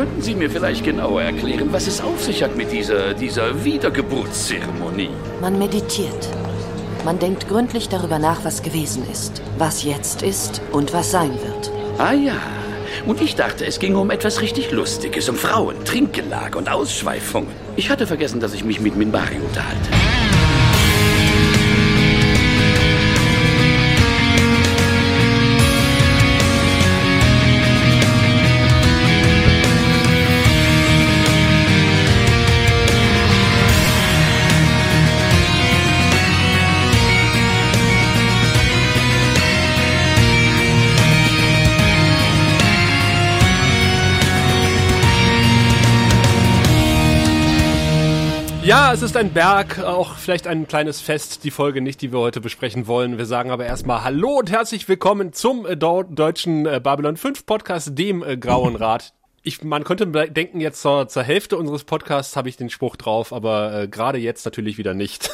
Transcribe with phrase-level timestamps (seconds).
[0.00, 5.10] Könnten Sie mir vielleicht genauer erklären, was es auf sich hat mit dieser, dieser Wiedergeburtszeremonie?
[5.42, 6.26] Man meditiert.
[7.04, 11.70] Man denkt gründlich darüber nach, was gewesen ist, was jetzt ist und was sein wird.
[11.98, 12.40] Ah ja.
[13.04, 17.50] Und ich dachte, es ging um etwas richtig Lustiges, um Frauen, Trinkgelage und Ausschweifungen.
[17.76, 20.09] Ich hatte vergessen, dass ich mich mit Minbari unterhalte.
[48.70, 52.20] Ja, es ist ein Berg, auch vielleicht ein kleines Fest, die Folge nicht, die wir
[52.20, 53.18] heute besprechen wollen.
[53.18, 57.98] Wir sagen aber erstmal Hallo und herzlich willkommen zum äh, deutschen äh, Babylon 5 Podcast,
[57.98, 62.50] dem äh, Grauen Rat, ich, man könnte denken, jetzt zur, zur Hälfte unseres Podcasts habe
[62.50, 65.30] ich den Spruch drauf, aber äh, gerade jetzt natürlich wieder nicht.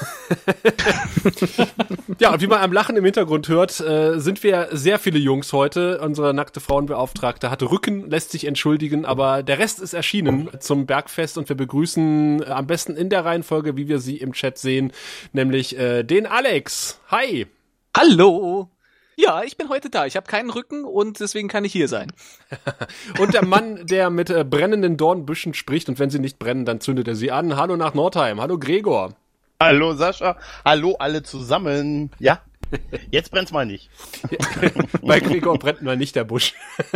[2.21, 5.53] ja, und wie man am Lachen im Hintergrund hört, äh, sind wir sehr viele Jungs
[5.53, 6.01] heute.
[6.01, 11.37] Unsere nackte Frauenbeauftragte hatte Rücken, lässt sich entschuldigen, aber der Rest ist erschienen zum Bergfest
[11.37, 14.93] und wir begrüßen äh, am besten in der Reihenfolge, wie wir sie im Chat sehen,
[15.33, 17.01] nämlich äh, den Alex.
[17.11, 17.49] Hi.
[17.97, 18.71] Hallo.
[19.19, 20.05] Ja, ich bin heute da.
[20.05, 22.13] Ich habe keinen Rücken und deswegen kann ich hier sein.
[23.19, 26.81] und der Mann, der mit äh, brennenden Dornbüschen spricht und wenn sie nicht brennen, dann
[26.81, 27.57] zündet er sie an.
[27.57, 28.43] Hallo nach Nordheim.
[28.43, 29.15] Hallo Gregor.
[29.59, 30.37] Hallo Sascha.
[30.67, 32.11] Hallo alle zusammen.
[32.19, 32.43] Ja,
[33.11, 33.91] Jetzt brennt's mal nicht.
[35.03, 36.55] Bei Gregor brennt mal nicht der Busch.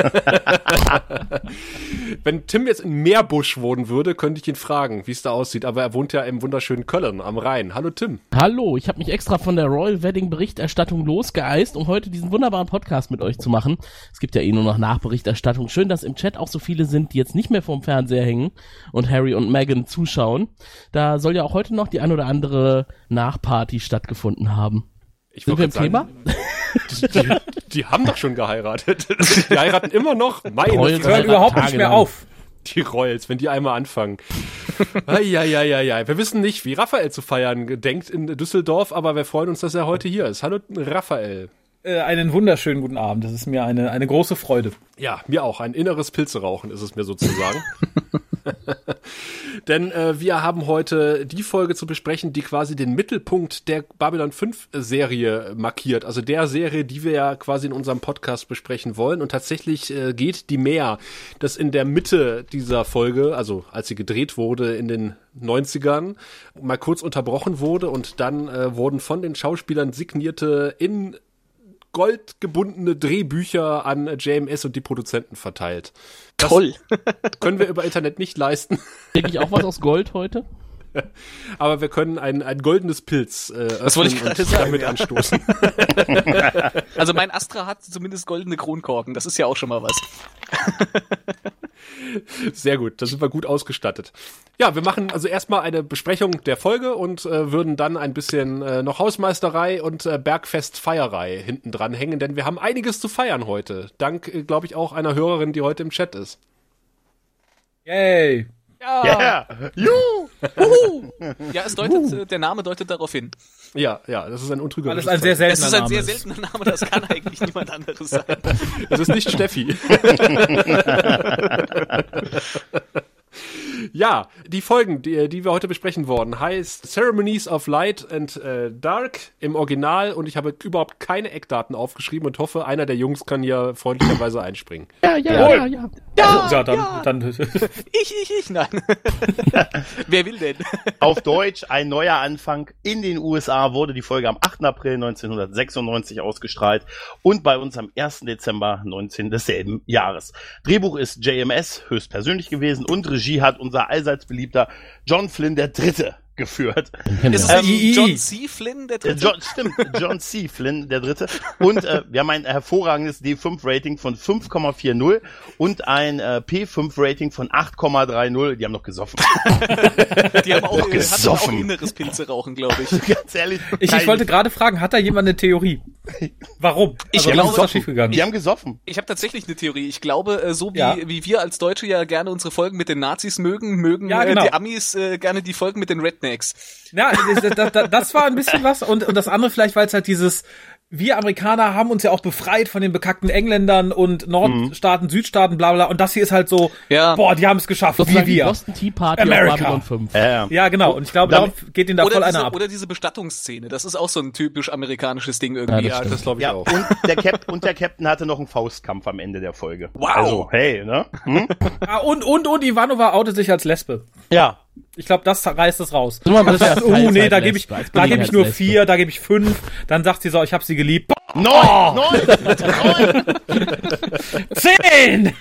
[2.25, 5.65] Wenn Tim jetzt in Meerbusch wohnen würde, könnte ich ihn fragen, wie es da aussieht.
[5.65, 7.75] Aber er wohnt ja im wunderschönen Köln am Rhein.
[7.75, 8.21] Hallo Tim.
[8.35, 12.67] Hallo, ich habe mich extra von der Royal Wedding Berichterstattung losgeeist, um heute diesen wunderbaren
[12.67, 13.79] Podcast mit euch zu machen.
[14.13, 15.69] Es gibt ja eh nur noch Nachberichterstattung.
[15.69, 18.51] Schön, dass im Chat auch so viele sind, die jetzt nicht mehr vorm Fernseher hängen
[18.93, 20.49] und Harry und Meghan zuschauen.
[20.93, 24.90] Da soll ja auch heute noch die ein oder andere Nachparty stattgefunden haben.
[25.33, 26.09] Ich Sind wir im sagen, Thema?
[26.91, 27.37] Die, die,
[27.73, 29.09] die, haben doch schon geheiratet.
[29.51, 30.43] Die heiraten immer noch.
[30.45, 32.27] Meine Royals hören überhaupt nicht mehr auf.
[32.67, 34.19] Die Royals, wenn die einmal anfangen.
[35.07, 36.07] ja, ja, ja, ja.
[36.07, 39.75] Wir wissen nicht, wie Raphael zu feiern denkt in Düsseldorf, aber wir freuen uns, dass
[39.75, 40.43] er heute hier ist.
[40.43, 41.49] Hallo, Raphael.
[41.83, 43.25] Äh, einen wunderschönen guten Abend.
[43.25, 44.73] Das ist mir eine, eine große Freude.
[44.99, 45.61] Ja, mir auch.
[45.61, 47.63] Ein inneres Pilzerauchen ist es mir sozusagen.
[49.69, 54.33] Denn äh, wir haben heute die Folge zu besprechen, die quasi den Mittelpunkt der Babylon
[54.33, 56.05] 5 Serie markiert.
[56.05, 59.23] Also der Serie, die wir ja quasi in unserem Podcast besprechen wollen.
[59.23, 60.99] Und tatsächlich äh, geht die mehr,
[61.39, 66.17] dass in der Mitte dieser Folge, also als sie gedreht wurde in den 90ern,
[66.61, 71.17] mal kurz unterbrochen wurde und dann äh, wurden von den Schauspielern signierte in
[71.93, 75.93] goldgebundene Drehbücher an JMS und die Produzenten verteilt.
[76.37, 76.75] Das Toll.
[77.41, 78.79] können wir über Internet nicht leisten.
[79.13, 80.45] Kriege ich auch was aus Gold heute?
[81.59, 84.89] Aber wir können ein, ein goldenes Pilz äh, das wollte ich gerade sagen, damit ja.
[84.89, 85.41] anstoßen.
[86.97, 89.97] Also mein Astra hat zumindest goldene Kronkorken, das ist ja auch schon mal was.
[92.53, 94.13] Sehr gut, da sind wir gut ausgestattet.
[94.59, 98.63] Ja, wir machen also erstmal eine Besprechung der Folge und äh, würden dann ein bisschen
[98.63, 103.47] äh, noch Hausmeisterei und äh, Bergfest-Feierei hinten dran hängen, denn wir haben einiges zu feiern
[103.47, 103.91] heute.
[103.99, 106.39] Dank, äh, glaube ich, auch einer Hörerin, die heute im Chat ist.
[107.85, 108.47] Yay!
[108.81, 109.05] Ja!
[109.05, 109.47] Yeah.
[109.77, 110.29] Juhu!
[111.53, 113.31] ja, es deutet, der Name deutet darauf hin.
[113.75, 115.83] Ja, ja, das ist ein untrügerisches Das ist ein sehr seltener Name.
[115.83, 118.25] Das ist ein sehr seltener Name, das kann eigentlich niemand anderes sein.
[118.89, 119.77] Das ist nicht Steffi.
[123.93, 128.71] Ja, die Folgen, die, die wir heute besprechen wollen, heißt Ceremonies of Light and äh,
[128.73, 133.27] Dark im Original und ich habe überhaupt keine Eckdaten aufgeschrieben und hoffe, einer der Jungs
[133.27, 134.89] kann hier freundlicherweise einspringen.
[135.03, 135.91] Ja, ja, ja, ja.
[136.19, 137.03] Ja, ja, ja, dann, ja.
[137.05, 137.23] dann.
[137.93, 138.69] ich, ich, ich, nein.
[140.07, 140.57] Wer will denn?
[141.01, 142.71] Auf Deutsch, ein neuer Anfang.
[142.83, 144.65] In den USA wurde die Folge am 8.
[144.65, 146.85] April 1996 ausgestrahlt
[147.23, 148.21] und bei uns am 1.
[148.21, 150.33] Dezember 19 desselben Jahres.
[150.65, 154.69] Drehbuch ist JMS höchstpersönlich gewesen und Regie hat unser allseits beliebter
[155.07, 156.91] John Flynn der Dritte geführt.
[157.23, 158.49] Ist es ähm, John C.
[158.49, 159.23] Flynn der Dritte?
[159.23, 160.49] John, stimmt, John C.
[160.49, 161.27] Flynn der Dritte.
[161.59, 165.21] Und äh, wir haben ein hervorragendes D5-Rating von 5,40
[165.59, 168.57] und ein äh, P5-Rating von 8,30.
[168.57, 169.21] Die haben noch gesoffen.
[170.45, 171.55] Die haben auch, gesoffen.
[171.57, 172.91] auch inneres Pilze rauchen, glaube ich.
[173.07, 173.61] Ganz ehrlich.
[173.79, 175.83] Ich, ich wollte gerade fragen, hat da jemand eine Theorie?
[176.59, 176.97] Warum?
[177.13, 178.13] Ich also, glaube, ist gegangen?
[178.13, 178.81] die haben gesoffen.
[178.85, 179.89] Ich habe tatsächlich eine Theorie.
[179.89, 180.97] Ich glaube, äh, so wie, ja.
[181.05, 184.43] wie wir als Deutsche ja gerne unsere Folgen mit den Nazis mögen, mögen ja, genau.
[184.43, 186.91] äh, die Amis äh, gerne die Folgen mit den Rednecks.
[186.93, 189.95] Ja, das, das, das war ein bisschen was und, und das andere vielleicht, weil es
[189.95, 190.43] halt dieses
[190.93, 195.11] wir Amerikaner haben uns ja auch befreit von den bekackten Engländern und Nordstaaten, mhm.
[195.11, 195.85] Südstaaten, bla bla.
[195.85, 197.15] Und das hier ist halt so, ja.
[197.15, 198.47] boah, die haben es geschafft, Sozusagen wie wir.
[198.47, 199.57] Boston Tea Party America.
[199.57, 200.15] Babylon 5.
[200.15, 200.93] Ja, ja, genau.
[200.93, 202.57] Und ich glaube, darauf geht ihnen da voll diese, einer ab.
[202.57, 205.87] Oder diese Bestattungsszene, das ist auch so ein typisch amerikanisches Ding irgendwie.
[205.87, 206.67] Ja, das, das glaube ich auch.
[206.67, 209.91] Und der, Cap und der Captain hatte noch einen Faustkampf am Ende der Folge.
[209.95, 210.11] Wow.
[210.17, 211.07] Also, hey, ne?
[211.23, 211.47] Hm?
[211.87, 214.07] ah, und, und, und Ivanova outet sich als Lesbe.
[214.33, 214.59] Ja.
[214.97, 216.21] Ich glaube, das reißt es raus.
[216.25, 219.61] Das, oh nee, da gebe ich, da gebe ich nur vier, da gebe ich fünf.
[219.87, 221.13] Dann sagt sie so, ich habe sie geliebt.
[221.35, 221.45] Neun!
[221.47, 221.95] Oh.
[221.95, 223.25] Neun!
[224.55, 225.33] Zehn!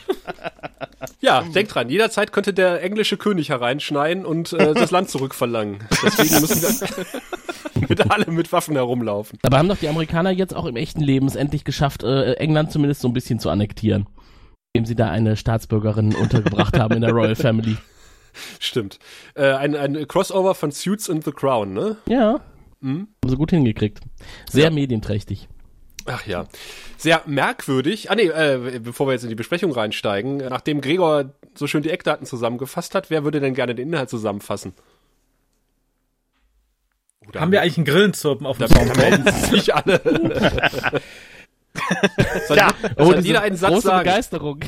[1.21, 5.79] Ja, denk dran, jederzeit könnte der englische König hereinschneien und äh, das Land zurückverlangen.
[6.03, 9.39] Deswegen müssen wir mit alle mit Waffen herumlaufen.
[9.43, 12.71] Aber haben doch die Amerikaner jetzt auch im echten Leben es endlich geschafft, äh, England
[12.71, 14.07] zumindest so ein bisschen zu annektieren.
[14.73, 17.77] Indem sie da eine Staatsbürgerin untergebracht haben in der Royal Family.
[18.59, 18.99] Stimmt.
[19.35, 21.97] Äh, ein, ein Crossover von Suits and the Crown, ne?
[22.07, 22.41] Ja.
[22.81, 23.07] Mhm.
[23.23, 23.99] Haben sie gut hingekriegt.
[24.49, 24.69] Sehr ja.
[24.69, 25.47] medienträchtig.
[26.05, 26.47] Ach ja.
[26.97, 28.09] Sehr merkwürdig.
[28.09, 31.89] Ah nee, äh, bevor wir jetzt in die Besprechung reinsteigen, nachdem Gregor so schön die
[31.89, 34.73] Eckdaten zusammengefasst hat, wer würde denn gerne den Inhalt zusammenfassen?
[37.27, 39.29] Oder haben wir eigentlich einen Grillenzirpen auf dem Sound?
[39.51, 40.01] sich alle.
[42.47, 42.73] soll, ja.
[42.97, 44.09] soll oh, jeder einen Satz große sagen?
[44.09, 44.59] Begeisterung.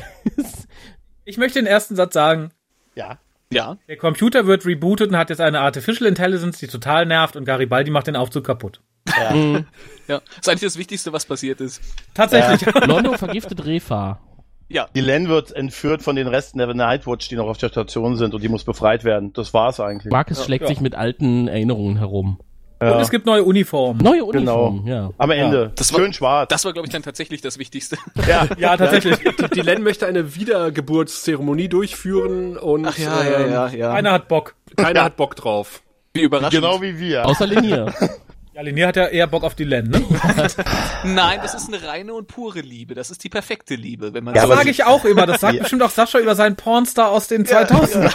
[1.26, 2.52] ich möchte den ersten Satz sagen.
[2.94, 3.18] Ja.
[3.52, 3.78] Ja.
[3.88, 7.92] Der Computer wird rebootet und hat jetzt eine Artificial Intelligence, die total nervt und Garibaldi
[7.92, 8.82] macht den Aufzug kaputt.
[9.08, 9.34] Ja.
[9.34, 9.66] Mhm.
[10.08, 10.20] ja.
[10.20, 11.82] Das ist eigentlich das Wichtigste, was passiert ist.
[12.14, 12.62] Tatsächlich.
[12.62, 12.86] Ja.
[12.86, 14.20] Londo vergiftet Refa.
[14.70, 14.88] Ja.
[14.96, 18.34] Die Len wird entführt von den Resten der Nightwatch, die noch auf der Station sind
[18.34, 19.34] und die muss befreit werden.
[19.34, 20.12] Das war's eigentlich.
[20.12, 20.46] Marcus ja.
[20.46, 22.40] schlägt sich mit alten Erinnerungen herum.
[22.82, 22.96] Ja.
[22.96, 24.02] Und es gibt neue Uniformen.
[24.04, 25.02] Neue Uniformen, genau.
[25.04, 25.10] ja.
[25.20, 25.62] Am Ende.
[25.62, 25.72] Ja.
[25.76, 26.50] Das war, Schön schwarz.
[26.50, 27.98] Das war, glaube ich, dann tatsächlich das Wichtigste.
[28.28, 29.18] Ja, ja tatsächlich.
[29.18, 33.94] die, die Len möchte eine Wiedergeburtszeremonie durchführen und Ach, ja, ähm, ja, ja, ja.
[33.94, 34.56] keiner hat Bock.
[34.76, 35.82] Keiner hat Bock drauf.
[36.14, 36.62] Wie überraschend.
[36.62, 37.26] Genau wie wir.
[37.26, 37.94] Außer Linier.
[38.54, 40.04] Ja, Linier hat ja eher Bock auf die Len, ne?
[41.06, 42.96] Nein, das ist eine reine und pure Liebe.
[42.96, 45.26] Das ist die perfekte Liebe, wenn man ja, Das sage ich auch immer.
[45.26, 45.62] Das sagt ja.
[45.62, 48.12] bestimmt auch Sascha über seinen Pornstar aus den 2000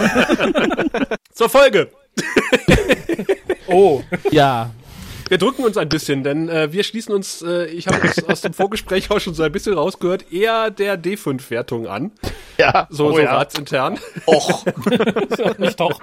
[1.33, 1.89] Zur Folge.
[3.67, 4.03] Oh.
[4.31, 4.71] Ja.
[5.29, 8.53] Wir drücken uns ein bisschen, denn äh, wir schließen uns, äh, ich habe aus dem
[8.53, 12.11] Vorgespräch auch schon so ein bisschen rausgehört, eher der D5-Wertung an.
[12.57, 12.87] Ja.
[12.89, 13.35] So, oh, so ja.
[13.35, 13.99] ratsintern.
[14.25, 14.65] Och.
[15.57, 15.99] Nicht doch.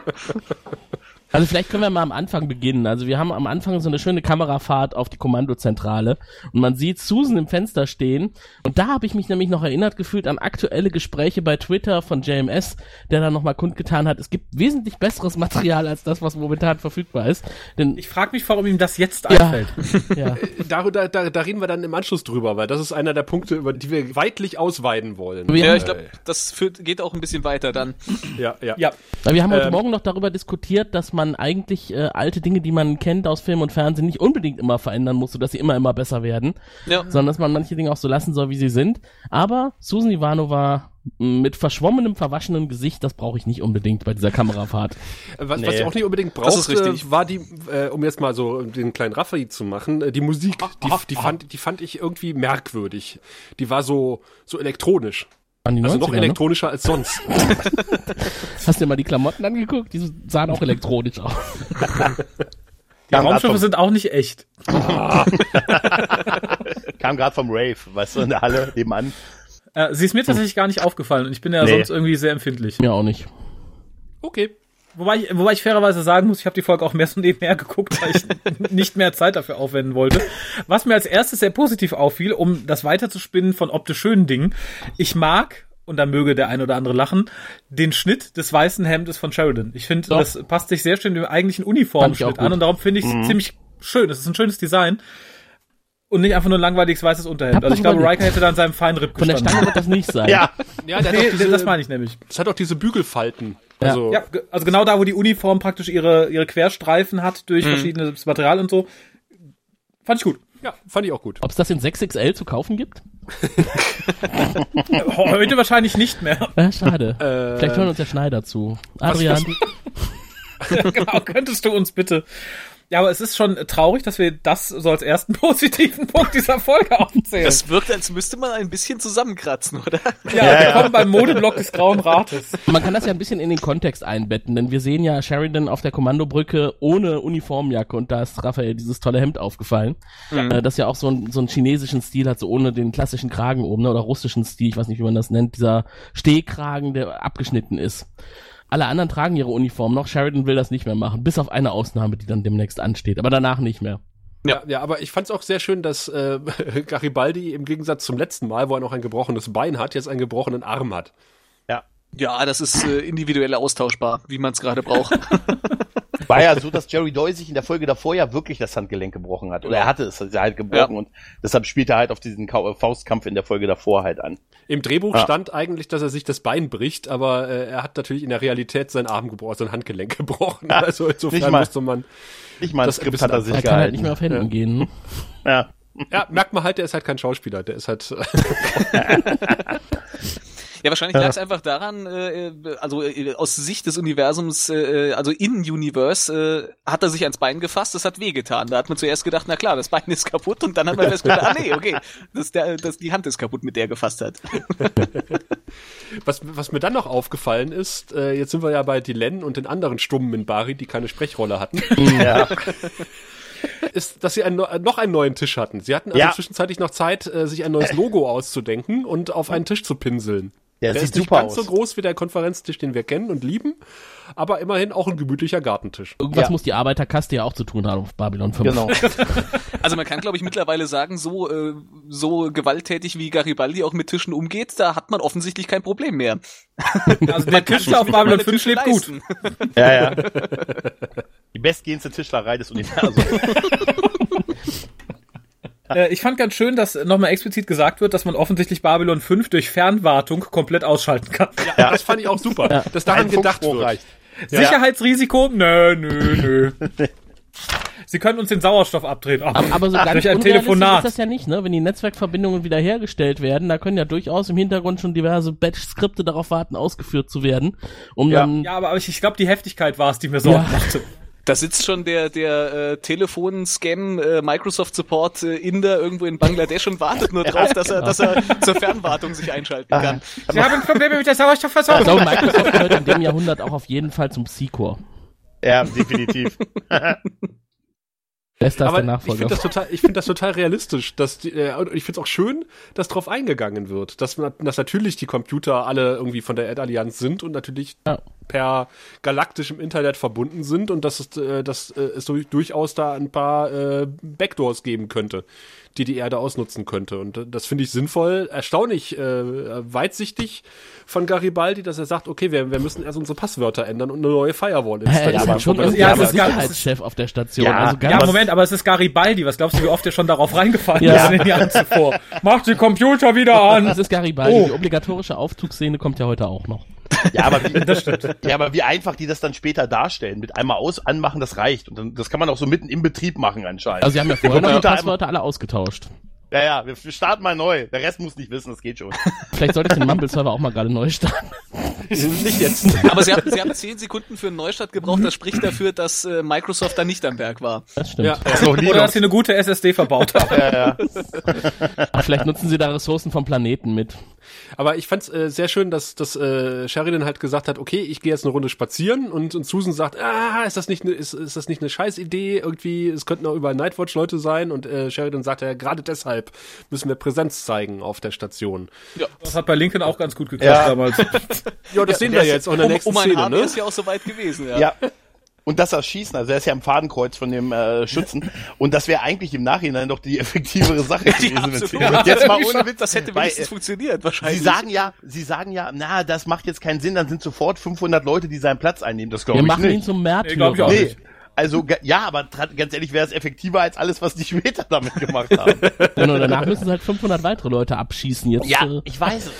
[1.35, 2.87] Also vielleicht können wir mal am Anfang beginnen.
[2.87, 6.17] Also wir haben am Anfang so eine schöne Kamerafahrt auf die Kommandozentrale
[6.53, 9.97] und man sieht Susan im Fenster stehen und da habe ich mich nämlich noch erinnert
[9.97, 12.77] gefühlt an aktuelle Gespräche bei Twitter von JMS,
[13.11, 17.27] der dann nochmal kundgetan hat, es gibt wesentlich besseres Material als das, was momentan verfügbar
[17.27, 17.45] ist.
[17.79, 19.67] Denn ich frage mich, warum ihm das jetzt einfällt.
[20.15, 20.37] Ja.
[20.69, 23.23] da, da, da, da reden wir dann im Anschluss drüber, weil das ist einer der
[23.23, 25.53] Punkte, über die wir weitlich ausweiten wollen.
[25.55, 27.95] Ja, ich glaube, das führt, geht auch ein bisschen weiter dann.
[28.39, 28.75] Ja, ja.
[28.77, 28.93] ja.
[29.25, 32.41] Weil wir haben heute ähm, Morgen noch darüber diskutiert, dass man man eigentlich äh, alte
[32.41, 35.59] Dinge, die man kennt aus Film und Fernsehen, nicht unbedingt immer verändern muss, sodass sie
[35.59, 36.55] immer, immer besser werden.
[36.87, 37.03] Ja.
[37.03, 39.01] Sondern dass man manche Dinge auch so lassen soll, wie sie sind.
[39.31, 44.97] Aber Susan Ivanova mit verschwommenem, verwaschenem Gesicht, das brauche ich nicht unbedingt bei dieser Kamerafahrt.
[45.39, 45.67] Was, nee.
[45.67, 49.13] was ich auch nicht unbedingt brauchte, war die, äh, um jetzt mal so den kleinen
[49.13, 53.21] Raffael zu machen, äh, die Musik, die, die, fand, die fand ich irgendwie merkwürdig.
[53.59, 55.27] Die war so, so elektronisch.
[55.67, 56.19] An die also noch ne?
[56.19, 56.73] elektronischer ne?
[56.73, 57.23] als sonst.
[58.67, 59.95] Hast du dir mal die Klamotten angeguckt?
[59.95, 61.33] Die sahen auch elektronisch aus.
[63.11, 64.47] Die Raumschiffe sind auch nicht echt.
[66.99, 69.15] Kam gerade vom Rave, weißt du, in der Halle nebenan.
[69.73, 71.71] Äh, sie ist mir tatsächlich gar nicht aufgefallen und ich bin ja nee.
[71.71, 72.79] sonst irgendwie sehr empfindlich.
[72.79, 73.27] Mir auch nicht.
[74.21, 74.57] Okay.
[74.97, 77.57] Wobei ich, wobei ich fairerweise sagen muss, ich habe die Folge auch mehr so nebenher
[77.57, 80.21] geguckt, weil ich nicht mehr Zeit dafür aufwenden wollte.
[80.67, 84.55] Was mir als erstes sehr positiv auffiel, um das weiterzuspinnen von optisch schönen Dingen.
[84.97, 87.31] Ich mag, und da möge der ein oder andere lachen,
[87.69, 89.73] den Schnitt des weißen Hemdes von Sheridan.
[89.75, 93.07] Ich finde, das passt sich sehr schön dem eigentlichen Uniformschnitt an und darum finde ich
[93.07, 93.25] es mhm.
[93.25, 94.09] ziemlich schön.
[94.11, 95.01] Es ist ein schönes Design.
[96.15, 97.65] Und nicht einfach nur ein langweiliges weißes Unterhemd.
[97.65, 100.13] Also ich glaube, Riker hätte dann seinem feinen Ripp Von der Stange wird das nicht
[100.13, 100.29] sein.
[100.29, 100.49] ja,
[100.87, 102.17] ja nee, diese, das meine ich nämlich.
[102.29, 103.57] Das hat auch diese Bügelfalten.
[103.81, 107.71] Also, ja, also genau da, wo die Uniform praktisch ihre, ihre Querstreifen hat durch mhm.
[107.71, 108.87] verschiedenes Material und so.
[110.05, 110.39] Fand ich gut.
[110.63, 111.41] Ja, fand ich auch gut.
[111.43, 113.03] Ob es das in 6XL zu kaufen gibt?
[115.17, 116.49] Heute wahrscheinlich nicht mehr.
[116.55, 117.17] Ja, schade.
[117.19, 118.79] Äh, Vielleicht hören uns der Schneider zu.
[119.01, 119.45] Adrian.
[120.93, 122.23] genau, könntest du uns bitte
[122.91, 126.61] ja, aber es ist schon traurig, dass wir das so als ersten positiven Punkt dieser
[126.61, 127.45] Folge aufzählen.
[127.45, 130.01] Das wirkt, als müsste man ein bisschen zusammenkratzen, oder?
[130.33, 132.53] Ja, ja wir kommen beim Modeblock des Grauen Rates.
[132.67, 135.69] Man kann das ja ein bisschen in den Kontext einbetten, denn wir sehen ja Sheridan
[135.69, 139.97] auf der Kommandobrücke ohne Uniformjacke und da ist Raphael dieses tolle Hemd aufgefallen.
[140.31, 140.51] Mhm.
[140.51, 143.31] Äh, das ja auch so, ein, so einen chinesischen Stil hat, so ohne den klassischen
[143.31, 146.95] Kragen oben, ne, oder russischen Stil, ich weiß nicht, wie man das nennt, dieser Stehkragen,
[146.95, 148.07] der abgeschnitten ist.
[148.75, 150.09] Alle anderen tragen ihre Uniform noch.
[150.09, 153.31] Sheridan will das nicht mehr machen, bis auf eine Ausnahme, die dann demnächst ansteht, aber
[153.31, 154.01] danach nicht mehr.
[154.45, 156.41] Ja, ja, aber ich fand es auch sehr schön, dass äh,
[156.87, 160.19] Garibaldi im Gegensatz zum letzten Mal, wo er noch ein gebrochenes Bein hat, jetzt einen
[160.19, 161.13] gebrochenen Arm hat.
[162.17, 162.45] Ja.
[162.45, 165.19] Das ist äh, individuell austauschbar, wie man es gerade braucht.
[166.29, 169.13] War ja so, dass Jerry Doy sich in der Folge davor ja wirklich das Handgelenk
[169.13, 169.67] gebrochen hat.
[169.67, 170.99] Oder er hatte es halt gebrochen ja.
[170.99, 171.09] und
[171.43, 174.39] deshalb spielt er halt auf diesen Faustkampf in der Folge davor halt an.
[174.69, 175.21] Im Drehbuch ja.
[175.21, 178.41] stand eigentlich, dass er sich das Bein bricht, aber äh, er hat natürlich in der
[178.41, 180.69] Realität seinen Arm gebrochen, sein Handgelenk gebrochen.
[180.71, 182.05] Ja, also insofern musste man.
[182.61, 184.79] Ich meine, das Skript hat er sich er kann halt nicht mehr auf Händen gehen.
[184.79, 184.89] Ne?
[185.45, 185.69] Ja.
[186.11, 188.13] Ja, merkt man halt, der ist halt kein Schauspieler, der ist halt.
[190.85, 195.31] Ja, wahrscheinlich lag es einfach daran, äh, also äh, aus Sicht des Universums, äh, also
[195.31, 198.69] in Universe, äh, hat er sich ans Bein gefasst, das hat wehgetan.
[198.69, 201.09] Da hat man zuerst gedacht, na klar, das Bein ist kaputt und dann hat man
[201.09, 201.97] festgestellt, ah nee, okay,
[202.35, 204.37] das, der, das, die Hand ist kaputt, mit der er gefasst hat.
[206.27, 209.57] was, was mir dann noch aufgefallen ist, äh, jetzt sind wir ja bei Dylan und
[209.57, 211.83] den anderen Stummen in Bari, die keine Sprechrolle hatten.
[212.15, 212.47] Ja.
[213.93, 215.81] ist, dass sie einen, noch einen neuen Tisch hatten.
[215.81, 216.33] Sie hatten also ja.
[216.33, 220.53] zwischenzeitlich noch Zeit, äh, sich ein neues Logo auszudenken und auf einen Tisch zu pinseln.
[220.85, 221.65] Der, der sieht ist nicht ganz aus.
[221.65, 223.75] so groß wie der Konferenztisch, den wir kennen und lieben,
[224.37, 226.15] aber immerhin auch ein gemütlicher Gartentisch.
[226.21, 226.51] Irgendwas ja.
[226.51, 228.69] muss die Arbeiterkaste ja auch zu tun haben auf Babylon 5.
[228.69, 228.91] Genau.
[229.83, 231.73] also man kann, glaube ich, mittlerweile sagen, so, äh,
[232.11, 236.39] so gewalttätig wie Garibaldi auch mit Tischen umgeht, da hat man offensichtlich kein Problem mehr.
[237.33, 239.11] Also der Tisch auf Babylon 5 schlägt gut.
[239.77, 240.15] Ja, ja.
[241.55, 243.25] Die bestgehendste Tischlerei des Universums.
[245.89, 249.49] Äh, ich fand ganz schön, dass nochmal explizit gesagt wird, dass man offensichtlich Babylon 5
[249.51, 251.49] durch Fernwartung komplett ausschalten kann.
[251.77, 252.85] Ja, das fand ich auch super, ja.
[252.93, 253.81] dass daran gedacht wird.
[253.81, 254.07] Reicht.
[254.49, 255.51] Sicherheitsrisiko?
[255.53, 256.73] Nö, nö, nö.
[258.07, 259.43] Sie können uns den Sauerstoff abdrehen.
[259.43, 260.99] Oh, aber, aber so ganz durch ein Telefonat.
[260.99, 261.65] ist das ja nicht, ne?
[261.65, 266.51] Wenn die Netzwerkverbindungen wiederhergestellt werden, da können ja durchaus im Hintergrund schon diverse Batch-Skripte darauf
[266.51, 267.77] warten, ausgeführt zu werden.
[268.15, 268.41] Um ja.
[268.41, 270.79] dann ja, aber ich, ich glaube, die Heftigkeit war es, die mir Sorgen ja.
[270.79, 271.01] machte.
[271.45, 276.87] Da sitzt schon der, der äh, Telefon-Scam äh, Microsoft Support äh, Inder irgendwo in Bangladesch
[276.87, 280.23] und wartet nur drauf, dass er, dass er zur Fernwartung sich einschalten kann.
[280.51, 282.01] Sie haben Probleme mit der Sauerstoffversorgung.
[282.01, 284.99] Ich glaube, Microsoft gehört in dem Jahrhundert auch auf jeden Fall zum C-Core.
[285.63, 286.57] Ja, definitiv.
[288.65, 289.35] Bester Aber der Nachfolger.
[289.35, 292.23] Ich finde das total, ich finde das total realistisch, dass die, äh, ich finde es
[292.23, 296.57] auch schön, dass drauf eingegangen wird, dass man, dass natürlich die Computer alle irgendwie von
[296.57, 298.19] der Ad-Allianz sind und natürlich ja.
[298.49, 298.89] per
[299.23, 303.73] galaktischem Internet verbunden sind und dass es, äh, dass äh, es durchaus da ein paar
[303.73, 305.45] äh, Backdoors geben könnte,
[305.97, 307.19] die die Erde ausnutzen könnte.
[307.19, 310.63] Und äh, das finde ich sinnvoll, erstaunlich äh, weitsichtig
[311.07, 314.29] von Garibaldi, dass er sagt, okay, wir, wir müssen erst unsere Passwörter ändern und eine
[314.29, 315.35] neue Firewall installieren.
[315.35, 317.67] Ja, aber schon also, ja, aber Sicherheitschef auf der Station.
[317.67, 319.45] Ja, also ja Moment, aber es ist Garibaldi.
[319.47, 321.27] Was glaubst du, wie oft er schon darauf reingefallen ja.
[321.27, 322.19] ist in den Jahren zuvor?
[322.43, 323.87] Mach die Computer wieder an!
[323.87, 324.57] Das ist Garibaldi.
[324.57, 324.67] Oh.
[324.67, 326.87] Die obligatorische Aufzugsszene kommt ja heute auch noch.
[327.33, 328.29] Ja, aber wie, das stimmt.
[328.45, 330.41] Ja, aber wie einfach die das dann später darstellen.
[330.41, 331.89] Mit einmal aus, anmachen, das reicht.
[331.89, 334.05] Und dann, das kann man auch so mitten im Betrieb machen anscheinend.
[334.05, 336.09] Also sie haben ja vorher noch die Passwörter alle ausgetauscht.
[336.55, 337.89] Ja, ja, wir starten mal neu.
[337.89, 339.13] Der Rest muss nicht wissen, das geht schon.
[339.55, 341.51] Vielleicht sollte ich den Mumble-Server auch mal gerade neu starten.
[342.11, 342.87] nicht jetzt.
[343.11, 345.25] Aber sie haben, sie haben zehn Sekunden für einen Neustart gebraucht.
[345.25, 347.83] Das spricht dafür, dass äh, Microsoft da nicht am Werk war.
[347.97, 348.27] Das stimmt.
[348.27, 348.39] Ja.
[348.45, 350.55] Das Oder dass sie eine gute SSD verbaut haben.
[350.57, 350.97] ja, ja.
[352.13, 354.15] Ach, vielleicht nutzen sie da Ressourcen vom Planeten mit.
[354.77, 358.21] Aber ich fand's äh, sehr schön, dass, dass äh, Sheridan halt gesagt hat, okay, ich
[358.21, 361.35] gehe jetzt eine Runde spazieren und, und Susan sagt, ah, ist das nicht eine, ist,
[361.35, 362.59] ist das nicht eine Scheißidee?
[362.59, 366.51] Irgendwie, es könnten auch überall Nightwatch-Leute sein und äh, Sheridan sagt ja, gerade deshalb
[366.91, 368.89] müssen wir Präsenz zeigen auf der Station.
[369.17, 370.89] Ja, das hat bei Lincoln auch ganz gut geklappt ja.
[370.89, 371.17] damals.
[371.93, 373.61] ja, das ja, sehen wir jetzt auch in der um, nächsten um Szene, ne?
[373.61, 374.79] ist ja auch so weit gewesen, ja.
[374.79, 374.95] ja.
[375.67, 378.51] Und das Erschießen, also er ist ja am Fadenkreuz von dem äh, Schützen.
[378.77, 381.99] Und das wäre eigentlich im Nachhinein doch die effektivere Sache gewesen.
[381.99, 384.59] Ja, jetzt mal ohne Witz, das hätte wenigstens weil, äh, funktioniert wahrscheinlich.
[384.59, 387.79] Sie sagen ja, sie sagen ja, na, das macht jetzt keinen Sinn, dann sind sofort
[387.79, 389.31] 500 Leute, die seinen Platz einnehmen.
[389.31, 389.77] Das glaube ich nicht.
[389.79, 390.89] Wir machen ihn zum Märtyrer.
[390.89, 391.17] Nee, nee.
[391.57, 395.57] Also ja, aber ganz ehrlich wäre es effektiver als alles, was die später damit gemacht
[395.57, 395.81] haben.
[396.15, 398.51] Genau, danach müssen sie halt 500 weitere Leute abschießen.
[398.51, 399.51] Jetzt, ja, äh, ich weiß.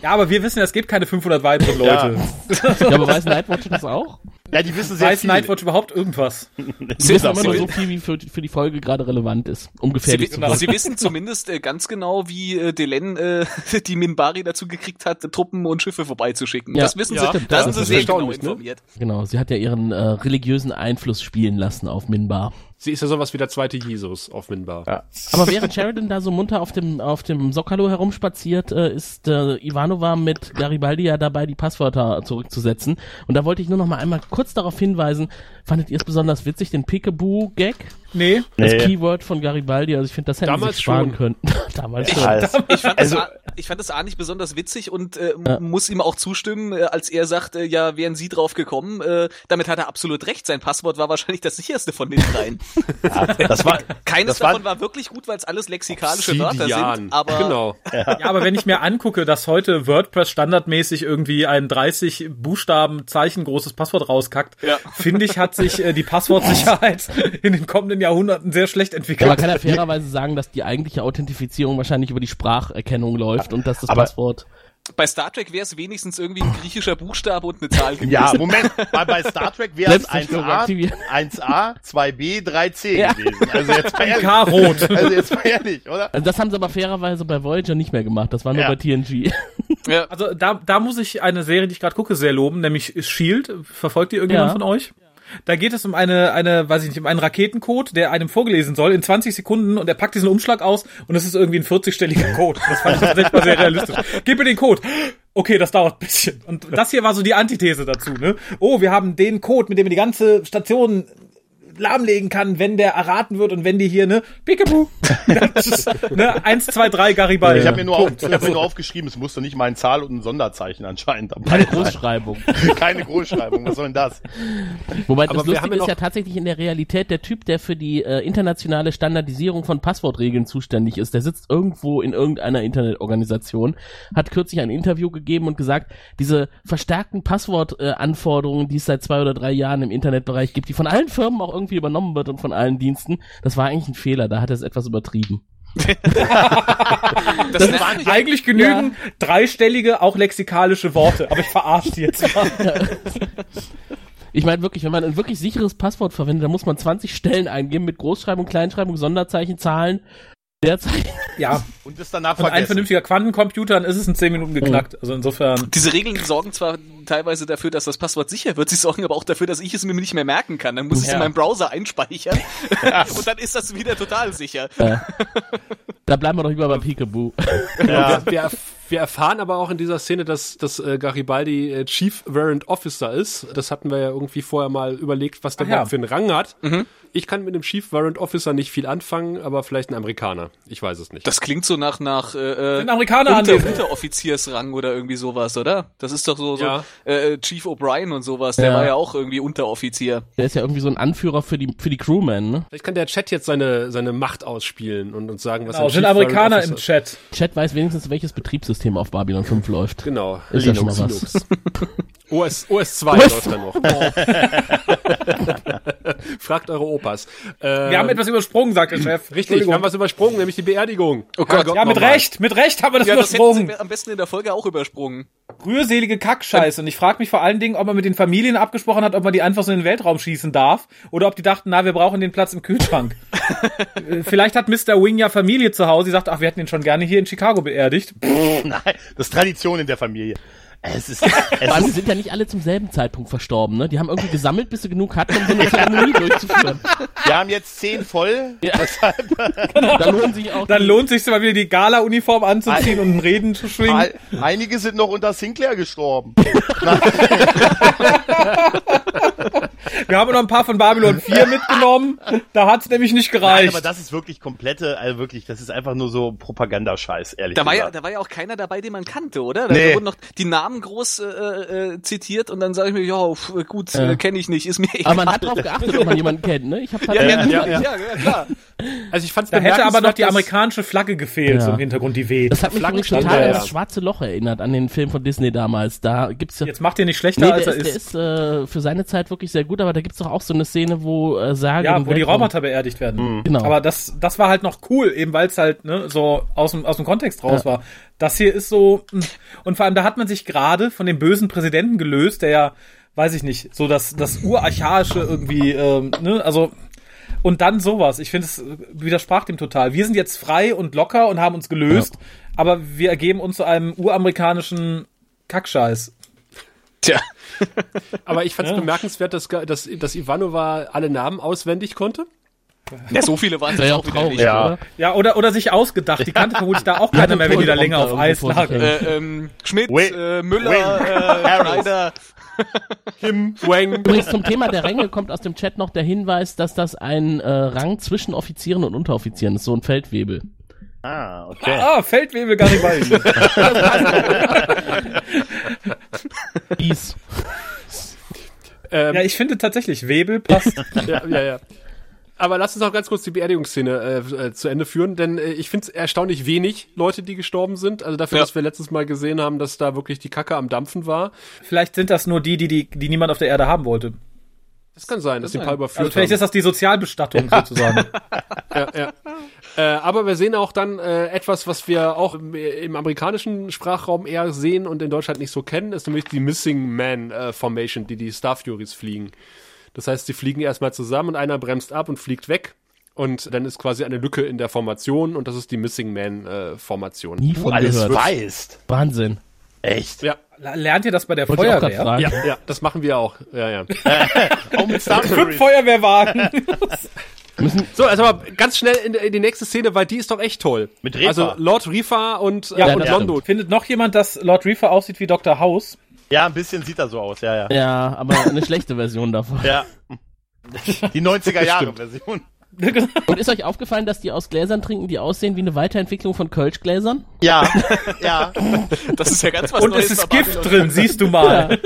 [0.00, 2.16] Ja, aber wir wissen, es gibt keine 500 weitere Leute.
[2.62, 4.20] Ja, ja aber weiß Nightwatch das auch?
[4.52, 5.28] Ja, die wissen sehr Weiß viel.
[5.28, 6.50] Nightwatch überhaupt irgendwas?
[6.98, 9.92] Sie wissen immer nur so viel, wie für, für die Folge gerade relevant ist, um
[9.92, 10.54] gefährlich Sie, zu.
[10.54, 13.44] Sie wissen zumindest äh, ganz genau, wie äh, Delen äh,
[13.86, 16.74] die Minbari dazu gekriegt hat, Truppen und Schiffe vorbeizuschicken.
[16.74, 16.84] Ja.
[16.84, 18.82] Das wissen ja, Sie, da sind Sie sehr genau informiert.
[18.94, 19.00] Ne?
[19.00, 22.52] Genau, sie hat ja ihren äh, religiösen Einfluss spielen lassen auf Minbar.
[22.80, 24.84] Sie ist ja sowas wie der zweite Jesus auf Minbar.
[24.86, 25.02] Ja.
[25.32, 29.56] Aber während Sheridan da so munter auf dem, auf dem Sokalo herumspaziert, äh, ist äh,
[29.56, 32.96] Ivanova mit Garibaldi ja dabei, die Passwörter zurückzusetzen.
[33.26, 35.28] Und da wollte ich nur noch mal einmal kurz darauf hinweisen,
[35.64, 37.74] fandet ihr es besonders witzig, den Peekaboo-Gag?
[38.12, 38.42] Nee.
[38.56, 38.78] Das Nee.
[38.78, 41.16] Keyword von Garibaldi, also ich finde, das hätten sie Damals sich sparen schon.
[41.16, 41.36] können.
[41.74, 42.24] Damals Ich, schon.
[42.24, 42.52] weiß.
[42.68, 45.60] Ich fand, Also- das, A- ich fand das A nicht besonders witzig und äh, Ja.
[45.60, 49.00] muss ihm auch zustimmen, äh, als er sagt, äh, ja, wären Sie drauf gekommen.
[49.00, 50.46] Äh, damit hat er absolut recht.
[50.46, 52.58] Sein Passwort war wahrscheinlich das sicherste von den dreien.
[53.48, 56.96] Das war, Keines Das war- davon war wirklich gut, weil es alles lexikalische Wörter Obsidian.
[56.96, 57.12] sind.
[57.12, 57.76] Aber genau.
[57.92, 63.44] Ja, aber wenn ich mir angucke, dass heute WordPress standardmäßig irgendwie ein 30 Buchstaben Zeichen
[63.44, 64.78] großes Passwort rauskackt, Ja.
[64.94, 67.08] finde ich, hat sich äh, die Passwortsicherheit
[67.42, 69.28] in den kommenden Jahrhunderten sehr schlecht Aber entwickelt.
[69.28, 73.66] man kann ja fairerweise sagen, dass die eigentliche Authentifizierung wahrscheinlich über die Spracherkennung läuft und
[73.66, 74.46] dass das Aber- Passwort.
[74.96, 78.10] bei Star Trek wäre es wenigstens irgendwie ein griechischer Buchstabe und eine Zahl gewesen.
[78.10, 80.98] ja, Moment, bei, bei Star Trek wäre es Selbstzerstörung 1A, aktivieren.
[81.12, 83.12] 1A, 2B, 3C Ja.
[83.12, 83.50] gewesen.
[83.52, 84.24] Also jetzt mal ehrlich.
[84.24, 84.90] K-Rot.
[84.90, 86.12] Also jetzt mal ehrlich, oder?
[86.14, 88.32] Also das haben sie aber fairerweise bei Voyager nicht mehr gemacht.
[88.32, 88.68] Das war nur Ja.
[88.68, 89.30] bei TNG.
[89.86, 90.04] Ja.
[90.06, 93.52] Also da, da muss ich eine Serie, die ich gerade gucke, sehr loben, nämlich Shield.
[93.64, 94.52] Verfolgt ihr irgendjemand Ja.
[94.52, 94.92] von euch?
[95.44, 98.74] Da geht es um eine, eine, weiß ich nicht, um einen Raketencode, der einem vorgelesen
[98.74, 101.64] soll in 20 Sekunden und er packt diesen Umschlag aus und es ist irgendwie ein
[101.64, 102.60] 40-stelliger Code.
[102.68, 103.96] Das fand ich tatsächlich mal sehr realistisch.
[104.24, 104.82] Gib mir den Code.
[105.34, 106.40] Okay, das dauert ein bisschen.
[106.46, 108.34] Und das hier war so die Antithese dazu, ne?
[108.58, 111.04] Oh, wir haben den Code, mit dem wir die ganze Station
[111.80, 114.88] lahmlegen kann, wenn der erraten wird und wenn die hier, ne, Peekaboo,
[116.14, 117.60] ne, 1, 2, 3, Garibaldi.
[117.60, 118.22] Ich habe mir, nur auf, Punkt.
[118.22, 121.32] ich hab mir nur aufgeschrieben, es musste nicht mal ein Zahl und ein Sonderzeichen anscheinend
[121.32, 121.66] dabei Keine.
[121.66, 122.36] Großschreibung.
[122.76, 124.22] Keine Großschreibung, was soll denn das?
[125.06, 127.76] Wobei Aber das haben Lustige ist ja tatsächlich in der Realität der Typ, der für
[127.76, 131.14] die äh, internationale Standardisierung von Passwortregeln zuständig ist.
[131.14, 133.76] Der sitzt irgendwo in irgendeiner Internetorganisation,
[134.14, 139.20] hat kürzlich ein Interview gegeben und gesagt, diese verstärkten Passwortanforderungen, äh, die es seit zwei
[139.20, 142.40] oder drei Jahren im Internetbereich gibt, die von allen Firmen auch irgendwie übernommen wird und
[142.40, 144.28] von allen Diensten, das war eigentlich ein Fehler.
[144.28, 145.42] Da hat er es etwas übertrieben.
[147.52, 152.50] Das, nervt mich Eigentlich genügen dreistellige, auch lexikalische Worte, aber ich verarsche die jetzt mal.
[154.32, 157.48] Ich meine wirklich, wenn man ein wirklich sicheres Passwort verwendet, dann muss man 20 Stellen
[157.48, 160.00] eingeben mit Großschreibung, Kleinschreibung, Sonderzeichen, Zahlen,
[160.64, 161.04] Leerzeichen.
[161.38, 162.66] Ja, Und das danach und ein vergessen.
[162.66, 165.00] vernünftiger Quantencomputer, dann ist es in 10 Minuten geknackt.
[165.00, 165.70] Also insofern.
[165.72, 169.22] Diese Regeln sorgen zwar teilweise dafür, dass das Passwort sicher wird, sie sorgen aber auch
[169.22, 170.74] dafür, dass ich es mir nicht mehr merken kann.
[170.74, 171.14] Dann muss ich es Ja.
[171.14, 172.40] in meinem Browser einspeichern
[173.16, 174.68] und dann ist das wieder total sicher.
[176.06, 177.32] Da bleiben wir doch lieber bei Peekaboo.
[177.86, 178.20] Ja.
[178.88, 182.22] Wir, erf- wir erfahren aber auch in dieser Szene, dass, dass äh, Garibaldi äh, Chief
[182.26, 183.46] Warrant Officer ist.
[183.54, 185.84] Das hatten wir ja irgendwie vorher mal überlegt, was der Ach ja.
[185.86, 186.56] für einen Rang hat.
[187.14, 190.50] Ich kann mit dem Chief Warrant Officer nicht viel anfangen, aber vielleicht ein Amerikaner.
[190.66, 191.26] Ich weiß es nicht.
[191.26, 193.54] Das klingt so nach nach äh, Sind Amerikaner unter?
[193.54, 195.90] Unteroffiziersrang oder irgendwie sowas, oder?
[195.98, 196.84] Das ist doch so, so Ja.
[197.04, 198.74] äh, Chief O'Brien und sowas, der Ja.
[198.74, 200.22] war ja auch irgendwie Unteroffizier.
[200.36, 202.64] Der ist ja irgendwie so ein Anführer für die, für die Crewmen, ne?
[202.68, 205.90] vielleicht kann der Chat jetzt seine, seine Macht ausspielen und uns sagen, was Genau, ein
[205.92, 207.16] sind Chief Warrant Amerikaner im Chat.
[207.32, 210.04] Chat weiß wenigstens, welches Betriebssystem auf Babylon 5 läuft.
[210.04, 210.40] Genau.
[210.50, 211.32] Ist ja schon mal was.
[212.30, 213.74] OS, OS 2 läuft da noch.
[216.38, 217.26] Fragt eure Opas.
[217.60, 219.34] Ähm, Wir haben etwas übersprungen, sagt der Chef.
[219.34, 221.24] Richtig, wir haben was übersprungen, nämlich die Beerdigung.
[221.38, 221.66] Oh Gott.
[221.74, 222.12] Ja, mit nochmal.
[222.12, 223.68] Recht, mit Recht haben wir das Ja, das übersprungen.
[223.68, 225.26] sie am besten in der Folge auch übersprungen.
[225.64, 226.80] Rührselige Kackscheiße.
[226.82, 229.24] Und ich frage mich vor allen Dingen, ob man mit den Familien abgesprochen hat, ob
[229.24, 230.88] man die einfach so in den Weltraum schießen darf.
[231.10, 233.16] Oder ob die dachten, na, wir brauchen den Platz im Kühlschrank.
[234.08, 235.02] Äh, Vielleicht hat Mr.
[235.02, 236.06] Wing ja Familie zu Hause.
[236.06, 238.12] Sie sagt, ach, wir hätten ihn schon gerne hier in Chicago beerdigt.
[238.22, 238.82] Nein,
[239.16, 240.34] das ist Tradition in der Familie.
[240.80, 241.32] Es ist, es
[241.86, 243.88] ist sind ja nicht alle zum selben Zeitpunkt verstorben, ne?
[243.88, 246.78] Die haben irgendwie gesammelt, bis sie genug hatten, um so eine Zeremonie durchzuführen.
[247.24, 248.54] wir haben jetzt zehn voll.
[248.62, 248.74] Ja.
[249.74, 253.20] Da lohnen sich auch Dann die- lohnt sich mal wieder die Gala-Uniform anzuziehen und ein
[253.20, 253.96] Reden zu schwingen.
[253.96, 256.34] Ein- Einige sind noch unter Sinclair gestorben.
[260.08, 262.20] Wir haben noch ein paar von Babylon 4 mitgenommen.
[262.52, 263.68] Da hat's nämlich nicht Nein, gereicht.
[263.74, 267.64] aber das ist wirklich komplette, also wirklich, das ist einfach nur so Propagandascheiß, ehrlich Da
[267.64, 267.94] war, ja, gesagt.
[267.96, 269.68] da war ja auch keiner dabei, den man kannte, oder?
[269.68, 269.94] Da Nee.
[269.94, 271.24] wurden noch die Namen groß äh,
[271.94, 274.78] äh, zitiert und dann sage ich mir, ja, pf, gut, äh, kenne ich nicht, ist
[274.78, 275.12] mir egal.
[275.12, 276.80] Aber man hat drauf geachtet, ob man jemanden kennt, ne?
[276.80, 277.96] Ich habe ja, ja, Ja, ja, ja.
[278.20, 278.46] klar.
[279.10, 281.60] Also ich fand's da hätte aber noch die amerikanische Flagge gefehlt, Ja.
[281.60, 282.52] so im Hintergrund, die weht.
[282.52, 283.54] Das hat mich übrigens Flaggenstand, total an ja.
[283.54, 286.00] das Schwarze Loch erinnert, an den Film von Disney damals.
[286.00, 286.66] Da gibt's ja.
[286.66, 288.14] Jetzt macht ihr nicht schlechter, Nee, als er ist, ist.
[288.14, 290.54] der ist äh, für seine Zeit wirklich sehr gut, aber da gibt's doch auch so
[290.54, 291.84] eine Szene, wo äh, Sagen.
[291.84, 293.42] Ja, im wo die Roboter beerdigt werden.
[293.44, 293.64] Genau.
[293.64, 296.84] Aber das, das war halt noch cool, eben weil es halt ne, so aus dem,
[296.86, 297.72] aus dem Kontext raus Ja.
[297.72, 297.82] war.
[298.18, 299.26] Das hier ist so, mh.
[299.64, 302.72] und vor allem da hat man sich gerade von dem bösen Präsidenten gelöst, der ja,
[303.14, 306.70] weiß ich nicht, so das, das urarchaische irgendwie, ähm, ne, also
[307.42, 308.18] und dann sowas.
[308.18, 308.62] Ich finde, es
[308.92, 309.92] widersprach dem total.
[309.92, 312.18] Wir sind jetzt frei und locker und haben uns gelöst,
[312.56, 315.06] aber wir ergeben uns zu einem uramerikanischen
[315.48, 316.14] Kackscheiß.
[317.00, 317.20] Tja.
[318.24, 318.76] Aber ich fand's Ja.
[318.78, 322.26] bemerkenswert, dass, dass, dass Ivanova alle Namen auswendig konnte.
[323.10, 324.40] Ja, so viele waren es ja auch traurig, nicht.
[324.40, 324.64] Ja.
[324.66, 324.78] oder?
[324.96, 326.26] Ja, oder, oder sich ausgedacht.
[326.26, 328.54] Die kannte vermutlich da auch keiner mehr, wenn die da länger auf Eis Irgendwo vor
[328.54, 328.68] lag.
[328.68, 329.06] sich hin.
[329.06, 331.72] Äh, ähm, Schmidt, äh, Müller, äh, Harris.
[331.74, 332.12] Schneider.
[333.20, 333.92] Kim Wang.
[333.92, 337.40] Übrigens zum Thema der Ränge kommt aus dem Chat noch der Hinweis, dass das ein
[337.40, 340.42] äh, Rang zwischen Offizieren und Unteroffizieren ist, so ein Feldwebel.
[341.02, 341.78] Ah, okay.
[341.80, 343.18] Ah, Feldwebel Garibaldi.
[346.78, 347.14] Dies.
[348.90, 350.72] Ähm, ja, ich finde tatsächlich, Webel passt.
[351.06, 351.58] ja, ja, ja.
[352.40, 355.52] Aber lass uns auch ganz kurz die Beerdigungsszene äh, äh, zu Ende führen, denn äh,
[355.52, 358.02] ich finde es erstaunlich wenig Leute, die gestorben sind.
[358.04, 358.44] Also dafür, Ja.
[358.44, 361.32] dass wir letztes Mal gesehen haben, dass da wirklich die Kacke am Dampfen war.
[361.62, 364.12] Vielleicht sind das nur die, die, die, die niemand auf der Erde haben wollte.
[364.94, 366.34] Das kann sein, dass die ein paar überführt Also vielleicht haben.
[366.36, 368.04] ist das die Sozialbestattung sozusagen.
[368.74, 369.12] ja, ja.
[369.78, 374.26] Äh, aber wir sehen auch dann äh, etwas, was wir auch im, im amerikanischen Sprachraum
[374.26, 378.04] eher sehen und in Deutschland nicht so kennen, ist nämlich die Missing Man äh, Formation,
[378.08, 379.30] die die Star Furies fliegen.
[379.94, 382.74] Das heißt, sie fliegen erstmal zusammen und einer bremst ab und fliegt weg.
[383.14, 386.44] Und dann ist quasi eine Lücke in der Formation und das ist die Missing Man
[386.46, 387.38] äh, Formation.
[387.38, 388.14] Nie von alles gehört.
[388.14, 388.80] weißt.
[388.88, 389.38] Wahnsinn.
[389.82, 390.24] Echt.
[390.24, 390.34] Ja,
[390.74, 392.18] Lernt ihr das bei der Wollte ich auch grad Feuerwehr?
[392.18, 393.36] ja, ja, das machen wir auch.
[393.52, 393.84] Ja, ja.
[395.22, 395.56] Fünf.
[395.56, 396.50] Feuerwehrwagen.
[397.94, 400.62] So, also aber ganz schnell in, in die nächste Szene, weil die ist doch echt
[400.62, 400.88] toll.
[401.02, 401.28] Mit Reefer.
[401.28, 403.40] Also Lord Reefer und, Ja, äh, und das Londo.
[403.40, 405.58] Findet noch jemand, dass Lord Reefer aussieht wie Dr.
[405.58, 405.98] House?
[406.30, 407.66] Ja, ein bisschen sieht er so aus, ja, ja.
[407.70, 409.60] Ja, aber eine schlechte Version davon.
[409.64, 409.84] Ja.
[411.14, 412.42] Die 90er Jahre Version.
[413.26, 416.48] Und ist euch aufgefallen, dass die aus Gläsern trinken, die aussehen wie eine Weiterentwicklung von
[416.50, 417.24] Kölschgläsern?
[417.42, 417.68] Ja,
[418.20, 418.52] ja.
[419.16, 420.72] Das ist ja ganz was Und Neues es ist Gift Babylon.
[420.82, 421.78] drin, siehst du mal.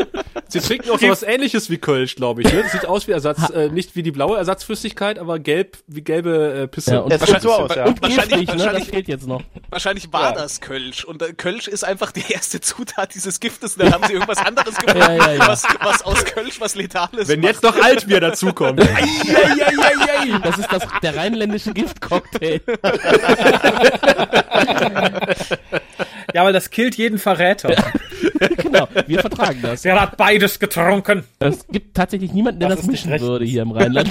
[0.48, 2.52] Sie trinken auch so was ähnliches wie Kölsch, glaube ich.
[2.52, 2.62] Ne?
[2.62, 6.62] Das sieht aus wie Ersatz, äh, nicht wie die blaue Ersatzflüssigkeit, aber gelb wie gelbe
[6.64, 6.92] äh, Pisse.
[6.94, 7.86] Ja, und- Das sieht so aus, ja.
[7.86, 8.54] Und Wahrscheinlich- giftig, ne?
[8.56, 9.42] Das wahrscheinlich- fehlt jetzt noch.
[9.70, 11.04] Wahrscheinlich war das Kölsch.
[11.04, 13.76] Und äh, Kölsch ist einfach die erste Zutat dieses Giftes.
[13.76, 15.48] Und dann haben sie irgendwas anderes gefunden, Ja, ja, ja.
[15.48, 17.52] Was, was aus Kölsch was Letales Wenn macht.
[17.52, 18.80] jetzt noch Altbier dazukommt.
[20.42, 22.60] Das ist das, der rheinländische Giftcocktail.
[26.34, 27.74] Ja, weil das killt jeden Verräter.
[28.56, 29.82] genau, wir vertragen das.
[29.82, 31.24] Der hat beides getrunken.
[31.38, 34.08] Es gibt tatsächlich niemanden, der Das das, mischen würde hier im Rheinland.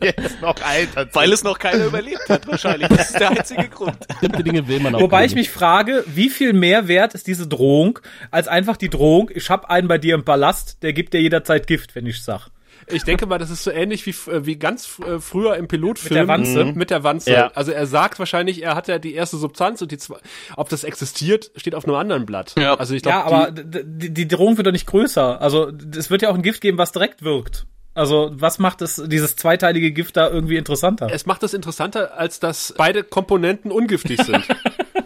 [0.00, 1.08] Jetzt noch alter.
[1.12, 2.88] Weil es noch keiner überlebt hat, wahrscheinlich.
[2.88, 3.96] Das ist der einzige Grund.
[4.06, 5.00] Bestimmte Dinge will man auch.
[5.00, 7.98] Wobei ich mich frage, wie viel mehr wert ist diese Drohung,
[8.30, 11.66] als einfach die Drohung, ich hab einen bei dir im Palast, der gibt dir jederzeit
[11.66, 12.48] Gift, wenn ich sag.
[12.92, 16.10] Ich denke mal, das ist so ähnlich wie, äh, wie ganz äh, früher im Pilotfilm.
[16.14, 16.64] Mit der Wanze?
[16.64, 16.74] Mhm.
[16.74, 17.32] Mit der Wanze.
[17.32, 17.50] Ja.
[17.54, 20.16] Also er sagt wahrscheinlich, er hat ja die erste Substanz und die zwei,
[20.56, 22.54] ob das existiert, steht auf einem anderen Blatt.
[22.58, 22.74] Ja.
[22.74, 25.40] Also ich glaube, Ja, aber d- d- die Drohung wird doch nicht größer.
[25.40, 27.66] Also es wird ja auch ein Gift geben, was direkt wirkt.
[27.94, 31.10] Also was macht es, dieses zweiteilige Gift da irgendwie interessanter?
[31.12, 34.42] es macht es interessanter, als dass beide Komponenten ungiftig sind.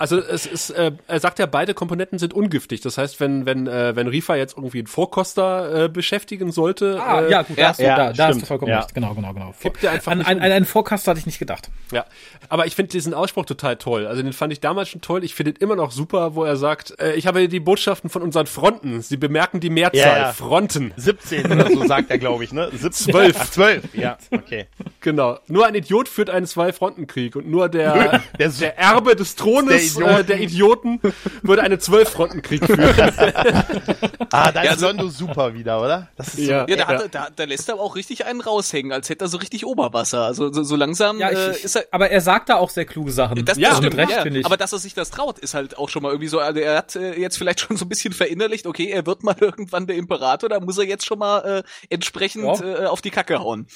[0.00, 2.80] Also es ist, äh, er sagt ja, beide Komponenten sind ungiftig.
[2.80, 7.20] Das heißt, wenn wenn äh, wenn Rifa jetzt irgendwie einen Vorkoster äh, beschäftigen sollte, Ah,
[7.20, 8.80] äh, ja, gut, da, ja, hast du, ja, da, da hast du vollkommen Ja.
[8.80, 8.94] recht.
[8.94, 9.54] Genau, genau, genau.
[9.62, 11.70] Gibt ja einfach an, nicht an, an einen Vorkast hatte ich nicht gedacht.
[11.92, 12.04] Ja,
[12.48, 14.06] aber ich finde diesen Ausspruch total toll.
[14.06, 15.22] Also den fand ich damals schon toll.
[15.22, 18.22] Ich finde ihn immer noch super, wo er sagt, äh, ich habe die Botschaften von
[18.22, 19.02] unseren Fronten.
[19.02, 20.00] Sie bemerken die Mehrzahl.
[20.00, 20.32] Ja, ja.
[20.32, 20.92] Fronten.
[20.96, 22.70] 17 oder so sagt er, glaube ich, ne?
[22.72, 23.12] 17.
[23.12, 23.36] Zwölf.
[23.38, 23.94] Ach, 12.
[23.94, 24.66] Ja, okay.
[25.00, 25.38] Genau.
[25.48, 30.20] Nur ein Idiot führt einen Zwei-Fronten-Krieg und nur der, Der- der Erbe des Thrones Idioten.
[30.20, 31.00] Äh, der Idioten
[31.42, 32.80] würde einen Zwölf-Fronten-Krieg führen.
[34.32, 36.08] Ah, da Ja, ist also- Londo super wieder, oder?
[36.16, 36.64] Das ist Ja.
[36.68, 39.24] Ja, da, hat, er- da, da lässt er aber auch richtig einen raushängen, als hätte
[39.24, 40.22] er so richtig Oberwasser.
[40.24, 41.84] Also so, so langsam Ja, ich, äh, ist er.
[41.90, 43.44] aber er sagt da auch sehr kluge Sachen.
[43.44, 44.22] Das, Ja, das stimmt, mit Recht, ja.
[44.22, 44.46] finde ich.
[44.46, 46.38] Aber dass er sich das traut, ist halt auch schon mal irgendwie so.
[46.38, 49.34] Also er hat äh, jetzt vielleicht schon so ein bisschen verinnerlicht, okay, er wird mal
[49.40, 52.84] irgendwann der Imperator, da muss er jetzt schon mal äh, entsprechend Ja.
[52.84, 53.66] äh, auf die Kacke hauen.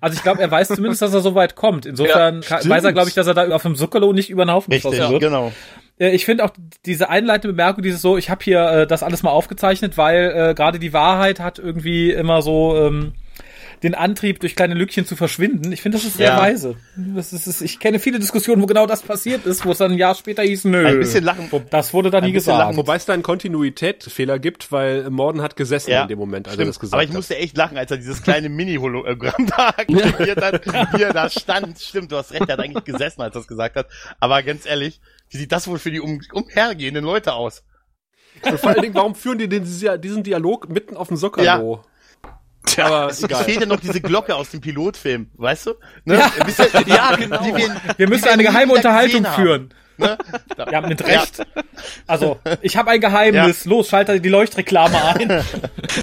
[0.00, 1.86] Also ich glaube, er weiß zumindest, dass er so weit kommt.
[1.86, 2.68] Insofern stimmt.
[2.68, 4.90] weiß er, glaube ich, dass er da auf dem Zuckerlo nicht über den Haufen Richtig,
[4.92, 5.22] geschossen wird.
[5.22, 5.52] genau.
[5.98, 6.50] Äh, Ich finde auch
[6.86, 10.54] diese einleitende Bemerkung, dieses so, ich habe hier äh, das alles mal aufgezeichnet, weil äh,
[10.54, 13.12] gerade die Wahrheit hat irgendwie immer so ähm,
[13.82, 15.70] den Antrieb, durch kleine Lückchen zu verschwinden.
[15.72, 16.38] Ich finde, das ist sehr Ja.
[16.40, 16.76] weise.
[16.96, 19.92] Das ist, ist, ich kenne viele Diskussionen, wo genau das passiert ist, wo es dann
[19.92, 20.86] ein Jahr später hieß, nö.
[20.86, 21.48] Ein bisschen lachen.
[21.70, 22.58] Das wurde da nie gesagt.
[22.58, 22.76] lachen.
[22.76, 26.54] Wobei es da einen Kontinuitätsfehler gibt, weil Morden hat gesessen Ja, in dem Moment, als
[26.54, 26.68] er Stimmt.
[26.70, 27.16] das gesagt Aber ich hat.
[27.16, 31.78] musste echt lachen, als er dieses kleine Mini-Hologramm da aktiviert hat, wie er da stand.
[31.80, 33.86] Stimmt, du hast recht, er hat eigentlich gesessen, als er das gesagt hat.
[34.20, 37.62] Aber ganz ehrlich, wie sieht das wohl für die um, umhergehenden Leute aus?
[38.42, 41.82] Und vor allen Dingen, warum führen die den, diesen Dialog mitten auf dem Sockerlo?
[42.74, 43.44] Tja, Aber Es egal.
[43.44, 45.74] fehlt ja noch diese Glocke aus dem Pilotfilm, weißt du?
[46.04, 46.16] Ne?
[46.18, 46.32] Ja,
[46.86, 47.42] Ja, genau.
[47.42, 49.74] Die wir, Wir müssen die eine geheime Unterhaltung führen.
[49.98, 50.16] Ne?
[50.70, 51.44] Ja, mit Recht.
[52.06, 53.64] Also, ich habe ein Geheimnis.
[53.64, 55.42] Los, schalte die Leuchtreklame ein.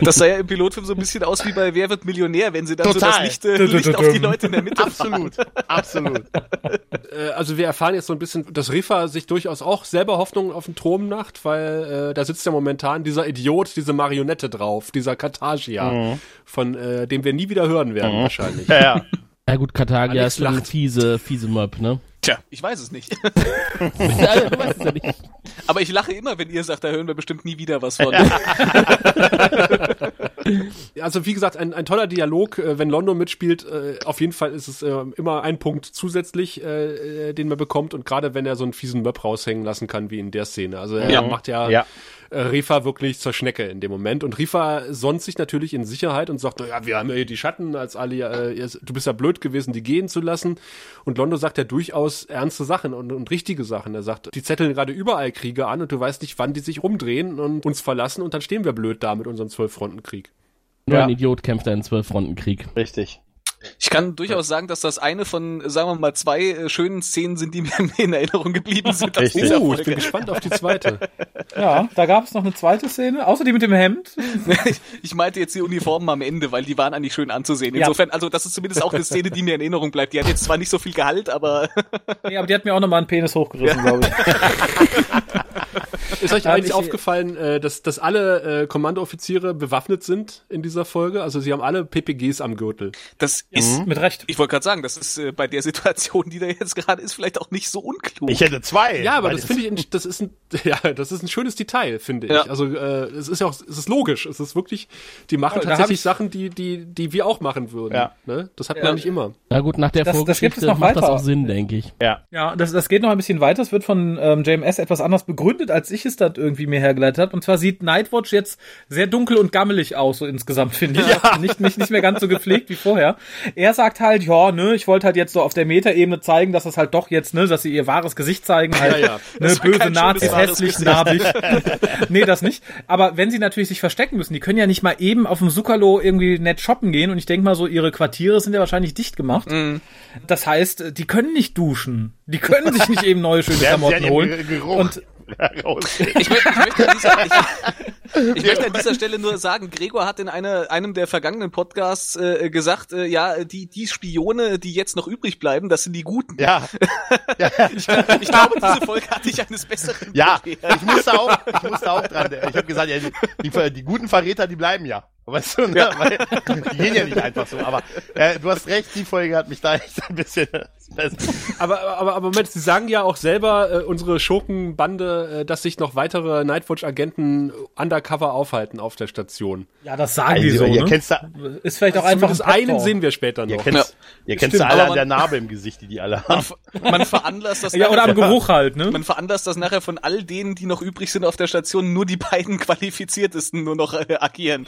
[0.01, 2.67] das sah ja im Pilotfilm so ein bisschen aus wie bei Wer wird Millionär, wenn
[2.67, 3.25] sie dann so das Total.
[3.25, 5.13] Licht, äh, Licht auf die Leute in der Mitte fahren.
[5.13, 5.33] Absolut,
[5.67, 6.23] absolut.
[7.11, 10.51] Äh, also wir erfahren jetzt so ein bisschen, dass Rifa sich durchaus auch selber Hoffnung
[10.51, 14.91] auf den Thron macht, weil äh, da sitzt ja momentan dieser Idiot, diese Marionette drauf,
[14.91, 18.67] dieser Kartagia, von äh, dem wir nie wieder hören werden wahrscheinlich.
[18.67, 19.05] Ja, ja.
[19.47, 20.67] Ja gut, Katagia ist lacht.
[20.67, 21.99] fiese, fiese Möb, ne?
[22.25, 23.13] Tja, ich weiß es nicht.
[23.13, 23.19] ja,
[24.49, 25.05] du weißt es ja nicht.
[25.67, 28.13] Aber ich lache immer, wenn ihr sagt, da hören wir bestimmt nie wieder was von.
[31.01, 33.65] Also wie gesagt, ein, ein toller Dialog, äh, wenn London mitspielt.
[33.65, 37.93] Äh, auf jeden Fall ist es äh, immer ein Punkt zusätzlich, den man bekommt.
[37.93, 40.79] Und gerade wenn er so einen fiesen Möb raushängen lassen kann, wie in der Szene.
[40.79, 41.21] Also er Ja.
[41.23, 41.85] macht ja, Ja.
[42.35, 44.21] Äh, Rifa wirklich zur Schnecke in dem Moment.
[44.25, 47.37] Und Rifa sonnt sich natürlich in Sicherheit und sagt, ja, wir haben ja hier die
[47.37, 50.57] Schatten, als Ali, äh, du bist ja blöd gewesen, die gehen zu lassen.
[51.05, 53.95] Und Londo sagt ja durchaus ernste Sachen und, und richtige Sachen.
[53.95, 56.83] Er sagt, die zetteln gerade überall Kriege an und du weißt nicht, wann die sich
[56.83, 60.29] rumdrehen und uns verlassen und dann stehen wir blöd da mit unserem Zwölf-Fronten-Krieg.
[60.87, 61.05] Nur Ja.
[61.05, 62.67] ein Idiot kämpft einen Zwölf-Fronten-Krieg.
[62.75, 63.21] Richtig.
[63.79, 67.37] Ich kann durchaus sagen, dass das eine von, sagen wir mal, zwei äh, schönen Szenen
[67.37, 69.51] sind, die mir in Erinnerung geblieben sind Richtig.
[69.55, 70.99] Oh, ich bin gespannt auf die zweite.
[71.55, 74.15] Ja, da gab es noch eine zweite Szene, außer die mit dem Hemd.
[75.03, 77.75] Ich meinte jetzt die Uniformen am Ende, weil die waren eigentlich schön anzusehen.
[77.75, 77.81] Ja.
[77.81, 80.13] Insofern, also das ist zumindest auch eine Szene, die mir in Erinnerung bleibt.
[80.13, 81.69] Die hat jetzt zwar nicht so viel Gehalt, aber
[82.27, 84.13] Nee, aber die hat mir auch nochmal einen Penis hochgerissen, glaube ich.
[86.21, 90.61] Ist euch Ja, eigentlich ich- aufgefallen, äh, dass, dass alle äh, Kommandooffiziere bewaffnet sind in
[90.61, 91.23] dieser Folge?
[91.23, 92.91] Also sie haben alle PPGs am Gürtel.
[93.17, 94.23] das ist, Mit Recht.
[94.27, 97.13] ich wollte gerade sagen, das ist äh, bei der Situation, die da jetzt gerade ist,
[97.13, 98.29] vielleicht auch nicht so unklug.
[98.29, 99.01] Ich hätte zwei.
[99.01, 100.29] Ja, aber das finde ich, ein- das ist ein,
[100.63, 102.33] ja, das ist ein schönes Detail, finde ich.
[102.33, 102.43] Ja.
[102.43, 104.25] Also äh, es ist ja auch, es ist logisch.
[104.25, 104.87] Es ist wirklich,
[105.31, 107.95] die machen hab tatsächlich ich- Sachen, die, die, die wir auch machen würden.
[107.95, 108.11] Ja.
[108.25, 108.49] Ne?
[108.55, 108.83] Das hat Ja.
[108.85, 109.33] man nicht immer.
[109.49, 111.13] Na gut, nach der Das- das es Vorgeschichte noch macht das weiter.
[111.13, 111.93] auch Sinn, denke ich.
[112.01, 112.23] Ja.
[112.31, 113.61] Ja, das, das geht noch ein bisschen weiter.
[113.61, 117.19] Es wird von ähm, JMS etwas anders begründet, als ich es dann irgendwie mir hergeleitet
[117.19, 117.33] habe.
[117.33, 121.39] Und zwar sieht Nightwatch jetzt sehr dunkel und gammelig aus, so insgesamt, finde ich.
[121.39, 123.17] Nicht, nicht, nicht mehr ganz so gepflegt wie vorher.
[123.55, 126.65] Er sagt halt, ja, ne, ich wollte halt jetzt so auf der Metaebene zeigen, dass
[126.65, 129.15] es halt doch jetzt, ne, dass sie ihr wahres Gesicht zeigen, halt, Ja, ja.
[129.39, 131.21] ne, Das böse Nazis, hässlich, narbig.
[132.09, 132.63] nee, das nicht.
[132.87, 135.49] Aber wenn sie natürlich sich verstecken müssen, die können ja nicht mal eben auf dem
[135.49, 137.11] Zuckerlo irgendwie nett shoppen gehen.
[137.11, 139.49] Und ich denke mal so, ihre Quartiere sind ja wahrscheinlich dicht gemacht.
[140.25, 142.13] Das heißt, die können nicht duschen.
[142.25, 144.45] Die können sich nicht eben neue schöne Klamotten holen.
[144.61, 145.01] Und
[145.63, 145.99] raus.
[145.99, 150.05] Ich, mö- ich, möchte an dieser, ich, ich möchte an dieser Stelle nur sagen, Gregor
[150.05, 154.73] hat in einer, einem der vergangenen Podcasts äh, gesagt, äh, ja, die, die Spione, die
[154.73, 156.37] jetzt noch übrig bleiben, das sind die Guten.
[156.39, 156.67] Ja.
[157.37, 157.51] ja.
[157.75, 157.85] Ich
[158.29, 162.31] glaube, diese Folge hatte ich eines Besseren Ja, ich musste auch, ich musste auch dran.
[162.31, 163.11] Ich habe gesagt, ja, die,
[163.49, 165.07] die, die guten Verräter, die bleiben ja.
[165.27, 165.89] Weißt du, ne?
[165.97, 166.17] Weil,
[166.73, 167.57] die gehen ja nicht einfach so.
[167.57, 167.81] Aber
[168.13, 170.47] äh, du hast recht, die Folge hat mich da echt ein bisschen.
[171.57, 175.79] Aber, aber, aber Moment, sie sagen ja auch selber, äh, unsere Schurkenbande, äh, dass sich
[175.79, 179.65] noch weitere Nightwatch-Agenten undercover aufhalten auf der Station.
[179.83, 180.65] ja, das sagen die so.
[180.65, 180.89] ihr Ne?
[180.89, 181.27] kennst da,
[181.63, 183.63] Ist vielleicht auch einfach Zumindest ein einen sehen wir später ihr noch.
[183.63, 186.45] kennst, ihr kennst Stimmt, alle aber an der Narbe im Gesicht, die die alle haben.
[186.83, 188.91] Man veranlasst das Ja, oder am Geruch halt, ne?
[188.91, 192.05] man veranlasst das nachher von all denen, die noch übrig sind auf der Station, nur
[192.05, 194.67] die beiden qualifiziertesten nur noch äh, agieren.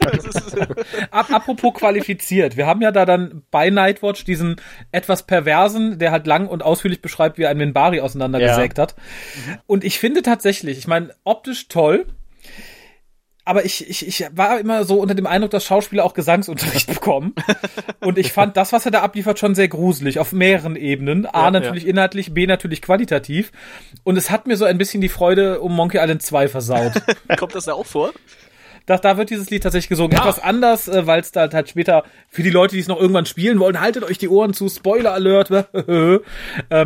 [1.10, 2.56] Apropos qualifiziert.
[2.56, 4.56] Wir haben ja da dann bei Nightwatch diesen
[4.92, 8.94] etwas perversen, der halt lang und ausführlich beschreibt, wie er einen Minbari auseinandergesägt hat.
[9.66, 12.06] Und ich finde tatsächlich, ich meine, optisch toll.
[13.46, 17.34] Aber ich, ich, ich war immer so unter dem Eindruck, dass Schauspieler auch Gesangsunterricht bekommen.
[18.00, 21.26] Und ich fand das, was er da abliefert, schon sehr gruselig auf mehreren Ebenen.
[21.26, 23.52] A, Ja, natürlich inhaltlich, B, natürlich qualitativ.
[24.02, 26.92] Und es hat mir so ein bisschen die Freude um Monkey Island 2 versaut.
[27.38, 28.12] kommt das da auch vor?
[28.86, 30.16] Da, da wird dieses Lied tatsächlich gesungen.
[30.16, 33.24] Etwas anders, äh, weil es da halt später für die Leute, die es noch irgendwann
[33.24, 35.50] spielen wollen, haltet euch die Ohren zu, Spoiler Alert.
[35.72, 36.20] ähm,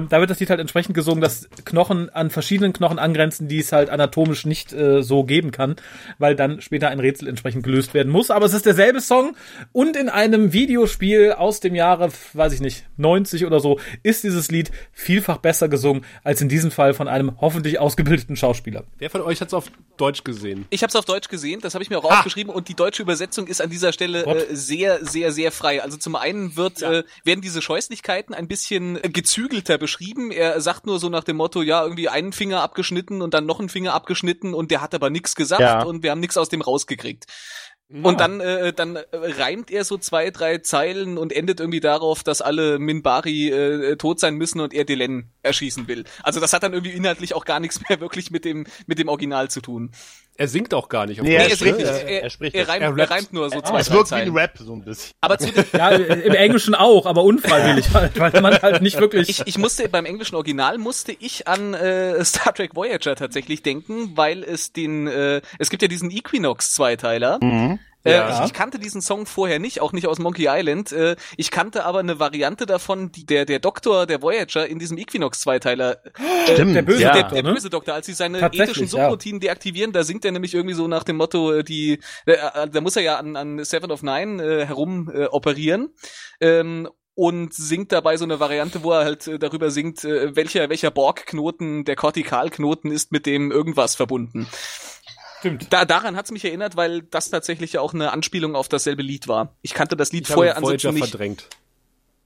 [0.09, 3.73] da wird das Lied halt entsprechend gesungen, dass Knochen an verschiedenen Knochen angrenzen, die es
[3.73, 5.77] halt anatomisch nicht äh, so geben kann,
[6.19, 8.31] weil dann später ein Rätsel entsprechend gelöst werden muss.
[8.31, 9.35] Aber es ist derselbe Song
[9.73, 14.51] und in einem Videospiel aus dem Jahre, weiß ich nicht, 90 oder so, ist dieses
[14.51, 18.85] Lied vielfach besser gesungen als in diesem Fall von einem hoffentlich ausgebildeten Schauspieler.
[18.99, 20.67] Wer von euch hat es auf Deutsch gesehen?
[20.71, 23.03] Ich habe es auf Deutsch gesehen, das habe ich mir auch aufgeschrieben und die deutsche
[23.03, 25.83] Übersetzung ist an dieser Stelle äh, sehr, sehr, sehr frei.
[25.83, 30.31] Also zum einen wird äh, werden diese Scheußlichkeiten ein bisschen äh, gezügelter beschrieben.
[30.31, 33.61] Er sagt nur so nach dem Motto, ja, irgendwie einen Finger abgeschnitten und dann noch
[33.61, 35.83] einen Finger abgeschnitten und der hat aber nichts gesagt Ja.
[35.83, 37.27] und wir haben nichts aus dem rausgekriegt.
[37.91, 42.23] Und dann, äh, dann äh, reimt er so zwei, drei Zeilen und endet irgendwie darauf,
[42.23, 46.05] dass alle Minbari äh, tot sein müssen und er Delenn erschießen will.
[46.23, 49.09] Also das hat dann irgendwie inhaltlich auch gar nichts mehr wirklich mit dem mit dem
[49.09, 49.93] Original zu tun.
[50.41, 51.21] Er singt auch gar nicht.
[51.21, 51.83] Nee, er er, spricht ne?
[51.83, 51.89] nicht.
[51.89, 53.11] er, er, Er spricht er, reimt, Er er, rappt.
[53.11, 54.31] reimt nur so zwei, Es wirkt wie ein.
[54.37, 55.13] Rap, so ein bisschen.
[55.21, 59.29] Aber zu Ja, im Englischen auch, aber unfreiwillig halt, weil man halt nicht wirklich.
[59.29, 64.13] ich, ich musste beim englischen Original musste ich an äh, Star Trek Voyager tatsächlich denken,
[64.17, 67.41] weil es den äh, es gibt ja diesen Equinox Zweiteiler.
[67.43, 68.41] Äh, Ja.
[68.41, 70.93] ich, ich kannte diesen Song vorher nicht, auch nicht aus Monkey Island.
[70.93, 74.99] Äh, ich kannte aber eine Variante davon, die der der Doktor der Voyager in diesem
[74.99, 75.99] Equinox Zweiteiler
[76.45, 77.13] Stimmt, der böse ja.
[77.13, 77.55] der, Doktor, der ne?
[77.55, 78.89] böse Doktor, als sie seine ethischen ja.
[78.89, 82.69] Subroutinen deaktivieren, da singt er nämlich irgendwie so nach dem Motto, äh, die, äh, äh,
[82.69, 85.91] da muss er ja an, an Seven of Nine äh, herum äh, operieren.
[86.41, 90.69] Ähm, und singt dabei so eine Variante, wo er halt äh, darüber singt, äh, welcher,
[90.69, 94.47] welcher Borg-Knoten, der Kortikalknoten ist mit dem irgendwas verbunden.
[95.41, 95.73] Stimmt.
[95.73, 99.29] Da, daran hat's mich erinnert, weil das tatsächlich ja auch eine Anspielung auf dasselbe Lied
[99.29, 99.55] war.
[99.63, 101.11] Ich kannte das Lied Ich vorher Voyager ansonsten nicht.
[101.11, 101.49] verdrängt.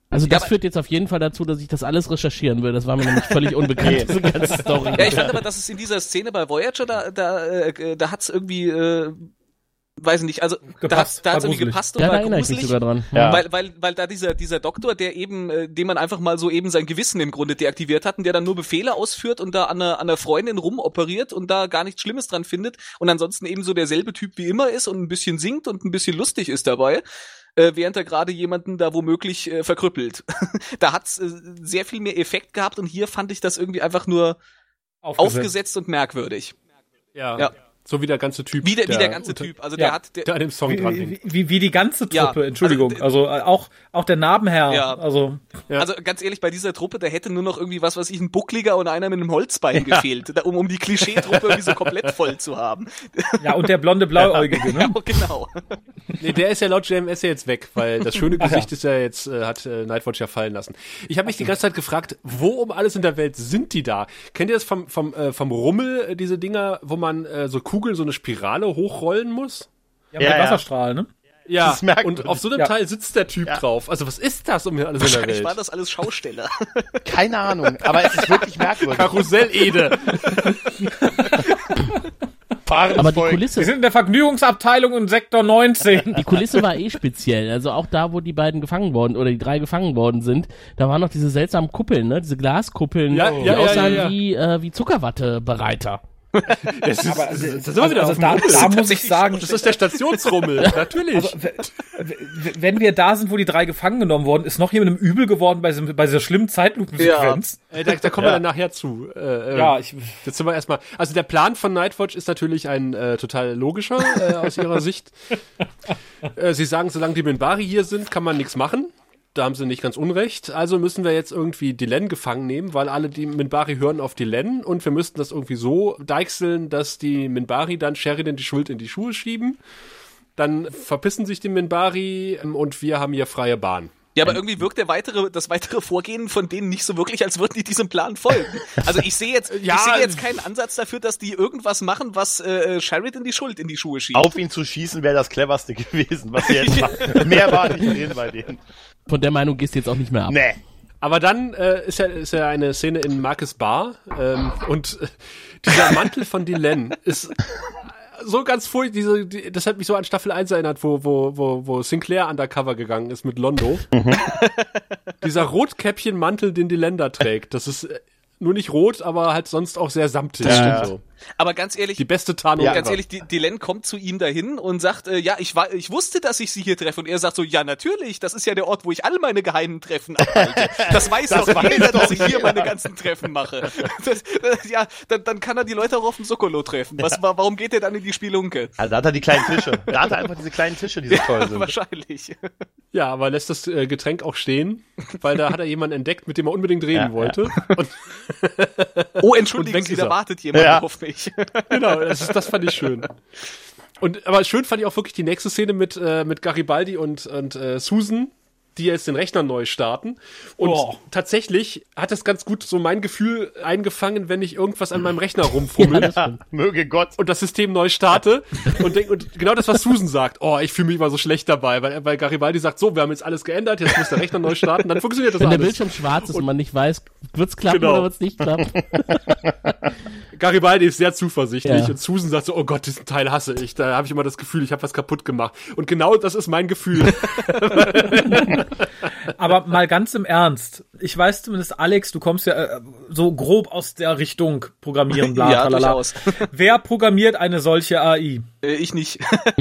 [0.09, 2.71] Also das Ja, führt jetzt auf jeden Fall dazu, dass ich das alles recherchieren will.
[2.71, 4.91] Das war mir nämlich völlig unbekannt, diese ganze Story.
[4.97, 8.11] Ja, ich fand aber, dass es in dieser Szene bei Voyager, da, da, äh, da
[8.11, 9.11] hat's irgendwie, äh,
[10.01, 11.73] weiß ich nicht, also da Gepasst, hat's, da hat's war irgendwie gruselig.
[11.73, 12.81] gepasst und ja, da war erinnere ich mich gruselig.
[12.81, 13.05] sogar dran.
[13.11, 13.31] Ja.
[13.31, 16.49] Weil, weil, weil da dieser, dieser Doktor, der eben, äh, dem man einfach mal so
[16.49, 19.65] eben sein Gewissen im Grunde deaktiviert hat und der dann nur Befehle ausführt und da
[19.65, 23.45] an einer, an einer Freundin rumoperiert und da gar nichts Schlimmes dran findet und ansonsten
[23.45, 26.49] eben so derselbe Typ wie immer ist und ein bisschen singt und ein bisschen lustig
[26.49, 27.03] ist dabei,
[27.55, 30.23] äh, während er gerade jemanden da womöglich äh, verkrüppelt.
[30.79, 31.29] da hat's äh,
[31.61, 34.37] sehr viel mehr Effekt gehabt und hier fand ich das irgendwie einfach nur
[35.01, 36.55] aufgesetzt und merkwürdig.
[37.13, 37.37] Ja.
[37.37, 37.51] Ja.
[37.85, 38.65] So wie der ganze Typ.
[38.65, 39.61] Wie der, wie der ganze Typ.
[39.61, 39.85] Also Ja.
[39.87, 41.19] der hat, der, Der an dem Song Wie, dranhängt.
[41.23, 42.93] wie, wie, wie die ganze Ja, Truppe, Entschuldigung.
[43.01, 44.71] also, Also, auch, auch der Narbenherr.
[44.73, 44.95] Ja.
[44.97, 45.79] Also, Ja.
[45.79, 48.31] Also ganz ehrlich, bei dieser Truppe, da hätte nur noch irgendwie was, was ich, ein
[48.31, 52.37] Buckliger und einer mit einem Holzbein gefehlt, um, um die Klischee-Truppe irgendwie so komplett voll
[52.37, 52.87] zu haben.
[53.43, 54.93] ja, und der blonde Blauäugige, Ja, ne?
[55.03, 55.47] genau.
[56.21, 58.97] Nee, der ist ja laut JMS ja jetzt weg, weil das schöne Gesicht ist ja
[58.97, 60.73] jetzt, äh, hat äh, Nightwatch ja fallen lassen.
[61.09, 63.83] Ich habe mich die ganze Zeit gefragt, wo um alles in der Welt sind die
[63.83, 64.07] da?
[64.33, 67.59] Kennt ihr das vom, vom, äh, vom Rummel, äh, diese Dinger, wo man äh, so
[67.73, 69.69] Kugeln, so eine Spirale hochrollen muss?
[70.11, 70.43] Ja, Ja, mit ja.
[70.43, 71.07] Wasserstrahl, ne?
[71.47, 72.67] Ja, und auf so einem Ja.
[72.67, 73.89] Teil sitzt der Typ drauf.
[73.89, 75.43] Also was ist das um alles in der Wahrscheinlich Welt?
[75.45, 76.47] waren das alles Schausteller.
[77.05, 78.97] Keine Ahnung, aber es ist wirklich merkwürdig.
[78.99, 79.97] Karussell-Ede.
[82.69, 83.15] Aber die Volk.
[83.31, 86.15] Wir Kulisse, sind in der Vergnügungsabteilung in Sektor 19.
[86.17, 87.51] die Kulisse war eh speziell.
[87.51, 90.89] Also auch da, wo die beiden gefangen worden oder die drei gefangen worden sind, da
[90.89, 92.21] waren noch diese seltsamen Kuppeln, ne?
[92.21, 94.09] Diese Glaskuppeln, Ja, die ja, ja, aussahen ja, ja.
[94.09, 96.01] wie äh, wie Zuckerwattebereiter.
[96.81, 99.37] Das ist, also, das ist immer wieder also auf dem da, da muss ich sagen,
[99.39, 101.15] Das ist der Stationsrummel, natürlich.
[101.15, 101.37] Also,
[102.59, 105.61] wenn wir da sind, wo die drei gefangen genommen wurden, ist noch jemandem übel geworden
[105.61, 107.59] bei, bei dieser schlimmen Zeitlupensequenz.
[107.71, 109.09] Äh, da, da kommen wir dann nachher zu.
[109.15, 110.79] Äh, äh, Ja, ich, Jetzt sind wir erstmal.
[110.97, 115.11] Also der Plan von Nightwatch ist natürlich ein äh, total logischer äh, aus ihrer Sicht.
[116.37, 118.87] Äh, sie sagen, solange die Minbari hier sind, kann man nichts machen.
[119.35, 120.51] Da haben sie nicht ganz unrecht.
[120.51, 124.63] Also müssen wir jetzt irgendwie Dylan gefangen nehmen, weil alle die Minbari hören auf Dylan
[124.63, 128.77] und wir müssten das irgendwie so deichseln, dass die Minbari dann Sheridan die Schuld in
[128.77, 129.57] die Schuhe schieben.
[130.35, 133.89] Dann verpissen sich die Minbari ähm, und wir haben hier freie Bahn.
[134.15, 137.39] Ja, aber irgendwie wirkt der weitere, das weitere Vorgehen von denen nicht so wirklich, als
[137.39, 138.45] würden die diesem Plan folgen.
[138.85, 139.73] Also ich sehe jetzt, Ja.
[139.75, 143.59] ich sehe jetzt keinen Ansatz dafür, dass die irgendwas machen, was äh, Sheridan die Schuld
[143.59, 144.19] in die Schuhe schiebt.
[144.19, 147.27] Auf ihn zu schießen wäre das cleverste gewesen, was sie jetzt machen.
[147.27, 148.59] Mehr war nicht drin bei denen.
[149.07, 150.31] Von der Meinung gehst du jetzt auch nicht mehr ab.
[150.31, 150.53] Nee.
[150.99, 155.07] Aber dann äh, ist, ja, ist ja eine Szene in Marcus Bar ähm, und äh,
[155.65, 157.29] dieser Mantel von Dylan ist
[158.25, 161.35] so ganz furchtbar, diese, die, das hat mich so an Staffel 1 erinnert, wo, wo,
[161.35, 163.77] wo, wo Sinclair undercover gegangen ist mit Londo.
[165.25, 167.99] dieser Rotkäppchenmantel, den Dylan da trägt, das ist äh,
[168.39, 170.45] nur nicht rot, aber halt sonst auch sehr samtig.
[170.45, 170.85] Ja.
[170.85, 171.01] So.
[171.37, 172.65] Aber ganz ehrlich, Die beste Tarnung.
[172.65, 172.91] ganz ever.
[172.91, 175.89] ehrlich, die, die Len kommt zu ihm dahin und sagt, äh, ja, ich war, ich
[175.89, 176.99] wusste, dass ich sie hier treffe.
[177.01, 179.41] Und er sagt so, ja, natürlich, das ist ja der Ort, wo ich all meine
[179.43, 180.69] geheimen Treffen abhalte.
[180.91, 183.71] Das weiß Das doch jeder, dass ich hier meine ganzen Treffen mache.
[184.05, 186.97] Das, das, ja, dann, dann kann er die Leute auch auf dem Sokolo treffen.
[187.01, 188.69] Was, wa- warum geht er dann in die Spielunke?
[188.77, 189.71] Also da hat er die kleinen Tische.
[189.85, 191.59] Da hat er einfach diese kleinen Tische, die so toll sind.
[191.59, 192.35] Wahrscheinlich.
[192.91, 194.83] Ja, aber lässt das äh, Getränk auch stehen,
[195.21, 197.43] weil da hat er jemanden entdeckt, mit dem er unbedingt reden Ja, wollte.
[197.75, 197.87] Und
[199.21, 200.79] Oh, entschuldigen Sie, da wartet jemand Ja.
[200.81, 201.12] auf mich.
[201.69, 203.05] Genau, das, ist, das fand ich schön.
[203.99, 207.25] Und aber schön fand ich auch wirklich die nächste Szene mit äh, mit Garibaldi und
[207.25, 208.31] und äh, Susan,
[208.77, 210.17] die jetzt den Rechner neu starten.
[210.57, 210.95] Und Oh.
[211.11, 215.43] tatsächlich hat es ganz gut so mein Gefühl eingefangen, wenn ich irgendwas an meinem Rechner
[215.43, 217.09] rumfummel Ja, möge Gott.
[217.17, 218.43] und das System neu starte
[218.83, 220.37] und denk, und genau das, was Susan sagt.
[220.41, 223.11] Oh, ich fühle mich immer so schlecht dabei, weil, weil Garibaldi sagt, so, wir haben
[223.11, 225.67] jetzt alles geändert, jetzt muss der Rechner neu starten, dann funktioniert das Wenn der alles.
[225.67, 227.03] Bildschirm schwarz ist und, man nicht weiß,
[227.35, 227.93] wird's klappen Genau.
[227.93, 228.67] oder wird's nicht klappen.
[230.39, 231.87] Garibaldi ist sehr zuversichtlich Ja.
[231.87, 233.75] und Susan sagt so, oh Gott, diesen Teil hasse ich.
[233.75, 235.53] Da habe ich immer das Gefühl, ich habe was kaputt gemacht.
[235.75, 237.13] Und genau das ist mein Gefühl.
[239.37, 240.83] aber mal ganz im Ernst.
[240.99, 245.51] Ich weiß zumindest, Alex, du kommst ja äh, so grob aus der Richtung Programmieren, bla,
[245.51, 245.87] Ja, tralala.
[245.87, 246.13] durchaus.
[246.51, 248.41] Wer programmiert eine solche AI?
[248.61, 249.19] Äh, ich nicht.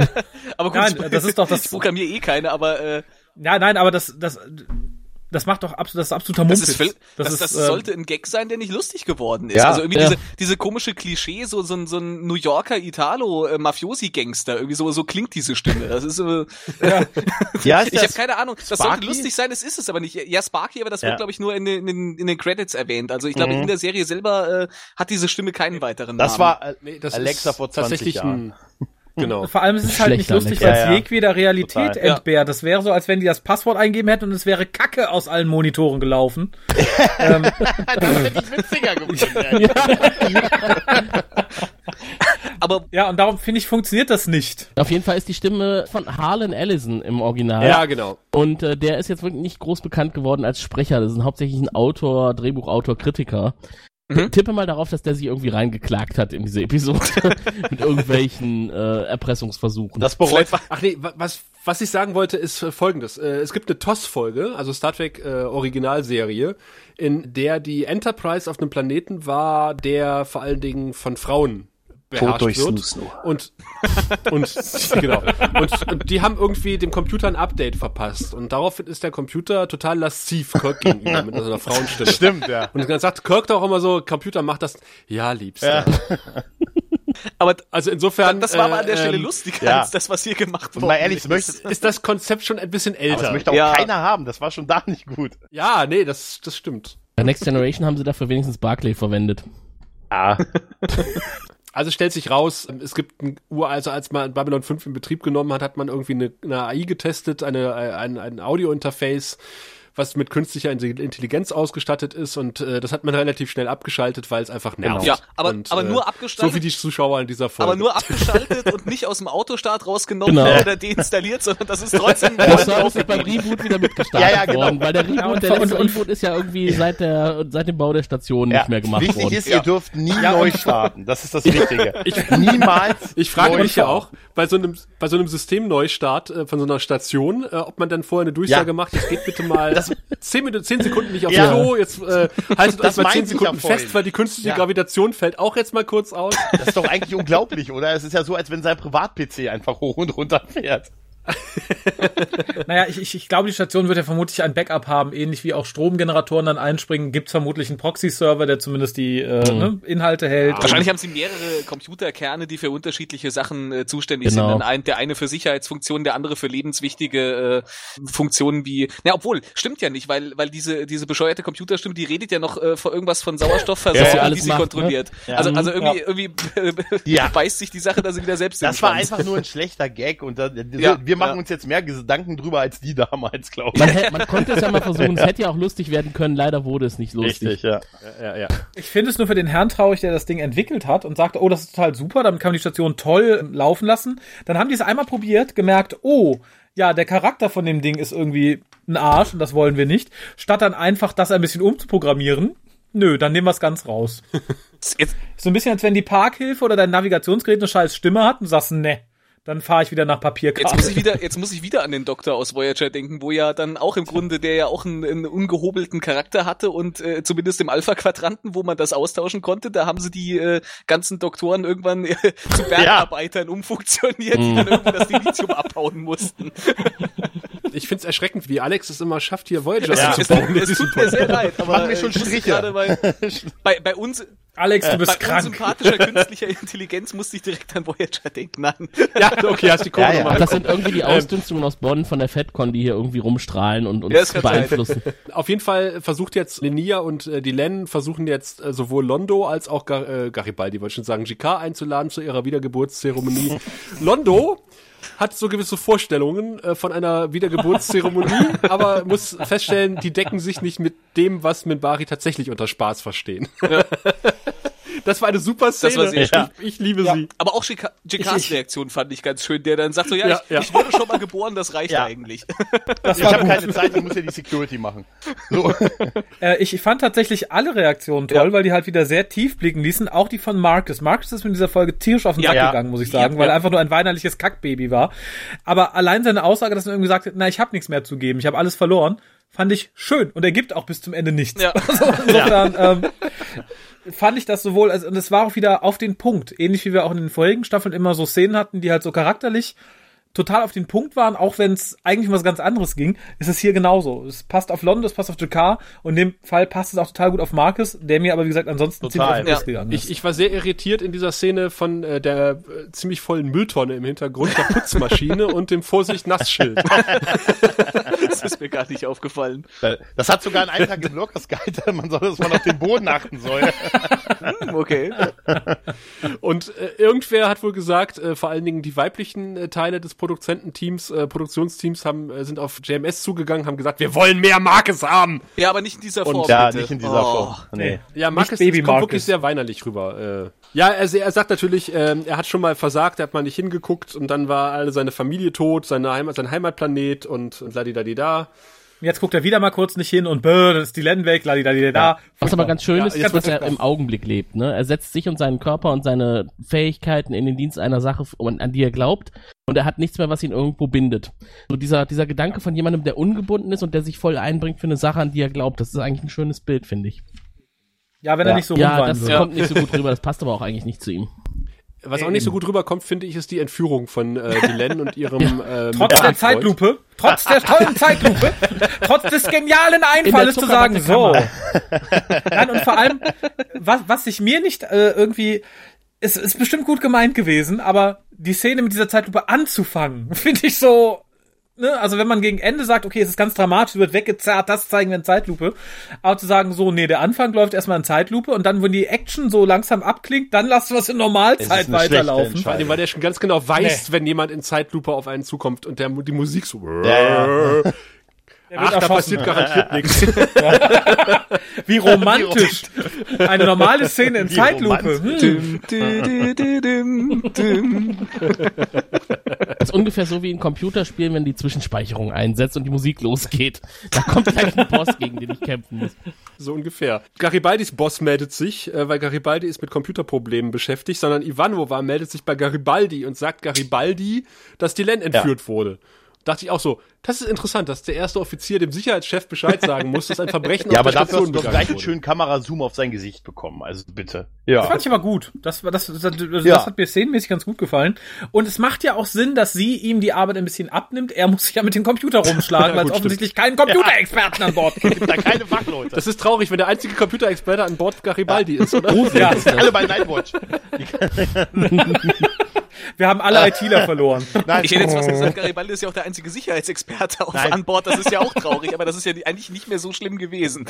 [0.57, 3.03] aber gut, Nein, ich, das ist doch das- ich programmiere eh keine, aber äh,
[3.37, 4.39] Ja, nein, aber das, das,
[5.33, 6.69] das macht doch absolut, das ist absoluter das Mumpitz.
[6.69, 9.57] ist, völ- das, das, ist, äh, sollte ein Gag sein, der nicht lustig geworden ist.
[9.57, 10.09] Ja, also irgendwie ja.
[10.11, 15.05] diese, diese komische Klischee, so, so, ein- so ein New Yorker Italo-Mafiosi-Gangster, irgendwie so, so
[15.05, 15.89] klingt diese Stimme.
[15.89, 16.45] Das ist, äh,
[16.81, 17.01] Ja,
[17.81, 18.57] ist ich habe das, keine Ahnung.
[18.57, 18.83] Das Sparky?
[18.93, 20.15] sollte lustig sein, es ist es aber nicht.
[20.15, 21.09] Ja, Sparky, aber das Ja.
[21.09, 23.11] wird, glaube ich, nur in den, in, den, in den Credits erwähnt.
[23.13, 23.63] Also ich glaube, Mhm.
[23.63, 26.41] in der Serie selber äh, hat diese Stimme keinen weiteren das Namen.
[26.41, 28.53] war äh, Nee, das Alexa ist vor 20 tatsächlich Jahren.
[28.81, 29.47] ein Genau.
[29.47, 30.93] Vor allem ist es halt nicht lustig, weil es Ja, ja.
[30.93, 32.11] jegweder Realität Total.
[32.17, 32.49] entbehrt.
[32.49, 35.29] Das wäre so, als wenn die das Passwort eingeben hätten und es wäre Kacke aus
[35.29, 36.53] allen Monitoren gelaufen.
[37.19, 39.69] ähm, Das hätte ich witziger gefunden.
[42.61, 44.71] Aber ja, und darum finde ich, funktioniert das nicht.
[44.77, 47.67] Auf jeden Fall ist die Stimme von Harlan Ellison im Original.
[47.67, 48.19] Ja, genau.
[48.33, 51.01] Und äh, der ist jetzt wirklich nicht groß bekannt geworden als Sprecher.
[51.01, 53.55] Das ist ein hauptsächlich ein Autor, Drehbuchautor, Kritiker.
[54.15, 54.31] Mhm.
[54.31, 57.01] Tippe mal darauf, dass der sich irgendwie reingeklagt hat in diese Episode
[57.71, 60.01] mit irgendwelchen äh, Erpressungsversuchen.
[60.01, 63.19] Das bereut Ach nee, wa- was, was ich sagen wollte, ist äh, folgendes.
[63.19, 66.57] Äh, Es gibt eine TOS-Folge, also Star Trek äh, Originalserie,
[66.97, 71.69] in der die Enterprise auf einem Planeten war, der vor allen Dingen von Frauen
[72.13, 72.79] beherrscht durch wird.
[72.79, 73.53] Snoo Und,
[74.31, 74.55] und,
[75.01, 75.23] genau.
[75.59, 78.35] Und, und die haben irgendwie dem Computer ein Update verpasst.
[78.35, 82.13] Und daraufhin ist der Computer total lasziv Kirk gegenüber mit so einer Frauenstimme.
[82.13, 82.71] Stimmt, ja.
[82.73, 85.85] Und dann sagt Kirk doch auch immer so, Computer macht das, ja, Liebster.
[85.87, 86.19] Ja.
[87.39, 88.41] aber Also insofern.
[88.41, 89.81] das war aber an der äh, Stelle ähm, lustiger ja.
[89.81, 90.87] als das, was hier gemacht wurde.
[90.87, 93.33] mal ehrlich, möchte, Ist das Konzept schon ein bisschen aber das älter?
[93.33, 93.73] möchte auch Ja.
[93.73, 94.25] keiner haben.
[94.25, 95.33] Das war schon da nicht gut.
[95.51, 96.99] Ja, nee, das, das stimmt.
[97.17, 99.45] Bei Next Generation haben sie dafür wenigstens Barclay verwendet.
[100.11, 100.37] Ah.
[101.73, 105.23] Also stellt sich raus, es gibt ein Ur, also als man Babylon 5 in Betrieb
[105.23, 109.39] genommen hat, hat man irgendwie eine, eine AI getestet, eine, ein, ein Audio-Interface,
[109.95, 114.43] was mit künstlicher Intelligenz ausgestattet ist und äh, das hat man relativ schnell abgeschaltet, weil
[114.43, 115.05] es einfach nervt.
[115.05, 117.73] Ja, aber- und, aber nur äh, abgeschaltet- So wie die Zuschauer in dieser Folge.
[117.73, 120.61] aber nur abgeschaltet und nicht aus dem Autostart rausgenommen Genau.
[120.61, 124.45] oder deinstalliert, sondern das ist trotzdem Der Service ist beim Reboot wieder mitgestartet Ja, ja,
[124.47, 124.61] genau.
[124.65, 127.69] worden, weil der Reboot, Ja, und- der letzte Reboot ist ja irgendwie seit der seit
[127.69, 128.59] dem Bau der Station Ja.
[128.61, 129.35] nicht mehr gemacht Wichtig worden.
[129.35, 131.05] ist, ihr dürft nie neu starten.
[131.05, 131.95] Das ist das Wichtige.
[132.05, 132.97] Ich- Niemals.
[133.17, 136.65] Ich frage mich ja auch, bei so einem, bei so einem Systemneustart äh, von so
[136.65, 138.73] einer Station, äh, ob man dann vorher eine Durchsage Ja.
[138.73, 139.75] macht, jetzt geht bitte mal
[140.21, 141.49] zehn, Minuten, zehn Sekunden nicht aufs Ja.
[141.53, 143.79] Klo, jetzt äh, haltet Das euch mal zehn ja Sekunden vorhin.
[143.81, 144.57] fest, weil die künstliche Ja.
[144.57, 146.35] Gravitation fällt auch jetzt mal kurz aus.
[146.53, 147.93] Das ist doch eigentlich unglaublich, oder?
[147.95, 150.91] Es ist ja so, als wenn sein Privat-PC einfach hoch und runter fährt.
[152.67, 155.55] Naja, ich, ich, ich glaube, die Station wird ja vermutlich ein Backup haben, ähnlich wie
[155.55, 157.13] auch Stromgeneratoren dann einspringen.
[157.13, 160.57] Gibt's vermutlich einen Proxy-Server, der zumindest die äh, ne, Inhalte hält.
[160.61, 164.49] Wahrscheinlich haben sie mehrere Computerkerne, die für unterschiedliche Sachen äh, zuständig Genau.
[164.51, 164.61] sind.
[164.61, 168.89] Dann ein, der eine für Sicherheitsfunktionen, der andere für lebenswichtige äh, Funktionen wie.
[169.05, 172.61] Na, obwohl, stimmt ja nicht, weil, weil diese, diese bescheuerte Computerstimme, die redet ja noch
[172.61, 175.11] äh, vor irgendwas von Sauerstoffversorgung, Ja, die alles sie macht, kontrolliert.
[175.27, 175.37] Ja.
[175.37, 176.05] Also, also irgendwie, Ja.
[176.07, 176.31] irgendwie
[177.13, 177.29] Ja.
[177.29, 179.89] beißt sich die Sache da sie wieder selbst in Das war einfach nur ein schlechter
[179.89, 181.41] Gag und da, Ja, wir machen ja.
[181.41, 183.81] uns jetzt mehr Gedanken drüber als die damals, glaube ich.
[183.81, 186.35] Man, hätte, man konnte es ja mal versuchen, es hätte ja auch lustig werden können,
[186.35, 187.49] leider wurde es nicht lustig.
[187.49, 187.81] Richtig, ja.
[188.21, 188.49] ja, ja.
[188.75, 191.43] Ich finde es nur für den Herrn traurig, der das Ding entwickelt hat und sagte,
[191.43, 194.21] oh, das ist total super, damit kann man die Station toll laufen lassen.
[194.47, 196.39] Dann haben die es einmal probiert, gemerkt, oh,
[196.75, 200.11] ja, der Charakter von dem Ding ist irgendwie ein Arsch und das wollen wir nicht.
[200.37, 202.57] Statt dann einfach das ein bisschen umzuprogrammieren,
[202.95, 204.23] nö, dann nehmen wir es ganz raus.
[205.37, 208.49] So ein bisschen, als wenn die Parkhilfe oder dein Navigationsgerät eine scheiß Stimme hat und
[208.49, 209.03] sagst, ne,
[209.45, 210.91] dann fahre ich wieder nach Jetzt muss Papierkarte.
[210.91, 213.77] ich wieder, jetzt muss ich wieder an den Doktor aus Voyager denken, wo ja dann
[213.77, 217.69] auch im Grunde, der ja auch einen, einen ungehobelten Charakter hatte und äh, zumindest im
[217.69, 222.15] Alpha-Quadranten, wo man das austauschen konnte, da haben sie die äh, ganzen Doktoren irgendwann äh,
[222.55, 226.53] zu Bergarbeitern umfunktioniert, die dann irgendwann das Dilithium abbauen mussten.
[227.75, 230.11] Ich find's erschreckend, wie Alex es immer schafft, hier Voyager Es, Ja.
[230.11, 230.53] es, einzubauen.
[230.53, 232.51] tut, es tut mir sehr leid, aber Machen mir schon Striche.
[232.51, 232.99] gerade Bei,
[233.63, 234.27] bei, bei uns,
[234.57, 235.47] Alex, du bei bist krank.
[235.47, 238.61] unsympathischer künstlicher Intelligenz musste ich direkt an Voyager denken.
[238.61, 238.91] Nein.
[239.19, 240.39] ja, okay, hast die Kurve Ja, ja.
[240.39, 244.05] Das sind irgendwie die Ausdünstungen aus Bonn von der FedCon, die hier irgendwie rumstrahlen und
[244.05, 245.03] uns Ja, beeinflussen.
[245.33, 249.47] Auf jeden Fall versucht jetzt Lenia und äh, die Len versuchen jetzt äh, sowohl Londo
[249.47, 253.59] als auch Gar äh, Garibaldi, wollte ich schon sagen, GK einzuladen zu ihrer Wiedergeburtszeremonie.
[254.01, 254.63] Londo
[255.17, 260.79] hat so gewisse Vorstellungen äh, von einer Wiedergeburtszeremonie, aber muss feststellen, die decken sich nicht
[260.79, 263.49] mit dem, was Minbari tatsächlich unter Spaß verstehen.
[265.05, 265.97] Das war eine super Szene.
[265.97, 266.49] war sehr schön.
[266.61, 267.15] ich, ich liebe Ja.
[267.15, 267.29] sie.
[267.39, 270.41] Aber auch Jk- JKs Reaktion fand ich ganz schön, der dann sagt so, ja, Ja,
[270.45, 270.61] ich, ja.
[270.61, 272.05] ich wurde schon mal geboren, das reicht Ja.
[272.05, 272.45] eigentlich.
[273.17, 275.05] Ich habe keine Zeit, ich muss ja die Security machen.
[275.51, 275.73] So.
[276.41, 278.53] Äh, ich fand tatsächlich alle Reaktionen toll, Ja.
[278.53, 280.09] weil die halt wieder sehr tief blicken ließen.
[280.09, 281.01] Auch die von Marcus.
[281.01, 282.51] Marcus ist mir in dieser Folge tierisch auf den Ja.
[282.51, 282.67] Sack Ja.
[282.71, 283.53] gegangen, muss ich sagen, Ja, weil ja.
[283.53, 285.13] er einfach nur ein weinerliches Kackbaby war.
[285.65, 288.17] Aber allein seine Aussage, dass er irgendwie gesagt hat, na, ich habe nichts mehr zu
[288.19, 289.21] geben, ich habe alles verloren,
[289.51, 290.31] fand ich schön.
[290.31, 291.61] Und er gibt auch bis zum Ende nichts.
[291.63, 291.73] Ja.
[291.89, 293.11] Also insofern ähm,
[294.11, 296.55] fand ich das sowohl, also, und es war auch wieder auf den Punkt.
[296.59, 299.13] Ähnlich wie wir auch in den vorigen Staffeln immer so Szenen hatten, die halt so
[299.13, 299.77] charakterlich
[300.35, 303.49] total auf den Punkt waren, auch wenn es eigentlich um was ganz anderes ging, ist
[303.49, 304.25] es hier genauso.
[304.27, 307.09] Es passt auf London, es passt auf Jakar und in dem Fall passt es auch
[307.09, 309.37] total gut auf Marcus, der mir aber wie gesagt ansonsten Total.
[309.37, 309.81] ziemlich auf den Ja.
[309.81, 310.05] Gegangen ist.
[310.05, 313.95] Ich, ich war sehr irritiert in dieser Szene von äh, der äh, ziemlich vollen Mülltonne
[313.95, 316.83] im Hintergrund, der Putzmaschine und dem Vorsicht Nassschild.
[318.29, 319.67] das ist mir gar nicht aufgefallen.
[320.17, 323.09] Das hat sogar einen Eintrag im Blockers Guide, man soll, dass man auf den Boden
[323.09, 323.63] achten soll.
[323.63, 325.13] Hm, okay.
[326.41, 330.15] Und äh, irgendwer hat wohl gesagt, äh, vor allen Dingen die weiblichen äh, Teile des
[330.23, 335.03] Produzententeams, äh, Produktionsteams haben, äh, sind auf JMS zugegangen, haben gesagt, wir wollen mehr Marcus
[335.03, 335.41] haben.
[335.57, 336.37] Ja, aber nicht in dieser Form.
[336.37, 336.79] Und ja, bitte.
[336.79, 337.33] nicht in dieser Oh.
[337.47, 337.57] Form.
[337.73, 337.99] Nee.
[338.15, 339.03] Ja, Marcus Baby es kommt Marcus.
[339.09, 340.53] wirklich sehr weinerlich rüber.
[340.53, 340.79] Äh.
[340.79, 343.57] Ja, also er sagt natürlich, ähm, er hat schon mal versagt, er hat mal nicht
[343.57, 348.47] hingeguckt und dann war alle seine Familie tot, seine Heimat, sein Heimatplanet und, und ladidadida.
[349.03, 351.45] Jetzt guckt er wieder mal kurz nicht hin und bäh, das ist die Len weg,
[351.45, 352.19] ladidadida.
[352.39, 354.55] Was aber ganz schön Ja, ist, ist, dass er im Augenblick lebt.
[354.55, 354.73] Ne?
[354.73, 358.71] Er setzt sich und seinen Körper und seine Fähigkeiten in den Dienst einer Sache, an
[358.71, 359.33] die er glaubt.
[359.67, 361.33] Und er hat nichts mehr, was ihn irgendwo bindet.
[361.69, 364.87] So dieser, dieser Gedanke von jemandem, der ungebunden ist und der sich voll einbringt für
[364.87, 367.23] eine Sache, an die er glaubt, das ist eigentlich ein schönes Bild, finde ich.
[368.21, 369.37] Ja, wenn er nicht so ja, rumweinen das würde.
[369.37, 371.29] kommt nicht so gut rüber, das passt aber auch eigentlich nicht zu ihm.
[372.05, 375.17] Was auch nicht so gut rüberkommt, finde ich, ist die Entführung von äh, Dylan und
[375.17, 376.35] ihrem äh, Trotz der.
[376.35, 378.53] Zeitlupe, trotz der tollen Zeitlupe,
[379.03, 381.33] trotz des genialen Einfalles zu sagen, so.
[382.51, 383.21] Nein, und vor allem,
[383.75, 385.63] was, was sich mir nicht äh, irgendwie,
[386.19, 390.79] es ist bestimmt gut gemeint gewesen, aber die Szene mit dieser Zeitlupe anzufangen, finde ich
[390.79, 391.23] so,
[391.83, 394.89] ne, also wenn man gegen Ende sagt, okay, es ist ganz dramatisch, wird weggezerrt, das
[394.89, 395.75] zeigen wir in Zeitlupe,
[396.23, 399.07] aber zu sagen, so, nee, der Anfang läuft erstmal in Zeitlupe und dann, wenn die
[399.07, 402.57] Action so langsam abklingt, dann lassen wir es in Normalzeit weiterlaufen.
[402.57, 405.85] Vor allem, weil der schon ganz genau weiß, wenn jemand in Zeitlupe auf einen zukommt
[405.85, 406.87] und der, die Musik so.
[407.05, 407.95] Ja, wird
[408.77, 410.27] Ach, da passiert garantiert nichts.
[411.87, 412.83] Wie romantisch.
[413.39, 415.21] Eine normale Szene in Wie Zeitlupe.
[415.23, 415.81] Hm.
[419.79, 423.81] Das ist ungefähr so wie in Computerspielen, wenn die Zwischenspeicherung einsetzt und die Musik losgeht.
[424.11, 426.17] Da kommt gleich ein Boss, gegen den ich kämpfen muss.
[426.59, 427.23] So ungefähr.
[427.39, 432.45] Garibaldis Boss meldet sich, äh, weil Garibaldi ist mit Computerproblemen beschäftigt, sondern Ivanova meldet sich
[432.45, 434.45] bei Garibaldi und sagt Garibaldi,
[434.79, 435.99] dass Dylan entführt wurde.
[436.45, 440.11] Dachte ich auch so, das ist interessant, dass der erste Offizier dem Sicherheitschef Bescheid sagen
[440.11, 441.95] muss, dass ein Verbrechen Ja, auf aber der dafür Station du doch begangen gleich einen
[441.95, 442.05] wurde.
[442.05, 443.83] schönen Kamerazoom auf sein Gesicht bekommen.
[443.83, 444.49] Also bitte.
[444.67, 444.83] Das Ja.
[444.83, 445.53] fand ich aber gut.
[445.55, 446.85] Das, war- das, das, das, das Ja.
[446.85, 448.17] hat mir szenenmäßig ganz gut gefallen.
[448.51, 451.31] Und es macht ja auch Sinn, dass sie ihm die Arbeit ein bisschen abnimmt.
[451.31, 454.75] Er muss sich ja mit dem Computer rumschlagen, Ja, weil es offensichtlich keinen Computerexperten an
[454.75, 455.15] Bord gibt.
[455.19, 456.17] Gibt da keine Fachleute.
[456.17, 459.13] Das ist traurig, wenn der einzige Computerexperte an Bord Garibaldi ist, oder?
[459.39, 460.53] Ja, alle bei Nightwatch.
[463.17, 464.45] wir haben alle ITler verloren.
[464.67, 467.73] Nein, Ich hätte jetzt was gesagt, Garibaldi ist ja auch der einzige Sicherheitsexperte auf, Nein.
[467.73, 468.07] an Bord.
[468.07, 470.87] Das ist ja auch traurig, aber das ist ja eigentlich nicht mehr so schlimm gewesen.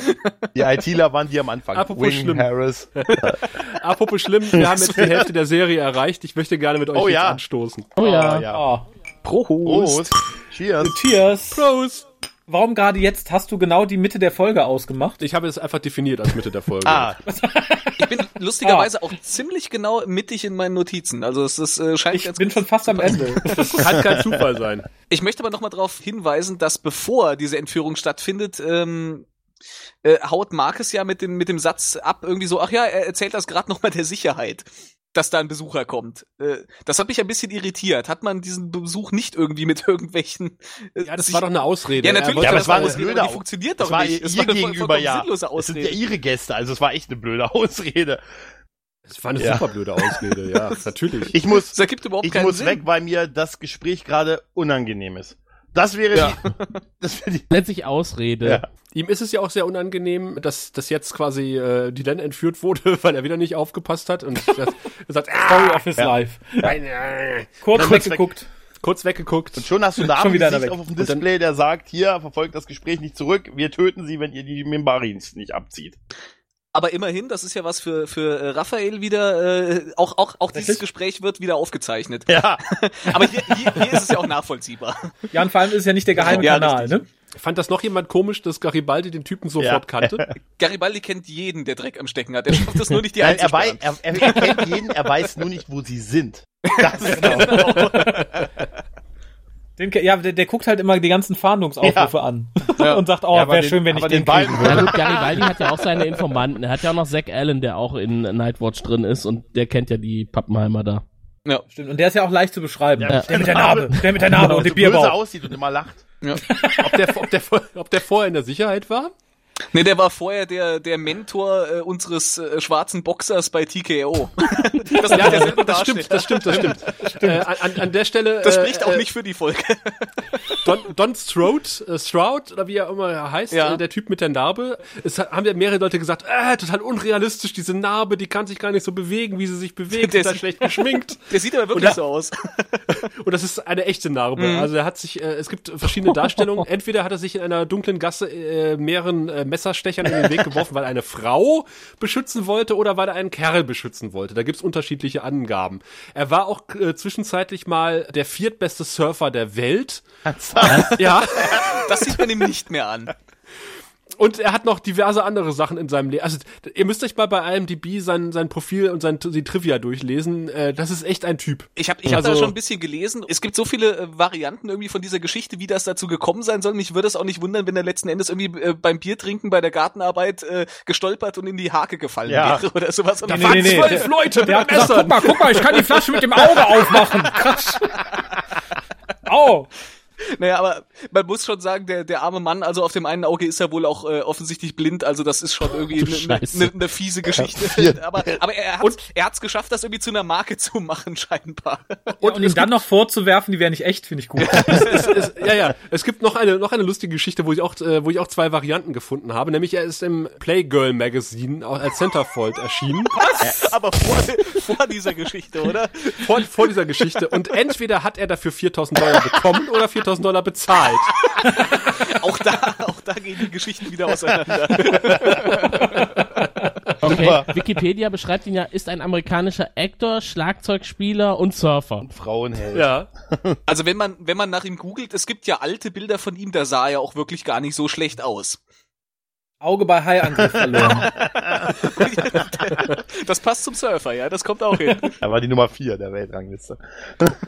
[0.55, 1.77] die ITler waren die am Anfang.
[1.77, 2.39] Apropos Wing, schlimm.
[2.39, 2.89] Harris.
[3.81, 6.23] Apropos schlimm, wir haben jetzt die Hälfte der Serie erreicht.
[6.23, 7.29] Ich möchte gerne mit euch Oh jetzt ja.
[7.29, 7.85] anstoßen.
[7.97, 8.39] Oh ja.
[8.39, 8.57] ja.
[8.57, 8.79] Oh.
[9.23, 10.11] Prost.
[10.51, 10.87] Cheers.
[11.01, 11.49] Cheers.
[11.51, 12.12] Prost!
[12.45, 15.21] Warum gerade jetzt hast du genau die Mitte der Folge ausgemacht?
[15.21, 16.85] Ich habe es einfach definiert als Mitte der Folge.
[16.87, 17.15] Ah,
[17.97, 21.23] Ich bin lustigerweise auch ziemlich genau mittig in meinen Notizen.
[21.23, 23.33] Also es ist, äh, scheint Ich ganz bin schon fast am Ende.
[23.55, 24.83] Das kann kein Zufall sein.
[25.09, 29.25] Ich möchte aber nochmal darauf hinweisen, dass bevor diese Entführung stattfindet, ähm,
[30.03, 33.05] äh, haut Marcus ja mit dem, mit dem Satz ab, irgendwie so, ach ja, er
[33.05, 34.63] erzählt das gerade nochmal der Sicherheit,
[35.13, 36.25] dass da ein Besucher kommt.
[36.39, 38.09] Äh, das hat mich ein bisschen irritiert.
[38.09, 40.57] Hat man diesen Besuch nicht irgendwie mit irgendwelchen...
[40.95, 42.07] Äh, Ja, das sich- war doch eine Ausrede.
[42.07, 44.03] Ja, natürlich, Ja, aber das es war eine Ausrede, blöde die funktioniert das doch war
[44.05, 44.21] nicht.
[44.21, 45.19] ihr Es war eine gegenüber ja.
[45.21, 45.89] sinnlose Es sind ja Ausrede.
[45.89, 48.19] ihre Gäste, also es war echt eine blöde Ausrede.
[49.05, 49.53] Das war eine Ja.
[49.53, 51.35] super blöde Ausrede, ja, natürlich.
[51.35, 52.67] Ich muss, Das ergibt überhaupt ich keinen muss Sinn.
[52.67, 55.37] weg, weil mir das Gespräch gerade unangenehm ist.
[55.75, 56.51] Das wäre die,
[56.99, 58.47] das wäre die, Nennt sich Ausrede.
[58.49, 58.67] Ja.
[58.93, 62.99] Ihm ist es ja auch sehr unangenehm, dass, dass jetzt quasi äh, Dylan entführt wurde,
[63.03, 64.67] weil er wieder nicht aufgepasst hat und das, er
[65.07, 66.39] sagt, Story ah, of his life.
[66.55, 68.45] nein, äh, Kurz weggeguckt.
[68.83, 69.57] kurz weggeguckt.
[69.57, 70.79] Und schon hast du da Schon wieder Gesicht weg.
[70.79, 74.31] auf dem Display, der sagt, hier, verfolgt das Gespräch nicht zurück, wir töten sie, wenn
[74.33, 75.97] ihr die Mimbarins nicht abzieht.
[76.75, 80.49] Aber immerhin, das ist ja was für, für äh, Raphael wieder, äh, auch, auch, auch
[80.51, 80.79] dieses?
[80.79, 82.25] Gespräch wird wieder aufgezeichnet.
[82.27, 82.57] Ja,
[83.13, 84.97] Aber hier, hier, hier ist es ja auch nachvollziehbar.
[85.31, 87.01] Ja, und vor allem ist es ja nicht der geheime Ja, Kanal, richtig.
[87.01, 87.07] ne?
[87.39, 89.79] Fand das noch jemand komisch, dass Garibaldi den Typen sofort Ja.
[89.79, 90.35] kannte?
[90.59, 92.45] Garibaldi kennt jeden, der Dreck am Stecken hat.
[92.47, 95.37] Er schafft es nur nicht, die Nein, er, er, er, er kennt jeden, er weiß
[95.37, 96.43] nur nicht, wo sie sind.
[96.77, 97.89] Das ist genau.
[99.79, 102.47] Den, ja, der, der guckt halt immer die ganzen Fahndungsaufrufe an.
[102.79, 102.93] Ja.
[102.97, 104.75] Und sagt, oh, Ja, aber wäre schön, wenn ich aber den, den beiden kriegen würde.
[104.75, 106.63] Na gut, Garibaldi hat ja auch seine Informanten.
[106.63, 109.67] Er hat ja auch noch Zack Allen, der auch in Nightwatch drin ist und der
[109.67, 111.03] kennt ja die Pappenheimer da.
[111.47, 111.61] Ja.
[111.69, 111.89] Stimmt.
[111.89, 113.01] Und der ist ja auch leicht zu beschreiben.
[113.03, 113.21] Ja.
[113.21, 115.11] Der mit der Narbe, der mit der Narbe und so dem böse Bierbauch.
[115.11, 115.95] aussieht und immer lacht.
[116.23, 116.33] Ja.
[116.83, 119.11] Ob der, ob, der, vor- ob der vorher in der Sicherheit war?
[119.71, 124.29] Nee, der war vorher der, der Mentor äh, unseres äh, schwarzen Boxers bei TKO.
[125.01, 126.77] das, ja, das, das stimmt, das stimmt, das stimmt.
[127.07, 127.23] stimmt.
[127.23, 128.41] Äh, an, an der Stelle.
[128.43, 129.63] Das spricht äh, auch nicht für die Folge.
[130.65, 133.73] Don, Don Stroud, äh, Stroud, oder wie er immer heißt, ja.
[133.73, 134.77] äh, der Typ mit der Narbe.
[135.03, 138.71] Es haben ja mehrere Leute gesagt, äh, total unrealistisch, diese Narbe, die kann sich gar
[138.71, 141.17] nicht so bewegen, wie sie sich bewegt, der ist schlecht geschminkt.
[141.31, 142.31] Der sieht aber wirklich da, so aus.
[143.25, 144.43] und das ist eine echte Narbe.
[144.43, 144.59] Mhm.
[144.59, 146.65] Also er hat sich, äh, es gibt verschiedene Darstellungen.
[146.67, 150.43] Entweder hat er sich in einer dunklen Gasse äh, mehreren äh, Messerstechern in den Weg
[150.43, 151.65] geworfen, weil er eine Frau
[151.99, 154.33] beschützen wollte oder weil er einen Kerl beschützen wollte.
[154.33, 155.79] Da gibt's unterschiedliche Angaben.
[156.13, 160.03] Er war auch äh, zwischenzeitlich mal der viertbeste Surfer der Welt.
[160.97, 161.23] ja.
[161.89, 163.13] Das sieht man ihm nicht mehr an.
[164.15, 166.23] Und er hat noch diverse andere Sachen in seinem Leben.
[166.23, 166.37] Also
[166.73, 170.49] ihr müsst euch mal bei IMDb sein, sein Profil und sein die Trivia durchlesen.
[170.49, 171.69] Äh, das ist echt ein Typ.
[171.75, 173.23] Ich habe ich hab also, da schon ein bisschen gelesen.
[173.27, 176.61] Es gibt so viele äh, Varianten irgendwie von dieser Geschichte, wie das dazu gekommen sein
[176.61, 176.73] soll.
[176.73, 179.61] Mich würde es auch nicht wundern, wenn er letzten Endes irgendwie äh, beim Biertrinken bei
[179.61, 182.61] der Gartenarbeit äh, gestolpert und in die Hake gefallen ja.
[182.61, 183.21] wäre oder sowas.
[183.21, 185.39] Und da nee, waren nee, nee, zwölf der, Leute der hat gesagt, guck mal, guck
[185.39, 187.23] mal, ich kann die Flasche mit dem Auge aufmachen.
[187.23, 187.79] Krass.
[189.25, 189.67] Au.
[190.39, 193.45] Naja, aber man muss schon sagen, der, der arme Mann, also auf dem einen Auge
[193.45, 196.71] ist er wohl auch äh, offensichtlich blind, also das ist schon irgendwie eine ne, ne,
[196.73, 197.81] ne fiese Geschichte.
[197.81, 197.93] Ja.
[198.03, 201.79] aber aber er hat er hat's geschafft, das irgendwie zu einer Marke zu machen, scheinbar.
[201.89, 204.47] Ja, und, und ihm dann noch vorzuwerfen, die wäre nicht echt, finde ich gut.
[204.67, 205.75] es, es, es, ja, ja.
[205.91, 208.27] Es gibt noch eine, noch eine lustige Geschichte, wo ich auch, äh, wo ich auch
[208.27, 209.51] zwei Varianten gefunden habe.
[209.51, 213.05] Nämlich er ist im Playgirl Magazine als Centerfold erschienen.
[213.15, 213.73] Was?
[213.73, 214.17] Aber vor,
[214.61, 215.89] vor dieser Geschichte, oder?
[216.25, 217.27] Vor, vor dieser Geschichte.
[217.29, 220.99] Und entweder hat er dafür 4000 Dollar bekommen oder 4000 Dollar bezahlt.
[222.21, 224.67] auch, da, auch da gehen die Geschichten wieder auseinander.
[227.03, 231.97] Okay, Wikipedia beschreibt ihn ja, ist ein amerikanischer Actor, Schlagzeugspieler und Surfer.
[231.97, 232.77] Und Frauenheld.
[232.77, 233.07] Ja.
[233.65, 236.51] Also wenn man, wenn man nach ihm googelt, es gibt ja alte Bilder von ihm,
[236.51, 238.63] da sah er auch wirklich gar nicht so schlecht aus.
[239.63, 241.11] Auge bei Haiangriff verloren.
[243.27, 244.97] das passt zum Surfer, ja, das kommt auch hin.
[245.19, 246.77] Er war die Nummer 4 der Weltrangliste.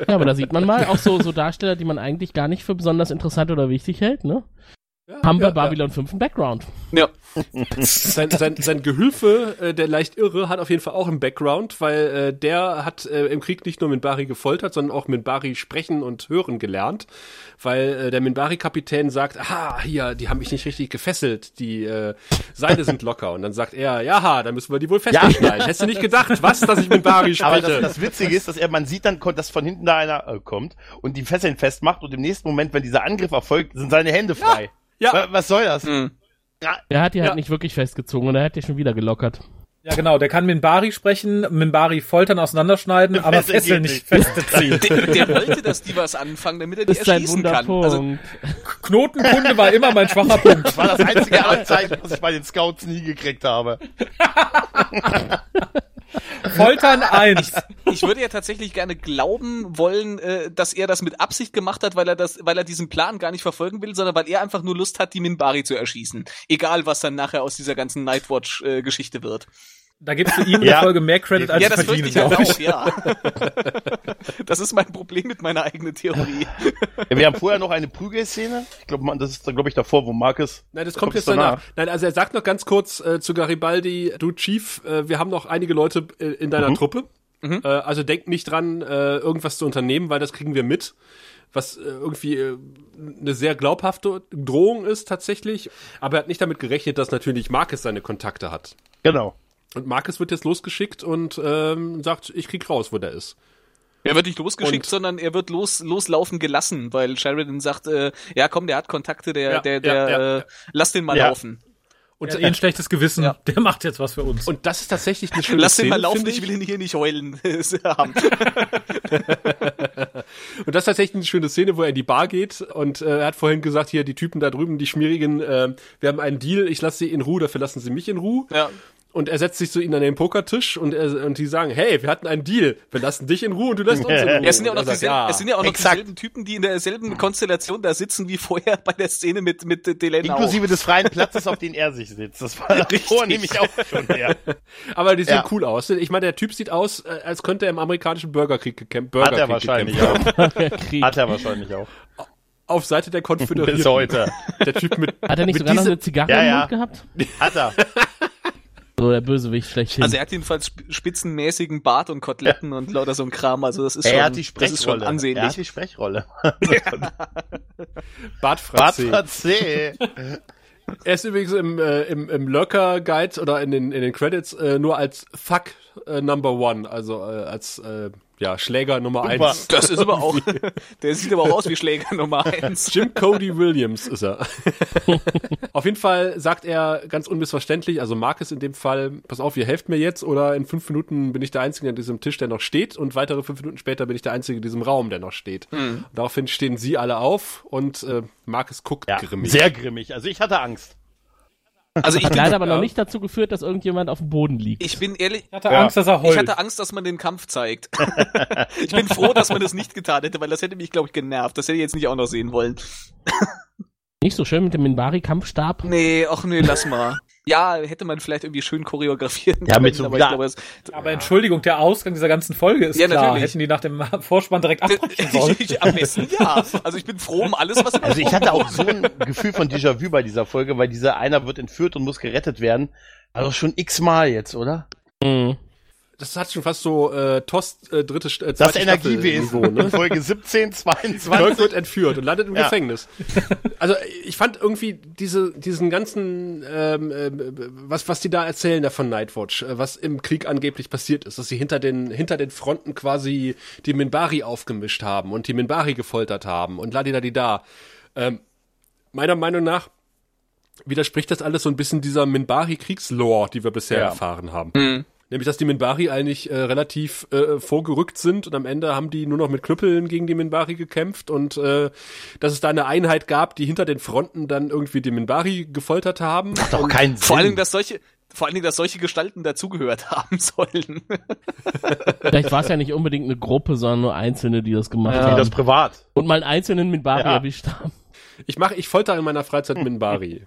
[0.08, 2.64] Ja, aber da sieht man mal auch so, so Darsteller, die man eigentlich gar nicht
[2.64, 4.44] für besonders interessant oder wichtig hält, ne?
[5.08, 5.94] Ja, haben wir ja, Babylon ja.
[5.94, 6.66] 5 einen Background.
[6.92, 7.10] Ja.
[7.80, 11.80] sein, sein, sein Gehülfe, äh, der leicht irre, hat auf jeden Fall auch einen Background,
[11.80, 16.02] weil äh, der hat äh, im Krieg nicht nur Minbari gefoltert, sondern auch Minbari sprechen
[16.02, 17.06] und hören gelernt,
[17.62, 22.16] weil äh, der Minbari-Kapitän sagt, aha, hier, die haben mich nicht richtig gefesselt, die äh,
[22.56, 23.34] Seile sind locker.
[23.34, 25.44] Und dann sagt er, ja, dann müssen wir die wohl festschneiden.
[25.44, 25.66] Ja.
[25.66, 27.46] Hättest du nicht gedacht, was, dass ich Minbari spreche?
[27.46, 30.28] Aber das, das Witzige ist, dass er, man sieht dann, dass von hinten da einer
[30.28, 33.92] äh, kommt und die Fesseln festmacht und im nächsten Moment, wenn dieser Angriff erfolgt, sind
[33.92, 34.64] seine Hände frei.
[34.64, 34.85] Ja.
[35.00, 35.28] Ja.
[35.32, 35.84] Was soll das?
[35.84, 36.12] Mhm.
[36.62, 36.78] Ja.
[36.90, 39.42] Er hat die halt nicht wirklich festgezogen und er hat die schon wieder gelockert.
[39.86, 44.80] Ja, genau, der kann Minbari sprechen, Minbari foltern, auseinanderschneiden, aber Fesseln nicht festziehen.
[44.80, 47.70] Der, der, wollte, dass die was anfangen, damit er die ist erschießen kann.
[47.70, 48.18] Also,
[48.82, 50.66] Knotenkunde war immer mein schwacher Punkt.
[50.66, 53.78] Das war das einzige Anzeichen, was ich bei den Scouts nie gekriegt habe.
[56.56, 57.52] Foltern eins.
[57.86, 61.84] Ich, ich, würde ja tatsächlich gerne glauben wollen, äh, dass er das mit Absicht gemacht
[61.84, 64.42] hat, weil er das, weil er diesen Plan gar nicht verfolgen will, sondern weil er
[64.42, 66.26] einfach nur Lust hat, die Minbari zu erschießen.
[66.48, 69.48] Egal, was dann nachher aus dieser ganzen Nightwatch-Geschichte äh, wird.
[70.00, 70.82] Da gibst du ihm ja.
[70.82, 72.94] Folge mehr Credit als ja, das verdienen, ich halt auch, ja.
[74.46, 76.46] das ist mein Problem mit meiner eigenen Theorie.
[77.10, 78.66] Ja, wir haben vorher noch eine Prügelszene.
[78.82, 80.64] Ich glaube, das ist, glaube ich, davor, wo Marcus.
[80.74, 81.52] Nein, das kommt jetzt danach.
[81.52, 81.64] danach.
[81.78, 85.30] Nein, also er sagt noch ganz kurz äh, zu Garibaldi, du Chief, äh, wir haben
[85.30, 86.76] noch einige Leute äh, in deiner mhm.
[86.76, 87.04] Truppe.
[87.42, 87.62] Mhm.
[87.64, 90.94] Äh, also denk nicht dran, äh, irgendwas zu unternehmen, weil das kriegen wir mit
[91.54, 92.58] was äh, irgendwie
[92.98, 95.70] eine sehr glaubhafte Drohung ist tatsächlich.
[96.02, 98.76] Aber er hat nicht damit gerechnet, dass natürlich Marcus seine Kontakte hat.
[99.04, 99.36] Genau.
[99.76, 103.36] Und Marcus wird jetzt losgeschickt und ähm, sagt, ich krieg raus, wo der ist.
[104.04, 108.12] Er wird nicht losgeschickt, und sondern er wird los, loslaufen gelassen, weil Sheridan sagt, äh,
[108.36, 111.18] ja komm, der hat Kontakte, der, ja, der, der, ja, ja, äh, lass den mal
[111.18, 111.60] laufen.
[112.18, 113.36] Und er hat eh ein schlechtes Gewissen, ja.
[113.46, 114.48] der macht jetzt was für uns.
[114.48, 116.94] Und das ist tatsächlich eine schöne Lass den mal laufen, ich will ihn hier nicht
[116.94, 117.66] heulen und
[120.68, 123.26] das ist tatsächlich eine schöne Szene, wo er in die Bar geht und äh, er
[123.26, 126.68] hat vorhin gesagt, hier die Typen da drüben, die Schmierigen, äh, wir haben einen Deal,
[126.70, 128.46] ich lasse sie in Ruhe, dafür lassen sie mich in Ruhe.
[128.54, 128.70] Ja.
[129.16, 132.02] Und er setzt sich so ihnen an den Pokertisch und, er, und die sagen, hey,
[132.02, 132.76] wir hatten einen Deal.
[132.92, 134.42] Wir lassen dich in Ruhe und du lässt uns in Ruhe.
[134.46, 135.30] Es sind ja auch noch, dieselben, ja.
[135.30, 138.76] es sind ja auch noch dieselben Typen, die in derselben Konstellation da sitzen wie vorher
[138.76, 140.68] bei der Szene mit, mit Delaney Inklusive auch.
[140.68, 142.42] des freien Platzes, auf den er sich sitzt.
[142.42, 144.36] Das war davor nämlich auch schon her.
[144.96, 145.46] Aber die sehen ja.
[145.50, 145.90] cool aus.
[145.90, 149.28] Ich meine, der Typ sieht aus, äh, als könnte er im amerikanischen Bürgerkrieg gekämpft Burger
[149.28, 150.20] Hat er wahrscheinlich auch.
[150.38, 151.88] Hat er wahrscheinlich auch
[152.68, 153.78] auf Seite der Konföderierten.
[153.78, 154.30] Bis heute.
[154.66, 155.16] Der Typ mit.
[155.22, 157.06] Hat er nicht sogar noch eine Zigarre ja, im Mund gehabt?
[157.40, 157.74] Hat er.
[159.06, 160.04] So der Bösewicht schlechthin.
[160.04, 162.80] Also er hat jedenfalls spitzenmäßigen Bart und Koteletten ja.
[162.80, 163.64] und lauter so ein Kram.
[163.64, 164.72] Also das ist er schon, hat die Sprechrolle.
[164.72, 165.44] das ist schon ansehnlich.
[165.44, 166.26] Er hat die Sprechrolle.
[168.42, 169.08] Bartfratze.
[169.08, 169.94] Bartfratze.
[171.04, 174.54] Er ist übrigens im, äh, im, im Lurker Guide oder in den, in den Credits
[174.54, 175.72] äh, nur als Fuck
[176.06, 179.48] äh, Number One, also äh, als äh, ja, Schläger Nummer Super.
[179.50, 179.68] eins.
[179.68, 180.38] Das ist aber auch,
[181.02, 182.92] der sieht aber auch aus wie Schläger Nummer eins.
[182.94, 184.46] Jim Cody Williams ist er.
[185.74, 189.66] auf jeden Fall sagt er ganz unmissverständlich, also Marcus in dem Fall, pass auf, ihr
[189.66, 192.48] helft mir jetzt oder in fünf Minuten bin ich der Einzige an diesem Tisch, der
[192.48, 195.20] noch steht und weitere fünf Minuten später bin ich der Einzige in diesem Raum, der
[195.20, 195.68] noch steht.
[195.72, 199.52] Und daraufhin stehen sie alle auf und äh, Marcus guckt Ja, grimmig.
[199.52, 200.14] sehr grimmig.
[200.14, 200.96] Also ich hatte Angst.
[201.96, 202.76] Also ich Hat bin, leider aber Ja.
[202.76, 204.84] noch nicht dazu geführt, dass irgendjemand auf dem Boden liegt.
[204.84, 205.82] ich bin ehrlich, Ich hatte Ja.
[205.82, 207.90] Angst, dass er ich hatte Angst, dass man den Kampf zeigt.
[208.84, 211.14] ich bin froh, dass man das nicht getan hätte, weil das hätte mich, glaube ich,
[211.14, 211.58] genervt.
[211.58, 212.76] Das hätte ich jetzt nicht auch noch sehen wollen.
[214.24, 215.84] Nicht so schön mit dem Minbari-Kampfstab.
[215.84, 217.20] Nee, ach nee, lass mal.
[217.48, 220.46] Ja, hätte man vielleicht irgendwie schön choreografieren Ja, mit können, so aber ich Bla- glaube,
[220.46, 220.56] es,
[220.92, 223.24] Aber Entschuldigung, der Ausgang dieser ganzen Folge ist Ja, klar.
[223.26, 223.44] natürlich.
[223.44, 225.56] Hätten die nach dem Vorspann direkt abbrechen sollen.
[225.60, 226.64] ich, am besten ja.
[226.84, 229.70] Also ich bin froh um alles, was Also ich hatte auch so ein Gefühl von
[229.70, 232.90] Déjà-vu bei dieser Folge, weil dieser einer wird entführt und muss gerettet werden.
[233.32, 234.88] Also schon x-mal jetzt, oder?
[235.24, 235.58] Mhm.
[236.18, 239.74] Das hat schon fast so äh, Tost äh, dritte äh, Das zweite Energiewesen.
[239.74, 239.90] Ne?
[239.90, 241.58] Folge 17, Kirk 22.
[241.58, 242.64] wird entführt und landet im Ja.
[242.64, 243.10] Gefängnis.
[243.80, 247.56] Also ich fand irgendwie diese diesen ganzen ähm, ähm,
[247.90, 251.38] was was die da erzählen da von Nightwatch, äh, was im Krieg angeblich passiert ist,
[251.38, 253.56] dass sie hinter den hinter den Fronten quasi
[253.86, 257.64] die Minbari aufgemischt haben und die Minbari gefoltert haben und ladidadida.
[258.16, 258.40] Ähm,
[259.12, 259.90] meiner Meinung nach
[260.86, 264.06] widerspricht das alles so ein bisschen dieser Minbari Kriegslore, die wir bisher Ja.
[264.06, 265.06] erfahren haben.
[265.32, 269.26] Nämlich, dass die Minbari eigentlich äh, relativ äh, vorgerückt sind und am Ende haben die
[269.26, 271.90] nur noch mit Knüppeln gegen die Minbari gekämpft und äh,
[272.40, 276.22] dass es da eine Einheit gab, die hinter den Fronten dann irgendwie die Minbari gefoltert
[276.22, 276.54] haben.
[276.72, 277.56] Doch keinen vor allen Dingen, Sinn.
[277.58, 278.00] dass solche,
[278.32, 281.02] vor allen Dingen, dass solche Gestalten dazugehört haben sollen.
[282.22, 285.20] Vielleicht war es ja nicht unbedingt eine Gruppe, sondern nur Einzelne, die das gemacht Wie
[285.22, 285.38] haben.
[285.38, 286.06] das privat.
[286.14, 287.36] Und mal einen Einzelnen Minbari Ja.
[287.38, 287.92] erwischt haben.
[288.46, 290.46] Ich mache, ich folter in meiner Freizeit Minbari.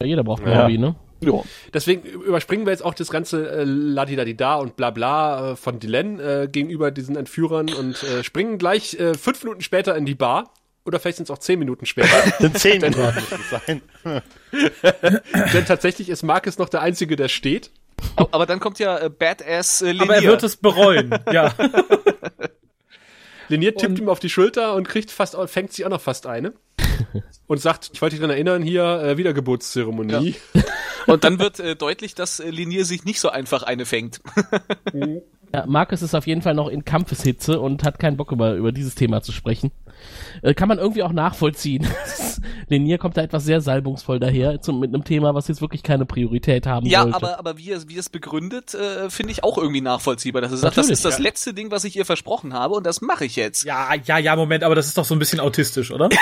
[0.00, 0.64] Ja, jeder braucht ein Ja.
[0.64, 0.96] Hobby, ne?
[1.20, 1.32] Ja.
[1.74, 6.20] Deswegen überspringen wir jetzt auch das ganze äh, Ladidadida und bla bla äh, von Dylan
[6.20, 10.52] äh, gegenüber diesen Entführern und äh, springen gleich äh, fünf Minuten später in die Bar.
[10.84, 12.08] Oder vielleicht sind es auch zehn Minuten später.
[12.38, 13.12] Sind 10 Minuten
[13.50, 13.82] sein.
[15.52, 17.70] Denn tatsächlich ist Marcus noch der Einzige, der steht.
[18.16, 20.30] Aber dann kommt ja äh, Badass äh, Aber er Linier.
[20.30, 21.14] wird es bereuen.
[21.30, 21.52] Ja.
[23.48, 26.26] Liniert tippt Und- ihm auf die Schulter und kriegt fast, fängt sich auch noch fast
[26.26, 26.52] eine.
[27.46, 30.34] Und sagt, ich wollte dich daran erinnern, hier äh, Wiedergeburtszeremonie.
[31.06, 34.20] Und dann wird äh, deutlich, dass äh, Linier sich nicht so einfach eine fängt.
[35.54, 38.70] Ja, Markus ist auf jeden Fall noch in Kampfeshitze und hat keinen Bock über, über
[38.70, 39.70] dieses Thema zu sprechen.
[40.42, 41.86] Äh, kann man irgendwie auch nachvollziehen.
[42.68, 46.06] Lenier kommt da etwas sehr salbungsvoll daher, zum, mit einem Thema, was jetzt wirklich keine
[46.06, 47.16] Priorität haben Ja, sollte.
[47.16, 50.42] aber, aber wie er, wie es begründet, äh, finde ich auch irgendwie nachvollziehbar.
[50.42, 51.22] Dass er sagt, das Natürlich, ist das ja.
[51.24, 53.64] letzte Ding, was ich ihr versprochen habe und das mache ich jetzt.
[53.64, 56.08] Ja, ja, ja, Moment, aber das ist doch so ein bisschen autistisch, oder?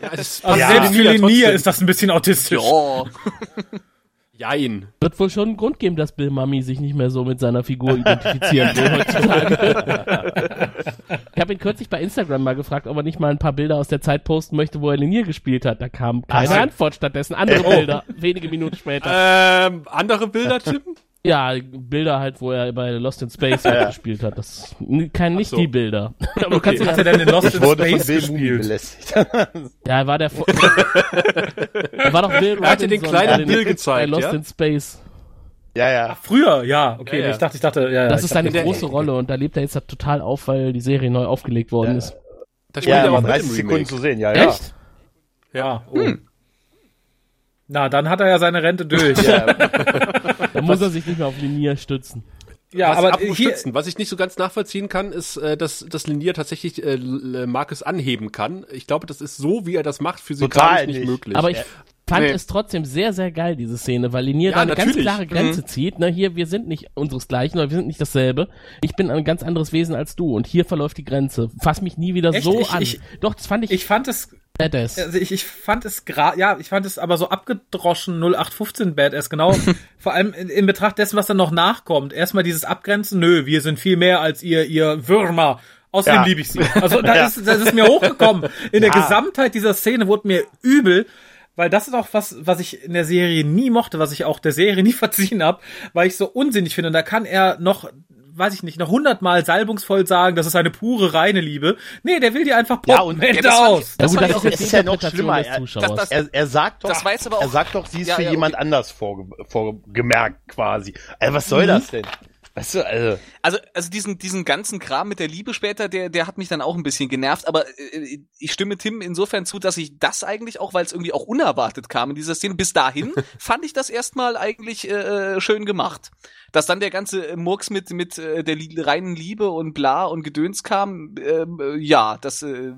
[0.00, 1.50] Ja, Also Ja, selbst für trotzdem.
[1.54, 2.60] ist das ein bisschen autistisch.
[2.62, 3.04] Ja.
[4.42, 4.88] Jein.
[5.00, 7.62] Wird wohl schon einen Grund geben, dass Bill Mummy sich nicht mehr so mit seiner
[7.62, 9.54] Figur identifizieren will heutzutage.
[11.34, 13.76] ich habe ihn kürzlich bei Instagram mal gefragt, ob er nicht mal ein paar Bilder
[13.76, 15.80] aus der Zeit posten möchte, wo er Linier gespielt hat.
[15.80, 16.62] Da kam keine Ach.
[16.62, 19.10] Antwort, stattdessen andere Bilder, wenige Minuten später.
[19.68, 20.80] Ähm, andere Bilder, Tim?
[21.24, 24.36] Ja, Bilder halt, wo er bei Lost in Space gespielt hat.
[24.38, 24.74] Das
[25.12, 25.56] kein nicht so.
[25.56, 26.14] die Bilder.
[26.36, 28.62] Aber du kannst er ja, denn in Lost Ich in wurde Space gespielt?
[28.62, 29.14] belästigt.
[29.86, 30.30] ja, er war der
[31.92, 34.30] Er war doch Bill Er hatte den kleinen bei Bill bei gezeigt, Lost ja?
[34.32, 35.00] in Space.
[35.76, 36.16] ja, ja.
[36.20, 36.96] Früher, ja.
[36.98, 37.30] Okay, Ja, ja.
[37.30, 38.08] ich dachte, ich dachte, ja, ja.
[38.08, 40.48] Das ich ist seine der- große Rolle und da lebt er jetzt halt total auf,
[40.48, 42.16] weil die Serie neu aufgelegt worden ist.
[42.72, 44.48] Da spielt Ja, er mit 30 im Sekunden zu sehen, ja, ja.
[44.48, 44.74] Echt?
[45.52, 46.00] Ja, oh.
[47.68, 49.22] Na, dann hat er ja seine Rente durch.
[49.22, 49.46] ja.
[50.66, 52.24] Da muss er sich nicht mehr auf Linie stützen.
[52.74, 55.84] Ja, was, aber hier, stützen, was ich nicht so ganz nachvollziehen kann, ist, äh, dass,
[55.90, 56.96] dass Linier tatsächlich äh,
[57.46, 58.64] Marcus anheben kann.
[58.72, 61.06] Ich glaube, das ist so, wie er das macht, physikalisch nicht, nicht.
[61.06, 61.36] möglich.
[61.36, 61.58] Aber ich
[62.08, 62.32] fand Nee.
[62.32, 65.04] es trotzdem sehr, sehr geil, diese Szene, weil Linier Ja, da eine ganz natürlich.
[65.06, 65.98] klare Grenze zieht.
[65.98, 68.48] Ne, hier, wir sind nicht unseresgleichen oder wir sind nicht dasselbe.
[68.82, 71.50] Ich bin ein ganz anderes Wesen als du und hier verläuft die Grenze.
[71.60, 72.44] Fass mich nie wieder Echt?
[72.44, 72.82] so Ich- an.
[72.82, 74.98] ich- Doch, das fand ich, ich fand es, badass.
[74.98, 79.30] also ich, ich fand es gra ja, ich fand es aber so abgedroschen 0815 Badass,
[79.30, 79.52] genau.
[79.98, 82.12] Vor allem in, in Betracht dessen, was dann noch nachkommt.
[82.12, 85.60] Erstmal dieses Abgrenzen, nö, wir sind viel mehr als ihr, ihr Würmer.
[85.90, 86.26] Außerdem Ja.
[86.26, 86.60] liebe ich sie.
[86.74, 87.26] Also das, Ja.
[87.26, 88.50] ist, das ist mir hochgekommen.
[88.72, 89.00] In der Ja.
[89.02, 91.06] Gesamtheit dieser Szene wurde mir übel,
[91.54, 94.38] weil das ist auch was, was ich in der Serie nie mochte, was ich auch
[94.38, 95.60] der Serie nie verziehen habe,
[95.92, 96.88] weil ich so unsinnig finde.
[96.88, 97.90] Und da kann er noch
[98.34, 101.76] weiß ich nicht, noch hundertmal salbungsvoll sagen, das ist eine pure, reine Liebe.
[102.02, 102.94] Nee, der will die einfach poppen.
[102.94, 103.96] Ja, und- Ende Ja, das aus.
[104.00, 105.38] Ja, gut, fand das ich ist ja noch schlimmer.
[105.46, 108.08] Er- das- Er, er sagt doch, Das jetzt aber auch- er sagt doch, sie ist
[108.08, 108.62] Ja, für ja, jemand okay.
[108.62, 110.94] anders vorge vorgemerkt quasi.
[111.18, 112.06] Also was soll das denn?
[112.54, 116.28] Weißt du, also, Also, also diesen, diesen ganzen Kram mit der Liebe später, der, der
[116.28, 119.76] hat mich dann auch ein bisschen genervt, aber äh, ich stimme Tim insofern zu, dass
[119.76, 123.12] ich das eigentlich auch, weil es irgendwie auch unerwartet kam in dieser Szene, bis dahin
[123.38, 126.12] fand ich das erstmal eigentlich äh, schön gemacht
[126.52, 130.62] dass dann der ganze Murks mit mit äh, der reinen Liebe und bla und Gedöns
[130.62, 132.72] kam, ähm, äh, ja, das äh,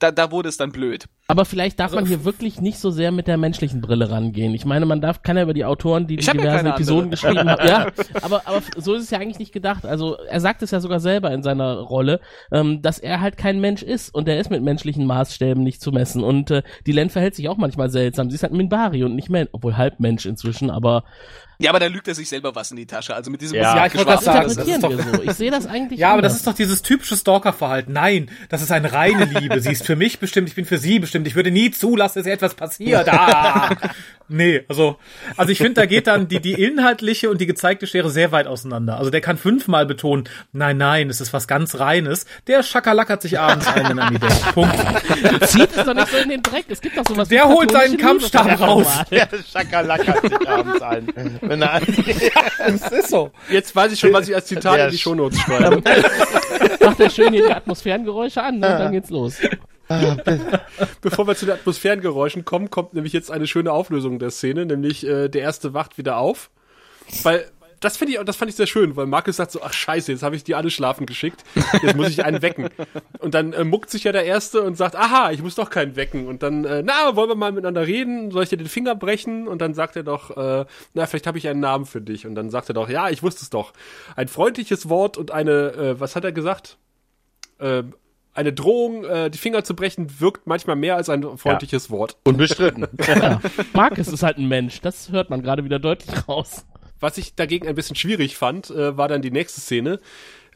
[0.00, 1.06] da da wurde es dann blöd.
[1.26, 4.52] Aber vielleicht darf also, man hier wirklich nicht so sehr mit der menschlichen Brille rangehen.
[4.52, 7.10] Ich meine, man darf kann ja über die Autoren, die die diversen ja Episoden andere.
[7.10, 7.86] geschrieben haben, ja,
[8.22, 9.86] aber aber so ist es ja eigentlich nicht gedacht.
[9.86, 12.20] Also er sagt es ja sogar selber in seiner Rolle,
[12.52, 15.92] ähm, dass er halt kein Mensch ist und er ist mit menschlichen Maßstäben nicht zu
[15.92, 18.30] messen und äh, die Len verhält sich auch manchmal seltsam.
[18.30, 21.04] Sie ist halt Minbari und nicht Mensch, obwohl halb Mensch inzwischen, aber
[21.58, 23.14] ja, aber da lügt er sich selber was in die Tasche.
[23.14, 24.54] Also mit diesem ja, ja ich wollte das sagen.
[24.54, 25.22] Das ist doch, so.
[25.22, 26.00] Ich sehe das eigentlich.
[26.00, 26.12] Ja, anders.
[26.12, 27.92] aber das ist doch dieses typische Stalker-Verhalten.
[27.92, 29.60] Nein, das ist eine reine Liebe.
[29.60, 31.26] Sie ist für mich bestimmt, ich bin für sie bestimmt.
[31.26, 33.08] Ich würde nie zulassen, dass ihr etwas passiert.
[33.08, 33.70] Ah.
[34.26, 34.96] Nee, also,
[35.36, 38.46] also ich finde, da geht dann die, die inhaltliche und die gezeigte Schere sehr weit
[38.46, 38.96] auseinander.
[38.96, 42.24] Also der kann fünfmal betonen, nein, nein, es ist was ganz Reines.
[42.46, 44.18] Der schakalackert sich abends ein in Ami
[44.54, 44.74] Punkt.
[45.46, 46.64] Zieht es doch nicht so in den Dreck.
[46.68, 47.28] Es gibt doch sowas.
[47.28, 48.86] Der holt seinen Kampfstab raus.
[49.10, 51.08] Der schakalackert sich abends ein.
[51.54, 53.30] Wenn er ja, es ist so.
[53.48, 55.82] Jetzt weiß ich schon, was ich als Zitat in die Shownotes schreibe.
[56.84, 58.68] Macht er schön hier die Atmosphärengeräusche an, ne?
[58.68, 59.38] dann geht's los.
[59.88, 60.16] Ah,
[61.02, 65.06] Bevor wir zu den Atmosphärengeräuschen kommen, kommt nämlich jetzt eine schöne Auflösung der Szene, nämlich
[65.06, 66.50] äh, der erste wacht wieder auf.
[67.22, 67.44] Weil
[67.84, 70.22] das finde ich, das fand ich sehr schön, weil Markus sagt so, ach scheiße, jetzt
[70.22, 71.44] habe ich die alle schlafen geschickt,
[71.82, 72.70] jetzt muss ich einen wecken.
[73.18, 75.96] Und dann äh, muckt sich ja der Erste und sagt, aha, ich muss doch keinen
[75.96, 76.26] wecken.
[76.26, 78.30] Und dann, äh, na, wollen wir mal miteinander reden?
[78.30, 79.48] Soll ich dir den Finger brechen?
[79.48, 82.26] Und dann sagt er doch, äh, na, vielleicht habe ich einen Namen für dich.
[82.26, 83.72] Und dann sagt er doch, ja, ich wusste es doch.
[84.16, 86.76] Ein freundliches Wort und eine, äh, was hat er gesagt?
[87.58, 87.84] Äh,
[88.34, 91.90] eine Drohung, äh, die Finger zu brechen, wirkt manchmal mehr als ein freundliches ja.
[91.94, 92.16] Wort.
[92.24, 92.86] Unbestritten.
[93.06, 93.40] ja.
[93.72, 96.66] Marcus ist halt ein Mensch, das hört man gerade wieder deutlich raus.
[97.00, 100.00] Was ich dagegen ein bisschen schwierig fand, äh, war dann die nächste Szene,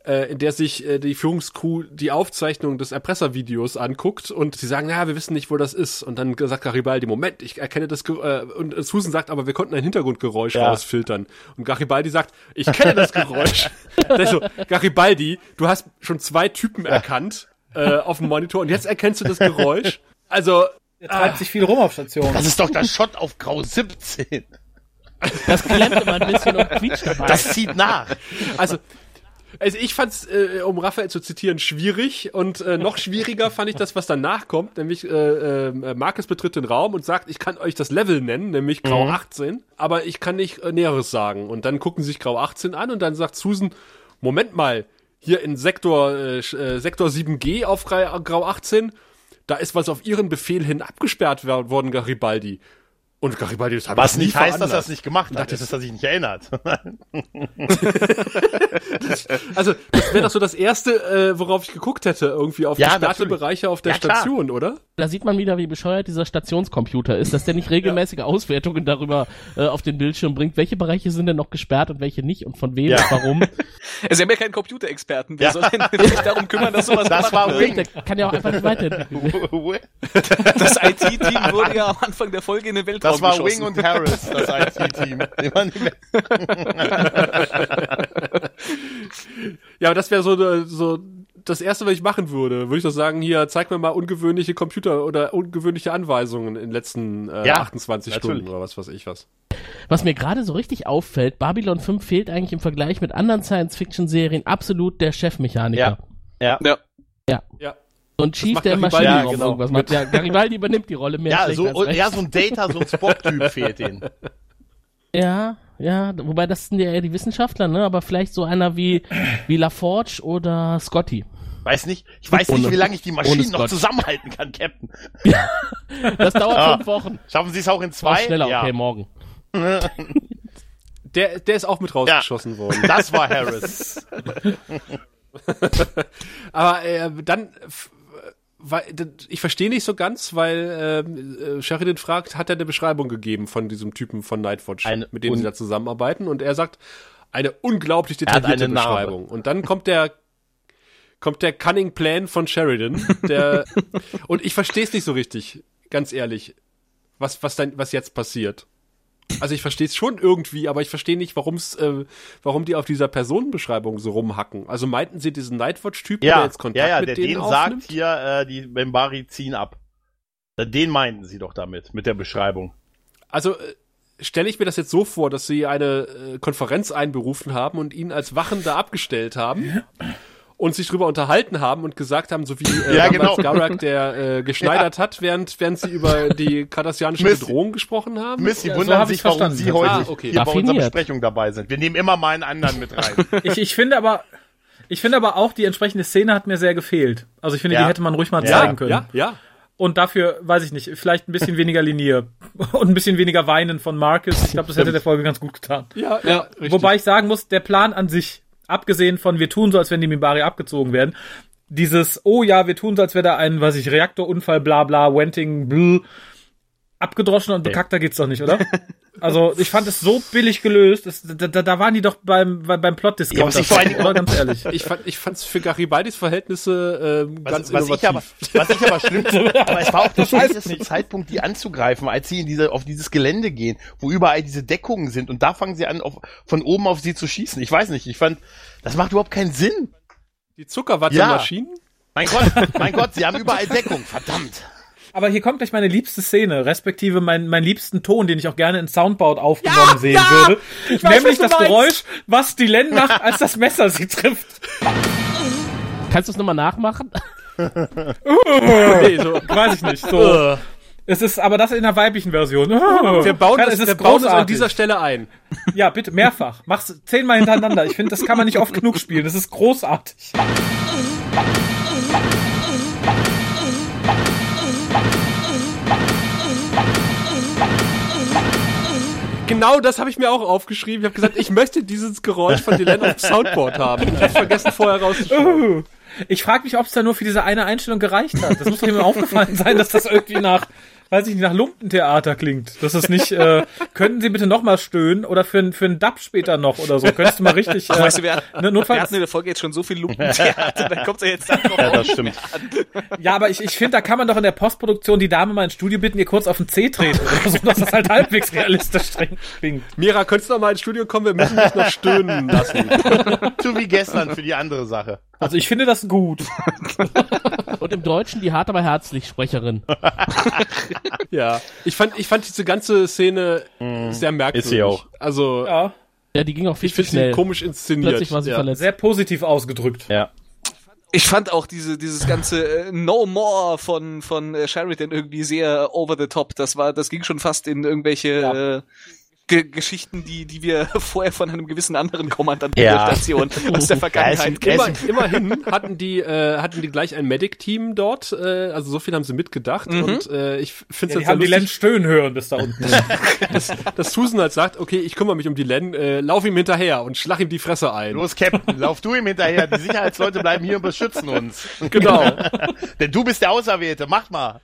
[0.09, 4.89] äh, in der sich äh, die Führungscrew die Aufzeichnung des Erpresservideos anguckt und sie sagen,
[4.89, 6.03] ja, wir wissen nicht, wo das ist.
[6.03, 9.53] Und dann sagt Garibaldi, Moment, ich erkenne das, Ge äh, und Susan sagt, aber wir
[9.53, 10.69] konnten ein Hintergrundgeräusch ja.
[10.69, 11.27] rausfiltern.
[11.57, 13.69] Und Garibaldi sagt, ich kenne das Geräusch.
[14.09, 19.21] also, Garibaldi, du hast schon zwei Typen erkannt äh, auf dem Monitor und jetzt erkennst
[19.21, 20.01] du das Geräusch.
[20.29, 20.65] Also.
[21.01, 22.33] Er treibt ah, sich viel rum auf Station.
[22.33, 24.45] Das ist doch der Shot auf Grau 17.
[25.47, 27.27] Das klemmt immer ein bisschen und quietscht dabei.
[27.27, 28.07] Das zieht nach.
[28.57, 28.79] Also,
[29.59, 33.77] also ich fand's, äh, um Raphael zu zitieren, schwierig und äh, noch schwieriger fand ich
[33.77, 37.59] das, was danach kommt, nämlich äh, äh, Marcus betritt den Raum und sagt, ich kann
[37.59, 39.11] euch das Level nennen, nämlich Grau mhm.
[39.11, 41.49] 18, aber ich kann nicht äh, Näheres sagen.
[41.49, 43.71] Und dann gucken sie sich Grau 18 an und dann sagt Susan,
[44.21, 44.85] Moment mal,
[45.19, 48.93] hier in Sektor, äh, äh Sektor 7G auf Grau 18,
[49.47, 52.61] da ist was auf ihren Befehl hin abgesperrt worden, Garibaldi.
[53.21, 55.73] Und Garibaldi, das habe Was nicht heißt, dass er es nicht gemacht hat, das ist,
[55.73, 56.49] dass er sich nicht erinnert.
[59.09, 62.79] das, also, das wäre doch so das Erste, äh, worauf ich geguckt hätte, irgendwie auf
[62.79, 64.57] ja, gesperrte Bereiche auf der ja, Station, klar.
[64.57, 64.77] oder?
[64.95, 68.25] Da sieht man wieder, wie bescheuert dieser Stationscomputer ist, dass der nicht regelmäßige ja.
[68.25, 72.23] Auswertungen darüber äh, auf den Bildschirm bringt, welche Bereiche sind denn noch gesperrt und welche
[72.23, 73.43] nicht und von wem und warum.
[74.11, 77.75] Sie haben ja keinen Computerexperten, der soll sich darum kümmern, dass sowas Das war Wing.
[77.75, 79.81] Der kann ja auch einfach nicht weiterentwickeln.
[80.13, 83.83] das IT-Team wurde ja am Anfang der Folge in den Weltraum das war Wing und
[83.83, 85.19] Harris, das IT-Team.
[89.81, 90.99] ja, aber das wäre so, so
[91.45, 92.69] das erste, was ich machen würde.
[92.69, 96.71] Würde ich doch sagen, hier, zeig mir mal ungewöhnliche Computer oder ungewöhnliche Anweisungen in den
[96.71, 98.39] letzten äh, ja, 28 natürlich.
[98.39, 99.29] Stunden oder was weiß ich was.
[99.89, 104.47] Was mir gerade so richtig auffällt, Babylon 5 fehlt eigentlich im Vergleich mit anderen Science-Fiction-Serien
[104.47, 105.99] absolut der Chefmechaniker.
[106.41, 106.59] Ja.
[106.61, 106.79] Ja.
[107.29, 107.43] Ja.
[107.59, 107.75] ja
[108.21, 109.45] und Chief, der Maschinenraum ja, genau.
[109.47, 109.91] irgendwas macht.
[109.91, 112.87] Ja, Garibaldi übernimmt die Rolle mehr ja, so, als Ja, so ein Data, so ein
[112.87, 114.05] Spock-Typ fehlt denen.
[115.15, 117.85] Ja, ja, wobei das sind ja eher die Wissenschaftler, ne?
[117.85, 119.03] Aber vielleicht so einer wie,
[119.47, 121.25] wie LaForge oder Scotty.
[121.63, 124.91] Weiß nicht, ich weiß ohne, nicht, wie lange ich die Maschinen noch zusammenhalten kann, Captain.
[125.25, 125.49] Ja,
[126.19, 127.19] das dauert ah, fünf Wochen.
[127.29, 128.15] Schaffen Sie es auch in zwei?
[128.15, 128.63] Auch schneller, ja.
[128.63, 129.07] okay, morgen.
[131.15, 132.83] Der, der ist auch mit rausgeschossen ja, worden.
[132.87, 134.07] Das war Harris.
[136.53, 137.49] Aber äh, dann
[138.59, 138.83] weil,
[139.29, 143.47] ich verstehe nicht so ganz, weil ähm, äh, Sheridan fragt, hat er eine Beschreibung gegeben
[143.47, 146.27] von diesem Typen von Nightwatch, eine mit dem sie da zusammenarbeiten?
[146.27, 146.79] Und er sagt,
[147.31, 149.27] eine unglaublich detaillierte eine Beschreibung.
[149.27, 150.13] Und dann kommt der
[151.21, 153.65] kommt der Cunning Plan von Sheridan, der
[154.29, 156.55] und ich verstehe es nicht so richtig, ganz ehrlich,
[157.19, 158.67] was was dann was jetzt passiert.
[159.41, 162.05] Also ich verstehe es schon irgendwie, aber ich verstehe nicht, warum's, äh,
[162.43, 164.69] warum die auf dieser Personenbeschreibung so rumhacken.
[164.69, 167.37] Also meinten sie diesen Nightwatch-Typ, ja, der jetzt Kontakt ja, ja, mit der denen den
[167.39, 167.83] aufnimmt?
[167.83, 169.77] sagt hier, äh, die Membari ziehen ab.
[170.59, 172.75] Den meinten sie doch damit, mit der Beschreibung.
[173.29, 173.75] Also, äh,
[174.21, 177.95] stelle ich mir das jetzt so vor, dass sie eine äh, Konferenz einberufen haben und
[177.95, 179.83] ihn als Wachender abgestellt haben
[180.59, 183.55] und sich drüber unterhalten haben und gesagt haben, so wie äh, Ja, damals genau.
[183.55, 188.43] Garak, der äh, geschneidert hat, während, während sie über die kardassianische Miss- Bedrohung gesprochen haben.
[188.43, 189.65] Miss, Sie Ja, so wundern hab sich, warum verstanden.
[189.65, 190.33] Sie heute Ah, okay.
[190.33, 190.77] hier bei unserer.
[190.77, 191.71] Besprechung dabei sind.
[191.71, 193.15] Wir nehmen immer mal einen anderen mit rein.
[193.45, 194.25] Ich, ich finde aber,
[194.89, 197.27] ich finde aber auch, die entsprechende Szene hat mir sehr gefehlt.
[197.41, 197.83] Also ich finde, Ja.
[197.83, 198.91] die hätte man ruhig mal Ja, zeigen können.
[198.91, 199.35] ja, ja.
[199.77, 202.27] Und dafür, weiß ich nicht, vielleicht ein bisschen weniger Linie
[202.73, 204.43] und ein bisschen weniger Weinen von Marcus.
[204.43, 205.87] Ich glaube, das hätte der Folge ganz gut getan.
[205.95, 206.73] Ja, ja, richtig.
[206.73, 210.01] Wobei ich sagen muss, der Plan an sich, abgesehen von wir tun so, als wenn
[210.01, 211.17] die Mimbari abgezogen werden,
[211.69, 215.13] dieses, oh ja, wir tun so, als wäre da ein, weiß ich, Reaktorunfall, bla bla,
[215.13, 216.01] Wenting, bl,
[216.99, 218.59] abgedroschen und bekackter geht's doch nicht, oder?
[219.21, 222.63] Also ich fand es so billig gelöst, das, da, da, da waren die doch beim,
[222.63, 224.65] beim, beim Plot-Discounter, Ja, was ich vor oder ganz ehrlich.
[224.67, 228.39] ich fand, ich fand's für Garibaldis Verhältnisse ähm, ganz Was, was, innovativ.
[228.43, 232.09] ich aber, was ich aber schlimm aber es war auch der schlechteste Zeitpunkt, die anzugreifen,
[232.09, 235.55] als sie in diese, auf dieses Gelände gehen, wo überall diese Deckungen sind und da
[235.55, 236.15] fangen sie an, auf,
[236.47, 237.61] von oben auf sie zu schießen.
[237.63, 238.39] Ich weiß nicht, ich fand,
[238.83, 239.93] das macht überhaupt keinen Sinn.
[240.57, 241.75] die Zuckerwatte-Maschinen?
[242.15, 244.63] Mein Gott, mein Gott, sie haben überall Deckung, verdammt.
[245.13, 248.57] Aber hier kommt gleich meine liebste Szene, respektive mein, mein liebsten Ton, den ich auch
[248.57, 250.61] gerne in Soundboard aufgenommen sehen würde.
[251.03, 251.67] weiß, Nämlich das meinst.
[251.67, 254.47] Geräusch, was die Len macht, als das Messer sie trifft.
[256.13, 257.11] Kannst du es nochmal nachmachen?
[257.59, 259.41] Nee, so.
[259.49, 260.07] Weiß ich nicht.
[260.07, 260.57] So.
[261.07, 262.69] Es ist aber das in der weiblichen Version.
[262.71, 265.27] Wir bauen, Ja, das, es ist wir bauen das an dieser Stelle ein.
[265.75, 266.63] Ja, bitte, mehrfach.
[266.67, 267.85] Mach's zehnmal hintereinander.
[267.87, 269.25] Ich finde, das kann man nicht oft genug spielen.
[269.25, 270.33] Das ist großartig.
[279.49, 281.01] Genau das habe ich mir auch aufgeschrieben.
[281.01, 284.15] Ich habe gesagt, ich möchte dieses Geräusch von Dylan auf Soundboard haben.
[284.15, 285.85] Ich habe vergessen vorher rauszuschreiben.
[286.29, 288.61] Ich frage mich, ob es da nur für diese eine Einstellung gereicht hat.
[288.61, 290.67] Das muss jemandem aufgefallen sein, dass das irgendwie nach,
[291.11, 292.73] weiß ich nicht, nach Lumpentheater klingt.
[292.83, 295.99] Das ist nicht, äh, könnten Sie bitte noch mal stöhnen oder für, ein- für einen
[295.99, 297.07] Dub später noch oder so.
[297.13, 299.29] Könntest du mal richtig, Ach, äh, weißt du, wir, ne, wir notfalls, hatten in der
[299.29, 302.35] Folge jetzt schon so viel Lumpentheater, da kommt er jetzt dann noch Ja, das stimmt.
[303.19, 305.65] ja, aber ich, ich finde, da kann man doch in der Postproduktion die Dame mal
[305.65, 308.53] ins Studio bitten, ihr kurz auf den C treten oder so, dass das halt halbwegs
[308.53, 309.11] realistisch
[309.59, 309.83] klingt.
[309.97, 311.27] Mira, könntest du noch mal ins Studio kommen?
[311.27, 312.89] Wir müssen dich noch stöhnen lassen.
[313.63, 315.21] So wie gestern für die andere Sache.
[315.41, 316.43] Also ich finde das gut.
[317.81, 319.83] Und im Deutschen die hart aber herzlich Sprecherin.
[321.31, 321.61] Ja.
[321.85, 323.63] Ich fand, ich fand diese ganze Szene
[324.11, 324.65] sehr merkwürdig.
[324.65, 325.07] Ist sie auch.
[325.19, 325.93] Also, Ja,
[326.35, 327.33] Ja, die ging auch viel ich zu finde sie schnell.
[327.33, 328.13] komisch inszeniert.
[328.13, 328.57] Plötzlich war sie ja.
[328.57, 328.81] verletzt.
[328.81, 330.07] sehr positiv ausgedrückt.
[330.09, 330.31] Ja.
[331.13, 335.95] Ich fand auch diese, dieses ganze äh, No More von, von äh, Sheridan irgendwie sehr
[335.95, 336.55] over the top.
[336.55, 338.91] Das war, das ging schon fast in irgendwelche äh,
[339.49, 343.07] Ge Geschichten, die, die wir vorher von einem gewissen anderen Kommandanten Ja.
[343.07, 344.97] der Station aus der Vergangenheit Ja, kennen.
[345.09, 349.15] Immer, immerhin hatten die, äh, hatten die gleich ein Medic-Team dort, äh, also so viel
[349.15, 352.35] haben sie mitgedacht und äh, ich finde Ja, es die haben die Len stöhnen hören
[352.35, 352.85] bis da unten.
[353.97, 357.03] dass Susan halt sagt, okay, ich kümmere mich um die Len, äh, lauf ihm hinterher
[357.03, 358.15] und schlag ihm die Fresse ein.
[358.15, 359.67] Los, Captain, lauf du ihm hinterher.
[359.67, 361.67] Die Sicherheitsleute bleiben hier und beschützen uns.
[361.91, 362.31] Genau.
[363.01, 364.61] Denn du bist der Auserwählte, mach mal.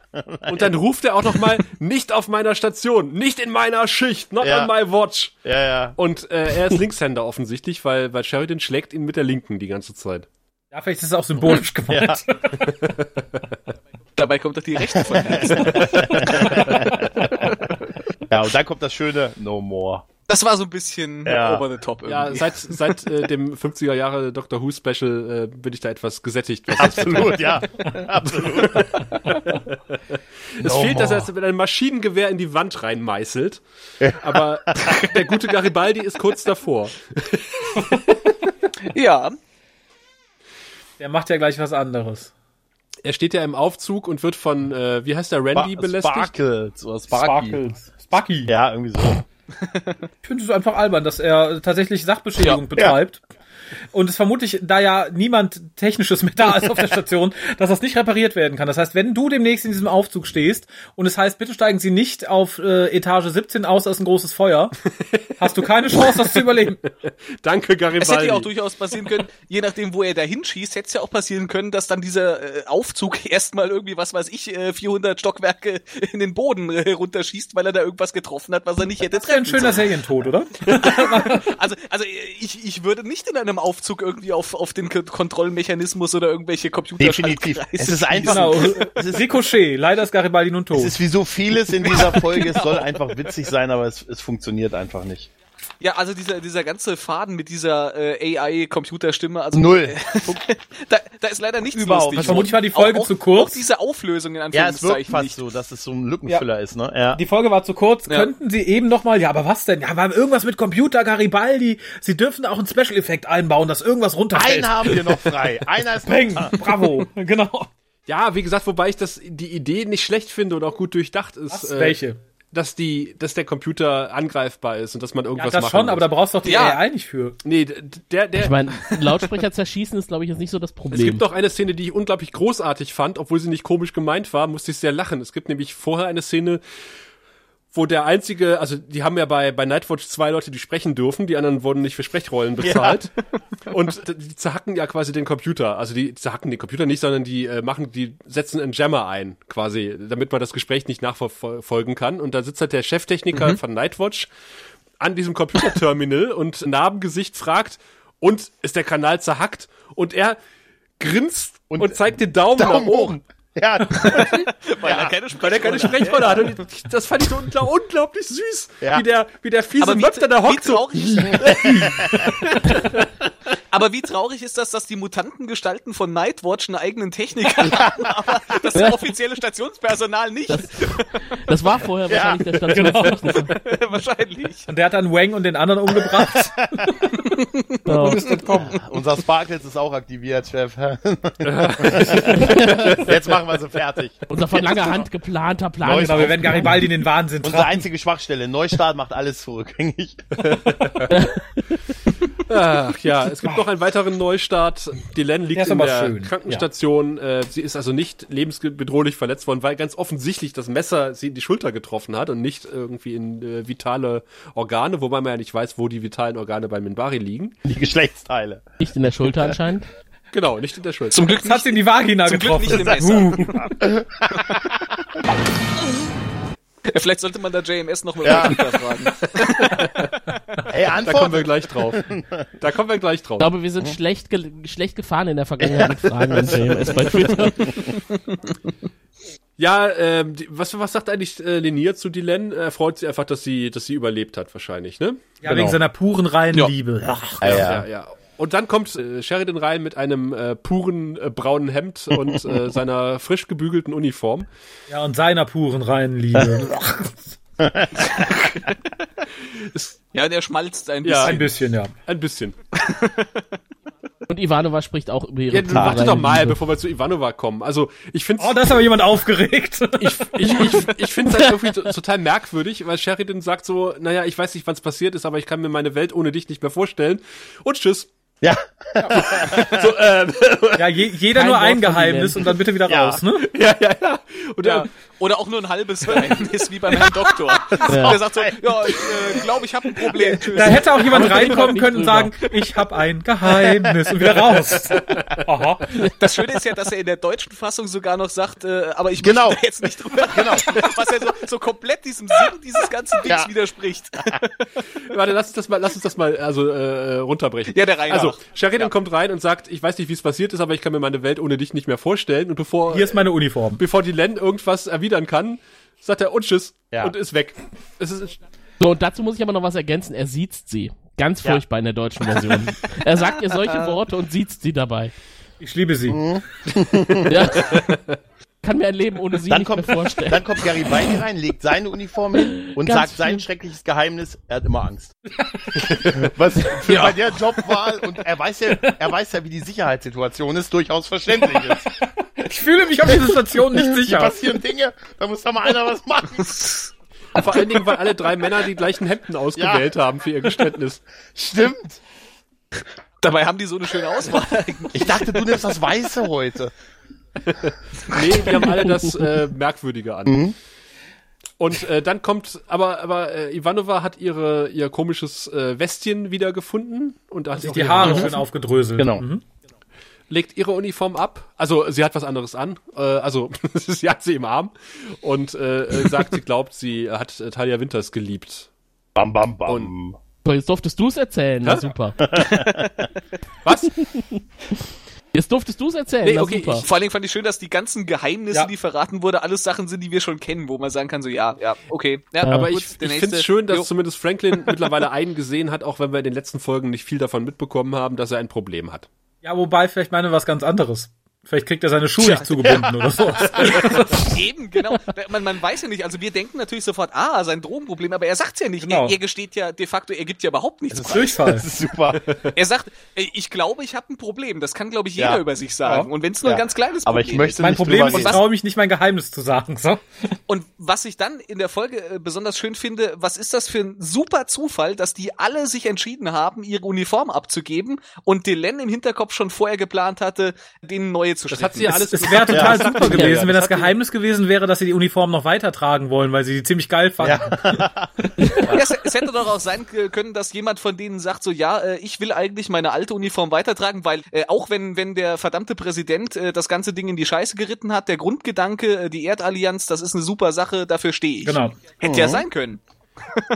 [0.50, 4.32] Und dann ruft er auch noch mal, nicht auf meiner Station, nicht in meiner Schicht,
[4.32, 4.62] not Ja.
[4.62, 5.32] on my watch.
[5.44, 5.92] Ja, ja.
[5.96, 9.66] Und äh, er ist Linkshänder offensichtlich, weil, weil Sheridan schlägt ihn mit der Linken die
[9.68, 10.28] ganze Zeit.
[10.70, 12.24] ja, vielleicht ist es auch symbolisch gemeint.
[14.16, 15.16] Dabei kommt doch die Rechte von
[18.30, 20.04] Ja, und dann kommt das schöne No More.
[20.26, 21.54] Das war so ein bisschen Ja.
[21.56, 22.12] over the top irgendwie.
[22.12, 26.22] Ja, seit, seit äh, dem 50er Jahre Doctor Who Special äh, bin ich da etwas
[26.22, 26.66] gesättigt.
[26.80, 27.60] Absolut, ja.
[28.08, 28.70] Absolut.
[30.64, 33.60] Es fehlt, dass er es mit einem Maschinengewehr in die Wand reinmeißelt.
[34.22, 34.60] Aber
[35.14, 36.88] der gute Garibaldi ist kurz davor.
[38.94, 39.30] ja.
[40.98, 42.32] Der macht ja gleich was anderes.
[43.02, 46.14] Er steht ja im Aufzug und wird von, äh, wie heißt der, Randy belästigt?
[46.14, 47.26] Sparkles oder Sparky.
[47.48, 47.92] Sparkles.
[48.02, 48.44] Sparky.
[48.48, 49.24] Ja, irgendwie so.
[50.22, 53.22] Ich finde es einfach albern, dass er tatsächlich Sachbeschädigung Ja, betreibt.
[53.92, 57.82] Und es vermutlich, da ja niemand Technisches mehr da ist auf der Station, dass das
[57.82, 58.66] nicht repariert werden kann.
[58.66, 61.90] Das heißt, wenn du demnächst in diesem Aufzug stehst und es heißt, bitte steigen Sie
[61.90, 64.70] nicht auf äh, Etage 17 aus, da ist ein großes Feuer,
[65.40, 66.78] hast du keine Chance, das zu überleben.
[67.42, 68.26] Danke, Es hätte Garibaldi.
[68.26, 71.10] ja auch durchaus passieren können, je nachdem, wo er da hinschießt, hätte es ja auch
[71.10, 75.82] passieren können, dass dann dieser äh, Aufzug erstmal irgendwie, was weiß ich, äh, 400 Stockwerke
[76.12, 79.18] in den Boden äh, runterschießt, weil er da irgendwas getroffen hat, was er nicht hätte
[79.18, 79.72] Das wäre ein treffen schöner.
[79.72, 80.46] Serientod, oder?
[81.58, 82.04] Also, also
[82.40, 86.70] ich, ich würde nicht in einem Aufzug irgendwie auf, auf den K Kontrollmechanismus oder irgendwelche
[86.70, 87.60] Computer Definitiv.
[87.72, 88.54] Es ist einfach, Genau.
[88.94, 89.76] es ist, Ricochet.
[89.78, 90.78] Leider ist Garibaldi nun tot.
[90.78, 92.50] es ist wie so vieles in dieser Folge.
[92.50, 95.30] Es soll einfach witzig sein, aber es, es funktioniert einfach nicht.
[95.80, 99.88] Ja, also dieser, dieser ganze Faden mit dieser äh, AI-Computerstimme, also Null.
[100.88, 102.12] da, da ist leider nichts Überhaupt.
[102.12, 102.26] lustig.
[102.26, 103.50] Vermutlich war die Folge auch, zu kurz.
[103.50, 105.34] Auch diese Auflösung in Ja, es wirkt Anführungszeichen fast nicht.
[105.36, 106.92] so, dass es so ein Lückenfüller ist, ne?
[106.94, 107.16] Ja.
[107.16, 108.06] Die Folge war zu kurz.
[108.06, 108.16] Ja.
[108.16, 109.80] Könnten Sie eben noch mal, ja, aber was denn?
[109.80, 111.78] Ja, war irgendwas mit Computer Garibaldi.
[112.00, 114.64] Sie dürfen auch einen Special-Effekt einbauen, dass irgendwas runterfällt.
[114.64, 115.60] Einen haben wir noch frei.
[115.66, 117.66] Einer ist Peng, noch bravo, genau.
[118.06, 121.36] Ja, wie gesagt, wobei ich das die Idee nicht schlecht finde und auch gut durchdacht
[121.36, 121.52] ist.
[121.64, 121.70] Was?
[121.70, 122.16] äh, Welche?
[122.54, 125.86] Dass die, dass der Computer angreifbar ist und dass man Ja, irgendwas das machen schon,
[125.86, 125.90] muss.
[125.92, 126.78] aber da brauchst du doch die Ja.
[126.78, 127.34] AI nicht für.
[127.44, 127.66] nee,
[128.10, 128.44] der, der.
[128.44, 131.04] Ich meine, Lautsprecher zerschießen ist, glaube ich, jetzt nicht so das es Problem.
[131.04, 134.46] gibt noch eine Szene, die ich unglaublich großartig fand, obwohl sie nicht komisch gemeint war,
[134.46, 135.20] musste ich sehr lachen.
[135.20, 136.60] Es gibt nämlich vorher eine Szene,
[137.76, 141.26] wo der einzige, also die haben ja bei, bei Nightwatch zwei Leute, die sprechen dürfen,
[141.26, 143.10] die anderen wurden nicht für Sprechrollen bezahlt.
[143.72, 145.76] Und d- die zerhacken ja quasi den Computer.
[145.76, 149.36] Also die zerhacken den Computer nicht, sondern die äh, machen, die setzen einen Jammer ein,
[149.48, 152.20] quasi, damit man das Gespräch nicht nachverfolgen kann.
[152.20, 154.28] Und da sitzt halt der Cheftechniker von Nightwatch
[155.00, 157.78] an diesem Computerterminal und Narbengesicht fragt,
[158.20, 159.68] und ist der Kanal zerhackt?
[159.96, 160.36] Und er
[161.00, 163.22] grinst und, Und- zeigt den Daumen, Daumen nach oben.
[163.56, 163.78] Ja,
[164.80, 166.38] Weil er keine Weil er keine Sprechrolle hat.
[166.40, 166.56] Und
[166.92, 168.68] das fand ich so ungl- unglaublich süß.
[168.80, 168.98] Ja.
[168.98, 170.64] Wie der, wie der fiese wie, Möpter da wie hockt.
[170.64, 170.74] So.
[170.74, 171.16] traurig.
[173.74, 178.40] aber wie traurig ist das, dass die Mutantengestalten von Nightwatch einen eigenen Techniker haben, aber
[178.62, 180.50] das offizielle Stationspersonal nicht.
[181.46, 183.90] Das war vorher Ja, wahrscheinlich der Stationstechniker.
[183.90, 184.66] Wahrscheinlich.
[184.66, 186.52] Und der hat dann Wang und den anderen umgebracht.
[187.84, 188.12] Genau.
[188.90, 190.76] unser Sparkles ist auch aktiviert, Chef.
[193.08, 194.12] Jetzt machen wir sie fertig.
[194.28, 195.88] Unser von langer Hand geplanter Plan.
[195.90, 196.42] Neues ist Genau, wir werden.
[196.42, 197.72] Garibaldi in den Wahnsinn Unsere treiben.
[197.74, 198.46] einzige Schwachstelle.
[198.48, 200.16] Neustart macht alles zurückgängig.
[202.48, 204.90] Ach ja, es gibt noch einen weiteren Neustart.
[205.16, 207.18] Die Len Der liegt in der schön, Krankenstation.
[207.18, 211.34] Äh, sie ist also nicht lebensbedrohlich verletzt worden, weil ganz offensichtlich das Messer sie in
[211.34, 214.22] die Schulter getroffen hat und nicht irgendwie in äh, vitale
[214.54, 217.54] Organe, wobei man ja nicht weiß, wo die vitalen Organe bei Minbari liegen.
[217.64, 218.62] Die Geschlechtsteile.
[218.78, 219.84] Nicht in der Schulter anscheinend.
[220.32, 221.12] Genau, nicht in der Schulter.
[221.12, 223.30] Zum Glück hat sie in die Vagina Zum Glück getroffen.
[223.38, 224.04] nicht im Messer.
[226.92, 228.50] Ja, Vielleicht sollte man da JMS noch mal Ja.
[228.50, 229.04] fragen.
[230.72, 231.44] Ey, Da kommen wir Antwort.
[231.44, 231.94] gleich drauf.
[232.60, 233.36] Da kommen wir gleich drauf.
[233.36, 236.92] Ich glaube, wir sind schlecht, ge schlecht gefahren in der Vergangenheit mit Fragen an JMS
[236.94, 237.52] bei Twitter.
[239.56, 242.50] Ja, ähm, die, was, was sagt eigentlich äh, Linier zu Dylan?
[242.52, 245.14] Er freut sich einfach, dass sie, dass sie überlebt hat, wahrscheinlich, ne?
[245.42, 246.66] Ja, wegen seiner puren reinen Ja.
[246.66, 247.02] Liebe.
[247.06, 248.06] Ach, Ja, Ja, ja.
[248.36, 252.70] Und dann kommt äh, Sheridan rein mit einem äh, puren äh, braunen Hemd und äh,
[252.70, 254.46] seiner frisch gebügelten Uniform.
[254.90, 256.68] ja, und seiner puren reinen Liebe.
[260.12, 261.26] Ja, der schmalzt ein Ja.
[261.26, 261.28] bisschen.
[261.34, 261.82] Ein bisschen, ja.
[262.06, 262.54] Ein bisschen.
[264.28, 266.50] Und Ivanova spricht auch über ihre Ja, warte doch mal, Liebe.
[266.50, 267.62] bevor wir zu Ivanova kommen.
[267.62, 269.80] Also ich finde Oh, da ist aber jemand aufgeregt.
[270.00, 273.92] ich, ich, ich, ich finde es halt irgendwie to- total merkwürdig, weil Sheridan sagt so,
[274.00, 276.32] naja, ich weiß nicht, wann es passiert ist, aber ich kann mir meine Welt ohne
[276.32, 277.20] dich nicht mehr vorstellen.
[277.64, 278.08] Und tschüss.
[278.40, 278.56] Ja.
[279.82, 280.32] So, ähm,
[280.78, 283.08] ja, je, jeder Kein nur Wort ein Geheimnis und dann bitte wieder Ja.
[283.08, 283.32] raus, ne?
[283.56, 284.18] ja, ja, ja.
[284.54, 284.84] Und Ja.
[285.24, 287.50] Oder auch nur ein halbes Geheimnis, wie beim Herrn Doktor.
[287.90, 290.38] Der sagt so, ja, ich äh, glaube, ich habe ein Problem.
[290.38, 290.56] Tschüss.
[290.58, 294.90] Da hätte auch jemand reinkommen können und sagen, ich habe ein Geheimnis und wieder raus.
[295.46, 295.78] Aha.
[296.18, 299.12] Das Schöne ist ja, dass er in der deutschen Fassung sogar noch sagt, äh, aber
[299.12, 299.46] ich Genau.
[299.48, 300.28] möchte da jetzt nicht drüber.
[300.36, 300.52] Genau.
[300.96, 303.48] Was ja so, so komplett diesem Sinn dieses ganzen Dings Ja.
[303.48, 304.10] widerspricht.
[305.14, 307.72] warte, lass uns das mal, lass uns das mal also äh, runterbrechen.
[307.76, 308.34] Ja, der Reihe Also.
[308.52, 310.92] Sheridan kommt rein und sagt, ich weiß nicht, wie es passiert ist, aber ich kann
[310.92, 312.50] mir meine Welt ohne dich nicht mehr vorstellen.
[312.50, 313.78] Und bevor Hier ist meine Uniform.
[313.78, 315.58] bevor die Len irgendwas erwidern kann,
[316.00, 317.04] sagt er und tschüss Ja.
[317.04, 317.54] und ist weg.
[317.98, 318.38] Es ist
[318.82, 320.14] So, und dazu muss ich aber noch was ergänzen.
[320.14, 320.90] Er siezt sie.
[321.16, 322.66] Ganz furchtbar in der deutschen Version.
[323.04, 325.12] er sagt ihr solche Worte und siezt sie dabei.
[325.60, 326.08] Ich liebe sie.
[327.30, 327.48] Ja.
[328.64, 330.30] Kann mir ein Leben ohne sie Dann nicht kommt, mehr vorstellen.
[330.30, 333.40] dann kommt Gary Beini rein, legt seine Uniform hin und Ganz sagt sein viel.
[333.40, 335.12] schreckliches Geheimnis, er hat immer Angst.
[336.36, 340.56] Was für bei der Jobwahl und er weiß ja, er weiß ja, wie die Sicherheitssituation
[340.56, 341.86] ist, durchaus verständlich ist.
[342.50, 344.18] Ich fühle mich auf dieser Station nicht Hier sicher.
[344.18, 346.28] passieren Dinge, da muss da mal einer was machen.
[347.42, 351.02] vor allen Dingen, weil alle drei Männer die gleichen Hemden ausgewählt haben für ihr Geständnis.
[351.34, 352.00] Stimmt.
[353.20, 354.46] Dabei haben die so eine schöne Auswahl.
[354.92, 356.70] Ich dachte, du nimmst das Weiße heute.
[358.20, 360.54] Nee, die haben alle das äh, Merkwürdige an.
[361.56, 367.14] Und äh, dann kommt, aber aber äh, Ivanova hat ihre ihr komisches äh, Westchen wiedergefunden
[367.30, 368.98] und hat Sich auch die Haare Uniform, schön aufgedröselt.
[368.98, 369.20] Genau.
[369.20, 369.42] Mhm.
[370.28, 371.52] legt ihre Uniform ab.
[371.56, 372.78] Also sie hat was anderes an.
[372.96, 374.70] Äh, also sie hat sie im Arm
[375.20, 378.70] und äh, äh, sagt, sie glaubt, sie hat äh, Talia Winters geliebt.
[379.14, 380.16] Bam, bam, bam.
[380.46, 381.62] So, jetzt durftest du es erzählen.
[381.62, 381.80] Na, Hä?
[381.80, 382.14] super.
[383.64, 383.90] Was?
[385.34, 386.24] Jetzt durftest du es erzählen.
[386.26, 386.78] Nee, okay, super.
[386.78, 388.66] ich- Vor allen Dingen fand ich schön, dass die ganzen Geheimnisse, Ja.
[388.66, 391.28] die verraten wurde, alles Sachen sind, die wir schon kennen, wo man sagen kann, so
[391.28, 392.24] ja, ja, okay.
[392.32, 393.82] Ja, Aber gut, ich, ich finde es schön, dass Jo.
[393.82, 397.44] zumindest Franklin mittlerweile eingesehen hat, auch wenn wir in den letzten Folgen nicht viel davon
[397.44, 399.08] mitbekommen haben, dass er ein Problem hat.
[399.40, 401.10] Ja, wobei, vielleicht meine was ganz anderes.
[401.44, 402.34] Vielleicht kriegt er seine Schuhe Tja.
[402.34, 403.32] nicht zugebunden oder so.
[404.36, 404.96] Eben, genau.
[405.28, 408.36] Man, man weiß ja nicht, also wir denken natürlich sofort, ah, sein Drogenproblem, aber er
[408.36, 408.88] sagt's ja nicht.
[408.88, 409.06] Genau.
[409.06, 411.12] Er, er gesteht ja de facto, er gibt ja überhaupt nichts preis.
[411.12, 411.52] Durchfall.
[411.52, 412.20] Das ist super.
[412.54, 414.60] Er sagt, ich glaube, ich habe ein Problem.
[414.60, 415.38] Das kann, glaube ich, jeder Ja.
[415.38, 416.08] über sich sagen.
[416.08, 416.14] Ja.
[416.14, 416.56] Und wenn es nur Ja.
[416.56, 417.60] ein ganz kleines Aber Problem ich möchte ist.
[417.60, 419.76] Mein Problem ist, ich traue mich nicht, mein Geheimnis zu sagen.
[419.76, 419.98] So.
[420.46, 423.78] Und was ich dann in der Folge äh, besonders schön finde, was ist das für
[423.80, 428.88] ein super Zufall, dass die alle sich entschieden haben, ihre Uniform abzugeben und Delenn im
[428.88, 431.64] Hinterkopf schon vorher geplant hatte, denen neue zu Das stricken.
[431.64, 432.84] hat sie ja Es, alles es wäre total Ja.
[432.84, 435.30] super gewesen, ja, wenn das das hat die- Geheimnis gewesen wäre, dass sie die Uniform
[435.30, 437.38] noch weitertragen wollen, weil sie die ziemlich geil fanden.
[437.66, 438.08] Ja,
[438.78, 441.96] es, es hätte doch auch sein können, dass jemand von denen sagt, so ja, äh,
[441.98, 446.36] ich will eigentlich meine alte Uniform weitertragen, weil äh, auch wenn wenn der verdammte Präsident
[446.36, 450.00] äh, das ganze Ding in die Scheiße geritten hat, der Grundgedanke, äh, die Erdallianz, das
[450.00, 451.46] ist eine super Sache, dafür stehe ich.
[451.46, 451.70] Genau.
[451.98, 452.80] Hätte ja sein können.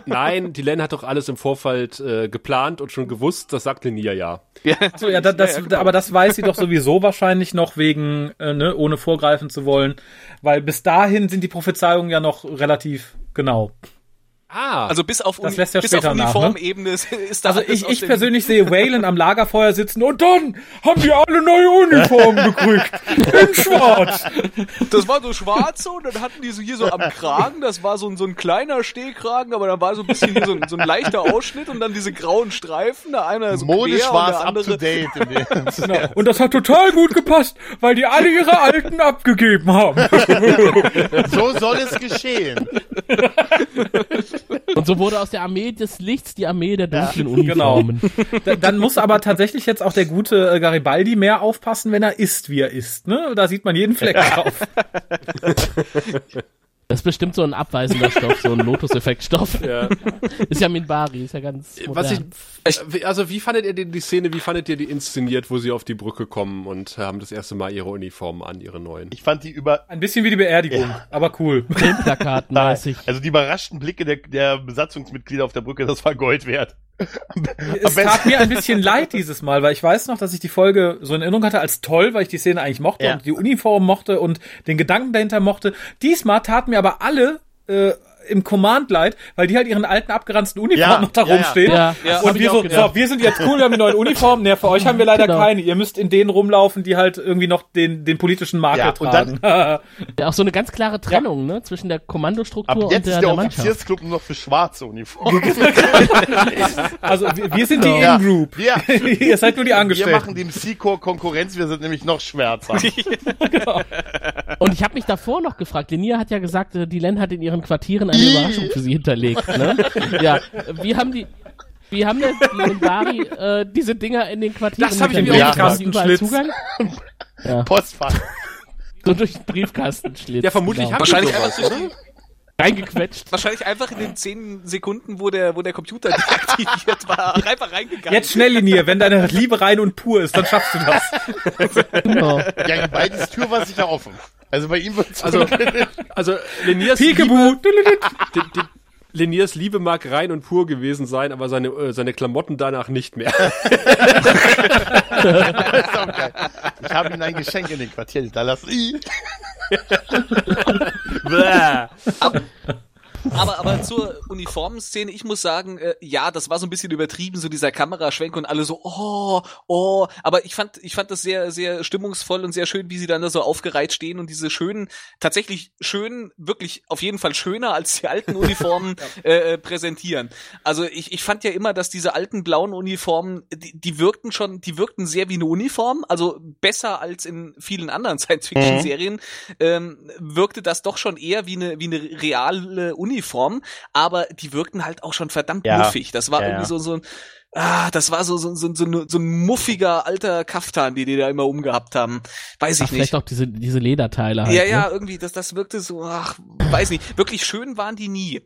[0.07, 3.85] Nein, die Len hat doch alles im Vorfeld äh, geplant und schon gewusst, das sagt
[3.85, 4.41] Linia ja.
[4.97, 5.81] So, ja, das, das, Ja, ja, genau.
[5.81, 9.97] aber das weiß sie doch sowieso wahrscheinlich noch wegen, äh, ne, ohne vorgreifen zu wollen,
[10.43, 13.73] weil bis dahin sind die Prophezeiungen ja noch relativ genau.
[14.51, 16.41] Ah, Also bis auf, Das Uni lässt ja bis auf später nach, ne?
[16.41, 21.03] Uniformebene ist da Also ich, ich persönlich sehe Waylon am Lagerfeuer sitzen und dann haben
[21.03, 22.91] die alle neue Uniformen gekriegt.
[23.19, 24.25] In schwarz.
[24.89, 27.99] Das war so schwarze und dann hatten die so hier so am Kragen, das war
[27.99, 30.63] so ein, so ein kleiner Stehkragen, aber dann war so ein bisschen hier so ein,
[30.67, 34.29] so ein leichter Ausschnitt und dann diese grauen Streifen, der eine so Modisch quer und
[34.29, 35.09] der up to andere date.
[35.17, 36.09] in dem- Genau.
[36.15, 40.09] Und das hat total gut gepasst, weil die alle ihre alten abgegeben haben.
[41.31, 42.67] so soll es geschehen.
[44.75, 47.77] Und so wurde aus der Armee des Lichts die Armee der dunklen genau.
[47.79, 48.01] Uniformen.
[48.45, 52.19] Da- Dann muss aber tatsächlich jetzt auch der gute äh, Garibaldi mehr aufpassen, wenn er
[52.19, 53.07] isst, wie er isst.
[53.09, 53.33] Ne?
[53.35, 54.53] Da sieht man jeden Fleck drauf.
[56.91, 59.61] Das ist bestimmt so ein abweisender Stoff, so ein Lotus-Effekt-Stoff.
[59.61, 59.91] ja.
[60.49, 62.33] Ist ja Minbari, ist ja ganz Was ich, modern.
[62.95, 65.71] wie- also wie fandet ihr die, die Szene, wie fandet ihr die inszeniert, wo sie
[65.71, 69.11] auf die Brücke kommen und haben das erste Mal ihre Uniformen an, ihre neuen?
[69.13, 71.67] Ich fand die über, Ein bisschen wie die Beerdigung, aber cool.
[71.77, 72.97] Filmplakatmäßig.
[73.07, 76.75] also die überraschten Blicke der, der Besatzungsmitglieder auf der Brücke, das war Gold wert.
[77.83, 80.49] Es tat mir ein bisschen leid dieses Mal, weil ich weiß noch, dass ich die
[80.49, 83.13] Folge so in Erinnerung hatte als toll, weil ich die Szene eigentlich mochte Ja.
[83.15, 85.75] und die Uniform mochte und den Gedanken dahinter mochte.
[86.03, 87.93] Diesmal taten mir aber alle äh,
[88.29, 91.73] im Command leid, weil die halt ihren alten abgeranzten Uniformen Ja, noch da ja, rumstehen.
[91.73, 92.21] Ja, Ja.
[92.21, 94.43] Und wir so, so, wir sind jetzt cool, wir haben die neuen Uniformen.
[94.43, 95.39] Ne, für euch haben wir leider Genau.
[95.39, 95.61] keine.
[95.61, 99.41] Ihr müsst in denen rumlaufen, die halt irgendwie noch den, den politischen Makel Ja, tragen.
[100.19, 103.15] Ja, auch so eine ganz klare Trennung, ne, zwischen der Kommandostruktur Ab und jetzt der,
[103.15, 103.59] ist der der Mannschaft.
[103.59, 105.43] Offiziersclub nur noch für schwarze Uniformen.
[107.01, 108.17] also wir, wir sind die Ja.
[108.17, 108.59] In-Group.
[108.59, 108.77] Ja.
[109.21, 110.13] Ihr seid nur die Wir Angestellten.
[110.13, 112.75] machen dem C-Corps Konkurrenz, wir sind nämlich noch schwärzer.
[114.59, 117.33] Und ich habe mich davor noch gefragt, Lenia hat ja gesagt, äh, die Len hat
[117.33, 119.47] in ihren Quartieren eine Überraschung für sie hinterlegt.
[119.49, 119.77] Ne?
[120.23, 120.41] Ja,
[120.83, 121.27] wie haben die,
[121.91, 125.49] wie haben denn die Minbari äh, diese Dinger in den Quartieren Das hab ich mir
[125.49, 126.19] auch Kastenschlitz.
[126.19, 126.49] Zugang?
[127.65, 128.15] Postfach.
[129.05, 130.45] So durch den Briefkastenschlitz.
[130.45, 130.95] Ja, vermutlich genau.
[130.95, 131.91] haben Wahrscheinlich die einfach, sowas, oder?
[132.61, 133.31] Reingequetscht.
[133.31, 136.09] wahrscheinlich einfach in den zehn Sekunden, wo der, wo der Computer
[136.57, 138.13] deaktiviert war, einfach reingegangen.
[138.13, 141.03] Jetzt schnell, Linie, wenn deine Liebe rein und pur ist, dann schaffst du das.
[142.03, 142.41] Genau.
[142.67, 144.13] Ja, beides Tür war sicher offen.
[144.51, 145.47] Also bei ihm wird's Also,
[146.15, 147.57] also Leniers Peekaboo.
[147.63, 147.99] Liebe,
[148.35, 148.61] die, die,
[149.13, 153.17] Leniers Liebe mag rein und pur gewesen sein, aber seine, äh, seine Klamotten danach nicht
[153.17, 153.29] mehr.
[153.35, 153.79] ist
[155.97, 156.33] auch geil.
[156.83, 158.69] Ich habe ihm ein Geschenk in den Quartier hinterlassen.
[161.31, 161.89] Blæh!
[163.31, 167.39] Aber, aber zur Uniformenszene, ich muss sagen, äh, ja, das war so ein bisschen übertrieben,
[167.39, 170.07] so dieser Kameraschwenk und alle so, oh, oh.
[170.23, 173.23] Aber ich fand, ich fand das sehr, sehr stimmungsvoll und sehr schön, wie sie dann
[173.23, 174.89] da so aufgereiht stehen und diese schönen,
[175.21, 180.31] tatsächlich schön, wirklich auf jeden Fall schöner als die alten Uniformen äh, äh, präsentieren.
[180.65, 184.61] Also ich, ich fand ja immer, dass diese alten blauen Uniformen, die, die wirkten schon,
[184.61, 189.21] die wirkten sehr wie eine Uniform, also besser als in vielen anderen Science-Fiction-Serien,
[189.61, 193.08] ähm, wirkte das doch schon eher wie eine, wie eine reale Uniform,
[193.93, 195.79] aber die wirkten halt auch schon verdammt Ja.
[195.79, 196.11] muffig.
[196.13, 196.69] Das war Ja, irgendwie ja.
[196.69, 197.03] so, so ein,
[197.55, 201.17] ah, das war so, so, so, so, ein- so ein muffiger alter Kaftan, die die
[201.17, 202.23] da immer umgehabt haben.
[202.61, 203.21] Weiß Ach, ich vielleicht nicht.
[203.23, 204.55] auch diese, diese Lederteile halt.
[204.55, 204.71] Ja, ne?
[204.71, 206.39] ja, irgendwie, das, das wirkte so, ach,
[206.71, 207.17] weiß nicht.
[207.19, 208.43] Wirklich schön waren die nie.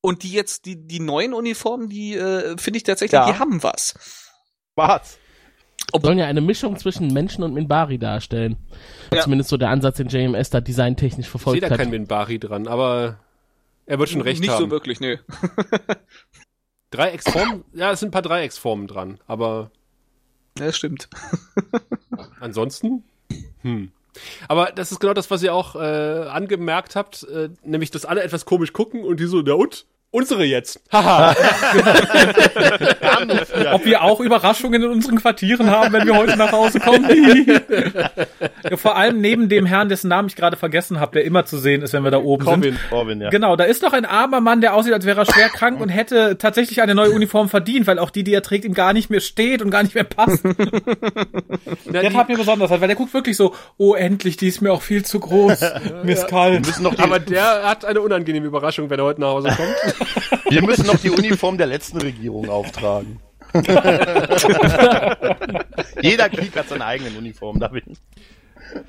[0.00, 3.32] Und die jetzt, die, die neuen Uniformen, die äh, finde ich tatsächlich, Ja.
[3.32, 3.94] die haben was.
[4.74, 5.18] Schwarz.
[6.02, 8.56] Sollen ja eine Mischung zwischen Menschen und Minbari darstellen.
[9.12, 9.20] Ja.
[9.22, 11.78] Zumindest so der Ansatz, den JMS da designtechnisch Ich sehe verfolgt da hat.
[11.78, 13.18] kein Minbari dran, aber
[13.86, 14.64] er wird schon recht Nicht haben.
[14.64, 15.16] so wirklich, nö.
[16.90, 19.70] Dreiecksformen, ja, es sind ein paar Dreiecksformen dran, aber
[20.58, 21.08] Ja, stimmt.
[22.40, 23.02] Ansonsten?
[23.62, 23.90] Hm.
[24.46, 25.78] Aber das ist genau das, was ihr auch äh,
[26.28, 29.86] angemerkt habt, äh, nämlich, dass alle etwas komisch gucken und die so, na und?
[30.14, 30.80] Unsere jetzt.
[30.92, 31.34] Haha.
[33.72, 37.10] Ob wir auch Überraschungen in unseren Quartieren haben, wenn wir heute nach Hause kommen.
[38.70, 41.58] ja, vor allem neben dem Herrn, dessen Namen ich gerade vergessen habe, der immer zu
[41.58, 42.62] sehen ist, wenn wir da oben Corbin.
[42.62, 42.90] sind.
[42.90, 43.30] Corbin, ja.
[43.30, 45.88] Genau, da ist noch ein armer Mann, der aussieht, als wäre er schwer krank und
[45.88, 49.10] hätte tatsächlich eine neue Uniform verdient, weil auch die, die er trägt, ihm gar nicht
[49.10, 50.44] mehr steht und gar nicht mehr passt.
[51.86, 54.60] Der die, tat mir besonders leid, weil der guckt wirklich so, oh endlich, die ist
[54.60, 55.60] mir auch viel zu groß.
[56.02, 56.66] mir ist kalt.
[56.66, 60.03] müssen noch die, aber der hat eine unangenehme Überraschung, wenn er heute nach Hause kommt.
[60.50, 63.20] Wir müssen noch die Uniform der letzten Regierung auftragen.
[66.02, 67.98] Jeder Krieg hat seine eigenen Uniformen, da bin ich.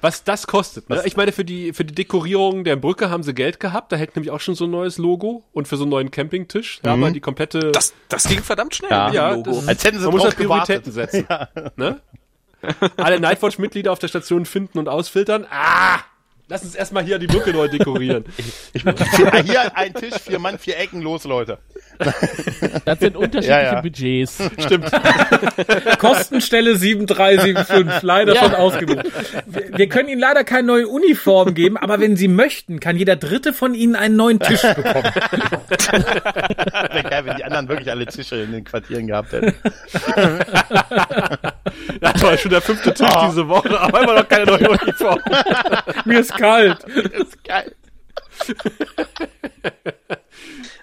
[0.02, 0.90] Was das kostet.
[0.90, 1.02] Ne?
[1.06, 3.92] Ich meine, für die, für die Dekorierung der Brücke haben sie Geld gehabt.
[3.92, 5.44] Da hängt nämlich auch schon so ein neues Logo.
[5.54, 6.80] Und für so einen neuen Campingtisch.
[6.82, 7.72] Da haben wir die komplette.
[7.72, 9.12] Das, das ging verdammt schnell Ja.
[9.12, 9.52] ja, Logo.
[9.52, 11.12] das- Als hätten sie man muss drauf halt Prioritäten gewartet.
[11.12, 11.72] setzen.
[11.78, 12.02] Ne?
[12.98, 15.46] Alle Nightwatch-Mitglieder auf der Station finden und ausfiltern.
[15.52, 16.00] Ah!
[16.48, 18.26] Lass uns erstmal hier die Brücke neu dekorieren.
[18.86, 21.58] Ah, Hier ein Tisch, vier Mann, vier Ecken, los, Leute.
[22.86, 23.82] Das sind unterschiedliche Ja, ja.
[23.82, 24.38] Budgets.
[24.60, 24.92] Stimmt.
[26.00, 29.06] Kostenstelle 7375, leider schon ausgebucht.
[29.48, 33.16] Wir, wir können Ihnen leider keine neue Uniform geben, aber wenn Sie möchten, kann jeder
[33.16, 35.04] dritte von Ihnen einen neuen Tisch bekommen.
[36.92, 39.54] Wäre geil, wenn die anderen wirklich alle Tische in den Quartieren gehabt hätten.
[42.02, 43.28] Das war schon der fünfte Tisch Ah.
[43.30, 45.20] diese Woche, aber immer noch keine neue Uniform.
[46.06, 46.78] Mir ist kalt.
[46.84, 47.72] Das ist geil.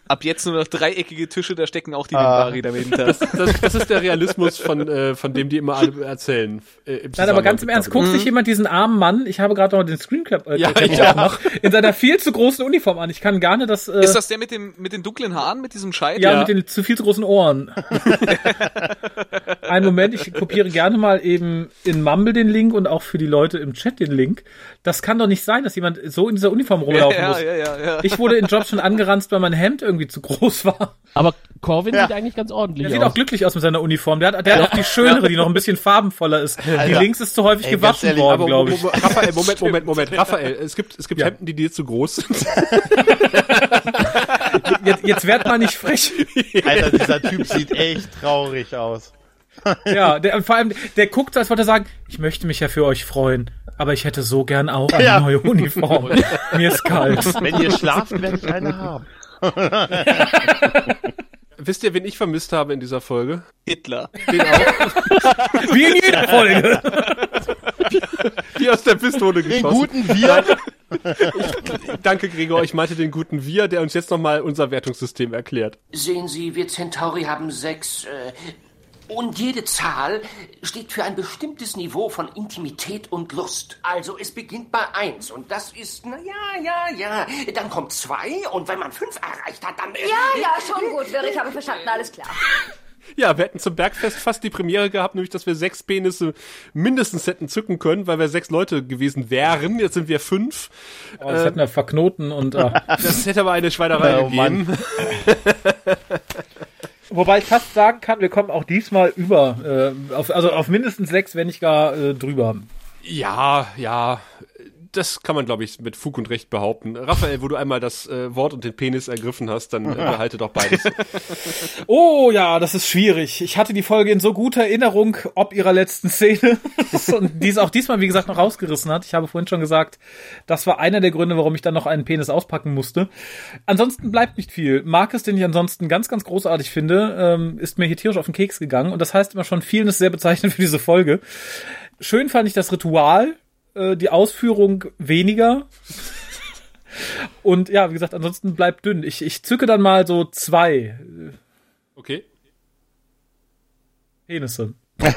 [0.09, 2.51] Ab jetzt nur noch dreieckige Tische, da stecken auch die Ah.
[2.51, 3.07] Minbari dahinter.
[3.07, 6.61] Das, das ist der Realismus, von, äh, von dem die immer alle erzählen.
[6.85, 9.77] Äh, Nein, aber ganz im Ernst, guckt sich jemand diesen armen Mann, ich habe gerade
[9.77, 11.11] noch den Screenclap äh, Ja, ja.
[11.11, 13.11] aufgemacht, in seiner viel zu großen Uniform an.
[13.11, 15.61] Ich kann gar nicht das, äh, Ist das der mit dem, mit den dunklen Haaren,
[15.61, 16.21] mit diesem Scheit?
[16.21, 16.39] ja, ja.
[16.41, 17.71] mit den zu viel zu großen Ohren.
[19.73, 23.27] Einen Moment, ich kopiere gerne mal eben in Mumble den Link und auch für die
[23.27, 24.45] Leute im Chat den Link.
[24.83, 27.41] Das kann doch nicht sein, dass jemand so in dieser Uniform rumlaufen ja, muss.
[27.41, 27.99] ja, ja, ja.
[28.03, 30.97] Ich wurde in Jobs schon angeranzt, weil mein Hemd irgendwie zu groß war.
[31.15, 32.03] Aber Corvin Ja.
[32.07, 33.15] sieht eigentlich ganz ordentlich Der sieht auch aus.
[33.15, 34.21] glücklich aus mit seiner Uniform.
[34.21, 36.59] Der hat, der hat auch die schönere, die noch ein bisschen farbenvoller ist.
[36.67, 37.01] Die Alter.
[37.01, 38.85] links ist zu häufig Ey, gewaschen ehrlich, worden, glaube ich.
[38.85, 40.13] Raphael, Moment, Moment, Moment.
[40.19, 41.29] Raphael, es gibt, es gibt Ja.
[41.29, 42.37] Hemden, die dir zu groß sind.
[44.85, 46.13] Jetzt, jetzt werd mal nicht frech.
[46.67, 49.13] Alter, dieser Typ sieht echt traurig aus.
[49.87, 52.85] Ja, der, vor allem, der guckt, als wollte er sagen, ich möchte mich ja für
[52.85, 55.21] euch freuen, aber ich hätte so gern auch eine Ja.
[55.21, 56.11] neue Uniform.
[56.57, 57.25] Mir ist kalt.
[57.43, 59.07] Wenn ihr schlaft, werde ich eine haben.
[61.65, 63.43] Wisst ihr, wen ich vermisst habe in dieser Folge?
[63.67, 64.11] Hitler.
[64.31, 65.73] Den auch.
[65.75, 66.81] Wie in jeder Folge.
[68.57, 69.79] Wie aus der Pistole Den geschossen.
[69.79, 70.45] guten Wir.
[72.03, 72.65] Danke, Gregor.
[72.65, 75.79] Ich meinte den guten Wir, der uns jetzt nochmal unser Wertungssystem erklärt.
[75.93, 78.05] Sehen Sie, wir Centauri haben sechs.
[78.07, 78.33] Äh,
[79.15, 80.23] und jede Zahl
[80.63, 83.79] steht für ein bestimmtes Niveau von Intimität und Lust.
[83.83, 87.27] Also es beginnt bei eins und das ist, na ja, ja, ja.
[87.55, 89.95] Dann kommt zwei und wenn man fünf erreicht hat, dann.
[89.95, 92.29] äh, Ja, ja, schon gut, Wirr, ich habe verstanden, alles klar.
[93.17, 96.35] Ja, wir hätten zum Bergfest fast die Premiere gehabt, nämlich, dass wir sechs Penisse
[96.73, 99.81] mindestens hätten zücken können, weil wir sechs Leute gewesen wären.
[99.81, 100.71] Jetzt sind wir fünf.
[101.19, 104.67] Oh, das hätten wir verknoten und äh, Das hätte aber eine Schweinerei Oh, Mann.
[104.67, 104.79] gegeben.
[107.13, 111.11] wobei ich fast sagen kann, wir kommen auch diesmal über, äh, auf, also auf mindestens
[111.11, 112.57] sechs, wenn nicht gar äh, drüber.
[113.03, 114.21] Ja, ja.
[114.93, 116.97] Das kann man, glaube ich, mit Fug und Recht behaupten.
[116.97, 120.37] Raphael, wo du einmal das äh, Wort und den Penis ergriffen hast, dann äh, behalte
[120.37, 120.85] doch beides.
[121.87, 123.41] Oh ja, das ist schwierig.
[123.43, 126.59] Ich hatte die Folge in so guter Erinnerung, ob ihrer letzten Szene.
[127.17, 129.05] und die es auch diesmal, wie gesagt, noch rausgerissen hat.
[129.05, 129.99] Ich habe vorhin schon gesagt,
[130.47, 133.09] das war einer der Gründe, warum ich dann noch einen Penis auspacken musste.
[133.67, 134.83] Ansonsten bleibt nicht viel.
[134.85, 138.35] Marcus, den ich ansonsten ganz, ganz großartig finde, ähm, ist mir hier tierisch auf den
[138.35, 138.93] Keks gegangen.
[138.93, 141.21] Und das heißt immer schon, vielen ist sehr bezeichnend für diese Folge.
[142.01, 143.37] Schön fand ich das Ritual,
[143.75, 145.67] äh, die Ausführung weniger.
[147.43, 149.03] Und ja, wie gesagt, ansonsten bleibt dünn.
[149.03, 150.99] Ich, ich zücke dann mal so zwei
[152.03, 152.25] Okay.
[154.27, 154.75] Penisse.
[154.99, 155.13] zwei.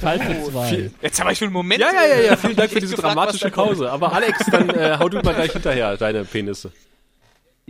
[0.00, 0.90] Fall für zwei.
[1.00, 1.80] Jetzt habe ich für einen Moment.
[1.80, 2.36] Ja, ja, ja, ja.
[2.36, 3.50] Vielen Dank für diese gefragt, dramatische.
[3.50, 3.88] Pause.
[3.90, 6.72] Aber Alex, dann äh, hau du mal gleich hinterher, deine Penisse.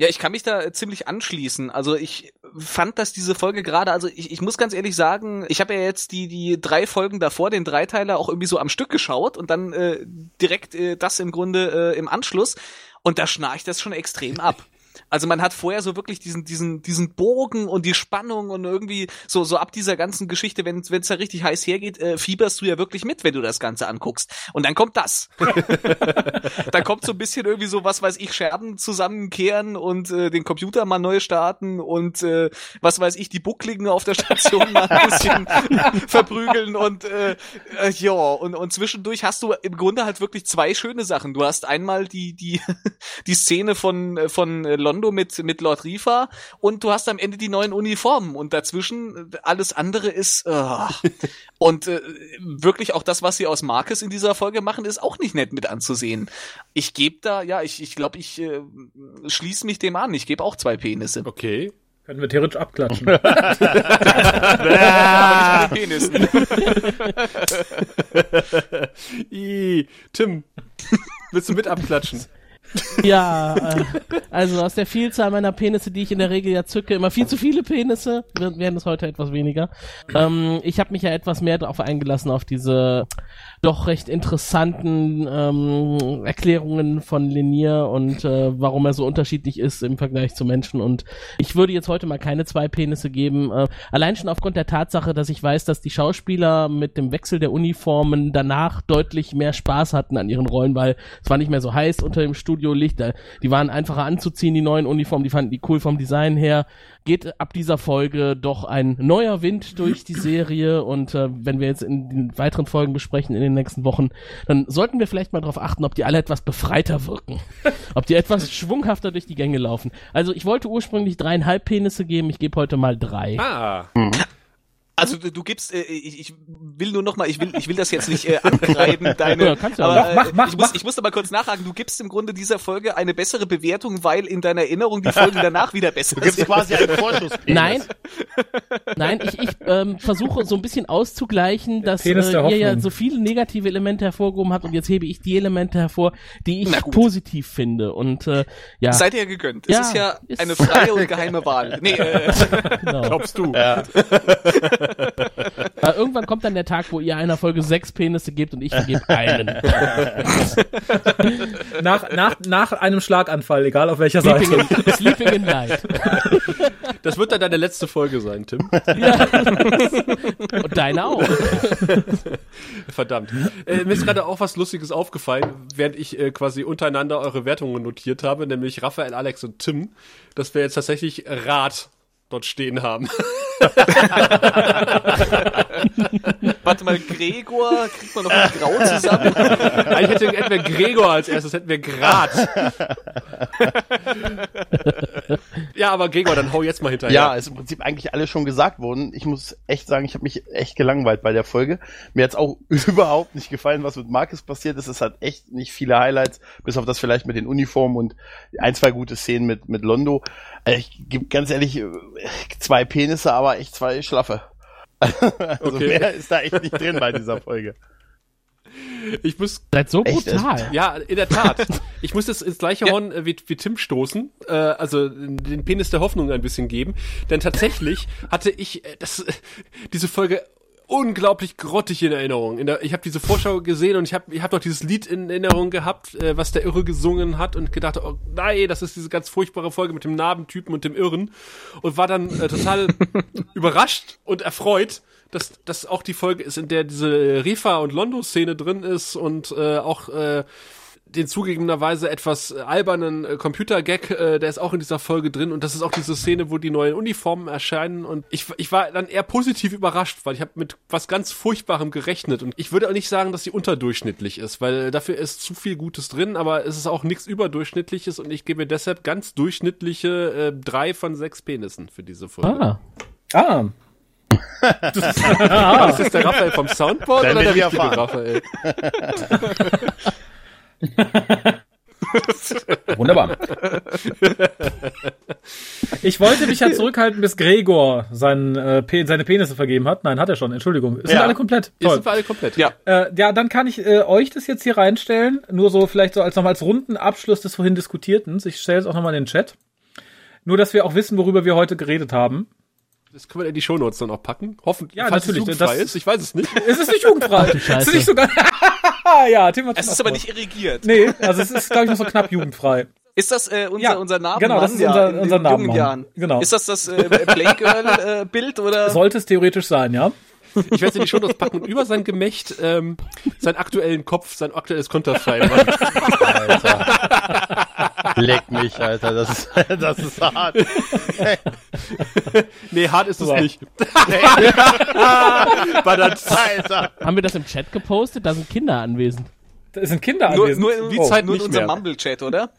[0.01, 1.69] Ja, ich kann mich da ziemlich anschließen.
[1.69, 5.61] Also ich fand, dass diese Folge gerade, also ich, ich muss ganz ehrlich sagen, ich
[5.61, 8.89] habe ja jetzt die die drei Folgen davor, den Dreiteiler auch irgendwie so am Stück
[8.89, 9.99] geschaut und dann äh,
[10.41, 12.57] direkt äh, das im Grunde äh, im Anschluss
[13.03, 14.65] und da schnarcht das schon extrem ab.
[15.09, 19.09] Also man hat vorher so wirklich diesen, diesen, diesen Bogen und die Spannung und irgendwie
[19.27, 22.67] so, so ab dieser ganzen Geschichte, wenn es da richtig heiß hergeht, äh, fieberst du
[22.67, 24.31] ja wirklich mit, wenn du das Ganze anguckst.
[24.53, 25.29] Und dann kommt das.
[26.73, 30.45] dann kommt so ein bisschen irgendwie so, was weiß ich, Scherben zusammenkehren und äh, den
[30.45, 32.51] Computer mal neu starten und äh,
[32.81, 35.47] was weiß ich, die Buckligen auf der Station mal ein bisschen
[36.09, 37.37] verprügeln und äh,
[37.81, 41.35] äh, ja, und, und zwischendurch hast du im Grunde halt wirklich zwei schöne Sachen.
[41.35, 42.61] Du hast einmal die, die,
[43.27, 47.49] die Szene von, von Londo mit, mit Lord Rifa und du hast am Ende die
[47.49, 50.89] neuen Uniformen und dazwischen alles andere ist uh.
[51.59, 52.01] und äh,
[52.41, 55.53] wirklich auch das, was sie aus Marcus in dieser Folge machen, ist auch nicht nett
[55.53, 56.29] mit anzusehen.
[56.73, 58.63] Ich gebe da, ja, ich, ich glaube, ich äh,
[59.27, 60.13] schließe mich dem an.
[60.13, 61.23] Ich gebe auch zwei Penisse.
[61.25, 61.73] Okay.
[62.05, 63.09] Können wir theoretisch abklatschen.
[63.23, 63.29] Aber
[65.71, 66.29] nicht Penissen.
[70.13, 70.43] Tim,
[71.31, 72.25] willst du mit abklatschen?
[73.03, 73.85] Ja, äh,
[74.31, 77.27] also aus der Vielzahl meiner Penisse, die ich in der Regel ja zücke, immer viel
[77.27, 79.71] zu viele Penisse, werden es heute etwas weniger.
[80.15, 83.07] Ähm, ich habe mich ja etwas mehr darauf eingelassen, auf diese
[83.63, 89.99] doch recht interessanten ähm, Erklärungen von Linier und äh, warum er so unterschiedlich ist im
[89.99, 90.81] Vergleich zu Menschen.
[90.81, 91.05] Und
[91.39, 95.13] ich würde jetzt heute mal keine zwei Penisse geben, äh, allein schon aufgrund der Tatsache,
[95.13, 99.93] dass ich weiß, dass die Schauspieler mit dem Wechsel der Uniformen danach deutlich mehr Spaß
[99.93, 103.03] hatten an ihren Rollen, weil es war nicht mehr so heiß unter dem Studiolicht.
[103.43, 106.67] Die waren einfacher anzuziehen, die neuen Uniformen, die fanden die cool vom Design her
[107.05, 111.67] geht ab dieser Folge doch ein neuer Wind durch die Serie und äh, wenn wir
[111.67, 114.11] jetzt in den weiteren Folgen besprechen in den nächsten Wochen,
[114.47, 117.41] dann sollten wir vielleicht mal darauf achten, ob die alle etwas befreiter wirken,
[117.95, 119.91] ob die etwas schwunghafter durch die Gänge laufen.
[120.13, 123.39] Also ich wollte ursprünglich dreieinhalb Penisse geben, ich gebe heute mal drei.
[123.41, 123.87] Ah.
[123.95, 124.11] Mhm.
[125.01, 127.77] Also du, du gibst, äh, ich, ich will nur noch mal, ich will, ich will
[127.77, 129.45] das jetzt nicht äh, ankreiden, deine.
[129.47, 130.11] Ja, kannst du aber auch.
[130.11, 130.75] äh, Mach, mach, ich, muss, mach.
[130.75, 131.65] ich muss aber kurz nachhaken.
[131.65, 135.39] Du gibst im Grunde dieser Folge eine bessere Bewertung, weil in deiner Erinnerung die Folgen
[135.43, 136.47] danach wieder besser Du gibst sind.
[136.47, 137.41] quasi einen Vorschusspenis.
[137.55, 137.83] Nein,
[138.97, 143.21] nein, ich, ich ähm, versuche so ein bisschen auszugleichen, dass äh, ihr ja so viele
[143.21, 146.13] negative Elemente hervorgehoben habt und jetzt hebe ich die Elemente hervor,
[146.47, 148.45] die ich positiv finde und äh,
[148.81, 149.67] ja, Seid ihr gegönnt.
[149.69, 151.79] Es Ja, ist ja ist- eine freie und geheime Wahl.
[151.83, 152.33] Nee, äh,
[152.85, 153.03] genau.
[153.03, 153.53] Glaubst du?
[154.97, 158.73] Äh, irgendwann kommt dann der Tag, wo ihr einer Folge sechs Penisse gebt und ich
[158.73, 159.47] vergebe einen.
[161.83, 164.83] nach, nach, nach einem Schlaganfall, egal auf welcher Sleeping Seite.
[164.87, 165.83] in, Sleeping in Light.
[167.03, 168.69] Das wird dann deine letzte Folge sein, Tim.
[168.97, 169.27] Ja.
[170.53, 171.23] Und deine auch.
[172.89, 173.33] Verdammt.
[173.67, 177.83] Äh, mir ist gerade auch was Lustiges aufgefallen, während ich äh, quasi untereinander eure Wertungen
[177.83, 179.91] notiert habe, nämlich Raphael, Alex und Tim,
[180.35, 181.89] dass wir jetzt tatsächlich Rat
[182.31, 183.11] dort stehen haben.
[186.65, 189.35] warte mal, Gregor, kriegt man noch ein Grau zusammen?
[189.35, 192.31] Eigentlich hätte, hätten wir Gregor als erstes, hätten wir Grat.
[195.75, 197.15] ja, aber Gregor, dann hau jetzt mal hinterher.
[197.15, 199.13] Ja, ist im Prinzip eigentlich alles schon gesagt worden.
[199.15, 201.79] Ich muss echt sagen, ich habe mich echt gelangweilt bei der Folge.
[202.15, 204.87] Mir hat's auch überhaupt nicht gefallen, was mit Marcus passiert ist.
[204.87, 208.17] Es hat echt nicht viele Highlights, bis auf das vielleicht mit den Uniformen und
[208.59, 210.23] ein, zwei gute Szenen mit, mit Londo.
[210.65, 211.87] Äh, Ich gebe ganz ehrlich äh,
[212.59, 214.43] zwei Penisse, aber echt zwei Schlaffe.
[215.01, 215.87] Also Okay.
[215.89, 217.75] mehr ist da echt nicht drin bei dieser Folge.
[219.23, 220.27] Ich muss Seid so Echt?
[220.27, 220.69] brutal.
[220.73, 221.67] Ja, in der Tat.
[222.03, 225.91] Ich muss jetzt ins gleiche Horn äh, wie, wie Tim stoßen, äh, also den Penis
[225.91, 226.95] der Hoffnung ein bisschen geben,
[227.29, 229.33] denn tatsächlich hatte ich äh, das, äh,
[229.93, 230.43] diese Folge
[230.91, 232.59] unglaublich grottig in Erinnerung.
[232.59, 235.07] In der, ich habe diese Vorschau gesehen und ich habe ich hab doch dieses Lied
[235.07, 238.97] in Erinnerung gehabt, äh, was der Irre gesungen hat und gedacht, oh nein, das ist
[238.97, 241.31] diese ganz furchtbare Folge mit dem Narbentypen und dem Irren
[241.81, 242.89] und war dann äh, total
[243.55, 248.57] überrascht und erfreut, dass, dass auch die Folge ist, in der diese Rifa und Londo-Szene
[248.57, 250.43] drin ist und äh, auch äh,
[251.15, 255.53] den zugegebenerweise etwas äh, albernen äh, Computer-Gag, äh, der ist auch in dieser Folge drin
[255.53, 258.91] und das ist auch diese Szene, wo die neuen Uniformen erscheinen und ich, ich war
[258.93, 262.89] dann eher positiv überrascht, weil ich habe mit was ganz Furchtbarem gerechnet und ich würde
[262.89, 266.67] auch nicht sagen, dass sie unterdurchschnittlich ist, weil dafür ist zu viel Gutes drin, aber
[266.67, 271.43] es ist auch nichts Überdurchschnittliches und ich gebe deshalb ganz durchschnittliche äh, drei von sechs
[271.43, 272.61] Penissen für diese Folge.
[272.61, 272.81] Ah.
[273.33, 273.65] Ah.
[274.61, 277.97] War das jetzt der Raphael vom Soundboard Dann oder der richtige.
[277.97, 278.43] Raphael?
[282.97, 283.37] Wunderbar.
[286.03, 290.03] Ich wollte mich ja zurückhalten, bis Gregor seinen, äh, Pe seine Penisse vergeben hat.
[290.05, 290.53] Nein, hat er schon.
[290.53, 290.97] Entschuldigung.
[290.97, 291.23] Sind Ja.
[291.23, 291.73] alle komplett?
[291.81, 291.95] Toll.
[291.95, 292.57] sind wir alle komplett.
[292.57, 292.73] Ja.
[292.85, 295.41] Äh, ja, dann kann ich äh, euch das jetzt hier reinstellen.
[295.51, 298.41] Nur so vielleicht so als nochmal als runden Abschluss des vorhin Diskutierten.
[298.45, 299.55] Ich stelle es auch nochmal in den Chat.
[300.45, 302.49] Nur, dass wir auch wissen, worüber wir heute geredet haben.
[303.13, 304.57] Das können wir in die Shownotes dann auch packen.
[304.65, 305.97] Hoffentlich, Ja, falls natürlich, es jugendfrei das- ist.
[305.97, 306.49] Ich weiß es nicht.
[306.67, 307.37] Es ist nicht jugendfrei.
[307.47, 307.91] Ach du es Scheiße.
[307.91, 308.29] ist nicht sogar.
[309.31, 310.85] ja, Tim hat Es ist aber nicht irrigiert.
[310.85, 312.87] Nee, also es ist, glaube ich, noch so knapp jugendfrei.
[313.17, 314.39] Ist das äh, unser, Ja, unser Name?
[314.41, 315.61] genau, das ist unser- unser in Namenmann.
[315.61, 316.07] jungen Jahren.
[316.17, 316.41] Genau.
[316.41, 318.91] Ist das das äh, Playgirl-Bild oder?
[318.91, 320.11] Sollte es theoretisch sein, ja?
[320.73, 322.97] Ich werde es in die Shownotes packen und über sein Gemächt ähm,
[323.39, 325.41] seinen aktuellen Kopf, sein aktuelles Konterfei.
[325.43, 327.69] Alter.
[328.17, 329.13] Leck mich, Alter.
[329.13, 329.51] Das ist,
[329.81, 330.57] das ist hart.
[332.71, 333.37] nee, hart ist es So.
[333.37, 333.61] nicht.
[335.85, 336.93] Alter.
[337.01, 338.25] Haben wir das im Chat gepostet?
[338.27, 339.27] Da sind Kinder anwesend.
[339.73, 340.61] Da sind Kinder Nur, anwesend.
[340.63, 341.09] nur, in- Die Oh.
[341.09, 341.67] Zeit nur in unserem.
[341.67, 342.51] Mumble-Chat, oder?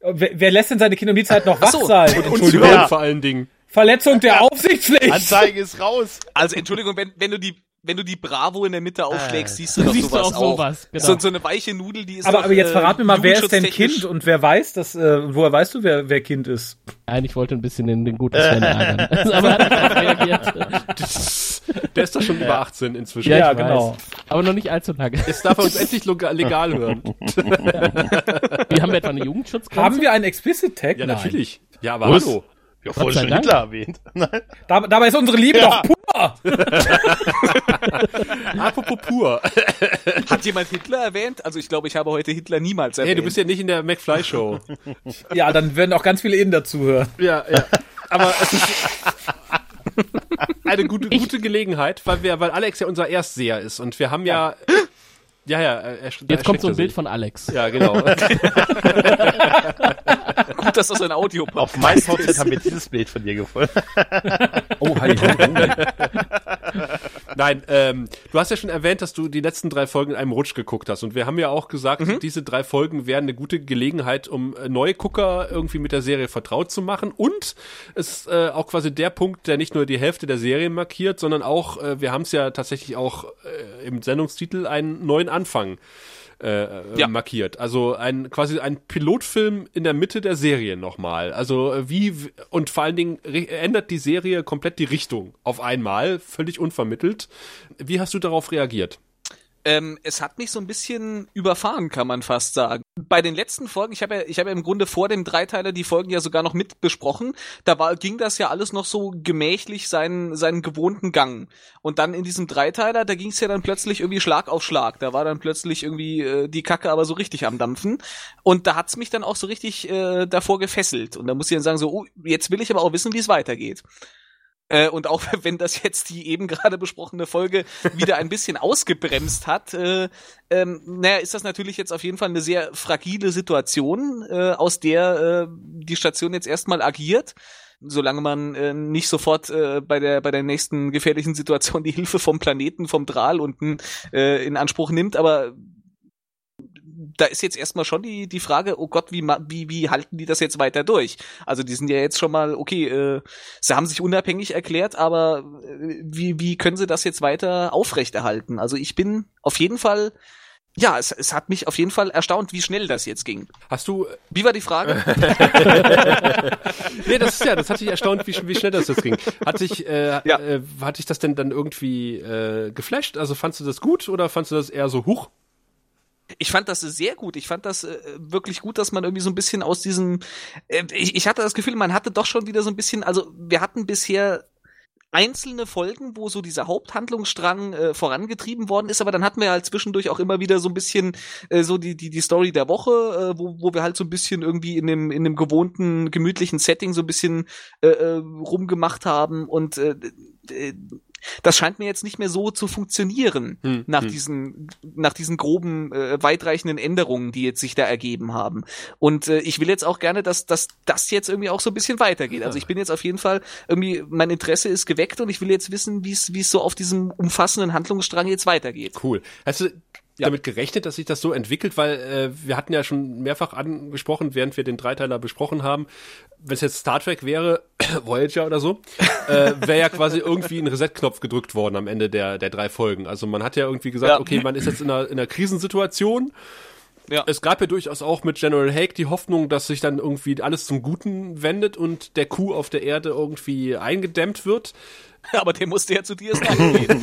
[0.00, 1.86] Wer, wer lässt denn seine Kinder um die Zeit noch wach so.
[1.86, 2.12] sein?
[2.16, 2.68] und Entschuldigung.
[2.68, 2.88] Ja.
[2.88, 3.48] vor allen Dingen.
[3.68, 5.10] Verletzung der Aufsichtspflicht.
[5.12, 6.18] Anzeige ist raus.
[6.34, 9.56] Also Entschuldigung, wenn, wenn du die wenn du die Bravo in der Mitte aufschlägst, Äh.
[9.62, 11.04] siehst du doch Siehst du sowas auch sowas, genau.
[11.04, 13.22] So, so eine weiche Nudel, die ist aber, doch, aber jetzt äh, verrat mir mal,
[13.22, 16.46] wer ist denn Kind und wer weiß das, äh, woher weißt du, wer, wer Kind
[16.46, 16.78] ist?
[17.06, 19.00] Nein, ich wollte ein bisschen den, den guten Sven ärgern.
[19.32, 20.54] Aber er hat darauf reagiert.
[21.96, 23.30] Der ist doch schon über 18 inzwischen.
[23.30, 23.96] Ja, Ja, genau.
[24.28, 25.16] Aber noch nicht allzu lange.
[25.26, 27.02] Jetzt darf er uns endlich legal hören.
[27.36, 29.82] Wir haben etwa eine Jugendschutzgrenze.
[29.84, 30.98] Haben wir einen Explicit Tag?
[30.98, 31.16] Ja, Nein.
[31.16, 31.60] natürlich.
[31.80, 32.24] Ja, aber Was?
[32.26, 32.44] hallo.
[32.84, 33.44] Ja, vorhin schon Dank.
[33.44, 34.00] Hitler erwähnt.
[34.14, 34.40] Nein.
[34.66, 35.82] Da, dabei ist unsere Liebe Ja.
[35.82, 36.34] doch pur.
[38.58, 39.40] Apropos pur.
[40.30, 41.44] Hat jemand Hitler erwähnt?
[41.44, 43.08] Also ich glaube, ich habe heute Hitler niemals erwähnt.
[43.10, 44.58] Hey, du bist ja nicht in der McFly-Show.
[45.32, 47.08] Ja, dann werden auch ganz viele Innen dazuhören.
[47.18, 47.64] Ja, ja.
[48.10, 48.66] Aber es ist
[50.64, 54.26] eine gute, gute Gelegenheit, weil wir, weil Alex ja unser Erstseher ist und wir haben
[54.26, 54.54] ja.
[55.44, 57.48] Ja, ja, er, er, Jetzt kommt so ein Bild von Alex.
[57.52, 57.94] Ja, genau.
[60.56, 63.70] Gut, dass das ein Audio Auf meinem VZ haben wir dieses Bild von dir gefunden.
[64.78, 65.14] Oh, hi,
[67.36, 70.32] Nein, ähm, du hast ja schon erwähnt, dass du die letzten drei Folgen in einem
[70.32, 71.02] Rutsch geguckt hast.
[71.02, 74.68] Und wir haben ja auch gesagt, diese drei Folgen wären eine gute Gelegenheit, um äh,
[74.68, 77.12] neue Gucker irgendwie mit der Serie vertraut zu machen.
[77.12, 77.54] Und
[77.94, 81.20] es ist äh, auch quasi der Punkt, der nicht nur die Hälfte der Serie markiert,
[81.20, 85.78] sondern auch, äh, wir haben es ja tatsächlich auch äh, im Sendungstitel einen neuen Anfang
[86.42, 87.08] äh, Ja.
[87.08, 87.58] markiert.
[87.60, 91.32] Also ein quasi ein Pilotfilm in der Mitte der Serie nochmal.
[91.32, 92.14] Also äh, wie
[92.50, 97.28] und vor allen Dingen ändert die Serie komplett die Richtung auf einmal, völlig unvermittelt.
[97.78, 98.98] Wie hast du darauf reagiert?
[99.64, 102.82] Ähm, es hat mich so ein bisschen überfahren, kann man fast sagen.
[102.96, 105.72] Bei den letzten Folgen, ich habe ja, ich habe ja im Grunde vor dem Dreiteiler
[105.72, 107.34] die Folgen ja sogar noch mit besprochen.
[107.64, 111.48] Da war, ging das ja alles noch so gemächlich seinen, seinen gewohnten Gang.
[111.80, 114.98] Und dann in diesem Dreiteiler, da ging es ja dann plötzlich irgendwie Schlag auf Schlag.
[114.98, 117.98] Da war dann plötzlich irgendwie äh, die Kacke aber so richtig am Dampfen.
[118.42, 121.16] Und da hat's mich dann auch so richtig äh, davor gefesselt.
[121.16, 123.18] Und da muss ich dann sagen, so, oh, jetzt will ich aber auch wissen, wie
[123.18, 123.82] es weitergeht.
[124.72, 129.46] Äh, und auch wenn das jetzt die eben gerade besprochene Folge wieder ein bisschen ausgebremst
[129.46, 130.08] hat, äh,
[130.50, 134.80] ähm, naja, ist das natürlich jetzt auf jeden Fall eine sehr fragile Situation, äh, aus
[134.80, 137.34] der äh, die Station jetzt erstmal agiert.
[137.84, 142.20] Solange man äh, nicht sofort äh, bei der bei der nächsten gefährlichen Situation die Hilfe
[142.20, 143.78] vom Planeten, vom Drahl unten
[144.12, 145.52] äh, in Anspruch nimmt, aber
[147.16, 150.26] da ist jetzt erstmal schon die, die Frage, oh Gott, wie, wie, wie halten die
[150.26, 151.16] das jetzt weiter durch?
[151.46, 153.20] Also die sind ja jetzt schon mal, okay, äh,
[153.60, 158.58] sie haben sich unabhängig erklärt, aber äh, wie, wie können sie das jetzt weiter aufrechterhalten?
[158.58, 160.12] Also ich bin auf jeden Fall,
[160.74, 163.46] ja, es, es hat mich auf jeden Fall erstaunt, wie schnell das jetzt ging.
[163.68, 165.02] Hast du Wie war die Frage?
[167.06, 169.16] Nee, das ist ja, das hat dich erstaunt, wie, wie schnell das jetzt ging.
[169.44, 170.38] Hat dich, äh, Ja.
[170.38, 173.16] äh, hat dich das denn dann irgendwie äh, geflasht?
[173.16, 175.30] Also fandst du das gut oder fandst du das eher so hoch?
[176.38, 177.36] Ich fand das sehr gut.
[177.36, 180.20] Ich fand das äh, wirklich gut, dass man irgendwie so ein bisschen aus diesem.
[180.68, 183.02] Äh, ich, ich hatte das Gefühl, man hatte doch schon wieder so ein bisschen.
[183.02, 184.48] Also wir hatten bisher
[185.12, 189.66] einzelne Folgen, wo so dieser Haupthandlungsstrang äh, vorangetrieben worden ist, aber dann hatten wir halt
[189.66, 191.14] zwischendurch auch immer wieder so ein bisschen
[191.50, 194.10] äh, so die die die Story der Woche, äh, wo wo wir halt so ein
[194.10, 197.46] bisschen irgendwie in dem in dem gewohnten gemütlichen Setting so ein bisschen
[197.82, 199.96] äh, äh, rumgemacht haben und äh,
[200.50, 200.72] äh,
[201.42, 204.10] das scheint mir jetzt nicht mehr so zu funktionieren Hm, nach hm.
[204.10, 208.64] diesen nach diesen groben äh, weitreichenden Änderungen, die jetzt sich da ergeben haben.
[208.98, 211.74] Und äh, ich will jetzt auch gerne, dass, dass das jetzt irgendwie auch so ein
[211.74, 212.42] bisschen weitergeht.
[212.42, 215.50] Also ich bin jetzt auf jeden Fall irgendwie mein Interesse ist geweckt und ich will
[215.50, 218.94] jetzt wissen, wie es wie es so auf diesem umfassenden Handlungsstrang jetzt weitergeht.
[219.02, 219.22] Cool.
[219.46, 219.72] Hast
[220.18, 221.76] du damit gerechnet, dass sich das so entwickelt?
[221.76, 225.86] Weil äh, wir hatten ja schon mehrfach angesprochen, während wir den Dreiteiler besprochen haben,
[226.38, 227.62] wenn es jetzt Star Trek wäre,
[228.04, 228.80] Voyager oder so,
[229.28, 233.06] äh, wäre ja quasi irgendwie ein Reset-Knopf gedrückt worden am Ende der, der drei Folgen.
[233.06, 234.20] Also man hat ja irgendwie gesagt, Ja.
[234.20, 236.32] okay, man ist jetzt in einer, in einer Krisensituation.
[237.10, 237.24] Ja.
[237.26, 240.66] Es gab ja durchaus auch mit General Haig die Hoffnung, dass sich dann irgendwie alles
[240.66, 244.72] zum Guten wendet und der Kuh auf der Erde irgendwie eingedämmt wird.
[245.32, 247.02] Aber der musste ja zu dir gehen.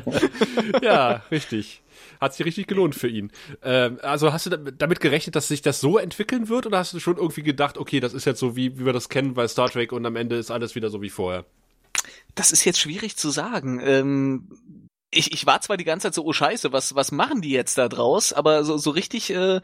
[0.82, 1.82] Ja, richtig.
[2.20, 3.30] Hat sich richtig gelohnt für ihn.
[3.62, 6.92] Ähm, also hast du da- damit gerechnet, dass sich das so entwickeln wird oder hast
[6.94, 9.46] du schon irgendwie gedacht, okay, das ist jetzt so, wie, wie wir das kennen bei
[9.48, 11.44] Star Trek und am Ende ist alles wieder so wie vorher?
[12.34, 13.80] Das ist jetzt schwierig zu sagen.
[13.84, 14.48] Ähm,
[15.14, 17.76] ich, ich war zwar die ganze Zeit so, oh scheiße, was, was machen die jetzt
[17.76, 18.32] da draus?
[18.32, 19.60] Aber so, so richtig, äh,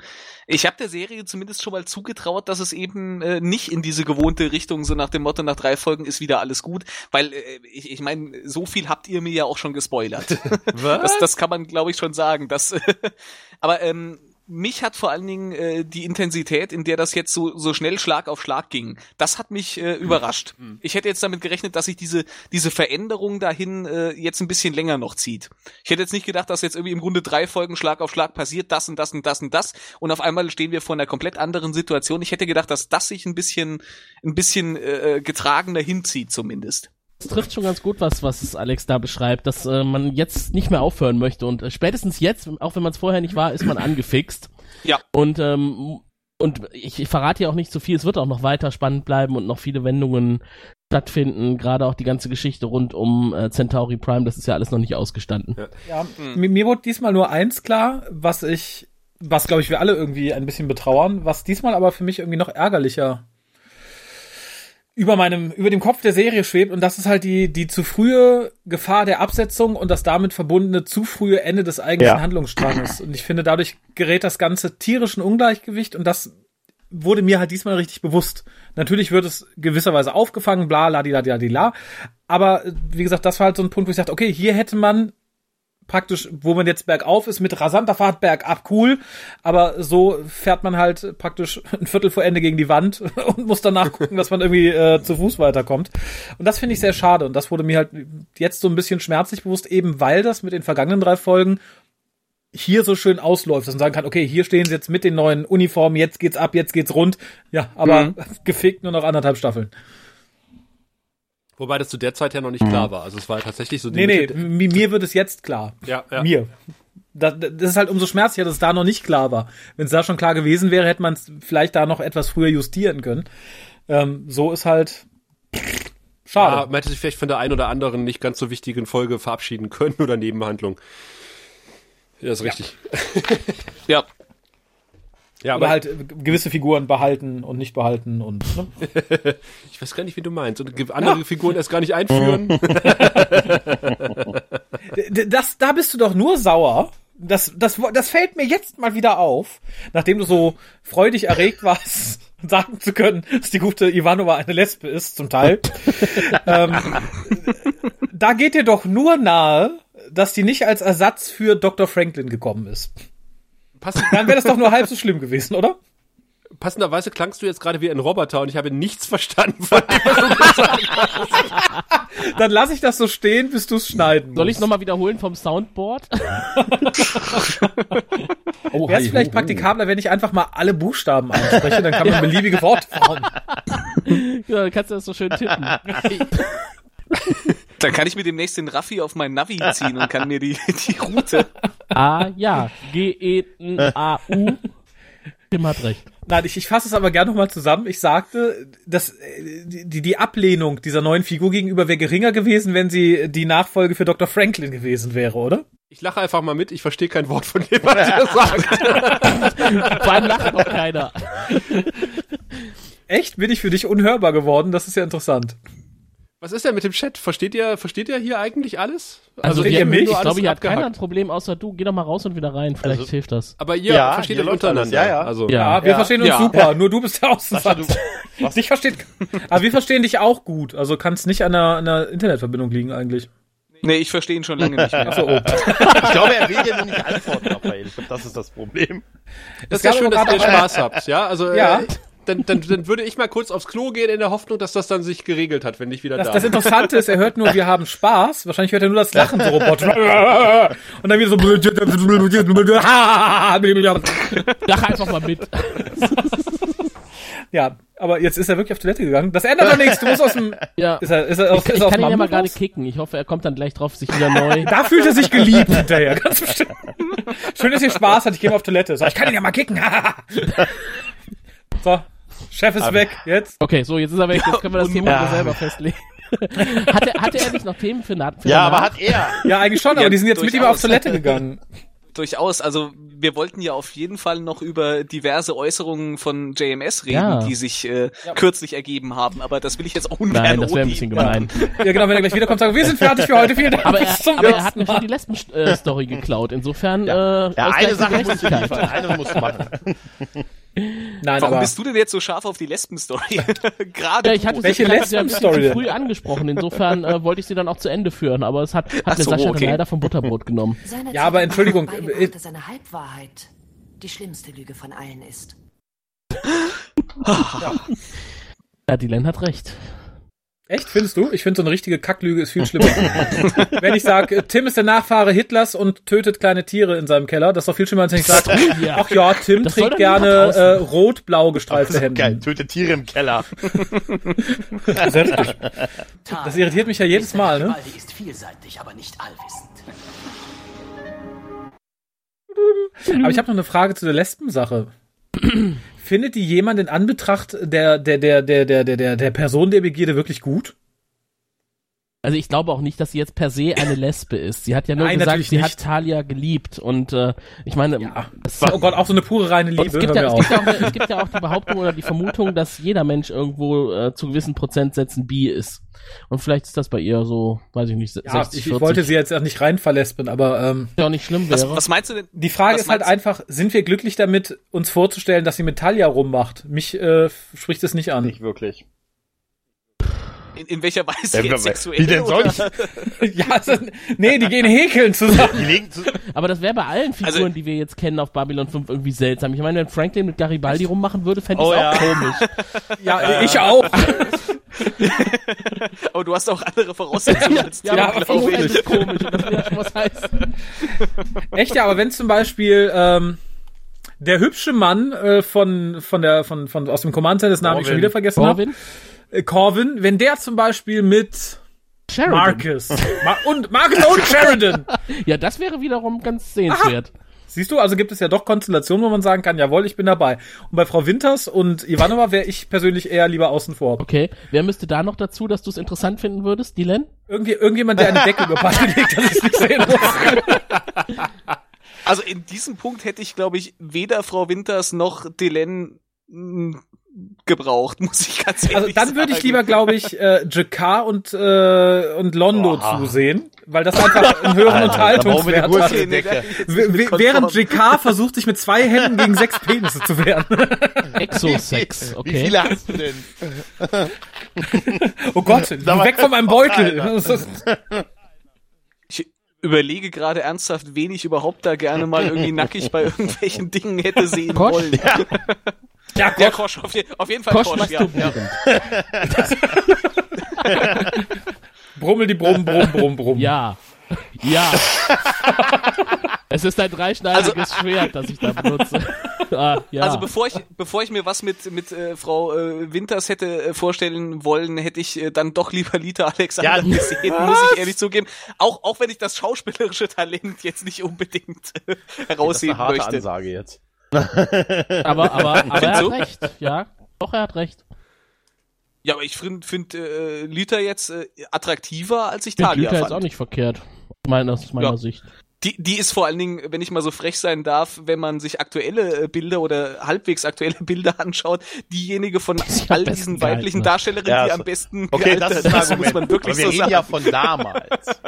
[0.46, 4.04] ich habe der Serie zumindest schon mal zugetraut, dass es eben äh, nicht in diese
[4.04, 6.84] gewohnte Richtung, so nach dem Motto, nach drei Folgen ist wieder alles gut.
[7.10, 10.38] Weil, äh, ich, ich meine, so viel habt ihr mir ja auch schon gespoilert.
[10.74, 10.98] Was?
[11.08, 12.48] Das, das kann man, glaube ich, schon sagen.
[12.48, 12.74] Das,
[13.60, 14.18] aber ähm,
[14.48, 17.98] mich hat vor allen Dingen äh, die Intensität, in der das jetzt so, so schnell
[17.98, 20.54] Schlag auf Schlag ging, das hat mich äh, überrascht.
[20.80, 24.72] Ich hätte jetzt damit gerechnet, dass sich diese, diese Veränderung dahin äh, jetzt ein bisschen
[24.72, 25.50] länger noch zieht.
[25.84, 28.34] Ich hätte jetzt nicht gedacht, dass jetzt irgendwie im Grunde drei Folgen Schlag auf Schlag
[28.34, 31.06] passiert, das und das und das und das und auf einmal stehen wir vor einer
[31.06, 32.22] komplett anderen Situation.
[32.22, 33.82] Ich hätte gedacht, dass das sich ein bisschen,
[34.24, 36.90] ein bisschen äh, getragener hinzieht zumindest.
[37.18, 40.70] Das trifft schon ganz gut, was, was Alex da beschreibt, dass äh, man jetzt nicht
[40.70, 41.46] mehr aufhören möchte.
[41.46, 44.50] Und äh, spätestens jetzt, auch wenn man es vorher nicht war, ist man angefixt.
[44.84, 45.00] Ja.
[45.12, 46.00] Und, ähm,
[46.38, 49.04] und ich, ich verrate ja auch nicht zu viel, es wird auch noch weiter spannend
[49.04, 50.44] bleiben und noch viele Wendungen
[50.92, 54.70] stattfinden, gerade auch die ganze Geschichte rund um äh, Centauri Prime, das ist ja alles
[54.70, 55.56] noch nicht ausgestanden.
[55.58, 55.68] Ja.
[55.88, 58.88] Ja, mir, mir wurde diesmal nur eins klar, was ich,
[59.18, 62.38] was glaube ich wir alle irgendwie ein bisschen betrauern, was diesmal aber für mich irgendwie
[62.38, 63.28] noch ärgerlicher
[64.98, 67.84] über meinem, über dem Kopf der Serie schwebt und das ist halt die, die zu
[67.84, 72.20] frühe Gefahr der Absetzung und das damit verbundene zu frühe Ende des eigentlichen Ja.
[72.20, 73.00] Handlungsstranges.
[73.00, 76.32] Und ich finde, dadurch gerät das Ganze tierischen Ungleichgewicht und das
[76.90, 78.44] wurde mir halt diesmal richtig bewusst.
[78.74, 81.74] Natürlich wird es gewisserweise aufgefangen, bla, la, di, la, di, la, di, la.
[82.26, 84.52] Aber, äh, wie gesagt, das war halt so ein Punkt, wo ich dachte, okay, hier
[84.52, 85.12] hätte man
[85.88, 88.98] praktisch, wo man jetzt bergauf ist, mit rasanter Fahrt bergab cool,
[89.42, 93.02] aber so fährt man halt praktisch ein Viertel vor Ende gegen die Wand
[93.36, 95.90] und muss danach gucken, dass man irgendwie äh, zu Fuß weiterkommt.
[96.38, 97.88] Und das finde ich sehr schade und das wurde mir halt
[98.38, 101.58] jetzt so ein bisschen schmerzlich bewusst, eben weil das mit den vergangenen drei Folgen
[102.52, 105.14] hier so schön ausläuft, dass man sagen kann, okay, hier stehen sie jetzt mit den
[105.14, 107.18] neuen Uniformen, jetzt geht's ab, jetzt geht's rund.
[107.50, 108.14] Ja, aber Mhm.
[108.44, 109.70] gefickt nur noch anderthalb Staffeln.
[111.58, 113.02] Wobei das zu der Zeit ja noch nicht klar war.
[113.02, 115.74] Also es war tatsächlich so die Nee, nee, Mitte- mi- mir wird es jetzt klar.
[115.86, 116.22] Ja, ja.
[116.22, 116.48] Mir.
[117.14, 119.48] Das, das ist halt umso schmerzlicher, dass es da noch nicht klar war.
[119.76, 122.46] Wenn es da schon klar gewesen wäre, hätte man es vielleicht da noch etwas früher
[122.48, 123.24] justieren können.
[123.88, 125.06] Ähm, so ist halt
[125.54, 125.60] Ja,
[126.26, 126.66] schade.
[126.70, 129.68] man hätte sich vielleicht von der ein oder anderen nicht ganz so wichtigen Folge verabschieden
[129.68, 130.80] können oder Nebenhandlung.
[132.20, 132.76] Ja, ist richtig.
[133.88, 134.04] Ja.
[135.42, 135.88] Ja, Oder aber halt
[136.24, 138.66] gewisse Figuren behalten und nicht behalten und ne?
[139.70, 140.60] ich weiß gar nicht, wie du meinst.
[140.60, 142.48] Und andere Figuren erst gar nicht einführen.
[145.28, 146.90] Das, da bist du doch nur sauer.
[147.20, 149.60] Das, das, das fällt mir jetzt mal wieder auf,
[149.92, 154.86] nachdem du so freudig erregt warst, sagen zu können, dass die gute Ivanova eine Lesbe
[154.86, 155.60] ist, zum Teil.
[156.46, 156.76] ähm,
[158.12, 159.78] da geht dir doch nur nahe,
[160.12, 161.88] dass die nicht als Ersatz für Dr.
[161.88, 162.92] Franklin gekommen ist.
[163.80, 165.76] Pass, Dann wäre das doch nur halb so schlimm gewesen, oder?
[166.60, 170.00] passenderweise klangst du jetzt gerade wie ein Roboter und ich habe nichts verstanden von dem,
[170.04, 172.40] was du gesagt hast.
[172.40, 174.60] Dann lasse ich das so stehen, bis du es schneiden Soll ich musst.
[174.62, 176.08] nochmal wiederholen vom Soundboard?
[178.72, 182.20] Oh, Wäre es vielleicht praktikabler, wenn ich einfach mal alle Buchstaben anspreche, dann kann man
[182.30, 183.24] beliebige Worte formen.
[184.46, 185.64] ja, dann kannst du das so schön tippen.
[187.80, 190.56] Dann kann ich mir demnächst den Raffi auf mein Navi ziehen und kann mir die,
[190.88, 191.46] die Route.
[191.88, 192.70] A, ja.
[192.92, 194.56] G-E-N-A-U.
[195.50, 196.02] Tim hat recht.
[196.26, 197.86] Nein, ich, ich fasse es aber gerne nochmal zusammen.
[197.86, 202.90] Ich sagte, dass äh, die, die Ablehnung dieser neuen Figur gegenüber wäre geringer gewesen, wenn
[202.90, 204.26] sie die Nachfolge für Dr.
[204.26, 205.64] Franklin gewesen wäre, oder?
[205.88, 210.04] Ich lache einfach mal mit, ich verstehe kein Wort von dem, was er sagt.
[210.04, 211.12] Vor allem lacht noch keiner.
[213.06, 213.36] Echt?
[213.38, 214.70] Bin ich für dich unhörbar geworden?
[214.70, 215.56] Das ist ja interessant.
[216.40, 217.18] Was ist denn mit dem Chat?
[217.18, 219.20] Versteht ihr, versteht ihr hier eigentlich alles?
[219.42, 220.08] Also, wir, ihr mich?
[220.08, 220.92] ich glaube, hier hat keiner ein.
[220.92, 221.72] Problem, außer du.
[221.72, 222.76] Geh doch mal raus und wieder rein.
[222.76, 223.56] Vielleicht Also- hilft das.
[223.58, 224.94] Aber ihr Ja, versteht alles, untereinander.
[224.94, 225.20] ja, ja.
[225.22, 225.78] Also, Ja.
[225.78, 225.94] Ja, wir Ja.
[225.96, 226.38] verstehen uns Ja.
[226.38, 226.74] super.
[226.74, 227.82] Nur du bist der Außenseiter.
[228.54, 228.94] Dich versteht,
[229.50, 230.76] aber wir verstehen dich auch gut.
[230.76, 233.28] Also kann es nicht an einer, an einer Internetverbindung liegen eigentlich.
[233.82, 235.08] Nee, ich verstehe ihn schon lange nicht mehr.
[235.08, 235.40] Achso, oh.
[235.44, 237.86] ich glaube, er will dir nur nicht antworten, Raphael.
[237.86, 239.02] Ich glaube, das ist das Problem.
[239.68, 241.06] das ist Es ja schön, dass ihr Spaß habt.
[241.08, 241.80] Ja, also Ja.
[241.80, 241.86] Äh,
[242.28, 244.86] dann, dann, dann würde ich mal kurz aufs Klo gehen in der Hoffnung, dass das
[244.86, 246.52] dann sich geregelt hat, wenn ich wieder Das, da das bin.
[246.52, 248.46] Interessante ist, er hört nur, wir haben Spaß.
[248.46, 249.88] Wahrscheinlich hört er nur das Lachen so robotisch.
[251.02, 251.36] Und dann wieder so.
[254.66, 255.48] Lach einfach mal mit.
[257.50, 259.32] Ja, aber jetzt ist er wirklich auf Toilette gegangen.
[259.32, 260.00] Das ändert doch nichts.
[260.00, 260.54] Du musst aus dem.
[260.76, 260.96] Ja.
[260.96, 262.48] Ist er, ist er aus, Ich, ist ich er aus kann ihn ja mal gerade
[262.48, 262.84] kicken.
[262.84, 264.64] Ich hoffe, er kommt dann gleich drauf, sich wieder neu.
[264.64, 266.72] Da fühlt er sich geliebt hinterher, ganz bestimmt.
[267.58, 268.34] Schön, dass ihr Spaß hat.
[268.34, 268.96] Ich gehe mal auf Toilette.
[268.96, 269.78] So, ich kann ihn ja mal kicken.
[271.84, 272.00] so,
[272.50, 273.10] Chef ist weg.
[273.24, 273.56] Jetzt.
[273.60, 274.42] Okay, so, jetzt ist er weg.
[274.46, 275.28] Jetzt können wir das Thema Ja.
[275.28, 275.96] selber festlegen.
[276.92, 279.28] hatte, hatte er nicht noch Themen für, Na für Ja, aber hat er.
[279.44, 280.80] Ja, eigentlich schon, aber Ja, die sind jetzt mit ihm auf.
[280.80, 281.60] Toilette gegangen.
[282.14, 282.60] durchaus.
[282.60, 282.90] Also
[283.20, 287.38] wir wollten ja auf jeden Fall noch über diverse Äußerungen von JMS reden, Ja.
[287.44, 289.40] die sich äh, kürzlich ergeben haben.
[289.40, 291.48] Aber das will ich jetzt auch ungern Nein, das wäre ein bisschen gemein.
[291.78, 293.86] Ja, genau, wenn er gleich wiederkommt, sagen wir sind fertig für heute, vielen Dank.
[293.86, 296.50] Aber er, zum aber er hat mir schon die Lesben-Story geklaut.
[296.52, 298.62] Insofern, Ja, äh, ja eine Sache musst du Gerechtigkeit.
[298.62, 299.66] liefern, eine musst du machen.
[300.78, 303.40] Nein, Warum aber bist du denn jetzt so scharf auf die Lesben-Story?
[303.92, 305.72] Gerade Ja, ich hatte Welche ich hatte sie ja ein bisschen Lesben-Story denn?
[305.72, 306.48] früh angesprochen.
[306.48, 308.42] Insofern äh, wollte ich sie dann auch zu Ende führen.
[308.42, 309.60] Aber es hat, hat so, Sascha okay.
[309.60, 310.76] dann leider vom Butterbrot genommen.
[310.84, 313.48] Seine Ja, aber Entschuldigung, beigebracht, dass eine Halbwahrheit
[314.02, 315.56] die schlimmste Lüge von allen ist.
[318.88, 319.72] Ja, Dylan hat recht.
[320.70, 321.30] Echt, findest du?
[321.32, 322.84] Ich finde, so eine richtige Kacklüge ist viel schlimmer.
[323.80, 327.54] wenn ich sage, Tim ist der Nachfahre Hitlers und tötet kleine Tiere in seinem Keller,
[327.54, 328.50] das ist doch viel schlimmer, als wenn ich sage,
[328.84, 328.98] Ja.
[328.98, 332.40] ach ja, Tim Das trägt gerne äh, rot-blau gestreifte Geil, Hemden.
[332.42, 333.46] töte Tiere im Keller.
[335.08, 335.72] Selbstverständlich.
[336.44, 337.74] Das irritiert mich ja jedes Mal, ne?
[337.96, 339.70] Ist vielseitig, aber nicht allwissend.
[343.22, 344.88] Aber ich habe noch eine Frage zu der Lesben-Sache.
[346.08, 350.16] Findet die jemand in Anbetracht der, der, der, der, der, der, der, Person der Begierde
[350.16, 350.74] wirklich gut?
[352.20, 354.64] Also ich glaube auch nicht, dass sie jetzt per se eine Lesbe ist.
[354.64, 355.64] Sie hat ja nur Nein, gesagt, sie nicht.
[355.64, 356.80] hat Talia geliebt.
[356.80, 357.32] Und äh,
[357.64, 358.26] ich meine, Ja.
[358.44, 359.86] es, Oh Gott, auch so eine pure reine Liebe.
[359.86, 362.02] es, gibt ja, es, gibt ja auch, es gibt ja auch die Behauptung oder die
[362.02, 365.80] Vermutung, dass jeder Mensch irgendwo äh, zu gewissen Prozentsätzen bi ist.
[366.28, 368.72] Und vielleicht ist das bei ihr so, weiß ich nicht, Ja, 60, ich, 40.
[368.72, 371.62] ich wollte sie jetzt auch nicht rein verlesben, aber ähm, ja auch nicht schlimm Was,
[371.62, 371.76] wäre.
[371.76, 372.28] was meinst du denn?
[372.32, 375.78] die Frage Was ist halt einfach, sind wir glücklich damit, uns vorzustellen, dass sie mit
[375.78, 376.64] Talia rummacht?
[376.68, 378.24] Mich äh, spricht es nicht an.
[378.26, 378.86] Nicht wirklich.
[380.58, 382.06] In, in welcher Weise Ja, jetzt wie sexuell?
[382.06, 382.50] denn oder?
[382.50, 382.58] sonst?
[383.34, 383.72] ja, also,
[384.16, 385.50] nee, die gehen häkeln zusammen.
[385.58, 386.02] Die legen zu,
[386.34, 389.12] Aber das wäre bei allen Figuren, Also- die wir jetzt kennen auf Babylon 5 irgendwie
[389.12, 389.54] seltsam.
[389.54, 391.94] Ich meine, wenn Franklin mit Garibaldi rummachen würde, fände ich Oh auch ja.
[391.96, 392.36] komisch.
[393.02, 393.84] Ja, ich auch.
[396.12, 399.18] Aber du hast auch andere Voraussetzungen als Ja, Tim, aber glaube ich es komisch.
[399.30, 400.54] Das will ja schon was heißen.
[401.52, 403.38] Echt ja, aber wenn zum Beispiel ähm,
[404.18, 407.80] der hübsche Mann äh, von von der von von aus dem Command Center, das Namen
[407.80, 408.66] ich schon wieder vergessen habe,
[409.28, 409.38] Corvin?
[409.38, 411.58] äh, Corvin, wenn der zum Beispiel mit
[412.10, 412.34] Sheridan.
[412.34, 412.88] Marcus
[413.24, 414.86] Ma und Marcus und Sheridan.
[415.26, 417.12] Ja, das wäre wiederum ganz sehenswert.
[417.50, 420.04] Siehst du, also gibt es ja doch Konstellationen, wo man sagen kann, jawohl, ich bin
[420.04, 420.36] dabei.
[420.70, 424.00] Und bei Frau Winters und Ivanova wäre ich persönlich eher lieber außen vor.
[424.00, 427.06] Okay, wer müsste da noch dazu, dass du es interessant finden würdest, Dylan?
[427.26, 431.16] Irgendwie, irgendjemand, der eine Decke über beide legt, dass ich nicht sehen muss.
[432.04, 435.30] Also in diesem Punkt hätte ich, glaube ich, weder Frau Winters noch
[436.28, 436.80] mh,
[437.44, 441.32] gebraucht, muss ich ganz ehrlich Also dann würde ich lieber, glaube ich, äh, Jakar und,
[441.32, 442.98] äh, und Londo Boah.
[442.98, 445.92] zusehen, weil das einfach einen höheren Unterhaltungswert hat.
[445.92, 450.44] Während JK versucht, sich mit zwei Händen gegen sechs Penisse zu wehren.
[451.14, 452.32] Exosex, okay.
[452.32, 453.14] Wie viele hast du denn?
[455.34, 457.20] Oh Gott, weg von meinem Beutel.
[459.08, 459.26] Ich
[459.60, 464.28] überlege gerade ernsthaft, wen ich überhaupt da gerne mal irgendwie nackig bei irgendwelchen Dingen hätte
[464.28, 464.74] sehen Kosch?
[464.74, 464.92] wollen.
[464.92, 465.24] Ja,
[466.16, 468.00] Der Gott, Kosch, auf, je, auf jeden Fall Kosch Kosch, ja.
[468.00, 468.50] masturbierend.
[472.00, 473.38] brummel die Brumm, Brumm, Brumm, Brumm.
[473.38, 473.76] Ja.
[474.42, 474.72] Ja.
[476.48, 479.06] es ist ein dreischneidiges Schwert, das ich da benutze.
[479.50, 480.02] ah, ja.
[480.02, 483.74] Also bevor ich, bevor ich mir was mit, mit äh, Frau äh, Winters hätte äh,
[483.74, 487.96] vorstellen wollen, hätte ich äh, dann doch lieber Lita Alexander Ja, gesehen, muss ich ehrlich
[487.96, 488.26] zugeben.
[488.58, 492.78] Auch, auch wenn ich das schauspielerische Talent jetzt nicht unbedingt äh, Das ist herausheben eine
[492.78, 493.16] harte möchte.
[493.16, 493.80] Ansage jetzt.
[494.10, 495.32] Aber, aber,
[495.64, 496.08] aber er hat so.
[496.08, 496.38] recht.
[496.60, 496.86] Ja,
[497.18, 497.84] doch, er hat recht.
[499.02, 502.96] Ja, aber ich finde find, äh, Lita jetzt äh, attraktiver, als ich Mit Talia Lüther
[502.96, 503.12] ist fand.
[503.12, 503.80] auch nicht verkehrt.
[504.26, 504.96] Meiner, aus meiner Ja.
[504.96, 505.22] Sicht.
[505.64, 508.38] Die, die ist vor allen Dingen, wenn ich mal so frech sein darf, wenn man
[508.38, 513.78] sich aktuelle äh, Bilder oder halbwegs aktuelle Bilder anschaut, diejenige von all diesen gehalten, weiblichen
[513.78, 513.84] ne?
[513.84, 516.58] Darstellerinnen, Ja, die so- am besten Okay, das gealtert ist ist, muss man wirklich Aber
[516.58, 516.92] wir so reden sagen.
[516.92, 518.20] ja von damals.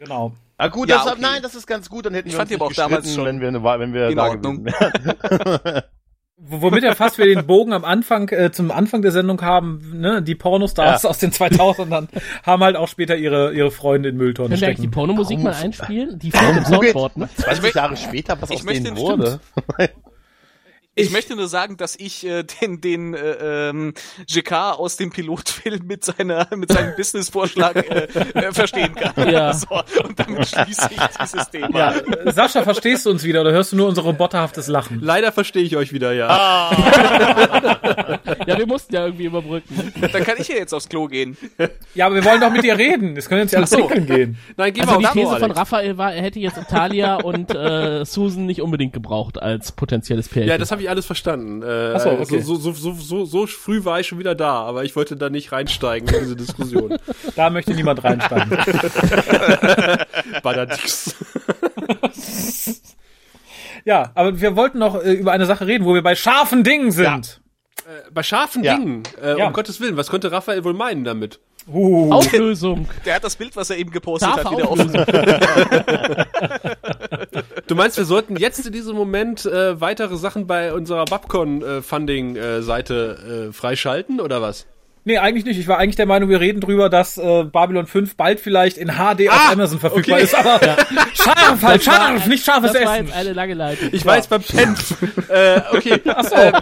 [0.00, 0.32] Genau.
[0.56, 1.20] Ah gut, Ja, das, okay.
[1.20, 2.84] nein, das ist ganz gut, dann hätten Ich wir fand uns die aber nicht auch
[2.88, 4.64] damals schon wenn wir, eine, wenn wir in da Ordnung.
[4.64, 5.82] gewesen wären.
[6.42, 10.00] W- Womit wir fast wieder den Bogen am Anfang, äh, zum Anfang der Sendung haben,
[10.00, 11.10] ne, die Pornostars Ja.
[11.10, 12.08] aus den 2000ern
[12.44, 14.88] haben halt auch später ihre, ihre Freunde in Mülltonnen Können wir eigentlich die.
[14.88, 16.18] Pornomusik mal einspielen?
[16.18, 17.28] Die fehlt im Soundboard, ne?
[17.36, 19.18] 20 Jahre später, was ich aus möchte- denen stimmt.
[19.18, 19.40] wurde.
[21.00, 23.94] Ich, möchte nur sagen, dass ich äh, den den äh, ähm,
[24.28, 29.10] JK aus dem Pilotfilm mit seiner mit seinem Businessvorschlag äh, äh, verstehen kann.
[29.30, 29.52] Ja.
[29.52, 29.68] So,
[30.02, 31.94] und damit schließe ich dieses Thema.
[31.94, 34.98] Ja, Sascha, verstehst du uns wieder oder hörst du nur unser roboterhaftes Lachen?
[35.00, 36.70] Leider verstehe ich euch wieder, ja.
[38.46, 39.92] Ja, wir mussten ja irgendwie überbrücken.
[40.00, 41.36] Dann kann ich ja jetzt aufs Klo gehen.
[41.94, 43.16] Ja, aber wir wollen doch mit dir reden.
[43.16, 43.86] Es können jetzt ja alles so.
[43.86, 44.36] gehen.
[44.56, 45.50] Nein, geh Also die mal aufs Klo, These von.
[45.52, 50.48] Raphael war, er hätte jetzt Talia und äh, Susan nicht unbedingt gebraucht als potenzielles Pärchen.
[50.48, 51.62] Ja, das habe ich alles verstanden.
[51.62, 52.40] Äh, Ach so, okay.
[52.40, 55.30] so, so, so, so, so früh war ich schon wieder da, aber ich wollte da
[55.30, 56.98] nicht reinsteigen in diese Diskussion.
[57.36, 58.50] Da möchte niemand reinsteigen.
[60.42, 61.14] Badadix.
[63.84, 66.90] ja, aber wir wollten noch äh, über eine Sache reden, wo wir bei scharfen Dingen
[66.90, 67.40] sind.
[67.86, 68.76] Äh, bei scharfen Ja.
[68.76, 69.46] Dingen, äh, Ja.
[69.46, 71.40] um Gottes Willen, was könnte Raphael wohl meinen damit?
[71.66, 72.12] Uh.
[72.12, 72.88] Auflösung.
[73.04, 75.00] Der hat das Bild, was er eben gepostet Scharfe hat, wieder Auflösung.
[75.00, 76.24] offen.
[77.70, 83.52] Du meinst, wir sollten jetzt in diesem Moment äh, weitere Sachen bei unserer Babcon-Funding-Seite äh,
[83.52, 84.66] freischalten oder was?
[85.04, 85.60] Nee, eigentlich nicht.
[85.60, 88.88] Ich war eigentlich der Meinung, wir reden drüber, dass äh, Babylon 5 bald vielleicht in
[88.88, 90.24] HD auf Amazon verfügbar okay.
[90.24, 90.34] ist.
[90.34, 90.58] Aber
[91.14, 93.06] scharf, halt scharf, nicht scharfes Das war Essen.
[93.06, 93.90] jetzt eine lange Leitung.
[93.92, 94.74] Ich war jetzt beim Pen.
[95.28, 96.00] äh, okay.
[96.04, 96.52] Äh,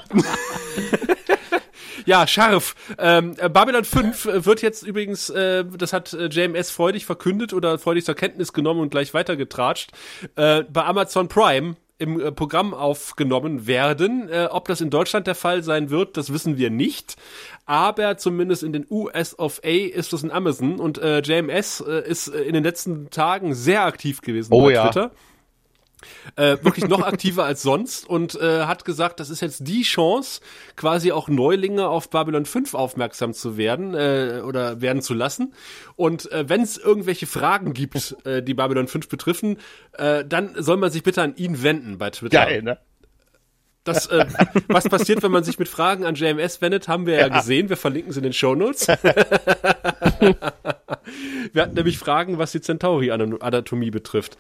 [2.09, 2.75] ja, scharf.
[2.99, 7.53] Ähm, äh, Babylon 5 äh, wird jetzt übrigens, äh, das hat äh, JMS freudig verkündet
[7.53, 9.93] oder freudig zur Kenntnis genommen und gleich weitergetratscht,
[10.37, 14.31] äh, bei Amazon Prime im äh, Programm aufgenommen werden.
[14.31, 17.17] Äh, ob das in Deutschland der Fall sein wird, das wissen wir nicht.
[17.67, 22.09] Aber zumindest in den US of A ist das in Amazon und äh, JMS äh,
[22.09, 24.85] ist in den letzten Tagen sehr aktiv gewesen Oh bei ja.
[24.85, 25.11] Twitter
[26.37, 30.41] äh, wirklich noch aktiver als sonst und äh, hat gesagt, das ist jetzt die Chance,
[30.77, 35.55] quasi auch Neulinge auf Babylon 5 aufmerksam zu werden äh, oder werden zu lassen.
[35.97, 39.59] Und äh, wenn es irgendwelche Fragen gibt, äh, die Babylon 5 betreffen,
[39.95, 42.45] äh, dann soll man sich bitte an ihn wenden bei Twitter.
[42.45, 42.79] Geil, ne?
[43.85, 44.27] Das, äh,
[44.69, 47.39] was passiert, wenn man sich mit Fragen an JMS wendet, haben wir ja, Ja.
[47.39, 47.71] gesehen.
[47.71, 48.87] Wir verlinken sie in den Shownotes.
[51.53, 54.37] wir hatten nämlich Fragen, was die Centauri-Anatomie betrifft.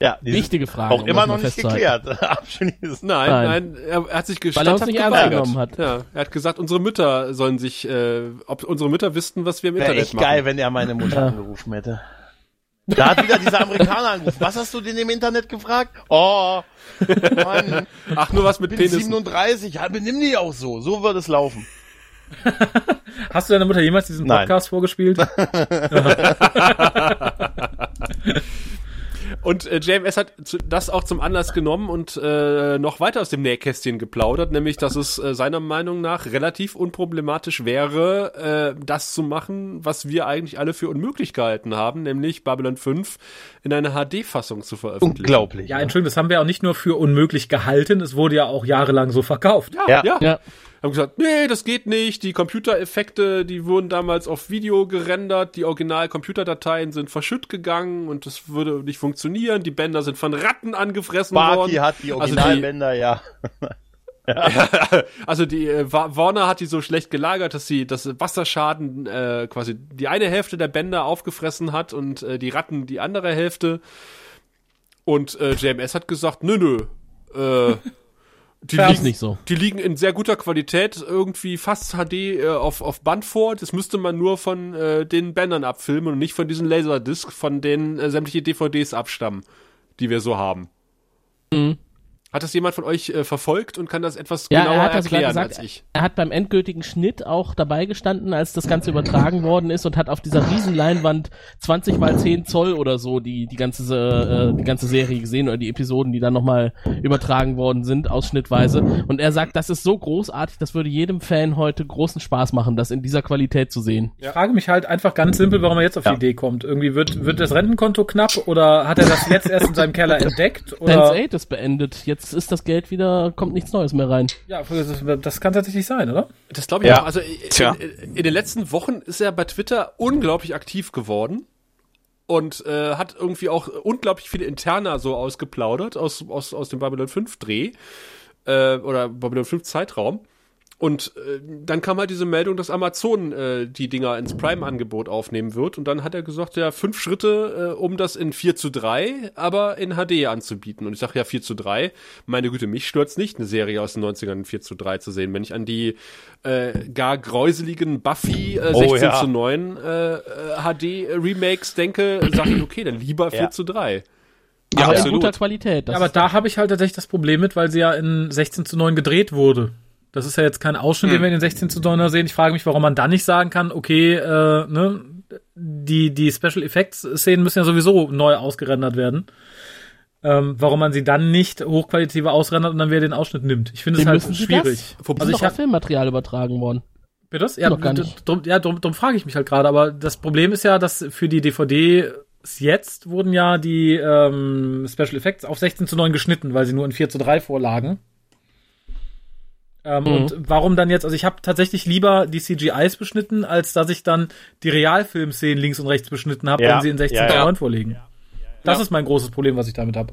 [0.00, 2.06] Ja, die Wichtige Frage, Auch um immer noch nicht geklärt.
[2.22, 3.02] Abschließend.
[3.02, 3.72] Nein, Nein.
[3.74, 5.30] nein, er, hat sich Weil er uns standhaft nicht geweigert.
[5.30, 5.76] genommen hat.
[5.76, 9.70] Ja, er hat gesagt, unsere Mütter sollen sich, äh, ob unsere Mütter wüssten, was wir
[9.70, 10.24] im Wäre Internet echt machen.
[10.24, 12.00] geil, wenn er meine Mutter angerufen hätte.
[12.86, 14.36] Da hat wieder dieser Amerikaner angerufen.
[14.38, 15.90] Was hast du denn im Internet gefragt?
[16.08, 16.62] Oh,
[17.44, 19.00] Mann, Ach, nur was mit bin Penissen.
[19.12, 19.74] 37.
[19.74, 20.80] Ja, benimm dich auch so.
[20.80, 21.66] So wird es laufen.
[23.34, 24.46] Hast du deiner Mutter jemals diesen Nein.
[24.46, 25.18] Podcast vorgespielt?
[29.42, 33.30] Und äh, JMS hat zu, das auch zum Anlass genommen und äh, noch weiter aus
[33.30, 39.12] dem Nähkästchen geplaudert, nämlich, dass es äh, seiner Meinung nach relativ unproblematisch wäre, äh, das
[39.12, 43.18] zu machen, was wir eigentlich alle für unmöglich gehalten haben, nämlich Babylon 5
[43.62, 45.20] in einer HD-Fassung zu veröffentlichen.
[45.20, 45.68] Unglaublich.
[45.68, 48.64] Ja, Entschuldigung, das haben wir auch nicht nur für unmöglich gehalten, es wurde ja auch
[48.64, 49.74] jahrelang so verkauft.
[49.88, 50.02] Ja.
[50.04, 50.18] Ja.
[50.20, 50.38] Ja.
[50.82, 52.22] Haben gesagt, nee, das geht nicht.
[52.22, 55.56] Die Computereffekte, die wurden damals auf Video gerendert.
[55.56, 59.62] Die Original-Computerdateien sind verschütt gegangen und das würde nicht funktionieren.
[59.64, 61.80] Die Bänder sind von Ratten angefressen Barky worden.
[61.80, 63.20] hat die Also Originalbänder, ja.
[65.26, 69.46] Also die äh, Wa- Warner hat die so schlecht gelagert, dass sie das Wasserschaden äh,
[69.50, 73.80] quasi die eine Hälfte der Bänder aufgefressen hat und äh, die Ratten die andere Hälfte.
[75.04, 77.70] Und äh, JMS hat gesagt, nö, nö.
[77.72, 77.76] Äh,
[78.60, 79.38] die, liegen, nicht so.
[79.48, 83.54] die liegen in sehr guter Qualität, irgendwie fast HD äh, auf, auf Band vor.
[83.54, 87.60] Das müsste man nur von äh, den Bändern abfilmen und nicht von diesen Laserdisc, von
[87.60, 89.44] denen äh, sämtliche DVDs abstammen,
[90.00, 90.68] die wir so haben.
[91.52, 91.78] Mhm.
[92.30, 94.94] Hat das jemand von euch äh, verfolgt und kann das etwas Ja, genauer er hat
[94.94, 95.48] das erklären gesagt.
[95.56, 95.82] als ich?
[95.94, 99.96] Er hat beim endgültigen Schnitt auch dabei gestanden, als das Ganze übertragen worden ist und
[99.96, 101.30] hat auf dieser riesen Leinwand
[101.60, 105.56] 20 mal 10 Zoll oder so die, die ganze, äh, die ganze Serie gesehen oder
[105.56, 108.82] die Episoden, die dann nochmal übertragen worden sind, ausschnittweise.
[109.08, 112.76] Und er sagt, das ist so großartig, das würde jedem Fan heute großen Spaß machen,
[112.76, 114.12] das in dieser Qualität zu sehen.
[114.18, 116.10] Ich frage mich halt einfach ganz simpel, warum er jetzt auf Ja.
[116.12, 116.62] die Idee kommt.
[116.64, 120.18] Irgendwie wird, wird das Rentenkonto knapp oder hat er das jetzt erst in seinem Keller
[120.20, 120.72] entdeckt?
[120.72, 124.26] Dance Oder 8 ist beendet, jetzt ist das Geld wieder, kommt nichts Neues mehr rein.
[124.46, 124.62] ja,
[125.16, 126.28] das, kann tatsächlich sein, oder?
[126.50, 127.02] Das glaube ich Ja.
[127.02, 127.06] auch.
[127.06, 127.74] Also in, Tja.
[127.78, 131.46] in, in den letzten Wochen ist er bei Twitter unglaublich aktiv geworden
[132.26, 137.08] und äh, hat irgendwie auch unglaublich viele Interna so ausgeplaudert aus, aus, aus dem Babylon
[137.08, 137.72] 5 Dreh
[138.46, 140.20] äh, oder Babylon 5 Zeitraum.
[140.80, 145.56] Und äh, dann kam halt diese Meldung, dass Amazon äh, die Dinger ins Prime-Angebot aufnehmen
[145.56, 145.76] wird.
[145.76, 149.32] Und dann hat er gesagt, ja, fünf Schritte, äh, um das in 4 zu 3,
[149.34, 150.86] aber in HD anzubieten.
[150.86, 151.90] Und ich sage ja 4 zu 3,
[152.26, 155.10] meine Güte, mich stört's nicht, eine Serie aus den 90ern in 4 zu 3 zu
[155.10, 155.34] sehen.
[155.34, 155.96] Wenn ich an die
[156.44, 159.18] äh, gar gräuseligen Buffy äh, Oh, 16 ja.
[159.20, 160.20] zu 9 äh, äh,
[160.62, 163.50] HD-Remakes denke, sage ich, okay, dann lieber 4 Ja.
[163.50, 164.04] zu 3.
[164.74, 165.22] Ja, Aber in absolut.
[165.22, 165.88] guter Qualität.
[165.88, 168.30] Das Ja, aber da habe ich halt tatsächlich das Problem mit, weil sie ja in
[168.30, 169.72] 16 zu 9 gedreht wurde.
[170.12, 172.26] Das ist ja jetzt kein Ausschnitt, den wir in den 16 zu 9er sehen.
[172.26, 175.00] Ich frage mich, warum man da nicht sagen kann, okay, äh, ne,
[175.54, 179.26] die, die Special Effects Szenen müssen ja sowieso neu ausgerendert werden.
[180.22, 183.72] Ähm, warum man sie dann nicht hochqualitativ ausrendert und dann wieder den Ausschnitt nimmt.
[183.72, 184.96] Ich finde es halt schwierig.
[184.98, 185.20] Das?
[185.20, 186.82] Also ich habe hab, Filmmaterial übertragen worden.
[187.30, 187.56] bitte das?
[187.56, 188.28] Ja, Noch gar nicht.
[188.28, 189.68] Drum, ja, drum, drum frage ich mich halt gerade.
[189.68, 192.10] Aber das Problem ist ja, dass für die DVD
[192.58, 196.84] jetzt wurden ja die ähm, Special Effects auf 16 zu 9 geschnitten, weil sie nur
[196.84, 198.00] in 4 zu 3 vorlagen.
[199.88, 200.12] Ähm, Mhm.
[200.12, 204.02] Und warum dann jetzt, also ich habe tatsächlich lieber die CGIs beschnitten, als dass ich
[204.02, 204.28] dann
[204.62, 207.44] die Realfilmszenen links und rechts beschnitten habe, Ja, wenn sie in 16 ja, zu ja.
[207.44, 207.96] 9 vorliegen.
[208.64, 210.12] Das ist mein großes Problem, was ich damit habe.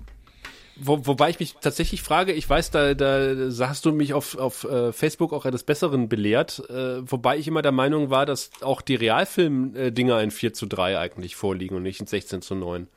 [0.77, 3.33] Wo, wobei ich mich tatsächlich frage, ich weiß, da, da
[3.67, 7.61] hast du mich auf, auf äh, Facebook auch eines Besseren belehrt, äh, wobei ich immer
[7.61, 12.01] der Meinung war, dass auch die Realfilm-Dinger in 4 zu 3 eigentlich vorliegen und nicht
[12.01, 12.87] in 16 zu 9.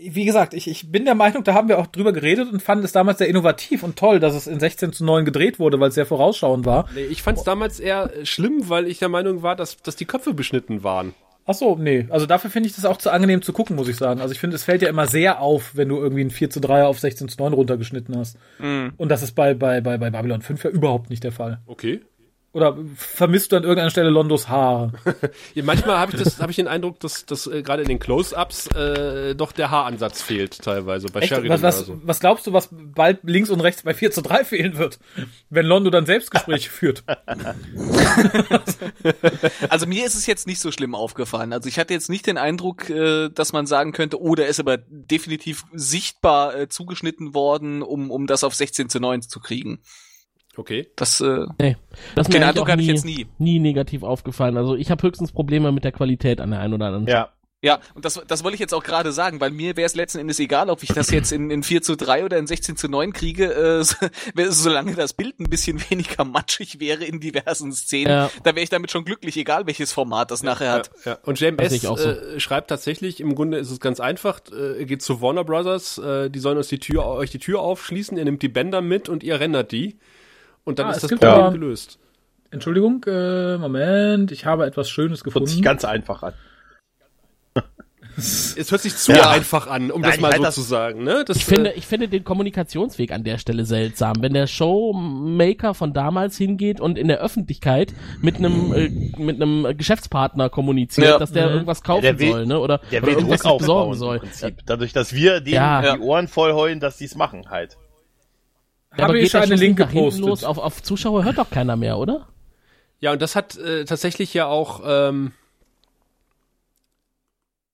[0.00, 2.84] Wie gesagt, ich, ich bin der Meinung, da haben wir auch drüber geredet und fanden
[2.84, 5.88] es damals sehr innovativ und toll, dass es in 16 zu 9 gedreht wurde, weil
[5.88, 6.88] es sehr vorausschauend war.
[6.94, 10.04] Nee, ich fand es damals eher schlimm, weil ich der Meinung war, dass, dass die
[10.04, 11.14] Köpfe beschnitten waren.
[11.50, 12.06] Ach so, nee.
[12.10, 14.20] Also dafür finde ich das auch zu angenehm zu gucken, muss ich sagen.
[14.20, 16.60] Also ich finde, es fällt ja immer sehr auf, wenn du irgendwie ein 4 zu
[16.60, 18.36] 3 auf 16 zu 9 runtergeschnitten hast.
[18.58, 18.88] Mm.
[18.98, 21.60] Und das ist bei, bei, bei, bei Babylon 5 ja überhaupt nicht der Fall.
[21.66, 22.02] Okay.
[22.52, 24.92] Oder vermisst du an irgendeiner Stelle Londos Haar?
[25.54, 27.98] ja, manchmal habe ich, das, hab ich den Eindruck, dass, dass äh, gerade in den
[27.98, 31.08] Close-Ups äh, doch der Haaransatz fehlt teilweise.
[31.08, 31.28] Bei Echt?
[31.28, 32.00] Sheridan Was, was, so.
[32.02, 34.98] was glaubst du, was bald links und rechts bei 4 zu 3 fehlen wird,
[35.50, 37.04] wenn Londo dann Selbstgespräche führt?
[39.68, 41.52] Also mir ist es jetzt nicht so schlimm aufgefallen.
[41.52, 44.60] Also ich hatte jetzt nicht den Eindruck, äh, dass man sagen könnte, oh, der ist
[44.60, 49.80] aber definitiv sichtbar äh, zugeschnitten worden, um, um das auf 16 zu 9 zu kriegen.
[50.58, 50.88] Okay.
[50.96, 51.76] Das, äh, Nee,
[52.16, 53.26] das ist Den Eindruck auch hatte ich nie, jetzt nie.
[53.38, 54.56] nie negativ aufgefallen.
[54.56, 57.28] Also ich habe höchstens Probleme mit der Qualität an der einen oder anderen Ja.
[57.62, 60.18] ja, und das, das wollte ich jetzt auch gerade sagen, weil mir wäre es letzten
[60.18, 62.88] Endes egal, ob ich das jetzt in, in 4 zu 3 oder in 16 zu
[62.88, 63.96] 9 kriege, äh, so-
[64.50, 68.30] solange das Bild ein bisschen weniger matschig wäre in diversen Szenen, Ja.
[68.42, 70.90] da wäre ich damit schon glücklich, egal welches Format das nachher hat.
[71.04, 71.18] Ja, ja.
[71.24, 71.96] Und JMS so.
[71.96, 75.98] äh, schreibt tatsächlich, im Grunde ist es ganz einfach, äh, ihr geht zu Warner Brothers,
[75.98, 79.08] äh, die sollen uns die Tür, euch die Tür aufschließen, ihr nehmt die Bänder mit
[79.08, 79.98] und ihr rendert die.
[80.68, 81.98] Und dann Ah, ist es das Problem aber- gelöst.
[82.50, 85.62] Entschuldigung, äh, Moment, ich habe etwas Schönes Hört sich gefunden.
[85.62, 86.34] ganz einfach an.
[88.16, 89.30] Es hört sich zu Ja.
[89.30, 91.04] einfach an, um Nein, das mal halt so das- zu sagen.
[91.04, 91.24] Ne?
[91.24, 94.14] Das, Ich finde, äh, ich finde den Kommunikationsweg an der Stelle seltsam.
[94.20, 98.88] Wenn der Showmaker von damals hingeht und in der Öffentlichkeit mit einem äh,
[99.22, 101.18] mit einem Geschäftspartner kommuniziert, Ja.
[101.18, 101.52] dass der Mhm.
[101.54, 102.58] irgendwas kaufen Der will- soll, ne?
[102.58, 104.16] Oder, Der oder will irgendwas Druck besorgen aufbauen soll.
[104.16, 104.56] im Prinzip.
[104.66, 105.94] Dadurch, dass wir denen Ja.
[105.96, 107.76] die Ohren voll heulen, dass die es machen halt.
[108.96, 110.24] Habe ich einen Link gepostet.
[110.24, 110.44] los?
[110.44, 112.28] Auf, auf Zuschauer hört doch keiner mehr, oder?
[113.00, 115.32] ja, und das hat äh, tatsächlich ja auch ähm,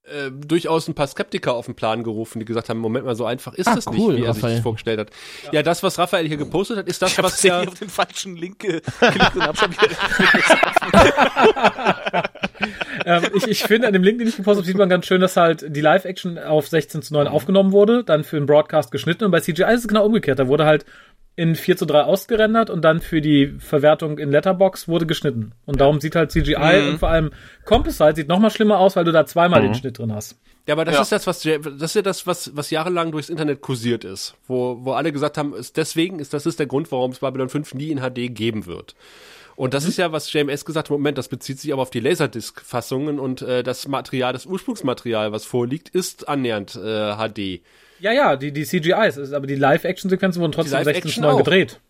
[0.04, 3.24] äh, durchaus ein paar Skeptiker auf den Plan gerufen, die gesagt haben, Moment mal, so
[3.24, 4.54] einfach ist Ah, das cool, nicht, wie er sich Raphael.
[4.56, 5.10] das vorgestellt hat.
[5.52, 5.62] Ja.
[5.62, 7.62] das, was Raphael hier gepostet hat, ist das, Ich was ja...
[7.62, 9.86] auf den falschen Link ge- geklickt und hab schon wieder
[13.06, 15.20] ähm, ich, ich finde, an dem Link, den ich gepostet habe, sieht man ganz schön,
[15.20, 19.24] dass halt die Live-Action auf 16 zu 9 aufgenommen wurde, dann für den Broadcast geschnitten
[19.24, 20.38] und bei CGI ist es genau umgekehrt.
[20.38, 20.84] Da wurde halt
[21.36, 25.52] in 4 zu 3 ausgerendert und dann für die Verwertung in Letterbox wurde geschnitten.
[25.66, 26.88] Und darum sieht halt CGI Mhm.
[26.90, 27.30] und vor allem
[27.64, 29.66] Composite sieht noch mal schlimmer aus, weil du da zweimal Mhm.
[29.66, 30.36] den Schnitt drin hast.
[30.66, 31.02] Ja, aber das Ja.
[31.02, 34.78] ist das, was das ist ja das, was, was jahrelang durchs Internet kursiert ist, wo,
[34.84, 37.74] wo alle gesagt haben, ist deswegen ist das ist der Grund, warum es Babylon 5
[37.74, 38.94] nie in HD geben wird.
[39.56, 42.00] Und das ist ja, was JMS gesagt hat, Moment, das bezieht sich aber auf die
[42.00, 47.60] Laserdisc-Fassungen und äh, das Material, das Ursprungsmaterial, was vorliegt, ist annähernd äh, HD.
[48.00, 51.32] Ja, ja, die, die CGIs, aber die Live-Action-Sequenzen wurden trotzdem Die 16 zu Live-Action 9
[51.34, 51.38] auch.
[51.38, 51.80] gedreht.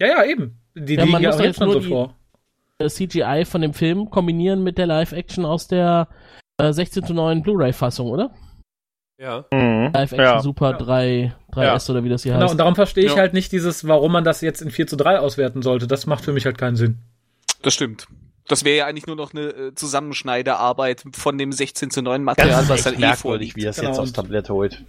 [0.00, 0.58] Ja, ja, eben.
[0.74, 2.16] Die Ja, liegen ja auch ja jetzt schon nur so die- vor.
[2.84, 6.08] CGI von dem Film kombinieren mit der Live-Action aus der
[6.58, 8.32] äh, 16 zu 9 Blu-ray-Fassung, oder?
[9.20, 9.44] Ja.
[9.52, 10.40] Live-Action Ja.
[10.40, 12.52] Super 3, 3S oder wie das hier Genau, heißt.
[12.52, 13.18] und darum verstehe ich Ja.
[13.18, 15.86] halt nicht dieses, warum man das jetzt in 4 zu 3 auswerten sollte.
[15.86, 16.98] Das macht für mich halt keinen Sinn.
[17.62, 18.08] Das stimmt.
[18.48, 22.50] Das wäre ja eigentlich nur noch eine äh, Zusammenschneiderarbeit von dem 16 zu 9 Material,
[22.56, 23.56] Das ist was dann eh merkwürdig, vorliegt.
[23.56, 24.82] wie das Genau, jetzt aufs Tablett holt.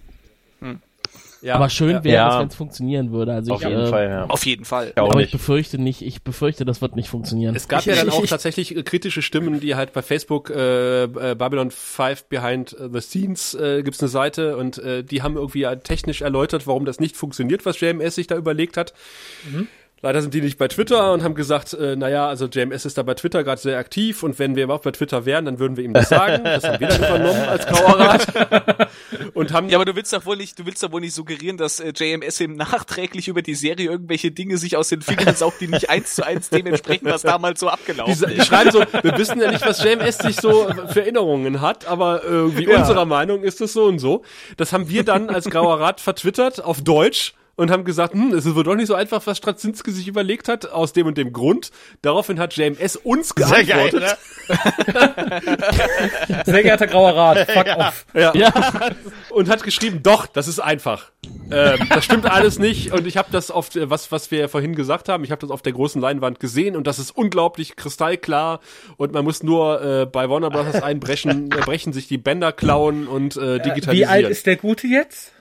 [1.42, 1.54] Ja.
[1.56, 2.34] aber schön wäre Ja.
[2.34, 3.32] es, wenn es funktionieren würde.
[3.34, 4.24] Also Auf ich, jeden äh, Fall, ja.
[4.26, 4.92] Auf jeden Fall.
[4.96, 7.54] Aber ich befürchte nicht, ich befürchte, das wird nicht funktionieren.
[7.54, 10.02] Es gab Ich- ja dann ich- auch ich- tatsächlich äh, kritische Stimmen, die halt bei
[10.02, 15.22] Facebook äh, äh, Babylon 5 Behind the Scenes äh, gibt's eine Seite und äh, die
[15.22, 18.94] haben irgendwie ja technisch erläutert, warum das nicht funktioniert, was JMS sich da überlegt hat.
[20.02, 23.02] Leider sind die nicht bei Twitter und haben gesagt, äh, naja, also JMS ist da
[23.02, 25.84] bei Twitter gerade sehr aktiv und wenn wir überhaupt bei Twitter wären, dann würden wir
[25.84, 26.44] ihm das sagen.
[26.44, 28.26] Das haben wir dann übernommen als Grauerrat.
[29.34, 31.56] und haben Ja, aber du willst doch wohl nicht, du willst doch wohl nicht suggerieren,
[31.56, 35.62] dass äh, JMS ihm nachträglich über die Serie irgendwelche Dinge sich aus den Fingern saugt,
[35.62, 38.46] die nicht eins zu eins dem entsprechen, was damals so Die, abgelaufen die ist.
[38.46, 42.64] schreiben so, wir wissen ja nicht, was JMS sich so für Erinnerungen hat, aber irgendwie
[42.68, 42.80] Ja.
[42.80, 44.22] unserer Meinung ist es so und so.
[44.58, 48.46] Das haben wir dann als Grauer Rat vertwittert auf Deutsch und haben gesagt, hm, es
[48.46, 51.32] ist wohl doch nicht so einfach, was Straczynski sich überlegt hat, aus dem und dem
[51.32, 51.70] Grund.
[52.02, 54.18] Daraufhin hat JMS uns Sehr geil, geantwortet.
[54.48, 55.14] ne?
[56.44, 58.06] Sehr geehrter Grauer Rat, fuck off.
[58.14, 58.32] Ja.
[59.30, 61.10] Und hat geschrieben, doch, das ist einfach.
[61.50, 62.92] Ähm, das stimmt alles nicht.
[62.92, 65.50] Und ich habe das auf, äh, was, was wir vorhin gesagt haben, ich habe das
[65.50, 68.60] auf der großen Leinwand gesehen und das ist unglaublich kristallklar.
[68.96, 70.74] Und man muss nur äh, bei Warner Bros.
[70.82, 73.96] einbrechen, äh, brechen sich die Bänder klauen und äh, digitalisieren.
[73.96, 75.33] Wie alt ist der Gute jetzt?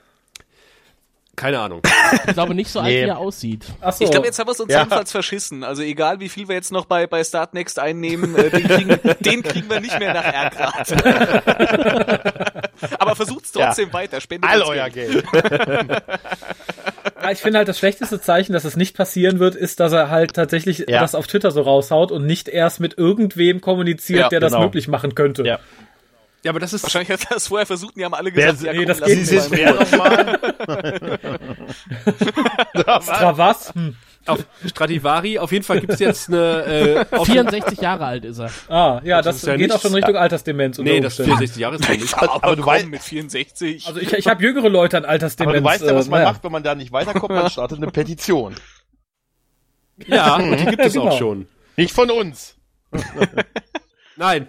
[1.35, 1.81] Keine Ahnung.
[2.27, 3.05] Ich glaube nicht so alt, Nee.
[3.05, 3.65] wie er aussieht.
[3.81, 4.03] Ach so.
[4.05, 4.79] Ich glaube, jetzt haben wir es uns Ja.
[4.79, 5.63] jedenfalls verschissen.
[5.63, 9.41] Also egal, wie viel wir jetzt noch bei, bei Startnext einnehmen, äh, den, kriegen, den
[9.43, 10.93] kriegen wir nicht mehr nach Ergrad.
[12.99, 14.21] Aber versucht's trotzdem weiter.
[14.21, 15.25] Spendet All euer Geld.
[15.31, 16.03] Geld.
[17.21, 20.09] Ja, ich finde halt das schlechteste Zeichen, dass es nicht passieren wird, ist, dass er
[20.11, 20.99] halt tatsächlich Ja.
[21.01, 24.65] das auf Twitter so raushaut und nicht erst mit irgendwem kommuniziert, Ja, der das genau.
[24.65, 25.43] möglich machen könnte.
[25.43, 25.59] Ja.
[26.43, 26.83] Ja, aber das ist.
[26.83, 29.31] Wahrscheinlich hat er das vorher versucht die haben alle gesagt, ja, nee, komm, das geht
[29.51, 29.91] nicht.
[29.91, 30.39] nochmal?
[32.73, 33.73] Extra was?
[33.73, 33.95] Hm.
[34.25, 35.39] auf Stradivari.
[35.39, 37.05] Auf jeden Fall gibt's jetzt eine.
[37.11, 38.51] Äh, auf 64 Jahre alt ist er.
[38.69, 40.77] Ah, ja, das, ist ja geht auch schon Richtung Altersdemenz.
[40.79, 41.47] nee, das Umständen.
[41.47, 42.17] 64 Jahre ist noch nicht.
[42.21, 43.87] Aber, Aber du weißt- mit 64.
[43.87, 45.57] Also ich, ich habe jüngere Leute an Altersdemenz.
[45.57, 46.31] Aber du weißt ja, was äh, man naja.
[46.33, 47.33] macht, wenn man da nicht weiterkommt.
[47.33, 48.55] Man startet eine Petition.
[50.07, 51.07] Ja, und die gibt es Genau.
[51.09, 51.47] auch schon.
[51.77, 52.55] Nicht von uns.
[54.15, 54.47] Nein.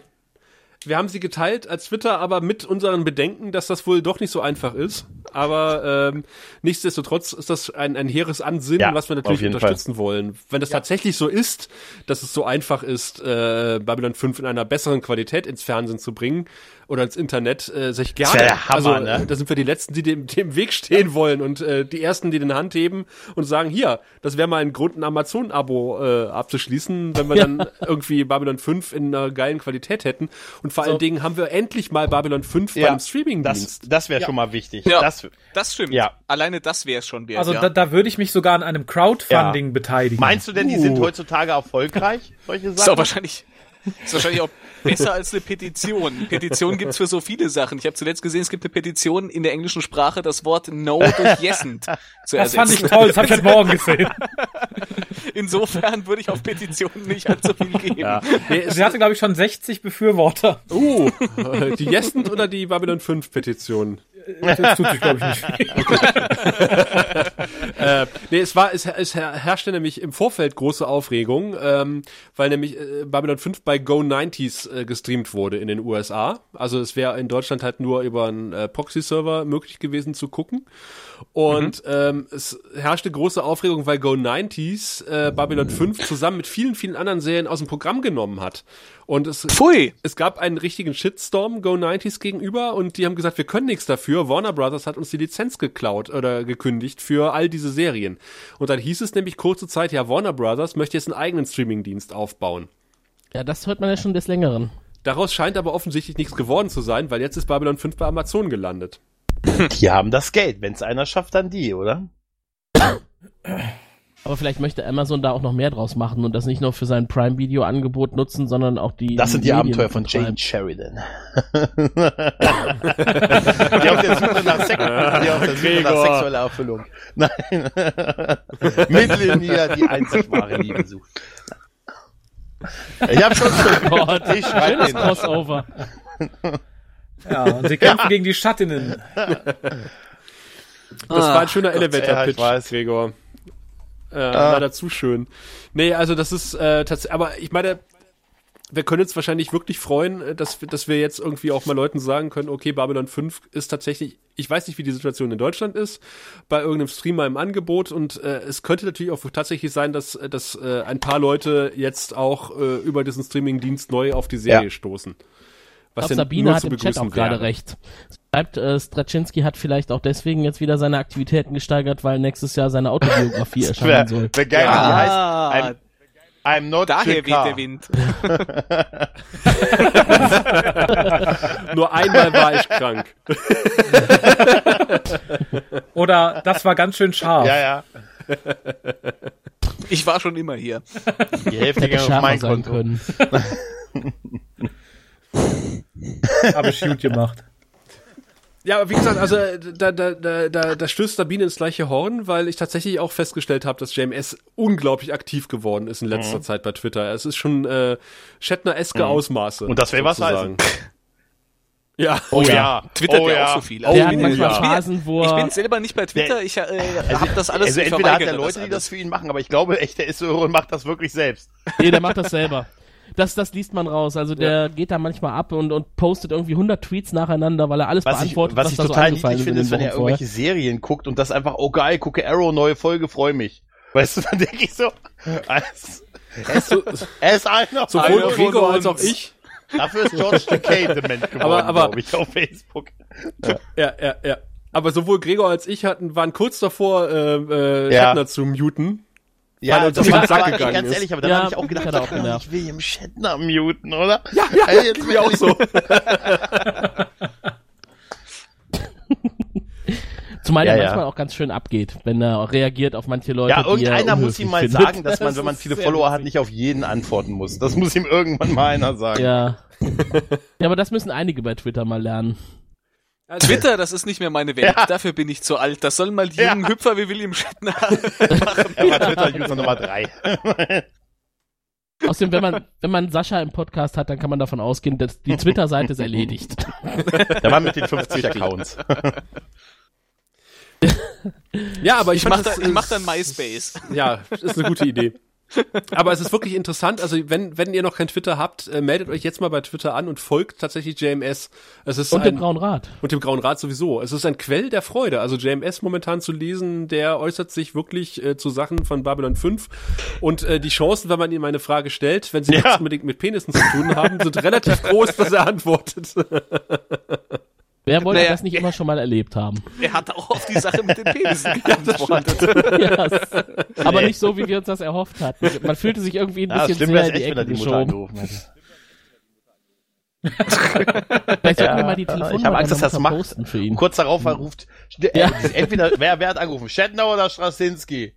[0.86, 4.30] Wir haben sie geteilt als Twitter, aber mit unseren Bedenken, dass das wohl doch nicht
[4.30, 5.06] so einfach ist.
[5.32, 6.24] Aber ähm,
[6.62, 10.38] nichtsdestotrotz ist das ein, ein hehres Ansinnen, Ja, was wir natürlich unterstützen wollen.
[10.50, 11.68] Wenn das tatsächlich so ist,
[12.06, 16.14] dass es so einfach ist, äh, Babylon 5 in einer besseren Qualität ins Fernsehen zu
[16.14, 16.46] bringen
[16.88, 18.34] oder ins Internet, äh, sich gerne.
[18.34, 19.22] wär der Hammer, also, ne?
[19.22, 22.02] äh, da sind wir die Letzten, die dem, dem Weg stehen wollen und äh, die
[22.02, 25.98] Ersten, die den Hand heben und sagen, hier, das wäre mal ein Grund, ein Amazon-Abo
[26.04, 30.28] äh, abzuschließen, wenn wir dann irgendwie Babylon 5 in einer geilen Qualität hätten.
[30.62, 33.84] Und vor allen Dingen haben wir endlich mal Babylon 5 bei einem Das, Streaming-Dienst.
[33.88, 34.84] das wäre schon mal wichtig.
[34.84, 35.00] Ja.
[35.00, 35.92] Das, Das stimmt.
[35.92, 36.12] Ja.
[36.26, 37.38] Alleine das wäre es schon wert.
[37.38, 37.60] Also ja.
[37.60, 39.72] da, da würde ich mich sogar an einem Crowdfunding Ja.
[39.72, 40.20] beteiligen.
[40.20, 42.32] meinst du denn, die sind heutzutage erfolgreich?
[42.46, 42.98] Solche ist Sachen?
[42.98, 43.44] wahrscheinlich,
[44.04, 44.48] ist wahrscheinlich auch
[44.84, 46.26] besser als eine Petition.
[46.28, 47.78] Petition gibt's für so viele Sachen.
[47.78, 51.00] Ich habe zuletzt gesehen, es gibt eine Petition in der englischen Sprache, das Wort No
[51.00, 51.90] durch Yesend zu
[52.36, 52.56] das ersetzen.
[52.56, 54.08] fand ich toll, das habe ich heute Morgen gesehen.
[55.34, 57.98] Insofern würde ich auf Petitionen nicht allzu viel geben.
[57.98, 58.20] Ja.
[58.68, 60.60] Sie hatte, glaube ich, schon 60 Befürworter.
[60.70, 61.10] uh,
[61.78, 64.00] die Yesend oder die Babylon 5 Petition?
[64.40, 65.74] Das tut sich, glaube ich, nicht
[67.78, 72.02] äh, nee, es war, es, es her- herrschte nämlich im Vorfeld große Aufregung, ähm,
[72.36, 76.40] weil nämlich äh, Babylon 5 bei Go90s äh, gestreamt wurde in den USA.
[76.52, 80.66] Also es wäre in Deutschland halt nur über einen äh, Proxy-Server möglich gewesen zu gucken.
[81.32, 86.96] Und ähm, es herrschte große Aufregung, weil Go90s äh, Babylon 5 zusammen mit vielen, vielen
[86.96, 88.64] anderen Serien aus dem Programm genommen hat.
[89.06, 89.94] Und es, Pfui!
[90.02, 94.28] es gab einen richtigen Shitstorm Go90s gegenüber und die haben gesagt, wir können nichts dafür.
[94.28, 98.18] Warner Brothers hat uns die Lizenz geklaut oder gekündigt für all diese Serien.
[98.58, 102.14] Und dann hieß es nämlich kurze Zeit, ja, Warner Brothers möchte jetzt einen eigenen Streamingdienst
[102.14, 102.68] aufbauen.
[103.34, 104.70] Ja, das hört man ja schon des Längeren.
[105.02, 108.48] Daraus scheint aber offensichtlich nichts geworden zu sein, weil jetzt ist Babylon 5 bei Amazon
[108.48, 109.00] gelandet.
[109.80, 110.62] Die haben das Geld.
[110.62, 112.08] Wenn es einer schafft, dann die, oder?
[114.24, 116.86] Aber vielleicht möchte Amazon da auch noch mehr draus machen und das nicht nur für
[116.86, 119.16] sein Prime-Video-Angebot nutzen, sondern auch die.
[119.16, 120.06] Das sind die Medien Abenteuer von.
[120.06, 120.98] Jane Sheridan.
[121.42, 121.50] die
[123.90, 126.86] auf der Suche nach, Sek die auf der Suche nach sexueller Erfüllung.
[127.14, 127.30] Nein.
[128.88, 131.10] Mittelmeer die einzig wahre Liebe sucht.
[133.10, 134.94] Ich hab schon so Gott, Ich schönes.
[134.94, 135.66] Crossover.
[137.28, 138.96] Ja, und sie kämpfen gegen die Schattinnen.
[141.08, 142.68] Das war ein schöner ja, ich Elevator-Pitch, weiß.
[142.68, 143.12] Gregor.
[144.14, 145.26] Äh, Leider zu schön.
[145.72, 147.80] Nee, also das ist äh, tatsächlich, aber ich meine,
[148.70, 151.74] wir können uns wahrscheinlich wirklich freuen, äh, dass, wir- dass wir jetzt irgendwie auch mal
[151.74, 155.38] Leuten sagen können, okay, Babylon 5 ist tatsächlich, ich weiß nicht, wie die Situation in
[155.38, 156.00] Deutschland ist,
[156.48, 160.28] bei irgendeinem Streamer im Angebot und äh, es könnte natürlich auch tatsächlich sein, dass, äh,
[160.28, 164.64] dass äh, ein paar Leute jetzt auch äh, über diesen Streaming-Dienst neu auf die Serie
[164.64, 164.70] Ja.
[164.70, 165.14] stoßen.
[165.18, 167.76] Ich Was glaube, denn Sabine hat im Chat auch gerade recht.
[168.34, 172.68] Schreibt, äh, Straczynski hat vielleicht auch deswegen jetzt wieder seine Aktivitäten gesteigert, weil nächstes Jahr
[172.68, 174.28] seine Autobiografie erscheinen soll.
[174.34, 175.76] wär geil, wenn die Ah, heißt
[176.44, 177.88] I'm, I'm not daher the weht der Wind.
[181.76, 183.14] Nur einmal war ich krank.
[185.94, 187.46] Oder das war ganz schön scharf.
[187.46, 187.84] Ja, ja.
[189.90, 190.82] Ich war schon immer hier.
[191.50, 192.72] Die Hälfte ging auf mein sein Konto.
[192.72, 193.00] können.
[196.54, 197.44] Habe ich gut gemacht.
[198.66, 202.26] Ja, aber wie gesagt, also da, da, da, da, da stößt Sabine ins gleiche Horn,
[202.26, 206.62] weil ich tatsächlich auch festgestellt habe, dass JMS unglaublich aktiv geworden ist in letzter Zeit
[206.62, 207.12] bei Twitter.
[207.12, 207.98] Es ist schon äh,
[208.40, 209.66] Shatner-eske Ausmaße.
[209.66, 210.56] Und das will was sozusagen.
[211.96, 212.20] Ja.
[212.32, 212.82] Oh ja.
[212.94, 213.46] Twittert oh, ja ja.
[213.46, 213.86] auch so viel.
[213.86, 214.54] Oh, Der hat ich bin- manchmal ja.
[214.56, 217.86] Phasen, wo Ich bin selber nicht bei Twitter, ich äh, hab das alles also ich
[217.86, 220.18] entweder hat er Leute, die das für ihn machen, aber ich glaube echt, der ist
[220.18, 221.50] so und macht das wirklich selbst.
[221.78, 222.66] Nee, der macht das selber.
[223.16, 224.16] Das, das liest man raus.
[224.16, 227.88] Also der geht da manchmal ab und, und postet irgendwie 100 Tweets nacheinander, weil er
[227.88, 229.80] alles Was ich, beantwortet, was ich da so total eingefallen niedlich finde, in ist, wenn
[229.80, 230.08] er vorher.
[230.14, 233.62] irgendwelche Serien guckt und das einfach, oh geil, gucke Arrow, neue Folge, freu mich.
[233.92, 234.90] Weißt du, dann denke ich so,
[235.46, 236.04] als,
[236.48, 236.82] Er ist so,
[237.20, 239.32] er ist einer sowohl einer Gregor als auch ich.
[239.76, 242.86] Dafür ist George Takei dement geworden, Aber- aber- glaube ich, auf Facebook.
[243.76, 244.36] Ja, ja, ja.
[244.72, 248.02] Aber sowohl Gregor als ich hatten, waren kurz davor, äh, äh, Ja.
[248.02, 249.04] Shatner zu muten.
[249.64, 250.94] Ja, Weil uns das das war, auf den Sack gegangen ganz ist.
[250.94, 252.44] ehrlich, aber da Ja, habe ich auch gedacht, auch genervt.
[252.46, 254.20] ich will ihm Shatner muten, oder?
[254.32, 255.56] Ja, ja, Ey, jetzt mir auch so.
[260.42, 260.84] Zumal Ja, er ja.
[260.84, 263.50] manchmal auch ganz schön abgeht, wenn er auch reagiert auf manche Leute.
[263.56, 264.80] Ja, die er irgendeiner muss ihm mal findet.
[264.82, 267.58] sagen, dass man, Das wenn man viele Follower hat, nicht auf jeden antworten muss.
[267.58, 269.22] Das muss ihm irgendwann mal einer sagen.
[269.24, 269.56] Ja.
[270.60, 272.36] ja, aber das müssen einige bei Twitter mal lernen.
[273.26, 274.74] Also, Twitter, das ist nicht mehr meine Welt.
[274.76, 274.86] Ja.
[274.86, 275.82] Dafür bin ich zu alt.
[275.82, 276.50] Das sollen mal die Ja.
[276.52, 277.74] jungen Hüpfer wie William Shatner
[278.18, 278.40] Er
[278.90, 280.08] war Twitter-User Nummer drei.
[282.06, 285.22] Außerdem, wenn man, wenn man Sascha im Podcast hat, dann kann man davon ausgehen, dass
[285.22, 286.66] die Twitter-Seite ist erledigt.
[287.42, 288.76] Der war mit den 50 Accounts.
[291.82, 293.74] ja, aber ich, Ich mach, fand da, das, ich mach äh, dann MySpace.
[293.90, 295.14] Ja, ist eine gute Idee.
[295.92, 297.00] Aber es ist wirklich interessant.
[297.00, 299.94] Also wenn wenn ihr noch kein Twitter habt, äh, meldet euch jetzt mal bei Twitter
[299.94, 301.50] an und folgt tatsächlich JMS.
[301.84, 302.88] Es ist Und ein, dem Grauen Rat.
[303.02, 304.00] und dem Grauen Rat sowieso.
[304.00, 305.20] Es ist ein Quell der Freude.
[305.20, 309.68] Also JMS momentan zu lesen, der äußert sich wirklich äh, zu Sachen von Babylon 5.
[310.20, 312.60] Und äh, die Chancen, wenn man ihm eine Frage stellt, wenn sie Ja.
[312.60, 316.14] nichts unbedingt mit Penissen zu tun haben, sind relativ groß, dass er antwortet.
[317.86, 318.30] Wer wollte Naja.
[318.32, 319.62] das nicht immer schon mal erlebt haben?
[319.80, 322.40] Er hat auch auf die Sache mit den Penissen geantwortet.
[322.80, 323.44] ja, s-
[323.84, 325.46] aber nicht so, wie wir uns das erhofft hatten.
[325.66, 328.08] Man fühlte sich irgendwie ein Ja, bisschen sehr in die Ecke geschoben.
[330.22, 333.14] Vielleicht sollten Ja, wir mal die ich Telefonnummer habe Angst, dass er das macht.
[333.16, 333.76] posten für Und ihn.
[333.76, 334.66] kurz darauf er ruft,
[335.02, 335.30] äh, Ja.
[335.52, 336.68] entweder, wer, wer hat angerufen?
[336.70, 338.14] Shatner oder Straczynski?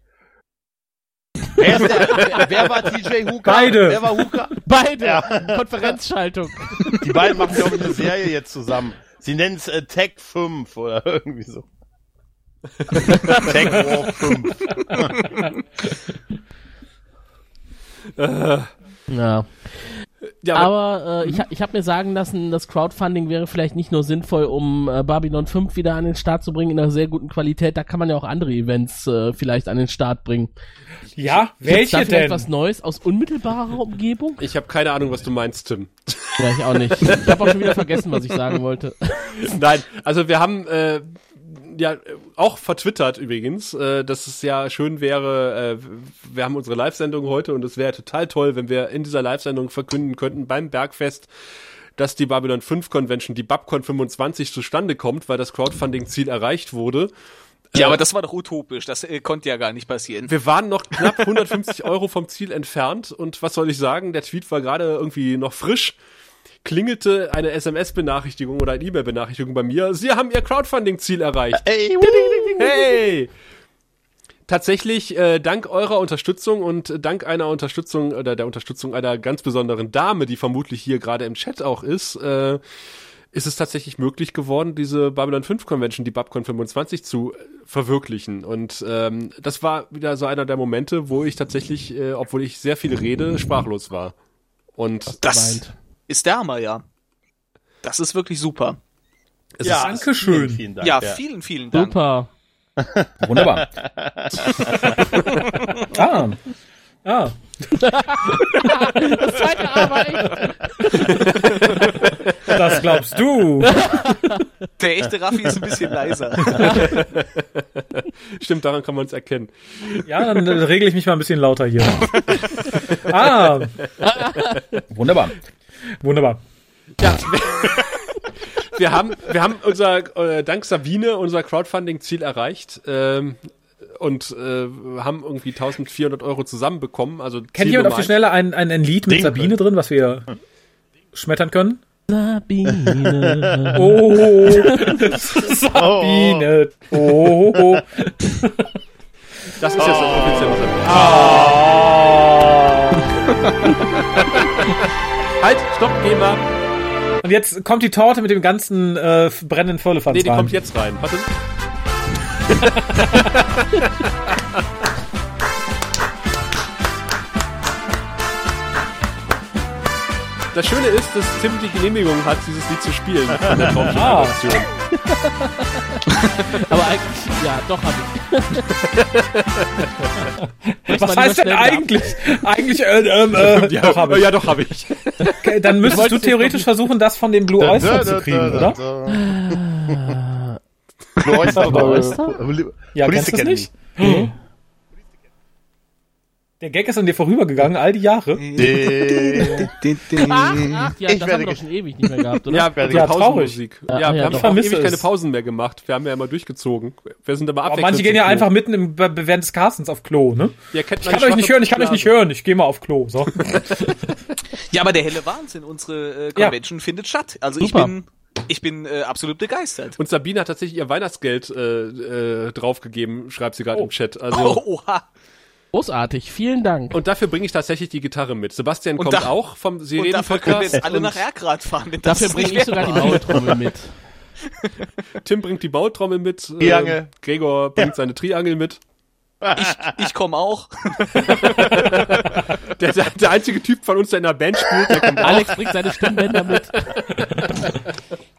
[1.57, 3.51] Wer, ist der, wer war TJ Hooker?
[3.51, 3.89] Beide.
[3.89, 4.47] Wer war Hooker?
[4.65, 5.05] Beide!
[5.05, 5.21] Ja.
[5.57, 6.49] Konferenzschaltung.
[7.03, 8.93] Die beiden machen, glaube ich, eine Serie jetzt zusammen.
[9.19, 11.63] Sie nennen es äh, Tech 5 oder irgendwie so.
[13.51, 14.57] Tech War 5.
[19.07, 19.45] Ja.
[20.41, 23.91] Ja, Aber äh, ich, ha- ich habe mir sagen lassen, das Crowdfunding wäre vielleicht nicht
[23.91, 27.07] nur sinnvoll, um äh, Babylon 5 wieder an den Start zu bringen in einer sehr
[27.07, 27.77] guten Qualität.
[27.77, 30.49] Da kann man ja auch andere Events äh, vielleicht an den Start bringen.
[31.15, 32.29] Ja, da welche vielleicht denn?
[32.31, 34.35] was Neues aus unmittelbarer Umgebung?
[34.39, 35.87] ich habe keine Ahnung, was du meinst, Tim.
[36.39, 36.99] Ja, ich auch nicht.
[37.01, 38.95] Ich habe auch schon wieder vergessen, was ich sagen wollte.
[39.59, 41.01] Nein, also wir haben äh,
[41.79, 41.99] ja äh,
[42.35, 45.85] auch vertwittert übrigens, äh, dass es ja schön wäre, äh,
[46.33, 49.69] wir haben unsere Live-Sendung heute und es wäre total toll, wenn wir in dieser Live-Sendung
[49.69, 51.27] verkünden könnten beim Bergfest,
[51.95, 57.09] dass die Babylon 5 Convention, die Babcon 25 zustande kommt, weil das Crowdfunding-Ziel erreicht wurde.
[57.75, 58.85] Ja, aber das war doch utopisch.
[58.85, 60.31] Das äh, konnte ja gar nicht passieren.
[60.31, 64.21] Wir waren noch knapp 150 Euro vom Ziel entfernt und was soll ich sagen, der
[64.21, 65.95] Tweet war gerade irgendwie noch frisch.
[66.67, 69.93] Klingelte eine SMS-Benachrichtigung oder eine E-Mail-Benachrichtigung bei mir.
[69.93, 71.61] Sie haben Ihr Crowdfunding-Ziel erreicht.
[71.63, 71.97] Ey,
[72.59, 73.29] Hey!
[74.47, 79.93] Tatsächlich, äh, dank eurer Unterstützung und dank einer Unterstützung oder der Unterstützung einer ganz besonderen
[79.93, 82.59] Dame, die vermutlich hier gerade im Chat auch ist, äh,
[83.31, 87.33] ist es tatsächlich möglich geworden, diese Babylon 5 Convention, die Babcon 25 zu
[87.63, 88.43] verwirklichen.
[88.43, 92.57] Und ähm, das war wieder so einer der Momente, wo ich tatsächlich, äh, obwohl ich
[92.57, 94.15] sehr viel rede, sprachlos war.
[94.75, 95.71] Und Das.
[96.07, 96.83] Ist der Hammer, ja.
[97.81, 98.77] Das ist wirklich super.
[99.57, 100.33] es ja, ist, Dankeschön.
[100.33, 100.87] Vielen, vielen Dank.
[100.87, 101.93] Ja, vielen, vielen Dank.
[101.93, 102.29] Super.
[103.27, 103.69] Wunderbar.
[105.97, 106.29] ah.
[107.03, 107.31] Ah.
[108.93, 110.55] Das zweite aber echt.
[112.45, 113.63] Das glaubst du.
[114.81, 116.37] Der echte Raffi ist ein bisschen leiser.
[118.41, 119.49] stimmt, daran kann man es erkennen.
[120.05, 121.81] Ja, dann äh, regle ich mich mal ein bisschen lauter hier.
[123.11, 123.59] ah.
[124.89, 125.31] Wunderbar.
[126.01, 126.39] Wunderbar.
[127.01, 127.17] Ja,
[128.77, 132.81] wir haben, wir haben unser, äh, dank Sabine, unser Crowdfunding-Ziel erreicht.
[132.87, 133.35] Ähm,
[133.99, 134.67] und äh,
[134.99, 137.21] haben irgendwie 1400 Euro zusammenbekommen.
[137.21, 139.23] Also Kennt jemand auf die Schnelle ein, ein, ein Lied mit Ding.
[139.23, 140.23] Sabine drin, was wir
[141.13, 141.79] schmettern können?
[142.09, 143.75] Sabine.
[143.79, 144.15] Oh,
[145.17, 146.69] Sabine.
[146.91, 147.77] Oh, oh.
[149.59, 150.87] Das ist jetzt ein offizielles Sabine.
[150.87, 151.27] Ah.
[155.43, 156.35] Halt, stopp, geh mal.
[157.23, 160.37] Und jetzt kommt die Torte mit dem ganzen äh, brennenden Firlefanz Nee, die rein.
[160.37, 160.97] kommt jetzt rein.
[161.01, 161.17] Warte.
[170.57, 173.73] Das Schöne ist, dass Tim die Genehmigung hat, dieses Lied zu spielen von der Ah.
[173.73, 174.51] Traumschiff-Adoption.
[176.71, 177.93] Aber eigentlich, ja, doch hab
[180.87, 180.97] ich.
[181.01, 182.01] Was heißt denn eigentlich?
[182.43, 184.23] Eigentlich, äh, ähm, äh, Ja, doch hab ich.
[184.23, 184.87] ja, doch, habe ich.
[185.19, 188.71] Okay, Dann müsstest wolltest du theoretisch versuchen, das von dem Blue Oyster zu kriegen, oder?
[191.13, 192.29] Blue Oyster, Blue Oyster?
[192.39, 192.65] Poli-
[192.95, 193.43] Ja, kennst du das
[193.97, 194.31] Academy.
[196.59, 198.31] Der Gag ist an dir vorübergegangen, all die Jahre.
[200.29, 202.57] Ach, ach, ja, Ich das werde haben wir doch schon ewig nicht mehr gehabt, oder?
[202.57, 203.21] Ja, werde ja ja traurig.
[203.21, 203.81] Pausenmusik.
[203.87, 204.57] Ja, Ja, wir ja, haben doch.
[204.57, 204.99] ewig keine es.
[205.01, 205.83] Pausen mehr gemacht.
[205.87, 206.93] Wir haben ja immer durchgezogen.
[207.23, 210.01] Wir sind aber Aber abwechselnd manche gehen ja einfach mitten im, während des Castens auf
[210.01, 210.49] Klo, ne?
[210.73, 212.63] Ihr kennt Ich kann euch nicht hören, ich kann euch nicht hören, ich gehe mal
[212.63, 213.27] auf Klo, so.
[214.71, 217.37] Ja, aber der helle Wahnsinn, unsere äh, Convention findet statt.
[217.41, 217.85] Also ich Super.
[217.85, 218.03] bin,
[218.47, 219.97] ich bin äh, absolut begeistert.
[219.99, 221.61] Und Sabine hat tatsächlich ihr Weihnachtsgeld äh,
[222.47, 223.85] äh, draufgegeben, schreibt sie gerade Oh.
[223.85, 224.19] im Chat.
[224.21, 225.07] Also Oh, oha.
[225.71, 226.93] Großartig, vielen Dank.
[226.95, 228.53] und dafür bringe ich tatsächlich die Gitarre mit.
[228.53, 231.15] Sebastian Und kommt da- auch vom Und Serien dafür können wir jetzt alle und nach
[231.15, 231.91] Ergrad fahren.
[232.01, 232.91] Dafür bringe ich sogar die.
[232.93, 233.73] Maultrommel mit.
[235.23, 236.45] Tim bringt die Bautrommel mit.
[236.47, 236.97] Triangel.
[236.97, 238.79] Äh, Gregor bringt seine Triangel mit.
[239.39, 240.67] Ich, ich komme auch.
[242.79, 245.25] Der, der, der einzige Typ von uns, der in der Band spielt, der kommt auch.
[245.25, 246.69] Alex bringt seine Stimmbänder mit.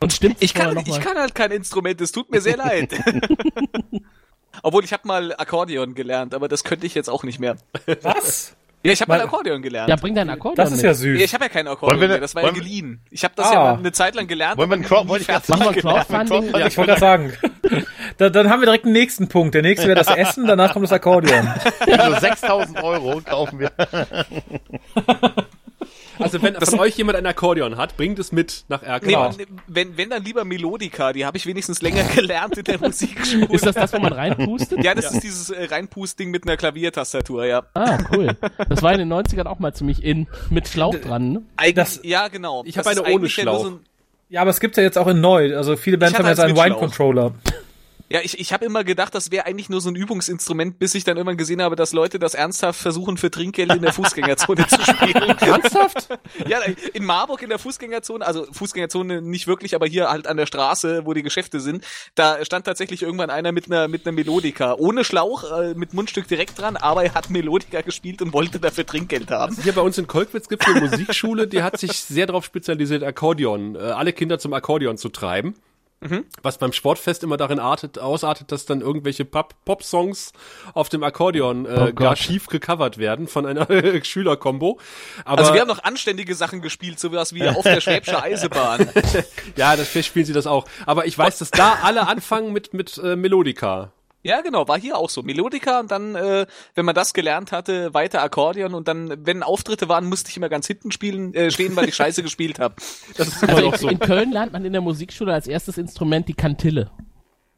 [0.00, 2.90] Und stimmt Ich kann, noch ich kann halt kein Instrument, es tut mir sehr leid.
[4.62, 7.56] Obwohl, ich habe mal Akkordeon gelernt, aber das könnte ich jetzt auch nicht mehr.
[8.02, 8.54] Was?
[8.84, 9.88] Ja, ich habe mal Akkordeon gelernt.
[9.90, 10.84] Ja, bring dein Akkordeon Das ist mit.
[10.84, 11.20] ja Ja, süß.
[11.20, 13.00] ich habe ja kein Akkordeon Wollen wir mehr, das war ja geliehen.
[13.10, 13.52] Ich habe das Ah.
[13.52, 14.56] ja mal eine Zeit lang gelernt.
[14.56, 15.08] Wollen wir ein gelernt.
[15.48, 16.44] Crowdfunding?
[16.64, 17.32] Ich wollte gerade sagen.
[18.18, 19.56] Da, dann haben wir direkt einen nächsten Punkt.
[19.56, 21.52] Der nächste wäre das Essen, danach kommt das Akkordeon.
[21.98, 23.72] Also 6000 Euro kaufen wir.
[26.18, 29.38] Also wenn von euch jemand ein Akkordeon hat, bringt es mit nach Nee, Erkrath.
[29.66, 33.46] wenn, wenn dann lieber Melodika, die habe ich wenigstens länger gelernt in der Musikschule.
[33.50, 34.82] Ist das das, wo man reinpustet?
[34.84, 37.62] ja, das ist dieses äh, Reinpusting mit einer Klaviertastatur, ja.
[37.74, 38.36] Ah, cool.
[38.68, 40.26] Das war in den 90ern auch mal ziemlich in.
[40.50, 41.42] Mit Schlauch dran, ne?
[41.56, 42.62] Eigentlich, Das- ja, genau.
[42.66, 43.66] Ich hab Das eine ohne eigentlich ja Schlauch.
[43.66, 43.80] ein-
[44.30, 45.56] Ja, aber es gibt's ja jetzt auch in neu.
[45.56, 47.32] Also viele Bands haben jetzt einen Wine-Controller.
[48.10, 51.04] Ja, ich, ich habe immer gedacht, das wäre eigentlich nur so ein Übungsinstrument, bis ich
[51.04, 54.80] dann irgendwann gesehen habe, dass Leute das ernsthaft versuchen, für Trinkgeld in der Fußgängerzone zu
[54.80, 55.36] spielen.
[55.38, 56.08] Ernsthaft?
[56.46, 56.60] Ja,
[56.94, 61.04] in Marburg in der Fußgängerzone, also Fußgängerzone nicht wirklich, aber hier halt an der Straße,
[61.04, 65.04] wo die Geschäfte sind, da stand tatsächlich irgendwann einer mit einer mit einer Melodika, ohne
[65.04, 69.30] Schlauch, äh, mit Mundstück direkt dran, aber er hat Melodika gespielt und wollte dafür Trinkgeld
[69.30, 69.56] haben.
[69.62, 73.02] Hier bei uns in Kolkwitz gibt es eine Musikschule, die hat sich sehr darauf spezialisiert,
[73.02, 75.54] Akkordeon, äh, alle Kinder zum Akkordeon zu treiben.
[76.42, 80.32] Was beim Sportfest immer darin artet, ausartet, dass dann irgendwelche Pop- Pop-Songs
[80.72, 83.66] auf dem Akkordeon äh, Oh gar schief gecovert werden von einer
[84.04, 84.78] Schülerkombo.
[85.24, 88.88] Aber Also wir haben noch anständige Sachen gespielt, sowas wie auf der Schwäbische Eisenbahn.
[89.56, 90.66] ja, das vielleicht spielen sie das auch.
[90.86, 93.92] Aber ich weiß, dass da alle anfangen mit mit äh, Melodika.
[94.22, 95.22] Ja, genau, war hier auch so.
[95.22, 99.88] Melodika und dann, äh, wenn man das gelernt hatte, weiter Akkordeon und dann, wenn Auftritte
[99.88, 102.74] waren, musste ich immer ganz hinten spielen, äh, stehen, weil ich Scheiße gespielt habe.
[103.16, 103.88] Das ist immer Also noch in, so.
[103.88, 106.90] in Köln lernt man in der Musikschule als erstes Instrument die Kantille.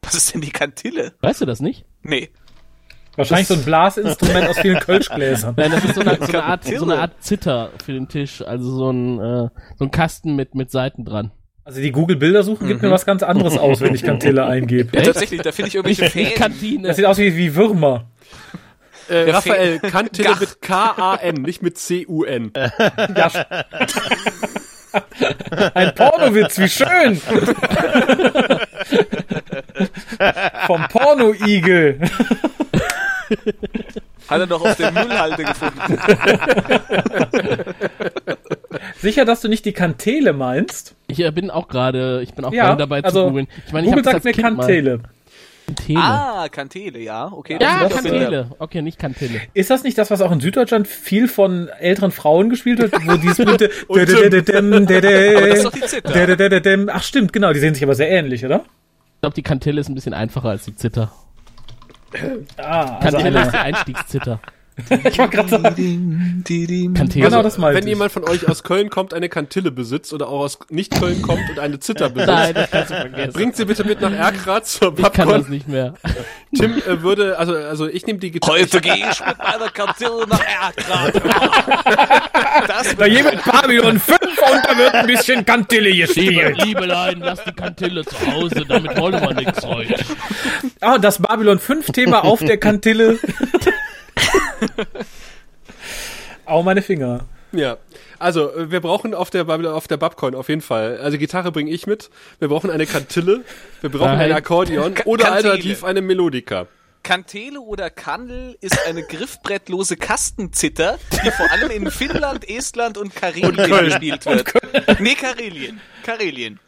[0.03, 1.13] Was ist denn die Kantille?
[1.21, 1.85] Weißt du das nicht?
[2.03, 2.29] Nee.
[3.15, 5.55] Wahrscheinlich so ein Blasinstrument aus vielen Kölschgläsern.
[5.57, 8.41] Nein, das ist so eine, so eine, Art, so eine Art Zitter für den Tisch.
[8.41, 11.31] Also so ein, äh, so ein Kasten mit, mit Seiten dran.
[11.63, 14.97] Also die Google-Bilder suchen gibt mir was ganz anderes aus, wenn ich Kantille eingebe.
[14.97, 16.33] Ja, tatsächlich, da finde ich irgendwelche Fäden.
[16.33, 16.87] Kantine.
[16.87, 18.05] Das sieht aus wie, wie Würmer.
[19.07, 20.39] Äh, Raphael, Kantille Gach.
[20.39, 22.51] mit K-A-N, nicht mit C-U-N.
[25.73, 27.21] Ein Pornowitz, wie schön!
[30.67, 31.99] Vom Porno-Igel.
[34.27, 35.99] Hat er doch auf der Müllhalde gefunden.
[39.01, 40.95] Sicher, dass du nicht die Kantele meinst?
[41.07, 43.47] Ich äh, bin auch gerade, ich bin auch Ja, gerade dabei also zu googeln.
[43.65, 45.01] Ich meine, ich Google habe sagt mir Kantele.
[45.67, 45.99] Kantele.
[45.99, 47.57] Ah, Kantele, ja, okay.
[47.59, 48.49] Ja, das ist Kantele.
[48.59, 49.41] Okay, nicht Kantele.
[49.53, 53.15] Ist das nicht das, was auch in Süddeutschland viel von älteren Frauen gespielt wird, wo
[53.15, 53.69] dieses berühmte.
[56.91, 58.65] Ach stimmt, genau, die sehen sich aber sehr ähnlich, oder?
[59.15, 61.11] Ich glaube, die Kantille ist ein bisschen einfacher als die Zither.
[62.57, 64.39] Ah, also Kantille ist eine, die Einstiegszither.
[65.05, 66.43] ich wollte gerade sagen,
[66.95, 67.25] Kantille.
[67.27, 67.89] genau das meinte Wenn ich.
[67.89, 71.49] jemand von euch aus Köln kommt, eine Kantille besitzt oder auch aus nicht Köln kommt
[71.49, 73.33] und eine Zither besitzt, Nein, das kannst du vergessen.
[73.33, 75.49] bringt sie bitte mit nach Erkrath zur ich kann das Popcorn.
[75.51, 75.93] nicht mehr.
[76.55, 78.59] Tim äh, würde, also also ich nehme die Gitarre.
[78.59, 81.21] Heute gehe ich mit meiner Kantille nach Erkrad.
[82.67, 86.63] Das Da jemand Babylon 5 und da wird ein bisschen Kantille Liebe, gespielt.
[86.63, 89.95] Liebelein, lass die Kantille zu Hause, damit wollen wir nichts heute.
[90.81, 93.17] Ah, das Babylon 5 Thema auf der Kantille.
[96.45, 97.25] Au meine Finger.
[97.51, 97.77] Ja.
[98.19, 100.97] Also, äh, wir brauchen auf der auf der Babcoin auf jeden Fall.
[100.97, 102.09] Also Gitarre bringe ich mit.
[102.39, 103.43] Wir brauchen eine Kantille,
[103.81, 104.31] wir brauchen Nein.
[104.31, 105.51] ein Akkordeon Ka- oder Kantele.
[105.51, 106.67] alternativ eine Melodika.
[107.03, 113.55] Kantele oder Kandel ist eine griffbrettlose Kastenzither, die vor allem in Finnland, Estland und Karelien
[113.55, 114.99] gespielt wird.
[114.99, 115.81] Nee, Karelien.
[116.03, 116.59] Karelien.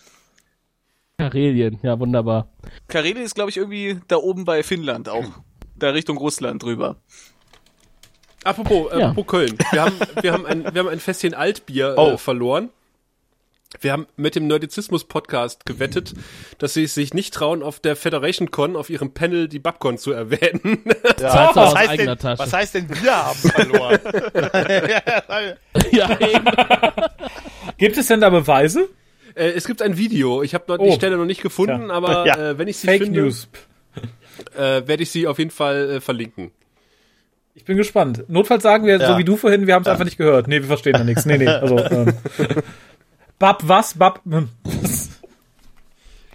[1.19, 2.49] Karelien, ja, wunderbar.
[2.87, 5.25] Karelien ist, glaube ich, irgendwie da oben bei Finnland auch.
[5.75, 6.97] Da Richtung Russland drüber.
[8.43, 9.09] Apropos, äh, Ja.
[9.09, 9.57] apropos Köln.
[9.71, 12.11] Wir haben, wir haben ein, wir haben ein Fässchen Altbier Oh.
[12.11, 12.69] äh, verloren.
[13.81, 16.13] Wir haben mit dem Nerdizismus-Podcast gewettet,
[16.59, 20.11] dass sie sich nicht trauen, auf der Federation Con auf ihrem Panel die Babcon zu
[20.11, 20.83] erwähnen.
[21.17, 22.39] Zahlst du was, heißt denn, Tasche.
[22.43, 23.99] was heißt denn, wir haben verloren?
[25.91, 26.45] ja, eben.
[27.79, 28.89] Gibt es denn da Beweise?
[29.35, 30.43] äh, es gibt ein Video.
[30.43, 30.85] Ich habe noch Oh.
[30.85, 32.37] die Stelle noch nicht gefunden, aber Ja.
[32.51, 33.27] äh, wenn ich sie Fake finde,
[34.55, 36.51] äh, werde ich sie auf jeden Fall äh, verlinken.
[37.55, 38.23] Ich bin gespannt.
[38.27, 39.17] Notfalls sagen wir, so Ja.
[39.17, 40.47] wie du vorhin, wir haben es einfach nicht gehört.
[40.47, 41.25] Nee, wir verstehen da nichts.
[41.25, 41.47] Nee, nee.
[41.47, 42.13] Also, ähm.
[43.39, 43.93] Bab was?
[43.95, 44.21] Bab.
[44.27, 44.49] hm.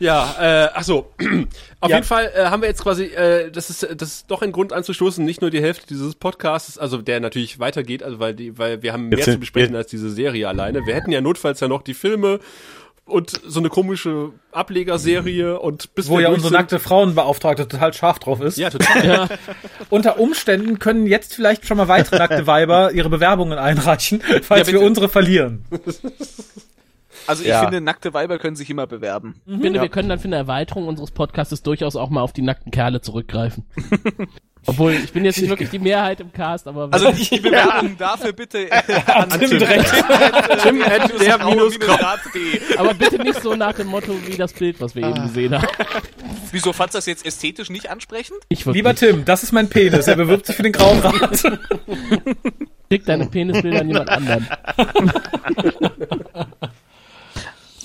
[0.00, 0.36] Ja,
[0.66, 1.10] äh, ach so.
[1.80, 1.96] Auf Ja.
[1.96, 4.72] jeden Fall äh, haben wir jetzt quasi, äh, das ist das ist doch ein Grund
[4.72, 8.80] anzustoßen, nicht nur die Hälfte dieses Podcasts, also der natürlich weitergeht, also weil die, weil
[8.82, 10.86] wir haben mehr Jetzt zu besprechen als diese Serie alleine.
[10.86, 12.38] Wir hätten ja notfalls ja noch die Filme
[13.08, 17.92] und so eine komische Ablegerserie und bis Wo wir ja unsere sind- nackte Frauenbeauftragte total
[17.94, 18.58] scharf drauf ist.
[18.58, 19.28] Ja, total.
[19.90, 24.74] Unter Umständen können jetzt vielleicht schon mal weitere nackte Weiber ihre Bewerbungen einreichen, falls Ja,
[24.74, 25.64] wir unsere verlieren.
[27.26, 27.60] Also ich Ja.
[27.60, 29.40] finde, nackte Weiber können sich immer bewerben.
[29.46, 32.42] Ich finde, wir können dann für eine Erweiterung unseres Podcasts durchaus auch mal auf die
[32.42, 33.64] nackten Kerle zurückgreifen.
[34.66, 38.32] Obwohl, ich bin jetzt nicht wirklich die Mehrheit im Cast, aber Also die Bewerbung dafür
[38.32, 39.92] bitte äh, an Tim direkt.
[40.62, 41.78] Tim at der minus
[42.76, 45.66] aber bitte nicht so nach dem Motto wie das Bild, was wir eben gesehen haben.
[46.52, 48.38] Wieso fandst du das jetzt ästhetisch nicht ansprechend?
[48.64, 50.06] Lieber Tim, das ist mein Penis.
[50.06, 51.42] Er bewirbt sich für den grauen Rat.
[52.90, 54.48] schick deine Penisbilder an jemand anderen.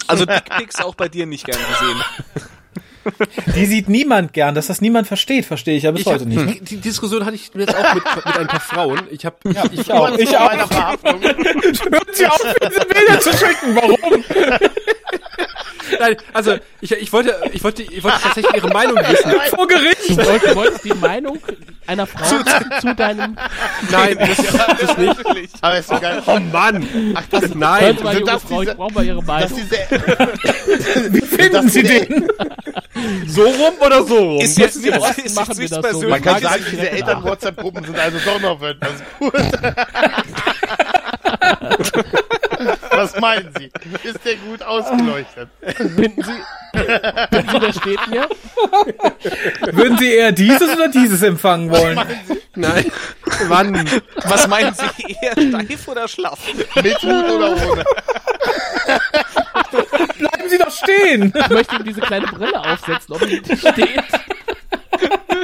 [0.07, 2.01] Also Dickpics auch bei dir nicht gern gesehen.
[3.55, 4.55] Die sieht niemand gern.
[4.55, 6.61] Dass das niemand versteht, verstehe ich ja bis Ich hab, heute nicht.
[6.61, 9.01] die, die Diskussion hatte ich jetzt auch mit, mit ein paar Frauen.
[9.11, 10.17] Ich habe Ja, ich auch.
[10.17, 10.47] Ich auch.
[10.47, 11.21] Meiner Verhaftung.
[11.23, 13.75] Hören Sie auf, diese Bilder zu schicken.
[13.75, 13.97] Warum?
[15.99, 19.31] Nein, also ich, ich wollte ich wollte ich wollte tatsächlich ihre Meinung wissen.
[19.55, 20.09] Vor Gericht.
[20.09, 21.39] Du wolltest, wolltest die Meinung
[21.85, 22.43] einer Frau zu,
[22.81, 23.37] zu deinem...
[23.91, 24.37] Nein, das,
[24.79, 25.51] das nicht.
[25.61, 26.21] Aber ist so geil.
[26.25, 26.87] Oh Mann.
[27.15, 27.97] Ach, das, Nein.
[28.01, 29.51] Mal, junge Frau, ich diese- brauche mal ihre Meinung.
[29.55, 32.27] diese, Finden Sie den?
[33.27, 34.41] So rum oder so rum?
[34.41, 35.81] Ist jetzt nicht, Osten ist machen wir das so.
[35.81, 36.09] persönlich.
[36.09, 39.33] man kann sagen, diese Eltern-WhatsApp-Gruppen sind also doch noch etwas gut.
[43.03, 43.69] Was meinen Sie?
[44.07, 45.49] Ist der gut ausgeleuchtet?
[45.75, 46.41] Finden Sie,
[47.31, 48.29] finden Sie, der steht mir?
[49.73, 51.99] Würden Sie eher dieses oder dieses empfangen wollen?
[52.55, 52.89] Nein.
[53.47, 53.89] Wann?
[54.23, 56.39] Was meinen Sie, eher steif oder schlaff?
[56.75, 57.83] Mit Hut oder ohne?
[60.17, 61.33] Bleiben Sie doch stehen.
[61.35, 64.03] Ich möchte ihm diese kleine Brille aufsetzen, ob er nicht steht.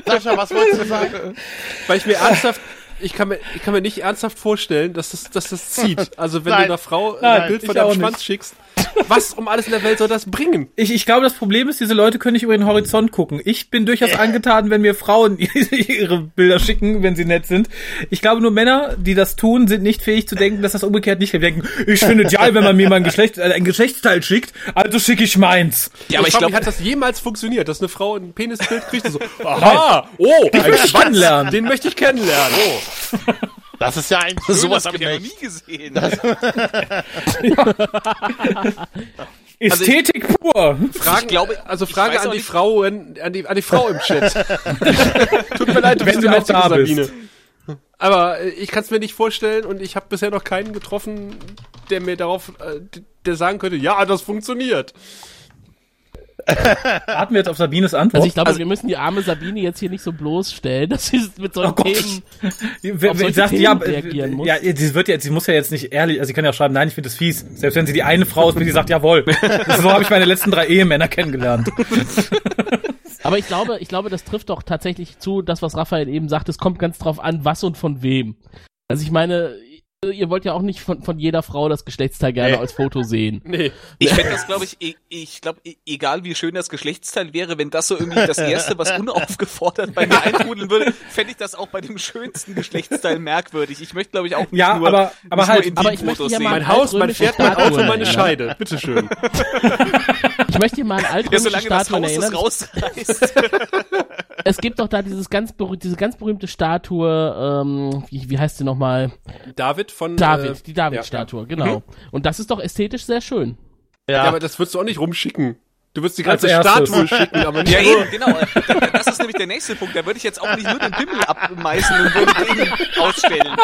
[0.06, 1.36] Sascha, was wolltest du sagen?
[1.88, 2.62] Weil ich mir ernsthaft
[3.02, 6.12] ich kann mir, ich kann mir nicht ernsthaft vorstellen, dass das, dass das zieht.
[6.18, 6.62] Also wenn Nein.
[6.62, 8.26] du einer Frau Nein, ein Bild von deinem Schwanz nicht.
[8.26, 8.56] schickst,
[9.08, 10.70] was um alles in der Welt soll das bringen?
[10.76, 13.42] Ich, ich glaube, das Problem ist, diese Leute können nicht über den Horizont gucken.
[13.44, 15.38] Ich bin durchaus angetan, wenn mir Frauen
[15.72, 17.70] ihre Bilder schicken, wenn sie nett sind.
[18.10, 21.20] Ich glaube, nur Männer, die das tun, sind nicht fähig zu denken, dass das umgekehrt
[21.20, 21.42] nicht geht.
[21.42, 24.22] Wir denken, ich finde es geil, wenn man mir mal ein, Geschlecht, äh, ein Geschlechtsteil
[24.24, 25.92] schickt, also schicke ich meins.
[26.10, 29.06] Ja, aber ich mich, glaube, hat das jemals funktioniert, dass eine Frau ein Penisbild kriegt
[29.06, 31.52] und so, aha, oh, ein möchte ich Schwanz, kennenlernen.
[31.52, 32.58] den möchte ich kennenlernen.
[32.66, 33.32] Oh.
[33.80, 35.96] Das ist ja ein sowas schönes habe ich ja noch nie gesehen.
[39.60, 40.78] Ästhetik pur.
[40.94, 44.00] Fragen, glaube- also ich Frage an die nicht- Frauen, an die, an die Frau im
[44.00, 44.34] Chat.
[45.58, 46.96] Tut mir leid, du Wenn bist du noch da bist.
[46.96, 47.10] Sabine.
[47.98, 51.36] Aber äh, ich kann es mir nicht vorstellen und ich habe bisher noch keinen getroffen,
[51.90, 52.80] der mir darauf, äh,
[53.26, 54.94] der sagen könnte, ja, das funktioniert.
[57.08, 58.16] Warten wir jetzt auf Sabines Antwort.
[58.16, 61.22] Also ich glaube, wir müssen die arme Sabine jetzt hier nicht so bloßstellen, dass sie
[61.40, 61.84] mit solchen Oh.
[61.84, 62.24] Themen...
[62.82, 64.48] Wer solche sagt, Themen ja, reagieren äh, muss.
[64.48, 66.56] ja, sie wird ja, sie muss ja jetzt nicht ehrlich, also sie kann ja auch
[66.56, 67.46] schreiben, nein, ich finde das fies.
[67.56, 69.26] Selbst wenn sie die eine Frau ist, die sagt, jawohl.
[69.82, 71.70] so habe ich meine letzten drei Ehemänner kennengelernt.
[73.24, 76.50] Aber ich glaube, ich glaube, das trifft doch tatsächlich zu, das, was Raphael eben sagt,
[76.50, 78.36] es kommt ganz drauf an, was und von wem.
[78.88, 79.56] Also ich meine,
[80.06, 82.58] ihr wollt ja auch nicht von, von jeder Frau das Geschlechtsteil gerne Nee.
[82.58, 83.42] als Foto sehen.
[83.50, 83.72] Nee.
[83.98, 87.70] Ich fände das, glaube ich, e- ich glaube, egal wie schön das Geschlechtsteil wäre, wenn
[87.70, 91.68] das so irgendwie das Erste, was unaufgefordert bei mir eintrudeln würde, fände ich das auch
[91.68, 93.82] bei dem schönsten Geschlechtsteil merkwürdig.
[93.82, 96.02] Ich möchte, glaube ich, auch nicht Ja, nur, aber- aber nicht halt- nur aber ich
[96.04, 96.44] möchte mal- sehen.
[96.44, 98.06] Mein Haus, mein Pferd, mein Auto, meine.
[98.06, 98.56] Scheide.
[98.58, 99.10] Bitteschön.
[100.60, 102.34] Ich möchte hier mal an Ja, solange das Statuen erinnern.
[104.46, 108.64] Es gibt doch da dieses ganz diese ganz berühmte Statue, ähm, wie, wie heißt sie
[108.66, 109.12] nochmal?
[109.56, 111.84] David von David, äh, die David-Statue, genau.
[112.12, 113.58] Und das ist doch ästhetisch sehr schön.
[114.10, 114.24] Ja.
[114.24, 115.58] aber das würdest du auch nicht rumschicken.
[116.00, 116.48] Du würdest die ganze.
[116.48, 118.02] Statue schicken, aber nicht Ja, nur.
[118.04, 118.38] eben, genau.
[118.94, 119.96] Das ist nämlich der nächste Punkt.
[119.96, 123.58] Da würde ich jetzt auch nicht nur den Pimmel abmeißen und würde den ausstellen.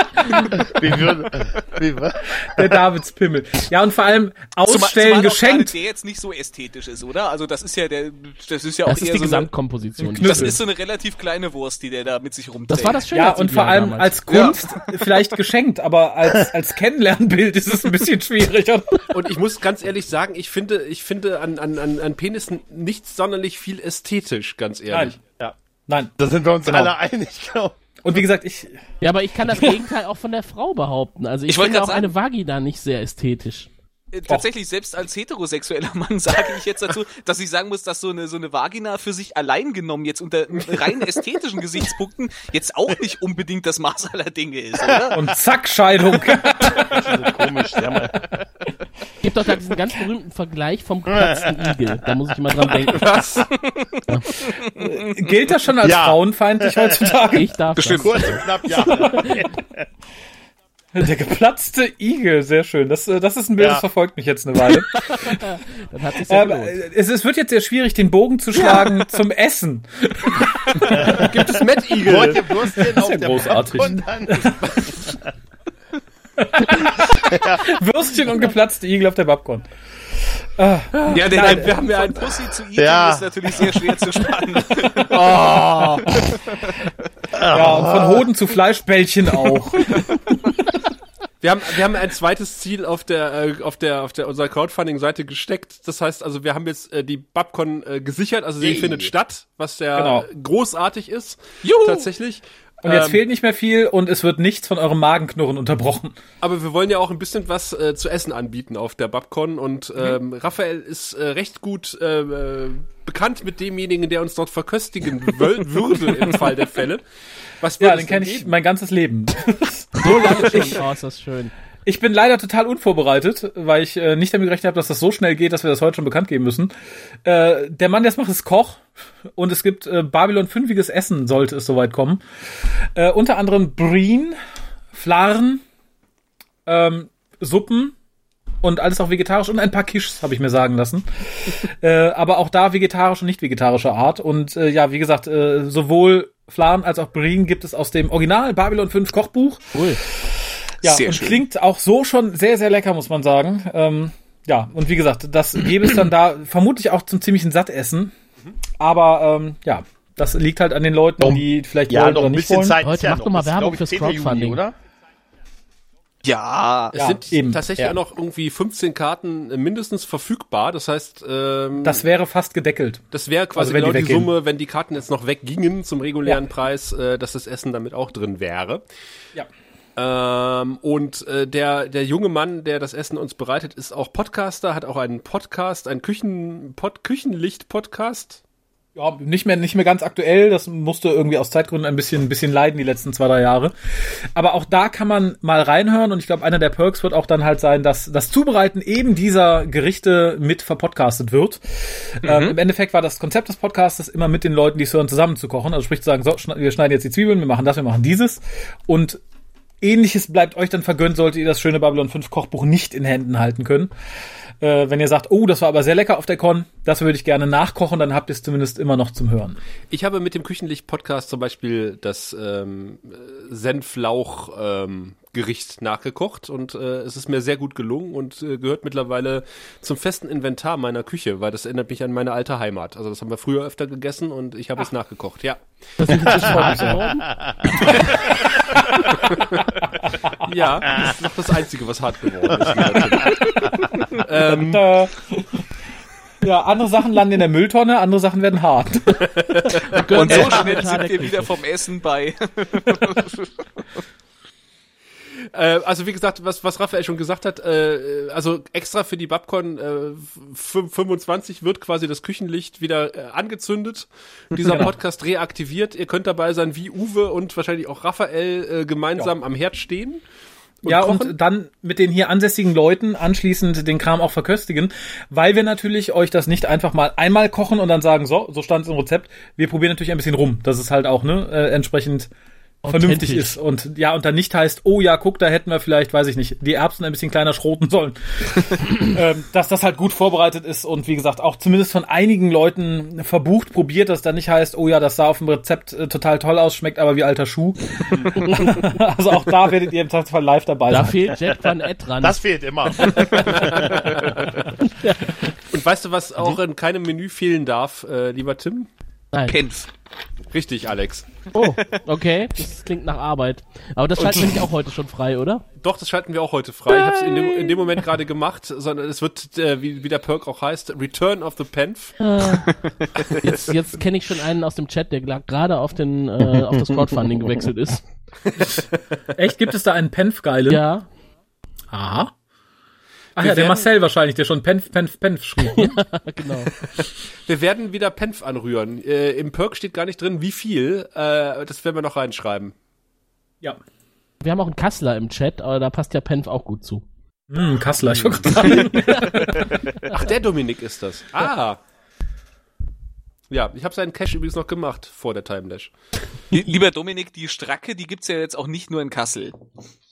[0.81, 1.31] Wie würde,
[1.79, 2.13] wie, wa-
[2.57, 3.45] Der Davidspimmel.
[3.69, 5.73] Ja, und vor allem ausstellen zumal auch geschenkt.
[5.73, 7.29] Der jetzt nicht so ästhetisch ist, oder?
[7.29, 8.11] Also das ist ja der,
[8.49, 10.15] das ist ja auch Das ist eher die so eine, Gesamtkomposition.
[10.15, 12.71] die das ist so eine relativ kleine Wurst, die der da mit sich rumträgt.
[12.71, 13.21] das war das Schöne.
[13.21, 14.97] Ja, und vor allem als Kunst Ja.
[14.97, 18.83] vielleicht geschenkt, aber als, als Kennenlernbild ist es ein bisschen schwieriger.
[19.13, 22.61] Und ich muss ganz ehrlich sagen, ich finde, ich finde an, an, an, an Penissen
[22.69, 25.19] nichts sonderlich viel ästhetisch, ganz ehrlich.
[25.39, 25.55] ja,
[25.87, 26.09] Nein.
[26.17, 26.79] da sind wir uns Genau.
[26.79, 28.67] alle einig, glaube Und wie gesagt, ich,
[29.01, 31.25] Ja, aber ich kann das Gegenteil auch von der Frau behaupten.
[31.27, 33.69] Also ich, Ich wollte finde auch sagen- eine Vagina nicht sehr ästhetisch.
[34.11, 37.99] Äh, Tatsächlich, selbst als heterosexueller Mann sage ich jetzt dazu, dass ich sagen muss, dass
[38.01, 42.75] so eine, so eine Vagina für sich allein genommen jetzt unter rein ästhetischen Gesichtspunkten jetzt
[42.75, 45.17] auch nicht unbedingt das Maß aller Dinge ist, oder?
[45.17, 46.19] und zack, Scheidung.
[47.37, 47.71] Komisch.
[47.73, 48.47] Ja, mal.
[49.25, 51.99] Gibt doch da diesen ganz berühmten Vergleich vom geplatzten Igel.
[52.05, 53.01] Da muss ich immer dran denken.
[53.01, 53.39] Was?
[55.17, 56.03] Gilt das schon als Ja.
[56.05, 57.39] frauenfeindlich heutzutage?
[57.39, 58.01] Ich darf Bestimmt.
[58.01, 58.85] Kurz und knapp, ja.
[60.93, 62.87] Der geplatzte Igel, sehr schön.
[62.87, 63.73] Das, äh, das ist ein Bild, Ja.
[63.73, 64.81] das verfolgt mich jetzt eine Weile.
[65.91, 68.53] Dann hat sich ja Ähm, äh, es, es wird jetzt sehr schwierig, den Bogen zu
[68.53, 69.83] schlagen zum Essen.
[71.33, 72.13] Gibt es Eagle?
[72.13, 73.81] Wollt ihr Würstchen auf ja der großartig.
[77.81, 79.63] Würstchen und geplatzte Igel auf der Babcon.
[80.57, 80.79] Ja,
[81.29, 83.11] denn Nein, ein, wir haben ja von ein- Pussy zu Igel Ja.
[83.13, 84.55] ist natürlich sehr schwer zu spannen.
[87.31, 89.73] Ja, und von Hoden zu Fleischbällchen auch.
[91.41, 94.47] Wir haben, wir haben ein zweites Ziel auf der, äh, auf der, auf der unserer
[94.47, 95.87] Crowdfunding-Seite gesteckt.
[95.87, 99.45] Das heißt also, wir haben jetzt äh, die Babcon äh, gesichert, also sie findet statt,
[99.57, 100.25] was ja Genau.
[100.41, 101.37] großartig ist.
[101.61, 101.85] Juhu.
[101.85, 102.41] Tatsächlich.
[102.85, 106.13] Und jetzt Ähm, fehlt nicht mehr viel und es wird nichts von eurem Magenknurren unterbrochen.
[106.39, 109.57] Aber wir wollen ja auch ein bisschen was äh, zu essen anbieten auf der Babcon
[109.57, 112.69] und ähm, Raphael ist äh, recht gut äh, äh,
[113.05, 116.99] bekannt mit demjenigen, der uns dort verköstigen würde im Fall der Fälle.
[117.61, 119.25] Was Ja, den kenne ich mein ganzes Leben.
[120.03, 120.81] So lange schon.
[120.83, 121.49] Oh, ist das schön.
[121.85, 125.11] Ich bin leider total unvorbereitet, weil ich äh, nicht damit gerechnet habe, dass das so
[125.11, 126.73] schnell geht, dass wir das heute schon bekannt geben müssen.
[127.23, 128.77] Äh, der Mann, der es macht, ist Koch
[129.35, 132.21] und es gibt äh, Babylon 5 Essen, sollte es soweit kommen.
[132.95, 134.33] Äh, unter anderem Brien,
[134.91, 135.59] Flarn,
[136.65, 137.09] ähm,
[137.39, 137.95] Suppen
[138.61, 141.03] und alles auch vegetarisch und ein paar Quiches, habe ich mir sagen lassen.
[141.81, 144.19] äh, aber auch da vegetarisch und nicht vegetarischer Art.
[144.19, 148.09] Und äh, ja, wie gesagt, äh, sowohl Flarn als auch Brien gibt es aus dem
[148.09, 149.59] Original Babylon 5 Kochbuch.
[149.75, 149.95] Cool.
[150.85, 151.27] Ja, Sehr und schön.
[151.27, 153.63] klingt auch so schon sehr, sehr lecker, muss man sagen.
[153.73, 154.11] Ähm,
[154.47, 158.11] ja, und wie gesagt, das gäbe es dann da vermutlich auch zum ziemlichen Sattessen.
[158.77, 159.83] Aber ähm, ja,
[160.15, 162.41] das liegt halt an den Leuten, Noch- die vielleicht Ja, wollen noch oder ein nicht
[162.41, 162.67] bisschen wollen.
[162.67, 162.85] Zeit.
[162.85, 163.25] Leute, ja macht noch.
[163.25, 163.99] doch mal Werbung fürs 10.
[163.99, 164.51] Juni, Crowdfunding.
[164.53, 164.73] oder?
[166.23, 166.89] Ja.
[166.93, 167.91] Es Ja, sind eben, tatsächlich ja.
[167.91, 170.71] auch noch irgendwie 15 Karten mindestens verfügbar.
[170.71, 173.01] Das heißt, ähm, Das wäre fast gedeckelt.
[173.11, 174.19] Das wäre quasi Also wenn die genau die, weggehen.
[174.25, 176.49] Summe, wenn die Karten jetzt noch weggingen zum regulären Ja.
[176.49, 178.81] Preis, äh, dass das Essen damit auch drin wäre.
[179.35, 179.45] Ja.
[179.97, 184.75] Ähm, und äh, der, der junge Mann, der das Essen uns bereitet, ist auch Podcaster,
[184.75, 188.45] hat auch einen Podcast, einen Küchen, Pod, Küchenlicht-Podcast.
[188.97, 190.49] Ja, nicht mehr, nicht mehr ganz aktuell.
[190.49, 193.73] Das musste irgendwie aus Zeitgründen ein bisschen, ein bisschen leiden die letzten zwei, drei Jahre.
[194.35, 197.25] Aber auch da kann man mal reinhören und ich glaube, einer der Perks wird auch
[197.25, 201.59] dann halt sein, dass das Zubereiten eben dieser Gerichte mit verpodcastet wird.
[202.23, 205.09] Ähm, Im Endeffekt war das Konzept des Podcastes immer mit den Leuten, die es hören,
[205.09, 205.73] zusammen zu kochen.
[205.73, 208.01] Also sprich zu sagen, so, wir schneiden jetzt die Zwiebeln, wir machen das, wir machen
[208.01, 208.39] dieses.
[208.87, 209.19] Und
[209.85, 213.39] Ähnliches bleibt euch dann vergönnt, solltet ihr das schöne Babylon 5 Kochbuch nicht in Händen
[213.39, 213.89] halten können.
[214.61, 217.15] Äh, wenn ihr sagt, oh, das war aber sehr lecker auf der Con, das würde
[217.17, 219.57] ich gerne nachkochen, dann habt ihr es zumindest immer noch zum Hören.
[219.89, 227.17] Ich habe mit dem Küchenlicht-Podcast zum Beispiel das ähm, äh, Senflauch-Gericht nachgekocht und äh, es
[227.17, 229.43] ist mir sehr gut gelungen und äh, gehört mittlerweile
[229.81, 232.95] zum festen Inventar meiner Küche, weil das erinnert mich an meine alte Heimat.
[232.95, 235.57] Also das haben wir früher öfter gegessen und ich habe es nachgekocht, ja.
[235.97, 236.21] Das ist.
[240.53, 242.75] Ja, das ist noch das Einzige, was hart geworden ist.
[244.29, 245.07] ähm, Äh,
[246.45, 248.89] ja, andere Sachen landen in der Mülltonne, andere Sachen werden hart.
[250.11, 252.35] Und so schnell sind wir wieder vom Essen bei.
[255.53, 259.27] Äh, also wie gesagt, was, was Raphael schon gesagt hat, äh, also extra für die
[259.27, 260.11] Babcon äh,
[260.53, 264.07] f- 25 wird quasi das Küchenlicht wieder äh, angezündet,
[264.49, 264.85] dieser Genau.
[264.85, 265.95] Podcast reaktiviert.
[265.95, 270.21] Ihr könnt dabei sein, wie Uwe und wahrscheinlich auch Raphael äh, gemeinsam am Herd stehen.
[270.83, 271.29] Und ja, kochen.
[271.31, 274.93] und dann mit den hier ansässigen Leuten anschließend den Kram auch verköstigen,
[275.31, 278.61] weil wir natürlich euch das nicht einfach mal einmal kochen und dann sagen, so, so
[278.61, 279.29] stand es im Rezept.
[279.55, 280.59] Wir probieren natürlich ein bisschen rum.
[280.63, 282.29] Das ist halt auch, ne, äh, entsprechend
[282.89, 286.13] vernünftig ist und ja und dann nicht heißt, oh ja, guck, da hätten wir vielleicht,
[286.13, 288.13] weiß ich nicht, die Erbsen ein bisschen kleiner schroten sollen.
[289.17, 293.23] ähm, dass das halt gut vorbereitet ist und wie gesagt auch zumindest von einigen Leuten
[293.23, 296.39] verbucht probiert, dass dann nicht heißt, oh ja, das sah auf dem Rezept äh, total
[296.39, 297.73] toll aus, schmeckt aber wie alter Schuh.
[299.17, 301.11] also auch da werdet ihr im Fall live dabei Da sein.
[301.11, 302.23] fehlt Jet Van Ed dran.
[302.23, 302.85] Das fehlt immer.
[305.71, 308.87] Und weißt du, was auch in keinem Menü fehlen darf, äh, lieber Tim?
[309.31, 309.47] Nein.
[309.47, 309.87] Penf.
[310.55, 311.25] Richtig, Alex.
[311.53, 311.75] Oh,
[312.07, 312.47] okay.
[312.57, 313.63] Das klingt nach Arbeit.
[313.95, 315.65] Aber das schalten wir nicht auch heute schon frei, oder?
[315.83, 316.97] Doch, das schalten wir auch heute frei.
[316.97, 320.03] Ich habe es in dem, in dem Moment gerade gemacht, sondern es wird, äh, wie,
[320.03, 322.13] wie der Perk auch heißt, Return of the Penf.
[323.43, 326.77] Jetzt, jetzt kenne ich schon einen aus dem Chat, der gerade auf, den, äh, auf
[326.77, 328.03] das Crowdfunding gewechselt ist.
[329.37, 330.71] Echt, gibt es da einen Penf-Geilen?
[330.71, 331.07] Ja,
[331.95, 332.33] Aha.
[333.37, 335.75] Ach Wir ja, der werden- Marcel wahrscheinlich, der schon Penf, Penf, Penf schrieb.
[335.77, 335.89] ne?
[336.35, 336.63] genau.
[337.47, 339.03] Wir werden wieder Penf anrühren.
[339.03, 341.07] Äh, Im Perk steht gar nicht drin, wie viel.
[341.13, 342.73] Äh, das werden wir noch reinschreiben.
[343.59, 343.77] ja.
[344.43, 347.01] Wir haben auch einen Kassler im Chat, aber da passt ja Penf auch gut zu.
[347.51, 348.91] Hm, Kassler, ich wollte sagen.
[350.11, 351.23] Ach, der Dominik ist das.
[351.31, 351.77] Ah.
[353.49, 355.91] Ja, ich habe seinen Cash übrigens noch gemacht vor der Time Dash.
[356.51, 359.51] Lieber Dominik, die Stracke, die gibt's ja jetzt auch nicht nur in Kassel.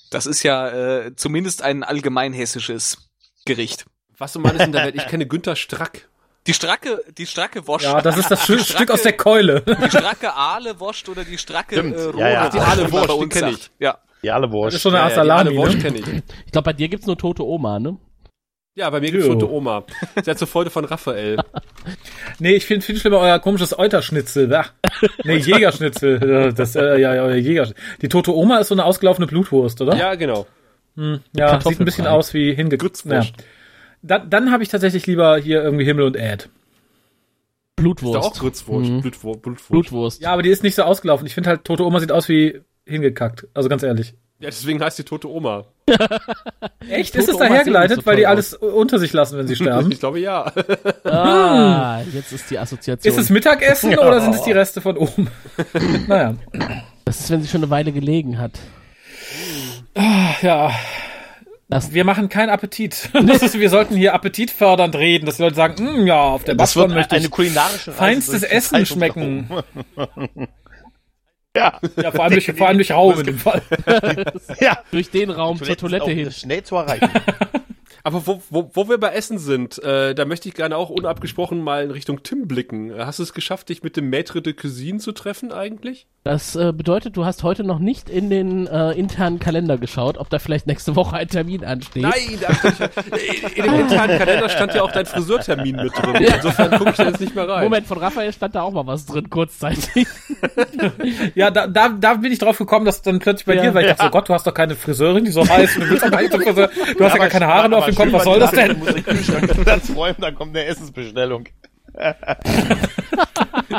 [0.09, 0.69] Das ist ja
[1.05, 3.09] äh, zumindest ein allgemein hessisches
[3.45, 3.85] Gericht.
[4.17, 4.95] Was du meinst in der Welt?
[4.95, 6.07] Ich kenne Günther Strack.
[6.45, 7.85] Die Stracke, die Stracke Wurst.
[7.85, 9.61] Ja, das ist das Die Stück aus der Keule.
[9.61, 11.95] Die Stracke Aale Wurst oder die Stracke Stimmt.
[11.95, 12.49] äh, Rohre Ja, ja.
[12.49, 13.53] Die Aale bei die uns kenn sagt.
[13.53, 13.71] ich.
[13.79, 13.97] Ja.
[14.21, 14.75] Die alle Das Wurst.
[14.75, 15.81] ist schon eine Ja, ja, die Salami, Aale ne?
[15.81, 16.07] kenne ich.
[16.45, 17.97] Ich glaube, bei dir gibt's nur tote Oma, ne?
[18.75, 19.83] Ja, bei mir gibt's tote Oma.
[20.21, 21.37] Sie hat zur Freude von Raphael.
[22.39, 24.53] Nee, ich finde viel schlimmer euer komisches Euterschnitzel.
[24.53, 24.73] Ach,
[25.23, 26.53] nee, Jägerschnitzel.
[26.53, 27.69] Das, äh, ja, ja, euer Jäger.
[28.01, 29.95] Die tote Oma ist so eine ausgelaufene Blutwurst, oder?
[29.95, 30.47] Ja, genau.
[31.35, 33.05] Ja sieht ein bisschen aus wie hingekürzt.
[33.05, 33.19] Ja.
[33.19, 33.47] Grützwurst.
[34.01, 36.43] Dann, dann habe ich tatsächlich lieber hier irgendwie Himmel und Erd.
[36.43, 36.51] Ist
[37.77, 38.15] Blutwurst.
[38.15, 38.91] da auch Grützwurst.
[38.91, 39.01] Mhm.
[39.01, 39.41] Blutwurst.
[39.41, 39.69] Blutwurst.
[39.69, 40.21] Blutwurst.
[40.21, 41.25] Ja, aber die ist nicht so ausgelaufen.
[41.25, 43.47] Ich finde halt, tote Oma sieht aus wie hingekackt.
[43.53, 44.13] Also ganz ehrlich.
[44.39, 45.65] Ja, deswegen heißt die tote Oma.
[46.89, 47.13] Echt?
[47.13, 49.37] Tote Ist es Omas da sehen hergeleitet, nicht so weil die alles unter sich lassen,
[49.37, 49.91] wenn sie sterben?
[49.91, 50.51] Ich glaube ja.
[51.05, 53.11] Ah, jetzt ist die Assoziation.
[53.11, 55.29] Ist es Mittagessen oder sind es die Reste von oben?
[56.07, 56.35] naja.
[57.05, 58.59] das ist, wenn sie schon eine Weile gelegen hat.
[59.95, 60.71] Ja,
[61.69, 63.09] Das, wir machen keinen Appetit.
[63.25, 66.55] Das ist, wir sollten hier appetitfördernd reden, dass die Leute sagen, "Mm, ja, auf der
[66.55, 69.49] Das wird Bassbahn möchte eine ich kulinarische Reise feinstes Essen schmecken.
[71.55, 73.61] Ja, Ja, vor allem durch, vor allem durch Raum in dem Fall.
[74.59, 74.79] ja.
[74.89, 76.31] durch den Raum zur Toilette hin.
[76.31, 77.11] Schnell zu erreichen.
[78.05, 81.61] Aber wo, wo, wo wir bei Essen sind, äh, da möchte ich gerne auch unabgesprochen
[81.61, 82.91] mal in Richtung Tim blicken.
[82.97, 86.05] Hast du es geschafft, dich mit dem Maître de Cuisine zu treffen eigentlich?
[86.25, 90.29] Das äh, bedeutet, du hast heute noch nicht in den äh, internen Kalender geschaut, ob
[90.29, 92.03] da vielleicht nächste Woche ein Termin ansteht.
[92.03, 96.15] Nein, ich, in dem internen Kalender stand ja auch dein Friseurtermin mit drin.
[96.35, 97.63] Insofern gucke ich da jetzt nicht mehr rein.
[97.65, 100.07] Moment, von Raphael stand da auch mal was drin, kurzzeitig.
[101.35, 103.61] Ja, da, da, da bin ich drauf gekommen, dass dann plötzlich bei Ja.
[103.63, 105.89] dir, weil ich dachte so, Gott, du hast doch keine Friseurin, die so heißt, du
[105.89, 108.79] willst aber du hast ja gar keine Haare mehr dem Kopf, was soll das denn?
[108.79, 111.45] Muss ich Kühlschrank ganz räumen, dann kommt eine Essensbestellung.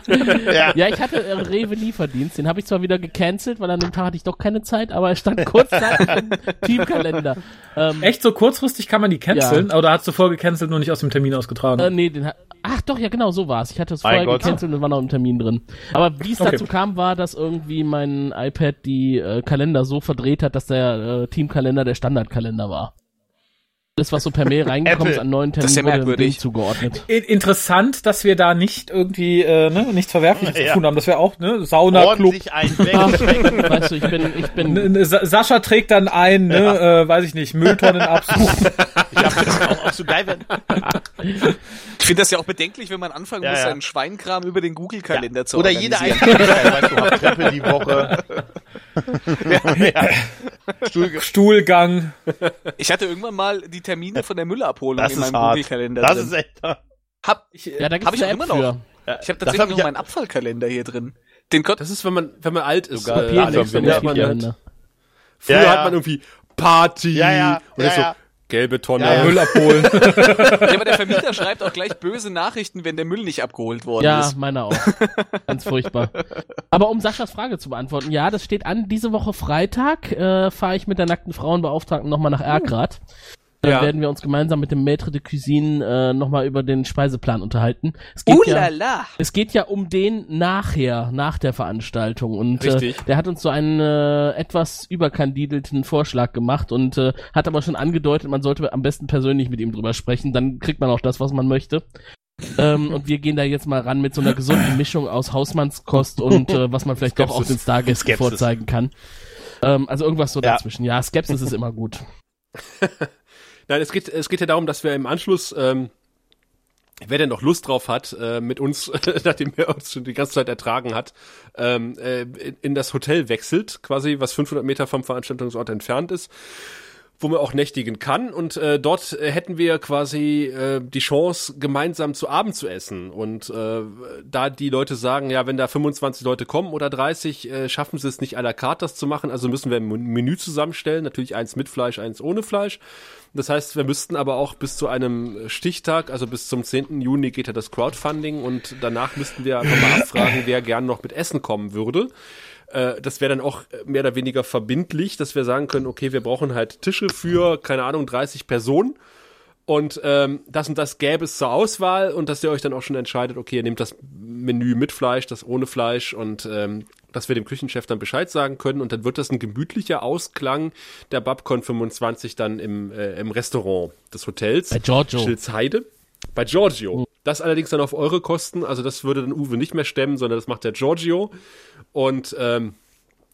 [0.06, 0.72] ja.
[0.74, 3.92] ja, ich hatte äh, Rewe Lieferdienst, den habe ich zwar wieder gecancelt, weil an dem
[3.92, 6.30] Tag hatte ich doch keine Zeit, aber er stand kurzzeitig im
[6.62, 7.36] Teamkalender.
[7.76, 9.72] Ähm, Echt so kurzfristig kann man die canceln?
[9.72, 11.80] Oder hast du vorher gecancelt, nur nicht aus dem Termin ausgetragen?
[11.80, 13.70] Äh, nee, den hat, ach doch, ja genau, so war's.
[13.70, 14.42] Ich hatte es vorher Gott.
[14.42, 15.62] gecancelt und war noch im Termin drin.
[15.92, 16.52] Aber wie es Okay.
[16.52, 21.22] dazu kam, war, dass irgendwie mein iPad die äh, Kalender so verdreht hat, dass der
[21.22, 22.94] äh, Teamkalender der Standardkalender war.
[23.96, 27.04] Alles, was so per Mail reingekommen ist an neuen Das Terminen, ja wurde zugeordnet.
[27.06, 30.66] In- Interessant, dass wir da nicht irgendwie äh, ne, nichts Verwerfliches Ja.
[30.66, 30.96] zu tun haben.
[30.96, 32.34] Das wäre auch ne Sauna Club.
[32.34, 37.34] Weißt du, ich bin, ich bin, Sa Sascha trägt dann ein, ne, äh, weiß ich
[37.34, 38.66] nicht, Mülltonnen absuchen.
[39.16, 40.40] Ich hab das auch, auch so geil, wenn,
[42.00, 43.68] Ich finde das ja auch bedenklich, wenn man anfangen Ja, muss, ja.
[43.68, 46.32] seinen Schweinkram über den Google-Kalender zu oder jede organisieren.
[46.36, 48.24] Einzelne, weißt du, auf Treppe die Woche.
[49.84, 50.08] ja, ja.
[50.88, 52.12] Stuhl, Stuhlgang.
[52.76, 55.50] Ich hatte irgendwann mal die Termine von der Müllabholung das in ist meinem.
[55.50, 56.26] Google-Kalender Das drin.
[56.26, 56.82] ist echt hart.
[57.24, 58.56] hab, ja, da hab gibt's ich immer noch.
[58.56, 58.80] für.
[59.06, 61.14] Ja, Ich habe tatsächlich hab noch ich meinen Abfallkalender hier drin.
[61.52, 63.04] Den Gott, Das ist, wenn man, wenn man alt ist.
[63.04, 64.56] Sogar äh, wenn der man, Kalender.
[65.38, 65.70] früher Ja, ja.
[65.70, 66.22] hat man irgendwie
[66.56, 68.16] Party Ja, ja, und ja, so ja.
[68.48, 69.04] Gelbe Tonne.
[69.04, 69.24] Ja, ja.
[69.24, 69.82] Müll abholen.
[69.92, 74.04] ja, aber der Vermieter schreibt auch gleich böse Nachrichten, wenn der Müll nicht abgeholt worden
[74.04, 74.36] Ja, ist.
[74.36, 74.76] meiner auch.
[75.46, 76.10] Ganz furchtbar.
[76.70, 78.88] Aber um Saschas Frage zu beantworten, ja, das steht an.
[78.88, 83.00] Diese Woche Freitag äh, fahre ich mit der nackten Frauenbeauftragten nochmal nach Ergrad.
[83.64, 83.82] Dann Ja.
[83.82, 87.94] werden wir uns gemeinsam mit dem Maître de Cuisine äh, nochmal über den Speiseplan unterhalten.
[88.14, 88.68] Es geht, ja,
[89.16, 92.36] es geht ja um den nachher, nach der Veranstaltung.
[92.36, 92.96] Und äh, Richtig.
[93.06, 97.74] der hat uns so einen äh, etwas überkandidelten Vorschlag gemacht und äh, hat aber schon
[97.74, 100.34] angedeutet, man sollte am besten persönlich mit ihm drüber sprechen.
[100.34, 101.84] Dann kriegt man auch das, was man möchte.
[102.58, 106.20] ähm, und wir gehen da jetzt mal ran mit so einer gesunden Mischung aus Hausmannskost
[106.20, 108.18] und äh, was man vielleicht doch auch den Stargästen Skepsis.
[108.28, 108.90] vorzeigen kann.
[109.62, 110.52] Ähm, also irgendwas so Ja.
[110.52, 110.84] dazwischen.
[110.84, 112.00] Ja, Skepsis ist immer gut.
[113.68, 115.90] Nein, es geht, es geht ja darum, dass wir im Anschluss, ähm,
[117.06, 118.90] wer denn noch Lust drauf hat, äh, mit uns,
[119.24, 121.14] nachdem er uns schon die ganze Zeit ertragen hat,
[121.56, 122.26] ähm, äh,
[122.62, 126.30] in, das Hotel wechselt, quasi, was 500 Meter vom Veranstaltungsort entfernt ist
[127.20, 128.32] wo man auch nächtigen kann.
[128.32, 133.10] Und äh, dort hätten wir quasi äh, die Chance, gemeinsam zu Abend zu essen.
[133.10, 133.82] Und äh,
[134.24, 138.08] da die Leute sagen, ja, wenn da 25 Leute kommen oder 30, äh, schaffen sie
[138.08, 139.30] es nicht à la carte das zu machen.
[139.30, 141.04] Also müssen wir ein Menü zusammenstellen.
[141.04, 142.78] Natürlich eins mit Fleisch, eins ohne Fleisch.
[143.34, 147.00] Das heißt, wir müssten aber auch bis zu einem Stichtag, also bis zum 10.
[147.00, 151.02] Juni geht ja das Crowdfunding und danach müssten wir einfach mal abfragen, wer gern noch
[151.02, 152.08] mit Essen kommen würde.
[152.68, 156.22] Äh, das wäre dann auch mehr oder weniger verbindlich, dass wir sagen können, okay, wir
[156.22, 158.94] brauchen halt Tische für, keine Ahnung, 30 Personen.
[159.66, 162.82] Und ähm, das und das gäbe es zur Auswahl und dass ihr euch dann auch
[162.82, 167.28] schon entscheidet, okay, ihr nehmt das Menü mit Fleisch, das ohne Fleisch und ähm, dass
[167.28, 170.72] wir dem Küchenchef dann Bescheid sagen können und dann wird das ein gemütlicher Ausklang
[171.10, 174.70] der Babcon 25 dann im, äh, im Restaurant des Hotels.
[174.70, 175.20] Bei Giorgio.
[175.20, 175.86] Schilzheide.
[176.34, 177.06] Bei Giorgio.
[177.22, 180.38] Das allerdings dann auf eure Kosten, also das würde dann Uwe nicht mehr stemmen, sondern
[180.38, 181.30] das macht der Giorgio.
[181.92, 182.74] Und ähm,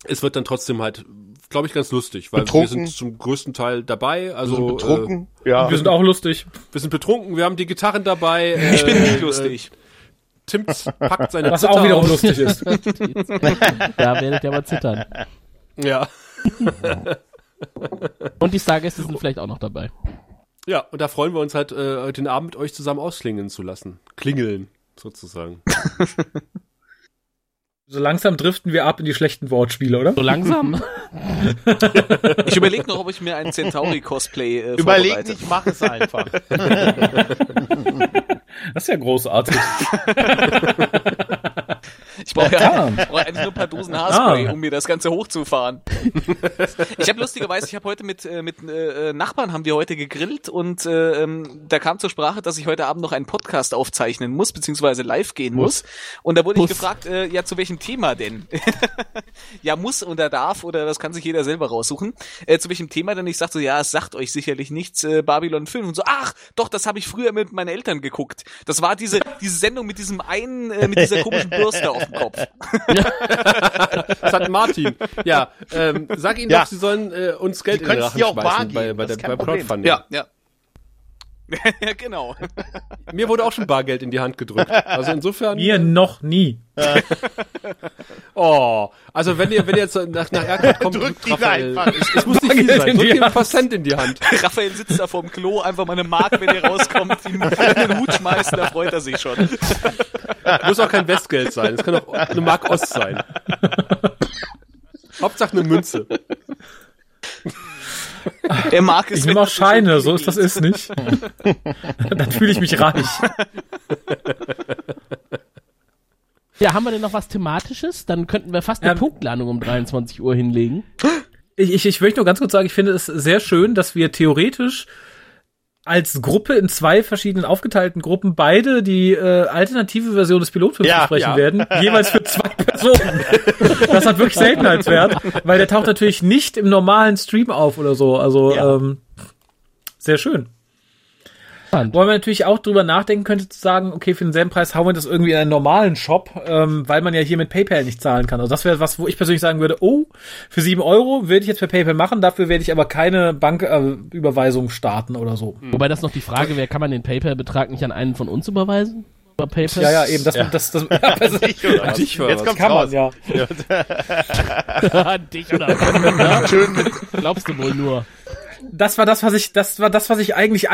[0.04, 1.04] es wird dann trotzdem halt,
[1.48, 2.78] glaube ich, ganz lustig, weil Betrunken.
[2.80, 4.34] wir sind zum größten Teil dabei.
[4.34, 5.26] Also Also betrunken.
[5.44, 5.70] ja.
[5.70, 6.46] Wir sind auch lustig.
[6.48, 8.54] Äh, wir sind betrunken, wir haben die Gitarren dabei.
[8.74, 9.70] Ich bin nicht äh, lustig.
[10.50, 12.10] Tim packt seine Was Zither auch wiederum aus.
[12.10, 12.64] lustig ist.
[13.96, 15.04] Da werdet ihr aber zittern.
[15.76, 16.08] Ja.
[18.38, 19.90] Und die Stargäste sind vielleicht auch noch dabei.
[20.66, 23.62] ja, und da freuen wir uns halt, äh, den Abend mit euch zusammen ausklingen zu
[23.62, 24.00] lassen.
[24.16, 25.62] Klingeln, sozusagen.
[27.92, 30.12] So langsam driften wir ab in die schlechten Wortspiele, oder?
[30.12, 30.80] So langsam.
[32.46, 35.30] Ich überlege noch, ob ich mir ein Centauri-Cosplay äh, Überleg vorbereite.
[35.30, 36.24] nicht, mach es einfach.
[38.74, 39.56] Das ist ja großartig.
[42.30, 42.92] Ich brauche ja, Ah.
[42.96, 44.52] ich brauche eigentlich nur ein paar Dosen Haarspray, Ah.
[44.52, 45.80] um mir das Ganze hochzufahren.
[46.98, 50.48] Ich habe lustigerweise, ich habe heute mit äh, mit äh, Nachbarn haben wir heute gegrillt
[50.48, 54.30] und äh, ähm, da kam zur Sprache, dass ich heute Abend noch einen Podcast aufzeichnen
[54.30, 55.82] muss beziehungsweise live gehen muss.
[56.22, 56.70] Und da wurde Muss.
[56.70, 58.46] ich gefragt, äh, ja zu welchem Thema denn?
[59.62, 62.14] ja muss oder darf oder das kann sich jeder selber raussuchen.
[62.46, 63.26] Äh, zu welchem Thema denn?
[63.26, 66.02] Ich sagte so, ja, es sagt euch sicherlich nichts, äh, Babylon 5 und so.
[66.06, 68.44] Ach, doch, das habe ich früher mit meinen Eltern geguckt.
[68.66, 72.14] Das war diese diese Sendung mit diesem einen äh, mit dieser komischen Bürste auf dem
[72.20, 72.38] Kopf.
[74.20, 74.94] Das hat Martin.
[75.24, 76.60] Ja, ähm, sag ihnen Ja.
[76.60, 79.06] doch, sie sollen äh, uns Geld Die in den Rachen dir auch schmeißen bei, bei
[79.06, 79.58] das der, Problem.
[79.58, 79.88] Crowdfunding.
[79.88, 80.26] Ja, ja.
[81.80, 82.36] ja, genau.
[83.12, 84.70] Mir wurde auch schon Bargeld in die Hand gedrückt.
[84.70, 85.56] Also insofern.
[85.56, 86.60] Mir noch nie.
[88.34, 91.76] Oh, also wenn ihr, wenn ihr jetzt nach, nach Erkert kommt, Drückt drückt Raphael.
[92.00, 92.96] Es, es muss nicht viel sein.
[92.96, 94.18] Drückt ihm ein paar Cent in die Hand.
[94.42, 98.14] Raphael sitzt da vorm Klo, einfach mal eine Mark, wenn ihr rauskommt, ihm einen Hut
[98.14, 99.36] schmeißen, da freut er sich schon.
[100.66, 101.74] Muss auch kein Westgeld sein.
[101.74, 103.22] Es kann auch eine Mark Ost sein.
[105.20, 106.06] Hauptsache eine Münze.
[108.72, 110.90] Der Mark ist Ich nehme auch Scheine, so ist das ist nicht.
[112.10, 113.06] Dann fühle ich mich reich.
[116.58, 118.04] Ja, haben wir denn noch was Thematisches?
[118.06, 120.84] Dann könnten wir fast eine Ähm, Punktlandung um 23 Uhr hinlegen.
[121.56, 124.12] Ich, ich, ich möchte nur ganz kurz sagen, ich finde es sehr schön, dass wir
[124.12, 124.86] theoretisch
[125.84, 131.00] als Gruppe in zwei verschiedenen aufgeteilten Gruppen beide die äh, alternative Version des Pilotfilms Ja,
[131.00, 131.36] besprechen ja.
[131.36, 133.20] werden, jeweils für zwei Personen.
[133.90, 138.16] Das hat wirklich Seltenheitswert, weil der taucht natürlich nicht im normalen Stream auf oder so.
[138.18, 138.76] Also Ja.
[138.76, 138.98] ähm,
[139.98, 140.48] sehr schön.
[141.70, 141.94] Spannend.
[141.94, 144.92] Wo man natürlich auch drüber nachdenken könnte, zu sagen, okay, für denselben Preis hauen wir
[144.92, 148.26] das irgendwie in einen normalen Shop, ähm, weil man ja hier mit PayPal nicht zahlen
[148.26, 148.40] kann.
[148.40, 150.06] Also das wäre was, wo ich persönlich sagen würde, oh,
[150.48, 154.66] für sieben Euro würde ich jetzt per PayPal machen, dafür werde ich aber keine Banküberweisung
[154.66, 155.58] äh, starten oder so.
[155.70, 158.48] Wobei das noch die Frage wäre, kann man den PayPal-Betrag nicht an einen von uns
[158.48, 159.04] überweisen?
[159.38, 159.84] Über PayPal?
[159.84, 161.96] Ja, ja, eben, das, das, das, ja, das Ich oder was?
[161.96, 162.46] Dich oder Jetzt was?
[162.46, 162.92] kommt's kann man, raus.
[162.92, 163.10] ja.
[165.18, 166.50] Dich oder was?
[166.50, 168.04] Schön mit Glaubst du wohl nur?
[168.72, 170.68] Das war das, was ich, das war das, was ich eigentlich